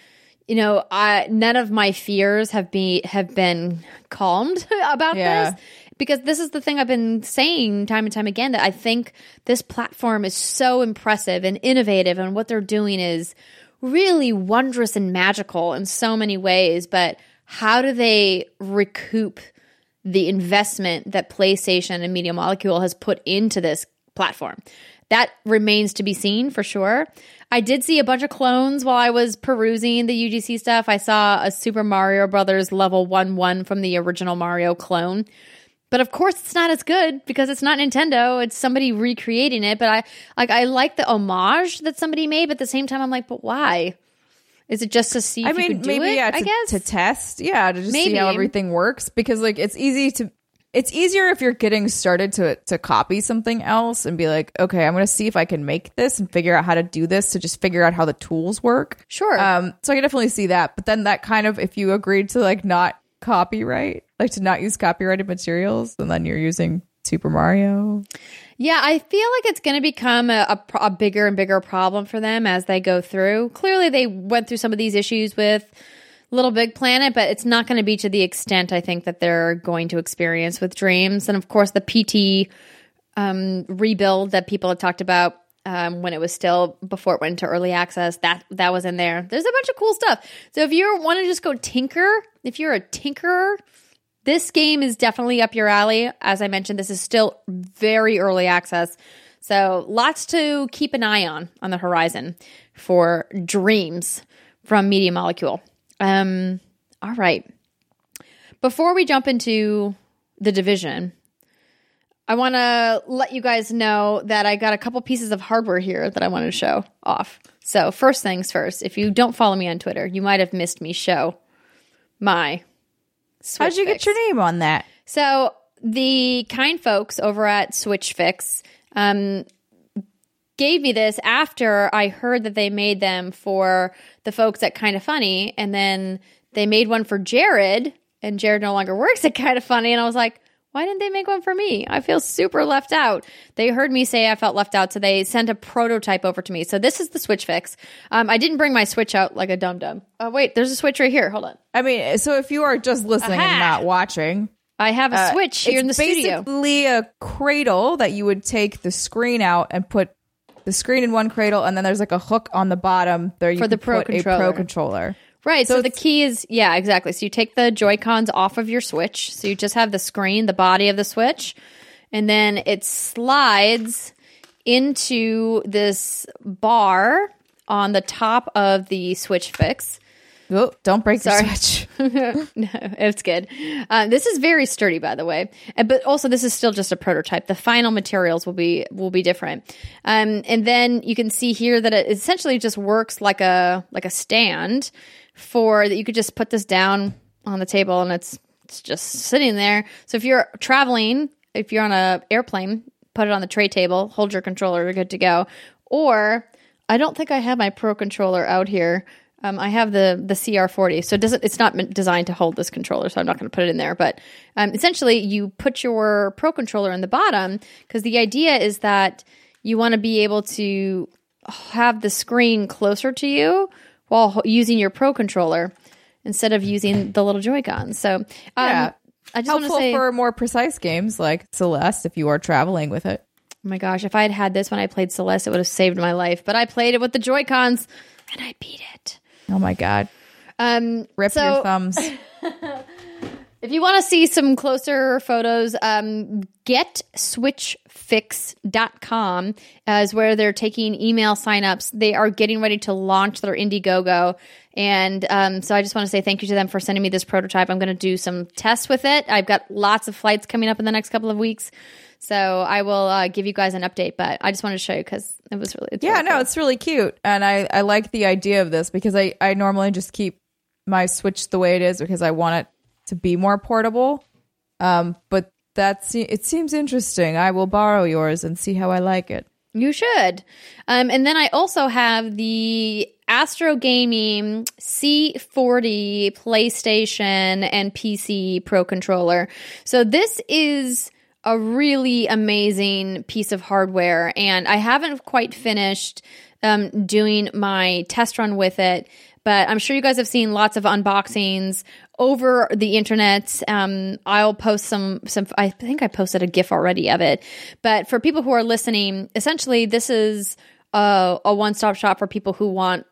You 0.51 0.56
know, 0.56 0.85
I 0.90 1.28
none 1.31 1.55
of 1.55 1.70
my 1.70 1.93
fears 1.93 2.51
have 2.51 2.72
been 2.72 3.02
have 3.05 3.35
been 3.36 3.85
calmed 4.09 4.66
about 4.93 5.16
Yeah. 5.16 5.52
this 5.52 5.60
because 5.97 6.20
this 6.22 6.40
is 6.40 6.51
the 6.51 6.60
thing 6.60 6.81
I've 6.81 6.89
been 6.89 7.22
saying 7.22 7.86
time 7.86 8.05
and 8.05 8.12
time 8.12 8.27
again 8.27 8.52
that 8.52 8.62
I 8.62 8.72
think 8.72 9.12
this 9.44 9.62
platform 9.62 10.24
is 10.24 10.35
so 10.35 10.82
impressive 10.82 11.44
and 11.44 11.60
innovative, 11.62 12.18
and 12.18 12.35
what 12.35 12.48
they're 12.48 12.60
doing 12.60 12.98
is 12.98 13.35
really 13.81 14.32
wondrous 14.32 14.97
and 14.97 15.12
magical 15.12 15.72
in 15.74 15.86
so 15.86 16.16
many 16.16 16.36
ways. 16.36 16.89
But 16.89 17.20
how 17.44 17.81
do 17.81 17.93
they 17.93 18.47
recoup 18.59 19.39
the 20.05 20.28
investment 20.28 21.12
that 21.12 21.31
PlayStation 21.31 22.02
and 22.02 22.12
Media 22.12 22.32
Molecule 22.32 22.81
has 22.81 22.94
put 22.94 23.20
into 23.27 23.60
this 23.60 23.86
platform. 24.14 24.56
That 25.10 25.31
remains 25.44 25.94
to 25.94 26.02
be 26.02 26.14
seen 26.14 26.51
for 26.51 26.62
sure. 26.62 27.06
I 27.52 27.60
did 27.60 27.82
see 27.82 27.98
a 27.98 28.05
bunch 28.05 28.22
of 28.22 28.31
clones 28.31 28.85
while 28.85 28.97
I 28.97 29.10
was 29.10 29.35
perusing 29.35 30.06
the 30.06 30.31
UGC 30.31 30.60
stuff. 30.60 30.89
I 30.89 30.98
saw 30.98 31.43
a 31.43 31.51
Super 31.51 31.82
Mario 31.82 32.28
Brothers 32.28 32.70
level 32.70 33.06
1 33.06 33.35
1 33.36 33.64
from 33.64 33.81
the 33.81 33.97
original 33.97 34.36
Mario 34.36 34.74
clone. 34.74 35.24
But 35.90 36.01
of 36.01 36.12
course 36.12 36.35
it's 36.35 36.55
not 36.55 36.70
as 36.70 36.85
good 36.85 37.24
because 37.27 37.48
it's 37.48 37.62
not 37.62 37.78
Nintendo. 37.81 38.43
It's 38.43 38.56
somebody 38.56 38.93
recreating 38.93 39.64
it. 39.64 39.81
But 39.81 39.89
I 39.89 40.05
like 40.36 40.51
I 40.51 40.64
like 40.64 40.97
the 40.97 41.05
homage 41.06 41.81
that 41.81 41.98
somebody 41.98 42.28
made, 42.28 42.47
but 42.47 42.52
at 42.52 42.59
the 42.59 42.66
same 42.66 42.86
time 42.86 43.02
I'm 43.02 43.10
like, 43.10 43.27
but 43.27 43.43
why? 43.43 43.97
Is 44.68 44.82
it 44.82 44.93
just 44.93 45.14
to 45.14 45.20
see 45.20 45.40
if 45.40 45.48
i 45.48 45.51
you 45.51 45.68
mean 45.70 45.82
maybe 45.85 46.10
it? 46.10 46.14
yeah 46.14 46.31
I 46.32 46.43
guess. 46.43 46.70
to 46.70 46.78
test 46.78 47.40
yeah 47.40 47.72
to 47.72 47.81
just 47.81 47.93
see 47.93 48.14
how 48.14 48.28
everything 48.28 48.70
works 48.70 49.09
because 49.09 49.40
like 49.40 49.59
it's 49.59 49.77
easy 49.77 50.12
to 50.12 50.31
it's 50.72 50.92
easier 50.92 51.28
if 51.28 51.40
you're 51.40 51.52
getting 51.52 51.88
started 51.88 52.32
to 52.34 52.56
to 52.66 52.78
copy 52.78 53.20
something 53.20 53.62
else 53.62 54.06
and 54.06 54.16
be 54.16 54.28
like, 54.28 54.52
okay, 54.59 54.86
I'm 54.86 54.92
going 54.92 55.02
to 55.02 55.06
see 55.06 55.26
if 55.26 55.36
I 55.36 55.44
can 55.44 55.64
make 55.64 55.94
this 55.97 56.20
and 56.20 56.30
figure 56.30 56.55
out 56.55 56.64
how 56.64 56.74
to 56.74 56.82
do 56.82 57.06
this 57.06 57.32
to 57.32 57.38
just 57.38 57.60
figure 57.60 57.82
out 57.82 57.92
how 57.92 58.05
the 58.05 58.12
tools 58.12 58.62
work. 58.62 59.05
Sure. 59.09 59.38
Um, 59.38 59.74
so 59.82 59.92
I 59.92 59.97
can 59.97 60.02
definitely 60.02 60.28
see 60.28 60.48
that. 60.48 60.76
But 60.76 60.86
then 60.86 61.05
that 61.05 61.22
kind 61.22 61.47
of, 61.47 61.59
if 61.59 61.76
you 61.76 61.92
agreed 61.92 62.30
to 62.30 62.40
like 62.40 62.64
not 62.64 63.01
copyright, 63.20 64.05
like 64.18 64.32
to 64.32 64.42
not 64.42 64.62
use 64.62 64.76
copyrighted 64.76 65.26
materials, 65.26 65.97
and 65.98 66.10
then 66.10 66.24
you're 66.24 66.38
using 66.38 66.82
Super 67.05 67.30
Mario. 67.30 68.05
Yeah, 68.56 68.78
I 68.82 68.98
feel 68.98 69.28
like 69.38 69.47
it's 69.47 69.60
going 69.60 69.76
to 69.76 69.82
become 69.82 70.30
a, 70.30 70.47
a, 70.48 70.64
a 70.74 70.90
bigger 70.90 71.26
and 71.26 71.36
bigger 71.36 71.60
problem 71.60 72.05
for 72.05 72.20
them 72.20 72.47
as 72.47 72.66
they 72.66 72.78
go 72.78 73.01
through. 73.01 73.51
Clearly, 73.51 73.88
they 73.88 74.06
went 74.06 74.48
through 74.48 74.59
some 74.59 74.72
of 74.72 74.78
these 74.78 74.94
issues 74.94 75.36
with 75.36 75.64
Little 76.31 76.51
Big 76.51 76.74
Planet, 76.74 77.15
but 77.15 77.28
it's 77.28 77.44
not 77.44 77.66
going 77.66 77.78
to 77.78 77.82
be 77.82 77.97
to 77.98 78.09
the 78.09 78.23
extent 78.23 78.73
I 78.73 78.81
think 78.81 79.05
that 79.05 79.20
they're 79.20 79.57
going 79.57 79.89
to 79.89 79.98
experience 79.98 80.61
with 80.61 80.74
Dreams. 80.74 81.28
And 81.28 81.36
of 81.36 81.48
course, 81.48 81.73
the 81.73 81.81
PT 81.81 82.52
um, 83.16 83.65
rebuild 83.69 84.31
that 84.31 84.47
people 84.47 84.69
had 84.69 84.78
talked 84.78 85.01
about 85.01 85.36
um, 85.66 86.02
when 86.02 86.12
it 86.12 86.20
was 86.20 86.32
still 86.32 86.78
before 86.86 87.15
it 87.15 87.20
went 87.20 87.32
into 87.32 87.47
early 87.47 87.73
access. 87.73 88.16
That 88.19 88.44
that 88.51 88.73
was 88.73 88.85
in 88.85 88.97
there. 88.97 89.27
There's 89.28 89.44
a 89.44 89.52
bunch 89.52 89.69
of 89.69 89.77
cool 89.77 89.94
stuff. 89.94 90.27
So 90.52 90.62
if 90.62 90.73
you 90.73 90.98
want 91.01 91.20
to 91.20 91.27
just 91.27 91.43
go 91.43 91.55
tinker, 91.55 92.23
if 92.44 92.59
you're 92.59 92.73
a 92.73 92.81
tinkerer, 92.81 93.57
this 94.24 94.51
game 94.51 94.82
is 94.82 94.97
definitely 94.97 95.43
up 95.43 95.55
your 95.55 95.69
alley. 95.69 96.11
As 96.20 96.43
I 96.43 96.48
mentioned, 96.48 96.78
this 96.78 96.90
is 96.90 97.01
still 97.01 97.40
very 97.48 98.19
early 98.19 98.47
access. 98.47 98.97
So 99.40 99.85
lots 99.89 100.27
to 100.27 100.69
keep 100.70 100.94
an 100.94 101.02
eye 101.02 101.27
on 101.27 101.48
on 101.62 101.70
the 101.70 101.78
horizon 101.78 102.36
for 102.74 103.27
Dreams 103.44 104.23
from 104.65 104.89
Media 104.89 105.12
Molecule. 105.12 105.62
Um, 106.01 106.60
all 107.02 107.14
right. 107.14 107.48
Before 108.60 108.94
we 108.94 109.05
jump 109.05 109.28
into 109.28 109.94
the 110.39 110.52
division, 110.52 111.12
I 112.27 112.35
want 112.35 112.55
to 112.55 113.02
let 113.06 113.32
you 113.32 113.40
guys 113.40 113.72
know 113.72 114.22
that 114.24 114.47
I 114.47 114.56
got 114.56 114.72
a 114.72 114.78
couple 114.78 115.01
pieces 115.01 115.32
of 115.32 115.40
hardware 115.40 115.78
here 115.78 116.10
that 116.10 116.22
I 116.22 116.28
want 116.28 116.47
to 116.47 116.52
show 116.52 116.85
off. 117.02 117.40
So, 117.62 117.90
first 117.90 118.22
things 118.22 118.51
first, 118.52 118.82
if 118.82 118.98
you 118.98 119.10
don't 119.10 119.35
follow 119.35 119.56
me 119.56 119.68
on 119.68 119.78
Twitter, 119.78 120.06
you 120.06 120.22
might 120.22 120.40
have 120.40 120.52
missed 120.52 120.81
me 120.81 120.93
show 120.93 121.36
my 122.18 122.62
Switch 123.43 123.59
How'd 123.59 123.77
you 123.77 123.85
Fix. 123.85 124.05
get 124.05 124.06
your 124.06 124.28
name 124.28 124.39
on 124.40 124.59
that? 124.60 124.85
So 125.06 125.55
the 125.82 126.47
kind 126.48 126.81
folks 126.81 127.18
over 127.18 127.47
at 127.47 127.74
Switch 127.74 128.12
Fix 128.12 128.62
um, 128.94 129.44
gave 130.56 130.82
me 130.82 130.93
this 130.93 131.18
after 131.24 131.89
I 131.93 132.09
heard 132.09 132.44
that 132.44 132.55
they 132.55 132.70
made 132.70 133.01
them 133.01 133.32
for 133.32 133.94
the 134.31 134.36
folks 134.36 134.62
at 134.62 134.74
Kind 134.74 134.97
of 134.97 135.02
Funny, 135.02 135.55
and 135.59 135.74
then 135.74 136.20
they 136.52 136.66
made 136.66 136.89
one 136.89 137.05
for 137.05 137.19
Jared, 137.19 137.93
and 138.23 138.39
Jared 138.39 138.62
no 138.62 138.73
longer 138.73 138.94
works 138.97 139.24
at 139.24 139.35
Kind 139.35 139.59
of 139.59 139.65
Funny, 139.65 139.93
and 139.93 140.01
I 140.01 140.05
was 140.05 140.15
like. 140.15 140.40
Why 140.73 140.85
didn't 140.85 141.01
they 141.01 141.11
make 141.11 141.27
one 141.27 141.43
for 141.43 141.52
me? 141.52 141.85
I 141.89 142.01
feel 142.01 142.20
super 142.20 142.65
left 142.65 142.93
out. 142.93 143.27
They 143.57 143.70
heard 143.70 143.90
me 143.90 144.05
say 144.05 144.31
I 144.31 144.36
felt 144.36 144.55
left 144.55 144.77
out, 144.77 144.93
so 144.93 145.01
they 145.01 145.24
sent 145.24 145.51
a 145.51 145.55
prototype 145.57 146.24
over 146.24 146.43
to 146.43 146.52
me. 146.52 146.62
So 146.62 146.78
this 146.78 147.01
is 147.01 147.09
the 147.09 147.19
Switch 147.19 147.44
fix. 147.44 147.77
Um, 148.12 148.31
I 148.31 148.39
didn't 148.39 148.59
bring 148.59 148.73
my 148.73 148.85
Switch 148.85 149.16
out 149.16 149.35
like 149.35 149.51
a 149.51 149.57
dum 149.57 149.81
dum. 149.81 150.02
Oh 150.20 150.31
wait, 150.31 150.55
there's 150.55 150.70
a 150.70 150.77
Switch 150.77 151.01
right 151.01 151.11
here. 151.11 151.28
Hold 151.28 151.47
on. 151.47 151.59
I 151.74 151.82
mean, 151.82 152.19
so 152.19 152.39
if 152.39 152.52
you 152.52 152.62
are 152.62 152.78
just 152.78 153.05
listening 153.05 153.40
Aha! 153.40 153.48
and 153.48 153.59
not 153.59 153.85
watching, 153.85 154.48
I 154.78 154.93
have 154.93 155.12
a 155.12 155.16
uh, 155.16 155.32
Switch 155.32 155.59
here 155.59 155.81
in 155.81 155.86
the 155.86 155.90
it's 155.90 155.97
studio. 155.97 156.43
basically 156.43 156.86
a 156.86 157.11
cradle 157.20 157.97
that 157.97 158.12
you 158.12 158.24
would 158.27 158.44
take 158.44 158.81
the 158.82 158.93
screen 158.93 159.43
out 159.43 159.69
and 159.73 159.89
put 159.89 160.11
the 160.64 160.72
screen 160.72 161.04
in 161.04 161.12
one 161.12 161.30
cradle, 161.30 161.64
and 161.64 161.76
then 161.76 161.84
there's 161.84 162.00
like 162.00 162.12
a 162.12 162.18
hook 162.18 162.48
on 162.52 162.68
the 162.68 162.76
bottom 162.76 163.32
there 163.38 163.50
you 163.50 163.58
For 163.58 163.68
the 163.68 163.78
Pro 163.78 163.98
put 163.98 164.08
a 164.08 164.12
controller. 164.12 164.38
pro 164.38 164.52
controller. 164.52 165.16
Right. 165.44 165.66
So, 165.66 165.76
So 165.76 165.82
the 165.82 165.90
key 165.90 166.22
is, 166.22 166.46
yeah, 166.50 166.74
exactly. 166.76 167.12
So 167.12 167.24
you 167.26 167.30
take 167.30 167.54
the 167.54 167.70
Joy 167.70 167.96
Cons 167.96 168.28
off 168.34 168.58
of 168.58 168.68
your 168.68 168.80
Switch. 168.80 169.34
So 169.34 169.48
you 169.48 169.54
just 169.54 169.74
have 169.74 169.90
the 169.90 169.98
screen, 169.98 170.46
the 170.46 170.52
body 170.52 170.88
of 170.88 170.96
the 170.96 171.04
Switch, 171.04 171.54
and 172.12 172.28
then 172.28 172.62
it 172.66 172.84
slides 172.84 174.12
into 174.66 175.62
this 175.64 176.26
bar 176.44 177.30
on 177.68 177.92
the 177.92 178.00
top 178.00 178.50
of 178.54 178.88
the 178.88 179.14
Switch 179.14 179.52
Fix. 179.52 179.99
Oh, 180.51 180.72
don't 180.82 181.05
break 181.05 181.20
the 181.22 181.31
Sorry. 181.31 181.48
switch. 181.55 181.89
no, 182.56 182.68
it's 182.98 183.22
good. 183.22 183.47
Uh, 183.89 184.09
this 184.09 184.27
is 184.27 184.39
very 184.39 184.66
sturdy, 184.66 184.98
by 184.98 185.14
the 185.14 185.24
way. 185.24 185.51
Uh, 185.77 185.85
But 185.85 186.05
also, 186.05 186.28
this 186.28 186.43
is 186.43 186.52
still 186.52 186.72
just 186.72 186.90
a 186.93 186.97
prototype. 186.97 187.47
The 187.47 187.55
final 187.55 187.90
materials 187.90 188.47
will 188.47 188.52
be 188.52 188.85
will 188.90 189.10
be 189.10 189.22
different. 189.22 189.64
Um, 190.05 190.43
and 190.47 190.66
then 190.66 191.02
you 191.02 191.14
can 191.14 191.31
see 191.31 191.52
here 191.52 191.81
that 191.81 191.93
it 191.93 192.09
essentially 192.10 192.59
just 192.59 192.77
works 192.77 193.20
like 193.20 193.40
a 193.40 193.86
like 193.93 194.05
a 194.05 194.10
stand 194.10 194.90
for 195.35 195.89
that. 195.89 195.97
You 195.97 196.05
could 196.05 196.14
just 196.16 196.35
put 196.35 196.51
this 196.51 196.64
down 196.64 197.14
on 197.47 197.59
the 197.60 197.66
table, 197.66 198.02
and 198.02 198.10
it's 198.10 198.39
it's 198.64 198.82
just 198.82 199.05
sitting 199.06 199.55
there. 199.56 199.85
So 200.06 200.16
if 200.16 200.24
you're 200.24 200.48
traveling, 200.59 201.28
if 201.55 201.72
you're 201.72 201.85
on 201.85 201.93
a 201.93 202.22
airplane, 202.31 202.85
put 203.14 203.28
it 203.28 203.32
on 203.32 203.40
the 203.40 203.47
tray 203.47 203.68
table, 203.68 204.09
hold 204.09 204.32
your 204.32 204.43
controller, 204.43 204.82
you're 204.85 204.93
good 204.93 205.10
to 205.10 205.18
go. 205.18 205.47
Or 205.86 206.47
I 206.89 206.97
don't 206.97 207.16
think 207.16 207.31
I 207.31 207.39
have 207.39 207.59
my 207.59 207.70
Pro 207.70 207.94
controller 207.94 208.47
out 208.47 208.68
here. 208.68 209.05
Um, 209.42 209.58
I 209.58 209.68
have 209.70 209.92
the 209.92 210.22
the 210.22 210.34
CR40, 210.34 211.04
so 211.04 211.14
it 211.14 211.20
doesn't. 211.20 211.42
It's 211.44 211.58
not 211.58 211.76
designed 211.94 212.26
to 212.26 212.34
hold 212.34 212.56
this 212.56 212.68
controller, 212.68 213.08
so 213.08 213.20
I'm 213.20 213.26
not 213.26 213.38
going 213.38 213.48
to 213.48 213.54
put 213.54 213.64
it 213.64 213.70
in 213.70 213.78
there. 213.78 213.94
But 213.94 214.20
um, 214.56 214.70
essentially, 214.72 215.18
you 215.18 215.48
put 215.48 215.82
your 215.82 216.32
Pro 216.36 216.52
controller 216.52 216.92
in 216.92 217.00
the 217.00 217.08
bottom 217.08 217.58
because 217.88 218.02
the 218.02 218.18
idea 218.18 218.56
is 218.56 218.78
that 218.78 219.24
you 219.62 219.78
want 219.78 219.92
to 219.92 219.98
be 219.98 220.20
able 220.20 220.42
to 220.42 221.08
have 221.48 222.02
the 222.02 222.10
screen 222.10 222.66
closer 222.68 223.12
to 223.12 223.26
you 223.26 223.70
while 224.08 224.30
ho- 224.30 224.42
using 224.44 224.78
your 224.78 224.90
Pro 224.90 225.14
controller 225.14 225.72
instead 226.24 226.52
of 226.52 226.62
using 226.62 227.12
the 227.12 227.24
little 227.24 227.40
Joy 227.40 227.62
Cons. 227.62 227.98
So 227.98 228.16
um, 228.16 228.24
Yeah. 228.56 228.92
I 229.34 229.42
just 229.42 229.48
Helpful 229.48 229.78
say, 229.78 229.92
for 229.92 230.10
more 230.12 230.32
precise 230.32 230.78
games 230.78 231.20
like 231.20 231.46
Celeste 231.52 232.04
if 232.04 232.16
you 232.16 232.28
are 232.28 232.38
traveling 232.38 232.90
with 232.90 233.06
it. 233.06 233.24
Oh 233.64 233.68
my 233.68 233.78
gosh, 233.78 234.04
if 234.04 234.14
I 234.14 234.22
had 234.22 234.30
had 234.32 234.54
this 234.54 234.70
when 234.70 234.80
I 234.80 234.86
played 234.86 235.12
Celeste, 235.12 235.46
it 235.46 235.50
would 235.50 235.58
have 235.60 235.66
saved 235.66 235.96
my 235.96 236.12
life. 236.12 236.44
But 236.44 236.56
I 236.56 236.64
played 236.64 236.94
it 236.94 237.00
with 237.00 237.12
the 237.12 237.18
Joy 237.18 237.44
Cons 237.44 237.86
and 238.32 238.42
I 238.42 238.54
beat 238.60 238.82
it. 238.94 239.19
Oh 239.51 239.59
my 239.59 239.74
god. 239.74 240.09
Um, 240.59 241.06
Rip 241.16 241.32
so 241.32 241.55
your 241.55 241.62
thumbs. 241.62 241.97
if 243.62 243.72
you 243.72 243.81
want 243.81 244.02
to 244.02 244.09
see 244.09 244.27
some 244.27 244.56
closer 244.56 245.20
photos, 245.20 245.74
um, 245.81 246.43
getswitchfix.com 246.66 249.55
is 249.89 250.14
where 250.14 250.36
they're 250.36 250.52
taking 250.52 251.01
email 251.01 251.35
signups. 251.35 251.90
They 251.93 252.14
are 252.14 252.31
getting 252.31 252.60
ready 252.60 252.78
to 252.78 252.93
launch 252.93 253.40
their 253.40 253.55
Indiegogo. 253.55 254.36
And 254.74 255.27
um, 255.31 255.62
so 255.62 255.74
I 255.74 255.82
just 255.82 255.94
want 255.94 256.06
to 256.06 256.10
say 256.10 256.20
thank 256.20 256.43
you 256.43 256.48
to 256.48 256.55
them 256.55 256.68
for 256.68 256.78
sending 256.78 257.02
me 257.02 257.09
this 257.09 257.24
prototype. 257.24 257.70
I'm 257.70 257.78
going 257.78 257.89
to 257.89 257.94
do 257.94 258.16
some 258.16 258.47
tests 258.47 258.89
with 258.89 259.05
it. 259.05 259.24
I've 259.28 259.47
got 259.47 259.70
lots 259.70 260.09
of 260.09 260.16
flights 260.16 260.47
coming 260.47 260.68
up 260.68 260.78
in 260.78 260.85
the 260.85 260.93
next 260.93 261.10
couple 261.10 261.31
of 261.31 261.39
weeks. 261.39 261.70
So 262.22 262.60
I 262.60 262.82
will 262.82 263.06
uh, 263.09 263.28
give 263.28 263.47
you 263.47 263.52
guys 263.52 263.72
an 263.74 263.82
update, 263.82 264.16
but 264.18 264.38
I 264.42 264.52
just 264.52 264.62
wanted 264.62 264.74
to 264.76 264.78
show 264.84 264.92
you 264.92 265.01
because 265.02 265.32
it 265.51 265.56
was 265.59 265.74
really 265.74 265.88
it's 265.92 266.05
Yeah, 266.05 266.12
really 266.12 266.24
no, 266.24 266.30
cool. 266.32 266.40
it's 266.42 266.56
really 266.56 266.76
cute. 266.76 267.18
And 267.24 267.44
I, 267.44 267.66
I 267.72 267.80
like 267.80 268.10
the 268.10 268.26
idea 268.26 268.60
of 268.62 268.70
this 268.70 268.90
because 268.90 269.14
I, 269.16 269.34
I 269.40 269.55
normally 269.55 269.90
just 269.90 270.12
keep 270.12 270.38
my 270.86 271.06
Switch 271.06 271.48
the 271.48 271.59
way 271.59 271.76
it 271.76 271.82
is 271.82 271.98
because 271.98 272.20
I 272.22 272.32
want 272.32 272.56
it 272.56 272.66
to 273.06 273.14
be 273.14 273.36
more 273.36 273.56
portable. 273.59 274.22
Um, 274.80 275.16
but 275.30 275.51
that's 275.74 276.14
it 276.14 276.44
seems 276.44 276.72
interesting. 276.74 277.36
I 277.36 277.52
will 277.52 277.66
borrow 277.66 278.05
yours 278.05 278.44
and 278.44 278.59
see 278.59 278.74
how 278.74 278.90
I 278.90 278.98
like 278.98 279.30
it. 279.30 279.47
You 279.72 279.92
should. 279.92 280.42
Um, 280.88 281.10
and 281.10 281.24
then 281.24 281.36
I 281.36 281.48
also 281.52 281.86
have 281.86 282.36
the 282.36 283.09
Astro 283.28 283.76
Gaming 283.76 284.66
C40 284.80 286.32
PlayStation 286.36 287.68
and 287.72 287.94
PC 287.94 288.64
Pro 288.64 288.84
controller. 288.84 289.48
So 289.84 290.02
this 290.05 290.40
is 290.48 291.10
a 291.44 291.58
really 291.58 292.26
amazing 292.26 293.24
piece 293.24 293.52
of 293.52 293.60
hardware, 293.60 294.32
and 294.36 294.68
I 294.68 294.76
haven't 294.76 295.24
quite 295.24 295.54
finished 295.54 296.22
um, 296.62 297.06
doing 297.06 297.48
my 297.54 298.04
test 298.08 298.38
run 298.38 298.56
with 298.56 298.78
it. 298.78 299.08
But 299.42 299.70
I'm 299.70 299.78
sure 299.78 299.96
you 299.96 300.02
guys 300.02 300.18
have 300.18 300.28
seen 300.28 300.52
lots 300.52 300.76
of 300.76 300.84
unboxings 300.84 301.82
over 302.18 302.68
the 302.74 302.98
internet. 302.98 303.62
Um, 303.66 304.18
I'll 304.26 304.52
post 304.52 304.84
some 304.84 305.20
some. 305.26 305.46
I 305.56 305.70
think 305.70 306.02
I 306.02 306.08
posted 306.08 306.42
a 306.42 306.46
GIF 306.46 306.72
already 306.72 307.10
of 307.10 307.22
it. 307.22 307.42
But 307.80 308.08
for 308.08 308.20
people 308.20 308.42
who 308.42 308.52
are 308.52 308.62
listening, 308.62 309.30
essentially, 309.34 309.86
this 309.86 310.10
is 310.10 310.58
a, 310.92 311.38
a 311.44 311.54
one 311.54 311.72
stop 311.72 311.96
shop 311.96 312.18
for 312.18 312.26
people 312.26 312.52
who 312.52 312.68
want 312.68 313.06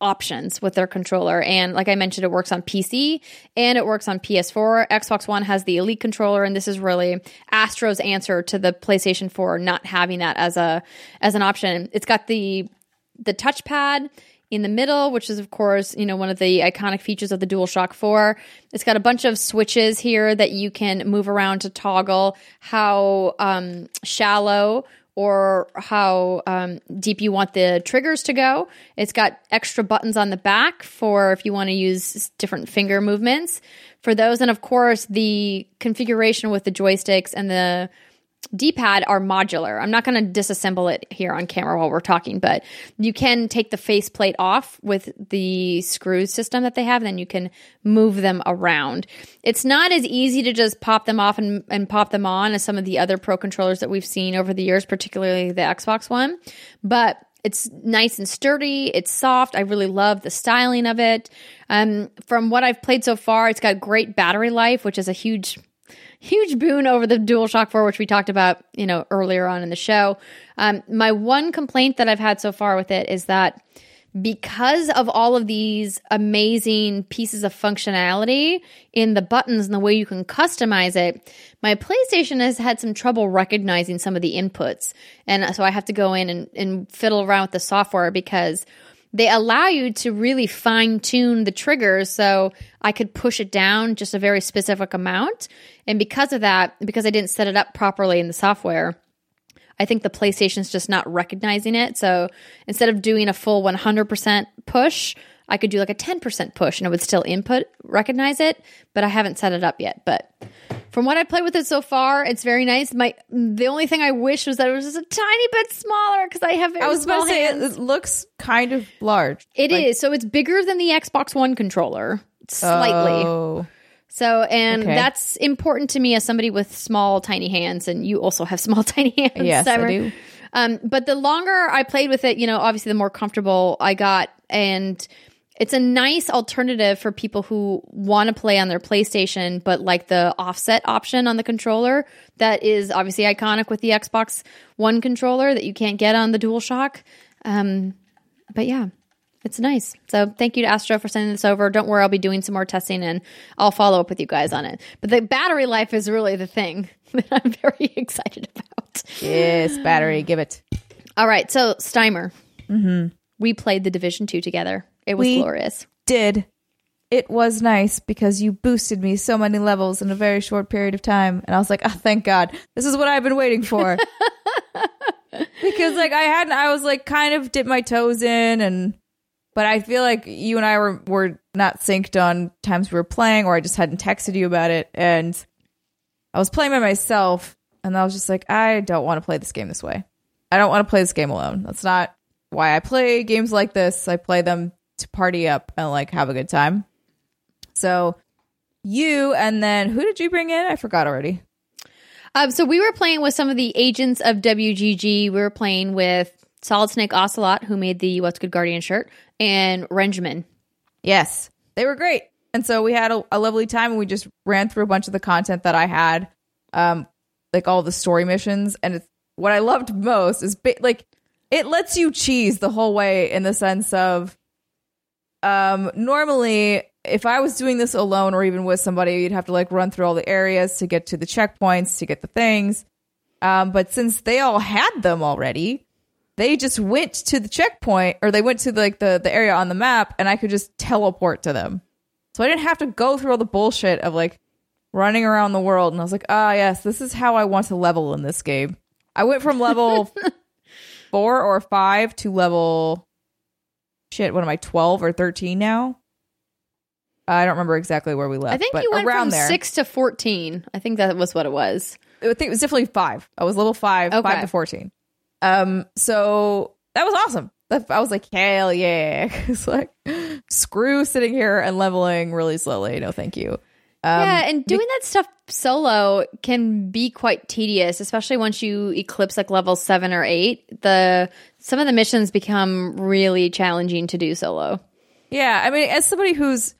options 0.00 0.60
with 0.60 0.74
their 0.74 0.86
controller. 0.86 1.40
And 1.42 1.72
like 1.72 1.88
I 1.88 1.94
mentioned, 1.94 2.24
it 2.24 2.30
works 2.30 2.52
on 2.52 2.62
PC 2.62 3.20
and 3.56 3.78
it 3.78 3.86
works 3.86 4.08
on 4.08 4.18
PS4. 4.20 4.88
Xbox 4.88 5.26
One 5.26 5.42
has 5.42 5.64
the 5.64 5.78
Elite 5.78 6.00
controller, 6.00 6.44
and 6.44 6.54
this 6.54 6.68
is 6.68 6.78
really 6.78 7.20
Astro's 7.50 8.00
answer 8.00 8.42
to 8.42 8.58
the 8.58 8.72
PlayStation 8.72 9.30
4 9.30 9.58
not 9.58 9.86
having 9.86 10.18
that 10.18 10.36
as 10.36 10.56
a 10.56 10.82
as 11.20 11.34
an 11.34 11.42
option. 11.42 11.88
It's 11.92 12.06
got 12.06 12.26
the 12.26 12.68
the 13.18 13.34
touchpad 13.34 14.10
in 14.50 14.62
the 14.62 14.68
middle, 14.68 15.10
which 15.10 15.30
is 15.30 15.38
of 15.38 15.50
course, 15.50 15.96
you 15.96 16.06
know, 16.06 16.16
one 16.16 16.28
of 16.28 16.38
the 16.38 16.60
iconic 16.60 17.00
features 17.00 17.32
of 17.32 17.40
the 17.40 17.46
DualShock 17.46 17.92
4. 17.92 18.36
It's 18.72 18.84
got 18.84 18.96
a 18.96 19.00
bunch 19.00 19.24
of 19.24 19.38
switches 19.38 19.98
here 19.98 20.34
that 20.34 20.50
you 20.52 20.70
can 20.70 21.08
move 21.08 21.28
around 21.28 21.60
to 21.60 21.70
toggle 21.70 22.36
how 22.60 23.34
um, 23.38 23.88
shallow 24.02 24.84
or 25.16 25.68
how 25.76 26.42
um, 26.46 26.80
deep 26.98 27.20
you 27.20 27.30
want 27.30 27.52
the 27.52 27.80
triggers 27.84 28.24
to 28.24 28.32
go. 28.32 28.68
It's 28.96 29.12
got 29.12 29.38
extra 29.50 29.84
buttons 29.84 30.16
on 30.16 30.30
the 30.30 30.36
back 30.36 30.82
for 30.82 31.32
if 31.32 31.44
you 31.44 31.52
want 31.52 31.68
to 31.68 31.74
use 31.74 32.30
different 32.38 32.68
finger 32.68 33.00
movements 33.00 33.60
for 34.02 34.14
those. 34.14 34.40
And 34.40 34.50
of 34.50 34.60
course, 34.60 35.06
the 35.06 35.66
configuration 35.78 36.50
with 36.50 36.64
the 36.64 36.72
joysticks 36.72 37.32
and 37.34 37.48
the 37.48 37.90
D-pad 38.54 39.04
are 39.06 39.20
modular. 39.20 39.80
I'm 39.80 39.90
not 39.90 40.04
going 40.04 40.32
to 40.32 40.40
disassemble 40.40 40.92
it 40.92 41.06
here 41.10 41.32
on 41.32 41.46
camera 41.46 41.78
while 41.78 41.90
we're 41.90 42.00
talking, 42.00 42.38
but 42.38 42.64
you 42.98 43.12
can 43.12 43.48
take 43.48 43.70
the 43.70 43.76
faceplate 43.76 44.36
off 44.38 44.78
with 44.82 45.10
the 45.30 45.80
screw 45.82 46.26
system 46.26 46.62
that 46.62 46.74
they 46.74 46.84
have, 46.84 47.02
and 47.02 47.06
then 47.06 47.18
you 47.18 47.26
can 47.26 47.50
move 47.82 48.16
them 48.16 48.42
around. 48.46 49.06
It's 49.42 49.64
not 49.64 49.92
as 49.92 50.04
easy 50.04 50.42
to 50.42 50.52
just 50.52 50.80
pop 50.80 51.06
them 51.06 51.20
off 51.20 51.38
and, 51.38 51.64
and 51.70 51.88
pop 51.88 52.10
them 52.10 52.26
on 52.26 52.52
as 52.52 52.64
some 52.64 52.78
of 52.78 52.84
the 52.84 52.98
other 52.98 53.18
Pro 53.18 53.36
controllers 53.36 53.80
that 53.80 53.90
we've 53.90 54.04
seen 54.04 54.34
over 54.34 54.52
the 54.52 54.64
years, 54.64 54.84
particularly 54.84 55.52
the 55.52 55.62
Xbox 55.62 56.10
One, 56.10 56.38
but 56.82 57.18
it's 57.44 57.70
nice 57.70 58.18
and 58.18 58.26
sturdy. 58.26 58.90
It's 58.94 59.12
soft. 59.12 59.54
I 59.54 59.60
really 59.60 59.86
love 59.86 60.22
the 60.22 60.30
styling 60.30 60.86
of 60.86 60.98
it. 60.98 61.28
Um, 61.68 62.10
from 62.24 62.48
what 62.48 62.64
I've 62.64 62.80
played 62.80 63.04
so 63.04 63.16
far, 63.16 63.50
it's 63.50 63.60
got 63.60 63.78
great 63.80 64.16
battery 64.16 64.48
life, 64.48 64.82
which 64.82 64.96
is 64.96 65.08
a 65.08 65.12
huge 65.12 65.58
huge 66.24 66.58
boon 66.58 66.86
over 66.86 67.06
the 67.06 67.18
DualShock 67.18 67.70
4, 67.70 67.84
which 67.84 67.98
we 67.98 68.06
talked 68.06 68.30
about, 68.30 68.64
you 68.72 68.86
know, 68.86 69.06
earlier 69.10 69.46
on 69.46 69.62
in 69.62 69.68
the 69.68 69.76
show. 69.76 70.16
Um, 70.56 70.82
my 70.88 71.12
one 71.12 71.52
complaint 71.52 71.98
that 71.98 72.08
I've 72.08 72.18
had 72.18 72.40
so 72.40 72.50
far 72.50 72.76
with 72.76 72.90
it 72.90 73.10
is 73.10 73.26
that 73.26 73.62
because 74.20 74.88
of 74.90 75.08
all 75.08 75.36
of 75.36 75.46
these 75.46 76.00
amazing 76.10 77.02
pieces 77.04 77.42
of 77.42 77.52
functionality 77.52 78.60
in 78.92 79.14
the 79.14 79.22
buttons 79.22 79.66
and 79.66 79.74
the 79.74 79.80
way 79.80 79.94
you 79.94 80.06
can 80.06 80.24
customize 80.24 80.96
it, 80.96 81.32
my 81.62 81.74
PlayStation 81.74 82.40
has 82.40 82.56
had 82.56 82.80
some 82.80 82.94
trouble 82.94 83.28
recognizing 83.28 83.98
some 83.98 84.16
of 84.16 84.22
the 84.22 84.34
inputs. 84.34 84.94
And 85.26 85.54
so 85.54 85.62
I 85.62 85.70
have 85.70 85.84
to 85.86 85.92
go 85.92 86.14
in 86.14 86.30
and, 86.30 86.48
and 86.54 86.90
fiddle 86.90 87.22
around 87.22 87.42
with 87.42 87.50
the 87.50 87.60
software 87.60 88.10
because 88.10 88.64
they 89.12 89.28
allow 89.28 89.68
you 89.68 89.92
to 89.92 90.12
really 90.12 90.48
fine 90.48 90.98
tune 90.98 91.44
the 91.44 91.52
triggers 91.52 92.10
so 92.10 92.52
I 92.82 92.90
could 92.90 93.14
push 93.14 93.38
it 93.38 93.52
down 93.52 93.94
just 93.94 94.12
a 94.12 94.18
very 94.18 94.40
specific 94.40 94.92
amount. 94.92 95.48
And 95.86 95.98
because 95.98 96.32
of 96.32 96.40
that, 96.42 96.74
because 96.84 97.06
I 97.06 97.10
didn't 97.10 97.30
set 97.30 97.46
it 97.46 97.56
up 97.56 97.74
properly 97.74 98.20
in 98.20 98.26
the 98.26 98.32
software, 98.32 98.96
I 99.78 99.84
think 99.84 100.02
the 100.02 100.10
PlayStation's 100.10 100.70
just 100.70 100.88
not 100.88 101.10
recognizing 101.12 101.74
it. 101.74 101.96
So 101.98 102.28
instead 102.66 102.88
of 102.88 103.02
doing 103.02 103.28
a 103.28 103.32
full 103.32 103.62
100% 103.62 104.46
push, 104.66 105.16
I 105.48 105.56
could 105.58 105.70
do 105.70 105.78
like 105.78 105.90
a 105.90 105.94
10% 105.94 106.54
push 106.54 106.80
and 106.80 106.86
it 106.86 106.90
would 106.90 107.02
still 107.02 107.22
input 107.26 107.64
recognize 107.82 108.40
it, 108.40 108.62
but 108.94 109.04
I 109.04 109.08
haven't 109.08 109.38
set 109.38 109.52
it 109.52 109.62
up 109.62 109.80
yet. 109.80 110.02
But 110.06 110.30
from 110.90 111.04
what 111.04 111.18
I 111.18 111.24
played 111.24 111.42
with 111.42 111.54
it 111.56 111.66
so 111.66 111.82
far, 111.82 112.24
it's 112.24 112.42
very 112.44 112.64
nice. 112.64 112.94
My 112.94 113.14
the 113.28 113.66
only 113.66 113.86
thing 113.86 114.00
I 114.00 114.12
wish 114.12 114.46
was 114.46 114.56
that 114.56 114.68
it 114.68 114.72
was 114.72 114.84
just 114.86 114.96
a 114.96 115.02
tiny 115.02 115.48
bit 115.52 115.72
smaller 115.72 116.24
because 116.28 116.42
I 116.42 116.52
have 116.52 116.72
very 116.72 116.84
I 116.84 116.88
was 116.88 117.02
small 117.02 117.18
about 117.18 117.24
to 117.26 117.30
say 117.30 117.44
it, 117.46 117.56
hands. 117.56 117.76
it 117.76 117.78
looks 117.80 118.26
kind 118.38 118.72
of 118.72 118.88
large. 119.02 119.46
It 119.54 119.70
is 119.70 119.78
Like- 119.86 119.96
so 119.96 120.12
it's 120.12 120.24
bigger 120.24 120.62
than 120.64 120.78
the 120.78 120.90
Xbox 120.90 121.34
One 121.34 121.54
controller 121.56 122.22
slightly. 122.48 123.24
Oh. 123.26 123.66
So, 124.14 124.42
and 124.42 124.84
Okay. 124.84 124.94
that's 124.94 125.34
important 125.36 125.90
to 125.90 125.98
me 125.98 126.14
as 126.14 126.22
somebody 126.22 126.48
with 126.48 126.72
small, 126.72 127.20
tiny 127.20 127.48
hands, 127.48 127.88
and 127.88 128.06
you 128.06 128.22
also 128.22 128.44
have 128.44 128.60
small, 128.68 128.84
tiny 128.84 129.12
hands. 129.18 129.44
Yes, 129.44 129.66
I 129.66 129.84
do. 129.88 130.12
Um, 130.52 130.78
but 130.84 131.06
the 131.06 131.16
longer 131.16 131.50
I 131.50 131.82
played 131.82 132.10
with 132.10 132.24
it, 132.24 132.38
you 132.38 132.46
know, 132.46 132.58
obviously 132.58 132.90
the 132.90 132.94
more 132.94 133.10
comfortable 133.10 133.76
I 133.80 133.94
got, 133.94 134.30
and 134.48 135.04
it's 135.58 135.72
a 135.72 135.80
nice 135.80 136.30
alternative 136.30 137.00
for 137.00 137.10
people 137.10 137.42
who 137.42 137.82
want 137.86 138.28
to 138.28 138.34
play 138.40 138.60
on 138.60 138.68
their 138.68 138.78
PlayStation, 138.78 139.62
but 139.64 139.80
like 139.80 140.06
the 140.06 140.32
offset 140.38 140.82
option 140.84 141.26
on 141.26 141.36
the 141.36 141.42
controller 141.42 142.06
that 142.36 142.62
is 142.62 142.92
obviously 142.92 143.24
iconic 143.24 143.68
with 143.68 143.80
the 143.80 143.90
Xbox 143.90 144.44
One 144.76 145.00
controller 145.00 145.52
that 145.54 145.64
you 145.64 145.74
can't 145.74 145.96
get 145.98 146.14
on 146.14 146.30
the 146.30 146.38
DualShock. 146.38 147.02
Um, 147.44 147.94
but 148.54 148.68
yeah, 148.68 148.90
it's 149.44 149.60
nice. 149.60 149.94
So 150.08 150.26
thank 150.26 150.56
you 150.56 150.64
to 150.64 150.68
Astro 150.68 150.98
for 150.98 151.08
sending 151.08 151.32
this 151.32 151.44
over. 151.44 151.68
Don't 151.70 151.86
worry, 151.86 152.02
I'll 152.02 152.08
be 152.08 152.18
doing 152.18 152.42
some 152.42 152.54
more 152.54 152.64
testing 152.64 153.02
and 153.02 153.20
I'll 153.58 153.70
follow 153.70 154.00
up 154.00 154.08
with 154.08 154.18
you 154.18 154.26
guys 154.26 154.52
on 154.52 154.64
it. 154.64 154.80
But 155.00 155.10
the 155.10 155.20
battery 155.20 155.66
life 155.66 155.92
is 155.94 156.10
really 156.10 156.36
the 156.36 156.46
thing 156.46 156.88
that 157.12 157.26
I'm 157.30 157.52
very 157.52 157.92
excited 157.96 158.48
about. 158.54 159.02
Yes, 159.20 159.76
battery, 159.78 160.22
give 160.22 160.38
it. 160.38 160.62
All 161.16 161.28
right, 161.28 161.50
so 161.50 161.74
Steimer, 161.74 162.32
mm-hmm. 162.68 163.14
we 163.38 163.54
played 163.54 163.84
the 163.84 163.90
Division 163.90 164.26
Two 164.26 164.40
together. 164.40 164.84
It 165.06 165.14
was 165.14 165.26
We- 165.26 165.38
glorious. 165.38 165.86
Did. 166.06 166.46
It 167.10 167.30
was 167.30 167.62
nice 167.62 168.00
because 168.00 168.42
you 168.42 168.50
boosted 168.50 169.00
me 169.00 169.14
so 169.16 169.38
many 169.38 169.60
levels 169.60 170.02
in 170.02 170.10
a 170.10 170.16
very 170.16 170.40
short 170.40 170.68
period 170.68 170.94
of 170.94 171.02
time. 171.02 171.42
And 171.44 171.54
I 171.54 171.58
was 171.58 171.70
like, 171.70 171.82
oh, 171.84 171.88
thank 171.88 172.24
God. 172.24 172.50
This 172.74 172.86
is 172.86 172.96
what 172.96 173.06
I've 173.06 173.22
been 173.22 173.36
waiting 173.36 173.62
for. 173.62 173.96
because, 175.62 175.94
like, 175.94 176.12
I 176.12 176.22
hadn't, 176.22 176.54
I 176.54 176.72
was 176.72 176.82
like, 176.82 177.06
kind 177.06 177.34
of 177.34 177.52
dipped 177.52 177.68
my 177.68 177.82
toes 177.82 178.20
in. 178.22 178.60
And, 178.60 178.94
but 179.54 179.66
I 179.66 179.80
feel 179.80 180.02
like 180.02 180.26
you 180.26 180.56
and 180.56 180.66
I 180.66 180.78
were, 180.78 181.02
were 181.06 181.40
not 181.54 181.80
synced 181.80 182.20
on 182.20 182.50
times 182.62 182.90
we 182.90 182.96
were 182.96 183.04
playing, 183.04 183.46
or 183.46 183.54
I 183.54 183.60
just 183.60 183.76
hadn't 183.76 184.02
texted 184.02 184.34
you 184.34 184.46
about 184.46 184.70
it. 184.70 184.90
And 184.94 185.36
I 186.32 186.38
was 186.38 186.50
playing 186.50 186.72
by 186.72 186.80
myself. 186.80 187.56
And 187.84 187.96
I 187.96 188.02
was 188.02 188.14
just 188.14 188.28
like, 188.28 188.50
I 188.50 188.80
don't 188.80 189.04
want 189.04 189.20
to 189.20 189.24
play 189.24 189.38
this 189.38 189.52
game 189.52 189.68
this 189.68 189.82
way. 189.82 190.04
I 190.50 190.56
don't 190.56 190.70
want 190.70 190.86
to 190.86 190.90
play 190.90 191.00
this 191.00 191.12
game 191.12 191.30
alone. 191.30 191.62
That's 191.62 191.84
not 191.84 192.14
why 192.50 192.76
I 192.76 192.80
play 192.80 193.24
games 193.24 193.52
like 193.52 193.72
this. 193.72 194.08
I 194.08 194.16
play 194.16 194.42
them 194.42 194.72
to 194.98 195.08
party 195.08 195.48
up 195.48 195.72
and 195.76 195.90
like 195.90 196.10
have 196.10 196.30
a 196.30 196.34
good 196.34 196.48
time. 196.48 196.84
So 197.74 198.16
you 198.82 199.34
and 199.34 199.62
then 199.62 199.88
who 199.88 200.00
did 200.00 200.20
you 200.20 200.30
bring 200.30 200.50
in? 200.50 200.66
I 200.66 200.76
forgot 200.76 201.06
already. 201.06 201.42
Um, 202.34 202.50
so 202.50 202.64
we 202.64 202.80
were 202.80 202.92
playing 202.92 203.20
with 203.22 203.34
some 203.34 203.48
of 203.48 203.56
the 203.56 203.72
agents 203.76 204.20
of 204.20 204.38
WGG. 204.38 205.00
We 205.02 205.30
were 205.30 205.50
playing 205.50 205.94
with 205.94 206.43
Solid 206.64 206.88
Snake 206.88 207.12
Ocelot, 207.12 207.64
who 207.64 207.76
made 207.76 207.98
the 207.98 208.22
What's 208.22 208.38
Good 208.38 208.50
Guardian 208.50 208.80
shirt, 208.80 209.10
and 209.38 209.86
Renjamin. 209.90 210.44
Yes, 211.02 211.50
they 211.74 211.84
were 211.84 211.94
great. 211.94 212.22
And 212.54 212.64
so 212.64 212.82
we 212.82 212.94
had 212.94 213.12
a, 213.12 213.22
a 213.30 213.38
lovely 213.38 213.66
time 213.66 213.90
and 213.90 213.98
we 213.98 214.06
just 214.06 214.26
ran 214.46 214.70
through 214.70 214.84
a 214.84 214.86
bunch 214.86 215.06
of 215.06 215.12
the 215.12 215.20
content 215.20 215.64
that 215.64 215.74
I 215.74 215.84
had, 215.84 216.28
um, 216.72 217.06
like 217.52 217.68
all 217.68 217.82
the 217.82 217.92
story 217.92 218.24
missions. 218.24 218.76
And 218.82 218.94
it's, 218.94 219.06
what 219.36 219.52
I 219.52 219.58
loved 219.58 219.94
most 219.94 220.42
is 220.42 220.54
ba- 220.54 220.76
like 220.80 221.04
it 221.50 221.66
lets 221.66 221.98
you 221.98 222.10
cheese 222.10 222.60
the 222.60 222.70
whole 222.70 222.94
way 222.94 223.30
in 223.30 223.42
the 223.42 223.52
sense 223.52 223.92
of 223.92 224.38
um 225.42 225.90
normally 225.94 226.84
if 227.04 227.26
I 227.26 227.40
was 227.40 227.56
doing 227.56 227.76
this 227.76 227.92
alone 227.92 228.32
or 228.32 228.42
even 228.42 228.64
with 228.64 228.80
somebody, 228.80 229.16
you'd 229.16 229.32
have 229.32 229.46
to 229.46 229.52
like 229.52 229.70
run 229.70 229.90
through 229.90 230.06
all 230.06 230.14
the 230.14 230.26
areas 230.26 230.78
to 230.78 230.86
get 230.86 231.06
to 231.06 231.18
the 231.18 231.26
checkpoints 231.26 231.98
to 231.98 232.06
get 232.06 232.22
the 232.22 232.28
things. 232.28 232.86
Um, 233.42 233.72
but 233.72 233.92
since 233.92 234.22
they 234.22 234.40
all 234.40 234.58
had 234.58 235.02
them 235.02 235.22
already, 235.22 235.83
they 236.36 236.56
just 236.56 236.78
went 236.80 237.12
to 237.14 237.38
the 237.40 237.48
checkpoint 237.48 238.16
or 238.22 238.30
they 238.30 238.42
went 238.42 238.60
to 238.60 238.72
like 238.72 238.98
the, 238.98 239.20
the 239.22 239.32
area 239.32 239.54
on 239.54 239.68
the 239.68 239.74
map 239.74 240.14
and 240.18 240.28
I 240.28 240.36
could 240.36 240.50
just 240.50 240.76
teleport 240.78 241.44
to 241.44 241.52
them. 241.52 241.80
So 242.34 242.42
I 242.42 242.48
didn't 242.48 242.62
have 242.64 242.78
to 242.78 242.86
go 242.86 243.16
through 243.16 243.30
all 243.32 243.38
the 243.38 243.44
bullshit 243.44 244.00
of 244.00 244.14
like 244.14 244.40
running 244.92 245.24
around 245.24 245.52
the 245.52 245.60
world. 245.60 245.92
And 245.92 246.00
I 246.00 246.04
was 246.04 246.12
like, 246.12 246.24
ah, 246.28 246.52
yes, 246.52 246.82
this 246.82 247.00
is 247.00 247.12
how 247.12 247.36
I 247.36 247.44
want 247.44 247.68
to 247.68 247.76
level 247.76 248.14
in 248.14 248.22
this 248.22 248.42
game. 248.42 248.76
I 249.14 249.24
went 249.24 249.42
from 249.42 249.60
level 249.60 250.12
four 251.10 251.40
or 251.42 251.60
five 251.60 252.16
to 252.16 252.32
level 252.32 253.06
shit. 254.12 254.34
What 254.34 254.42
am 254.42 254.48
I, 254.48 254.56
12 254.56 255.02
or 255.02 255.12
13 255.12 255.58
now? 255.58 255.98
I 257.26 257.44
don't 257.44 257.52
remember 257.52 257.76
exactly 257.76 258.14
where 258.14 258.28
we 258.28 258.36
left. 258.36 258.54
I 258.54 258.58
think 258.58 258.74
you 258.74 258.90
went 258.92 259.06
around 259.06 259.20
from 259.26 259.30
there. 259.30 259.48
six 259.48 259.70
to 259.72 259.84
fourteen. 259.86 260.62
I 260.74 260.78
think 260.78 260.98
that 260.98 261.16
was 261.16 261.34
what 261.34 261.46
it 261.46 261.52
was. 261.52 261.98
I 262.20 262.26
think 262.26 262.42
it 262.42 262.50
was 262.50 262.60
definitely 262.60 262.84
five. 262.84 263.30
I 263.38 263.44
was 263.44 263.56
level 263.56 263.72
five, 263.72 264.12
Okay. 264.12 264.20
five 264.28 264.40
to 264.42 264.46
fourteen. 264.46 264.92
Um, 265.44 265.84
so 265.94 266.74
that 266.94 267.04
was 267.04 267.14
awesome. 267.26 267.50
I 267.70 268.00
was 268.00 268.10
like, 268.10 268.26
hell 268.32 268.72
yeah! 268.72 269.28
it's 269.48 269.66
like 269.66 269.90
screw 270.48 271.04
sitting 271.04 271.32
here 271.32 271.58
and 271.58 271.76
leveling 271.76 272.32
really 272.32 272.56
slowly. 272.56 273.00
No, 273.00 273.12
thank 273.12 273.36
you. 273.36 273.58
Um, 274.02 274.20
yeah, 274.20 274.48
and 274.48 274.64
doing 274.64 274.86
that 274.86 275.04
stuff 275.04 275.26
solo 275.48 276.24
can 276.42 276.90
be 276.90 277.10
quite 277.10 277.48
tedious, 277.48 278.00
especially 278.00 278.36
once 278.36 278.62
you 278.62 278.90
eclipse 278.90 279.36
like 279.36 279.50
level 279.50 279.76
seven 279.76 280.12
or 280.12 280.24
eight. 280.24 280.80
The 280.82 281.30
some 281.58 281.78
of 281.78 281.86
the 281.86 281.92
missions 281.92 282.30
become 282.30 282.96
really 282.96 283.50
challenging 283.50 284.06
to 284.08 284.18
do 284.18 284.34
solo. 284.34 284.80
Yeah, 285.30 285.60
I 285.64 285.70
mean, 285.70 285.90
as 285.90 286.06
somebody 286.06 286.32
who's 286.32 286.74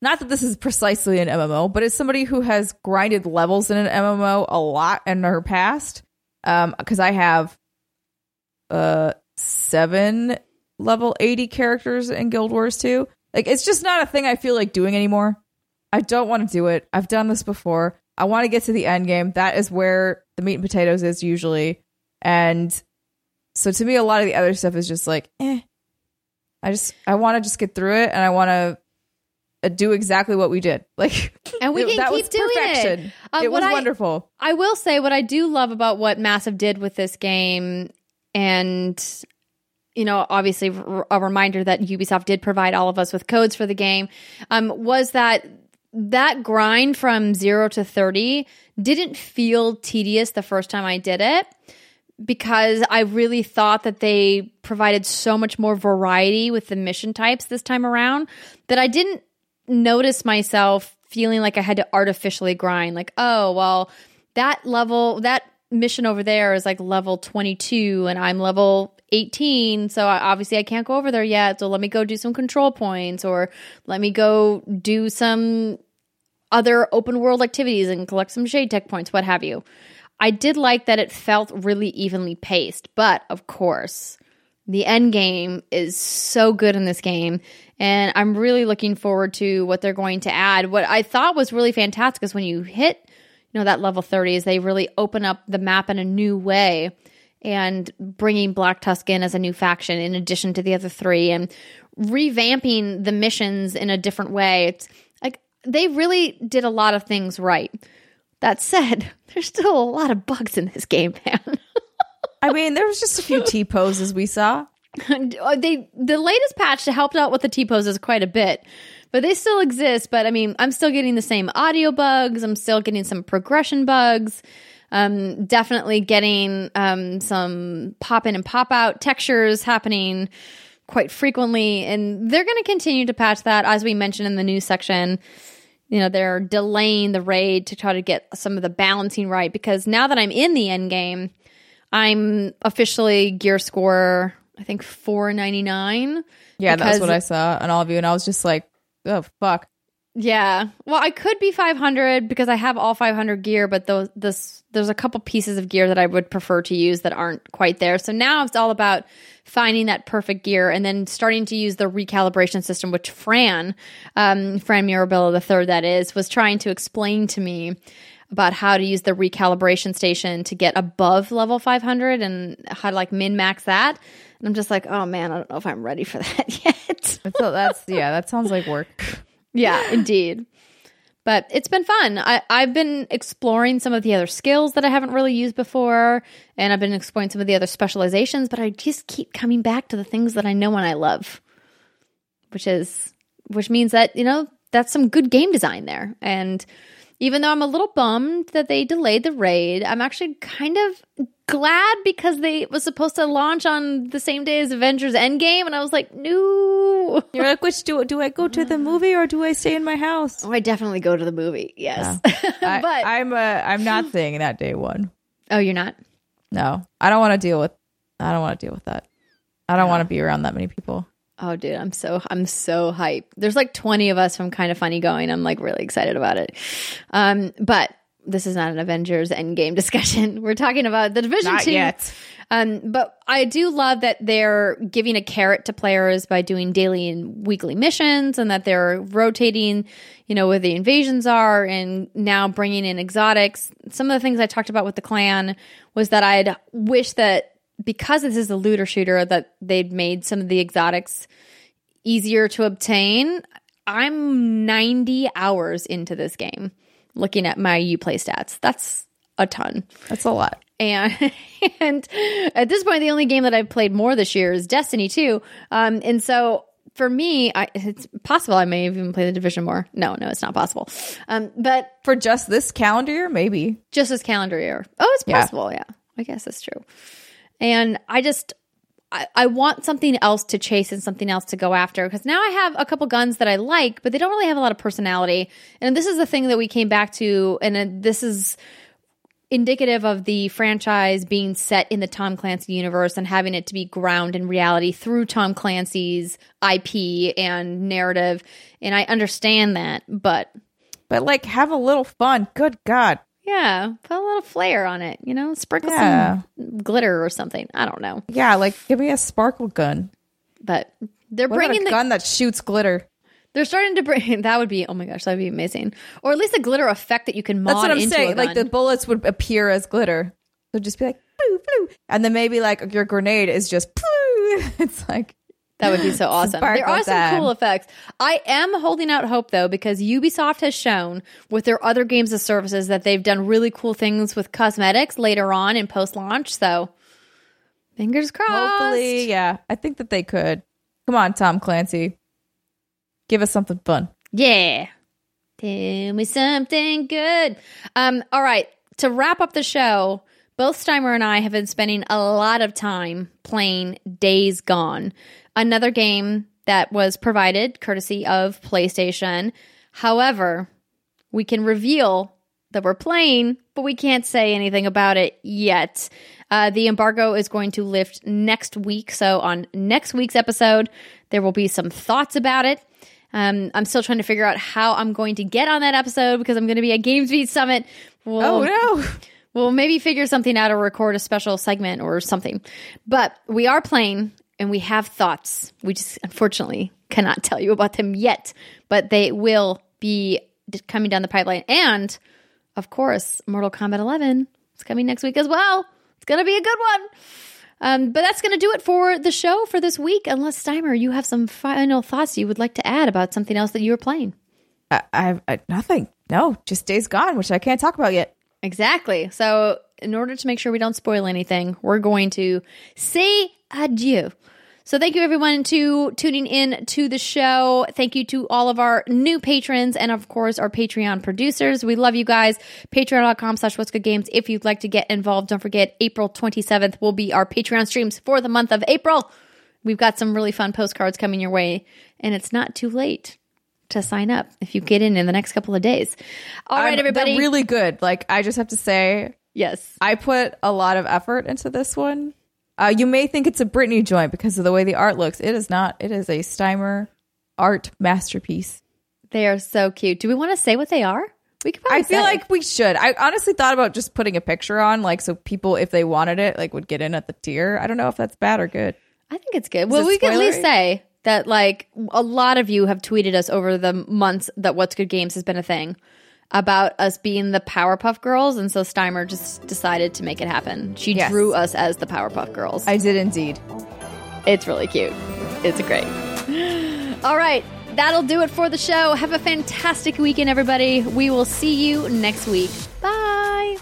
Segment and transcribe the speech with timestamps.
[0.00, 3.76] not that this is precisely an MMO, but as somebody who has grinded levels in
[3.76, 6.02] an MMO a lot in her past,
[6.42, 7.56] um, because I have
[8.72, 10.36] uh seven
[10.80, 13.06] level eighty characters in Guild Wars 2.
[13.34, 15.36] Like, it's just not a thing I feel like doing anymore.
[15.92, 16.86] I don't want to do it.
[16.92, 17.98] I've done this before.
[18.18, 19.32] I want to get to the end game.
[19.32, 21.80] That is where the meat and potatoes is usually,
[22.20, 22.70] and
[23.54, 25.60] so to me, a lot of the other stuff is just like, eh.
[26.62, 28.78] I just I want to just get through it, and I want to
[29.64, 30.84] uh, do exactly what we did.
[30.98, 33.00] Like, And and we can that keep was doing perfection.
[33.06, 33.12] it.
[33.32, 34.30] Um, it was I- wonderful.
[34.40, 37.90] I will say what I do love about what Massive did with this game,
[38.34, 39.24] and
[39.94, 40.68] you know, obviously
[41.10, 44.08] a reminder that Ubisoft did provide all of us with codes for the game,
[44.50, 45.46] um, was that
[45.92, 48.46] that grind from zero to thirty
[48.80, 51.46] didn't feel tedious the first time I did it
[52.24, 57.46] because I really thought that they provided so much more variety with the mission types
[57.46, 58.28] this time around
[58.68, 59.22] that I didn't
[59.66, 62.94] notice myself feeling like I had to artificially grind.
[62.94, 63.90] Like, oh, well,
[64.34, 65.42] that level, that
[65.72, 69.88] mission over there is like level 22 and I'm level 18.
[69.88, 71.58] So I, obviously I can't go over there yet.
[71.58, 73.50] So let me go do some control points or
[73.86, 75.78] let me go do some
[76.50, 79.64] other open world activities and collect some shade tech points, what have you.
[80.20, 84.18] I did like that it felt really evenly paced, but of course,
[84.68, 87.40] the end game is so good in this game,
[87.80, 90.70] and I'm really looking forward to what they're going to add.
[90.70, 93.10] What I thought was really fantastic is when you hit,
[93.52, 96.36] you know, that level 30, is they really open up the map in a new
[96.36, 96.96] way
[97.42, 101.30] and bringing Black Tusk in as a new faction in addition to the other three
[101.30, 101.52] and
[101.98, 104.66] revamping the missions in a different way.
[104.68, 104.88] It's
[105.22, 107.72] like they really did a lot of things right.
[108.40, 111.40] That said, there's still a lot of bugs in this game, man.
[112.42, 114.66] I mean, there was just a few T poses we saw.
[115.08, 118.64] they the latest patch helped out with the T poses quite a bit,
[119.12, 120.10] but they still exist.
[120.10, 122.42] But I mean, I'm still getting the same audio bugs.
[122.42, 124.42] I'm still getting some progression bugs.
[124.90, 130.28] Um, definitely getting um, some pop in and pop out textures happening
[130.86, 134.44] quite frequently, and they're going to continue to patch that as we mentioned in the
[134.44, 135.18] news section.
[135.88, 139.52] You know, they're delaying the raid to try to get some of the balancing right
[139.52, 141.30] because now that I'm in the end game,
[141.92, 146.24] I'm officially gear score, I think 499.
[146.58, 148.68] Yeah, that's what I saw on all of you, and I was just like,
[149.06, 149.68] oh fuck.
[150.14, 150.68] Yeah.
[150.84, 154.90] Well, I could be 500 because I have all 500 gear, but those this there's
[154.90, 157.96] a couple pieces of gear that I would prefer to use that aren't quite there.
[157.96, 159.04] So now it's all about
[159.44, 163.74] finding that perfect gear and then starting to use the recalibration system, which Fran,
[164.14, 167.76] um, Fran Mirabella the third, that is, was trying to explain to me
[168.32, 172.96] about how to use the recalibration station to get above level 500 and how to
[172.96, 173.98] like min max that.
[174.38, 177.20] And I'm just like, oh man, I don't know if I'm ready for that yet.
[177.36, 178.88] So that's yeah, that sounds like work.
[179.52, 180.46] Yeah, indeed.
[181.24, 182.18] But it's been fun.
[182.18, 186.24] I, I've been exploring some of the other skills that I haven't really used before,
[186.56, 189.86] and I've been exploring some of the other specializations, but I just keep coming back
[189.88, 191.40] to the things that I know and I love.
[192.50, 193.14] Which is
[193.46, 196.16] which means that, you know, that's some good game design there.
[196.20, 196.64] And
[197.22, 201.28] even though I'm a little bummed that they delayed the raid, I'm actually kind of
[201.46, 205.72] glad because they was supposed to launch on the same day as Avengers Endgame, and
[205.72, 207.22] I was like, no.
[207.32, 209.84] You're like, which do do I go to the movie or do I stay in
[209.84, 210.44] my house?
[210.44, 211.72] Oh, I definitely go to the movie.
[211.76, 215.12] Yes, I, but I'm uh, I'm not staying that day one.
[215.52, 215.94] oh, you're not.
[216.50, 217.70] No, I don't want to deal with.
[218.18, 219.06] I don't want to deal with that.
[219.68, 221.06] I don't want to be around that many people.
[221.42, 223.24] Oh, dude, I'm so I'm so hyped.
[223.36, 225.28] There's like 20 of us from Kind of Funny going.
[225.28, 226.54] I'm like really excited about it.
[227.10, 227.92] Um, but
[228.24, 230.40] this is not an Avengers Endgame discussion.
[230.40, 231.72] We're talking about the Division Not Two.
[231.72, 232.14] yet.
[232.52, 237.08] Um, but I do love that they're giving a carrot to players by doing daily
[237.08, 239.86] and weekly missions, and that they're rotating,
[240.26, 243.72] you know, where the invasions are, and now bringing in exotics.
[243.90, 245.56] Some of the things I talked about with the clan
[245.94, 247.51] was that I'd wish that
[247.82, 251.26] because this is a looter shooter, that they'd made some of the exotics
[252.04, 253.42] easier to obtain.
[253.86, 256.70] I'm 90 hours into this game,
[257.14, 258.58] looking at my UPlay stats.
[258.60, 259.06] That's
[259.38, 259.84] a ton.
[260.08, 260.62] That's a lot.
[260.78, 261.16] And
[261.80, 262.06] and
[262.54, 265.42] at this point, the only game that I've played more this year is Destiny 2.
[265.70, 269.64] Um, and so for me, I, it's possible I may have even played the Division
[269.64, 269.86] more.
[269.94, 270.88] No, no, it's not possible.
[271.26, 273.78] Um, but For just this calendar year, maybe.
[273.92, 274.84] just this calendar year.
[274.98, 275.40] Oh, it's Yeah.
[275.40, 275.72] possible.
[275.72, 275.84] Yeah.
[276.18, 276.84] I guess that's true.
[277.62, 278.52] And I just,
[279.12, 282.42] I, I want something else to chase and something else to go after because now
[282.42, 284.72] I have a couple guns that I like, but they don't really have a lot
[284.72, 285.48] of personality.
[285.80, 287.58] And this is the thing that we came back to.
[287.62, 288.56] And uh, this is
[289.48, 293.74] indicative of the franchise being set in the Tom Clancy universe and having it to
[293.74, 298.42] be ground in reality through Tom Clancy's IP and narrative.
[298.80, 300.50] And I understand that, but
[301.08, 302.48] But like, have a little fun.
[302.54, 303.18] Good God.
[303.44, 306.42] Yeah, put a little flair on it, you know, sprinkle Yeah.
[306.58, 307.66] some glitter or something.
[307.74, 310.10] I don't know, Yeah, like give me a sparkle gun.
[310.62, 310.92] but
[311.30, 313.06] they're What bringing a the gun that shoots glitter?
[313.54, 315.92] they're starting to bring that would be oh my gosh that'd be amazing
[316.22, 318.36] or at least a glitter effect that you can mod That's what I'm into saying.
[318.36, 320.32] Like the bullets would appear as glitter.
[320.74, 321.88] So just be like, blue, blue.
[322.08, 324.04] And then maybe like your grenade is just, blue.
[324.78, 325.34] It's like,
[325.82, 326.60] That would be so awesome.
[326.60, 327.40] There are some time.
[327.40, 327.88] cool effects.
[328.20, 332.40] I am holding out hope though because Ubisoft has shown with their other games and
[332.40, 336.56] services that they've done really cool things with cosmetics later on in post launch.
[336.56, 336.90] So
[337.96, 338.50] fingers crossed.
[338.50, 339.58] Hopefully, yeah.
[339.68, 340.62] I think that they could.
[341.06, 342.16] Come on, Tom Clancy.
[343.28, 344.08] Give us something fun.
[344.30, 344.86] Yeah.
[345.58, 347.56] Tell me something good.
[347.96, 348.68] Um, all right.
[348.98, 350.22] To wrap up the show,
[350.56, 355.12] both Steimer and I have been spending a lot of time playing Days Gone,
[355.56, 359.52] another game that was provided courtesy of PlayStation.
[359.90, 360.68] However,
[361.30, 362.34] we can reveal
[362.70, 366.08] that we're playing, but we can't say anything about it yet.
[366.50, 369.10] Uh, the embargo is going to lift next week.
[369.10, 370.88] So, on next week's episode,
[371.30, 372.80] there will be some thoughts about it.
[373.32, 376.36] Um, I'm still trying to figure out how I'm going to get on that episode
[376.38, 377.86] because I'm going to be at GamesBeat Summit.
[378.24, 379.04] We'll, Oh no.
[379.54, 382.62] We'll maybe figure something out or record a special segment or something.
[383.06, 385.72] But we are playing and we have thoughts.
[385.82, 388.52] We just unfortunately cannot tell you about them yet,
[388.88, 390.40] but they will be
[390.88, 391.64] coming down the pipeline.
[391.68, 392.16] And
[392.76, 394.46] of course, Mortal Kombat 11
[394.76, 395.84] is coming next week as well.
[396.16, 397.08] It's going to be a good one.
[397.80, 400.28] Um, but that's going to do it for the show for this week.
[400.28, 403.72] Unless Steimer, you have some final thoughts you would like to add about something else
[403.72, 404.34] that you were playing.
[404.90, 406.08] I, I, I nothing.
[406.30, 408.36] No, just Days Gone, which I can't talk about yet.
[408.62, 409.30] Exactly.
[409.30, 412.60] So, in order to make sure we don't spoil anything, we're going to
[412.96, 414.30] say adieu.
[414.84, 417.86] So, thank you everyone to tuning in to the show.
[417.94, 421.84] Thank you to all of our new patrons and, of course, our Patreon producers.
[421.84, 422.58] We love you guys.
[422.90, 424.28] Patreon.com slash What's Good Games.
[424.32, 428.18] If you'd like to get involved, don't forget April 27th will be our Patreon streams
[428.18, 429.30] for the month of April.
[429.84, 431.86] We've got some really fun postcards coming your way,
[432.18, 433.38] and it's not too late
[433.90, 436.16] to sign up if you get in in the next couple of days.
[436.66, 437.38] All right, I'm- everybody.
[437.38, 438.02] Really good.
[438.02, 439.96] Like I just have to say, yes.
[440.00, 442.34] I put a lot of effort into this one.
[442.78, 445.40] Uh, you may think it's a Britney joint because of the way the art looks.
[445.40, 445.96] It is not.
[446.00, 447.08] It is a Steimer
[447.58, 448.82] art masterpiece.
[449.30, 450.20] They are so cute.
[450.20, 451.24] Do we want to say what they are?
[451.64, 452.30] We could probably I feel say.
[452.30, 452.96] like we should.
[452.96, 456.38] I honestly thought about just putting a picture on, like, so people, if they wanted
[456.38, 457.78] it, like, would get in at the tier.
[457.80, 458.96] I don't know if that's bad or good.
[459.30, 459.90] I think it's good.
[459.90, 463.34] Well, it we can at least say that like a lot of you have tweeted
[463.34, 465.96] us over the months that What's Good Games has been a thing
[466.52, 470.94] about us being the Powerpuff Girls, and so Steimer just decided to make it happen.
[470.96, 471.30] She Yes.
[471.30, 472.86] drew us as the Powerpuff Girls.
[472.86, 473.58] I did indeed.
[474.46, 475.12] It's really cute.
[475.64, 476.04] It's great.
[477.24, 477.64] All right.
[477.94, 479.12] That'll do it for the show.
[479.14, 481.02] Have a fantastic weekend, everybody.
[481.02, 482.70] We will see you next week.
[483.02, 483.76] Bye.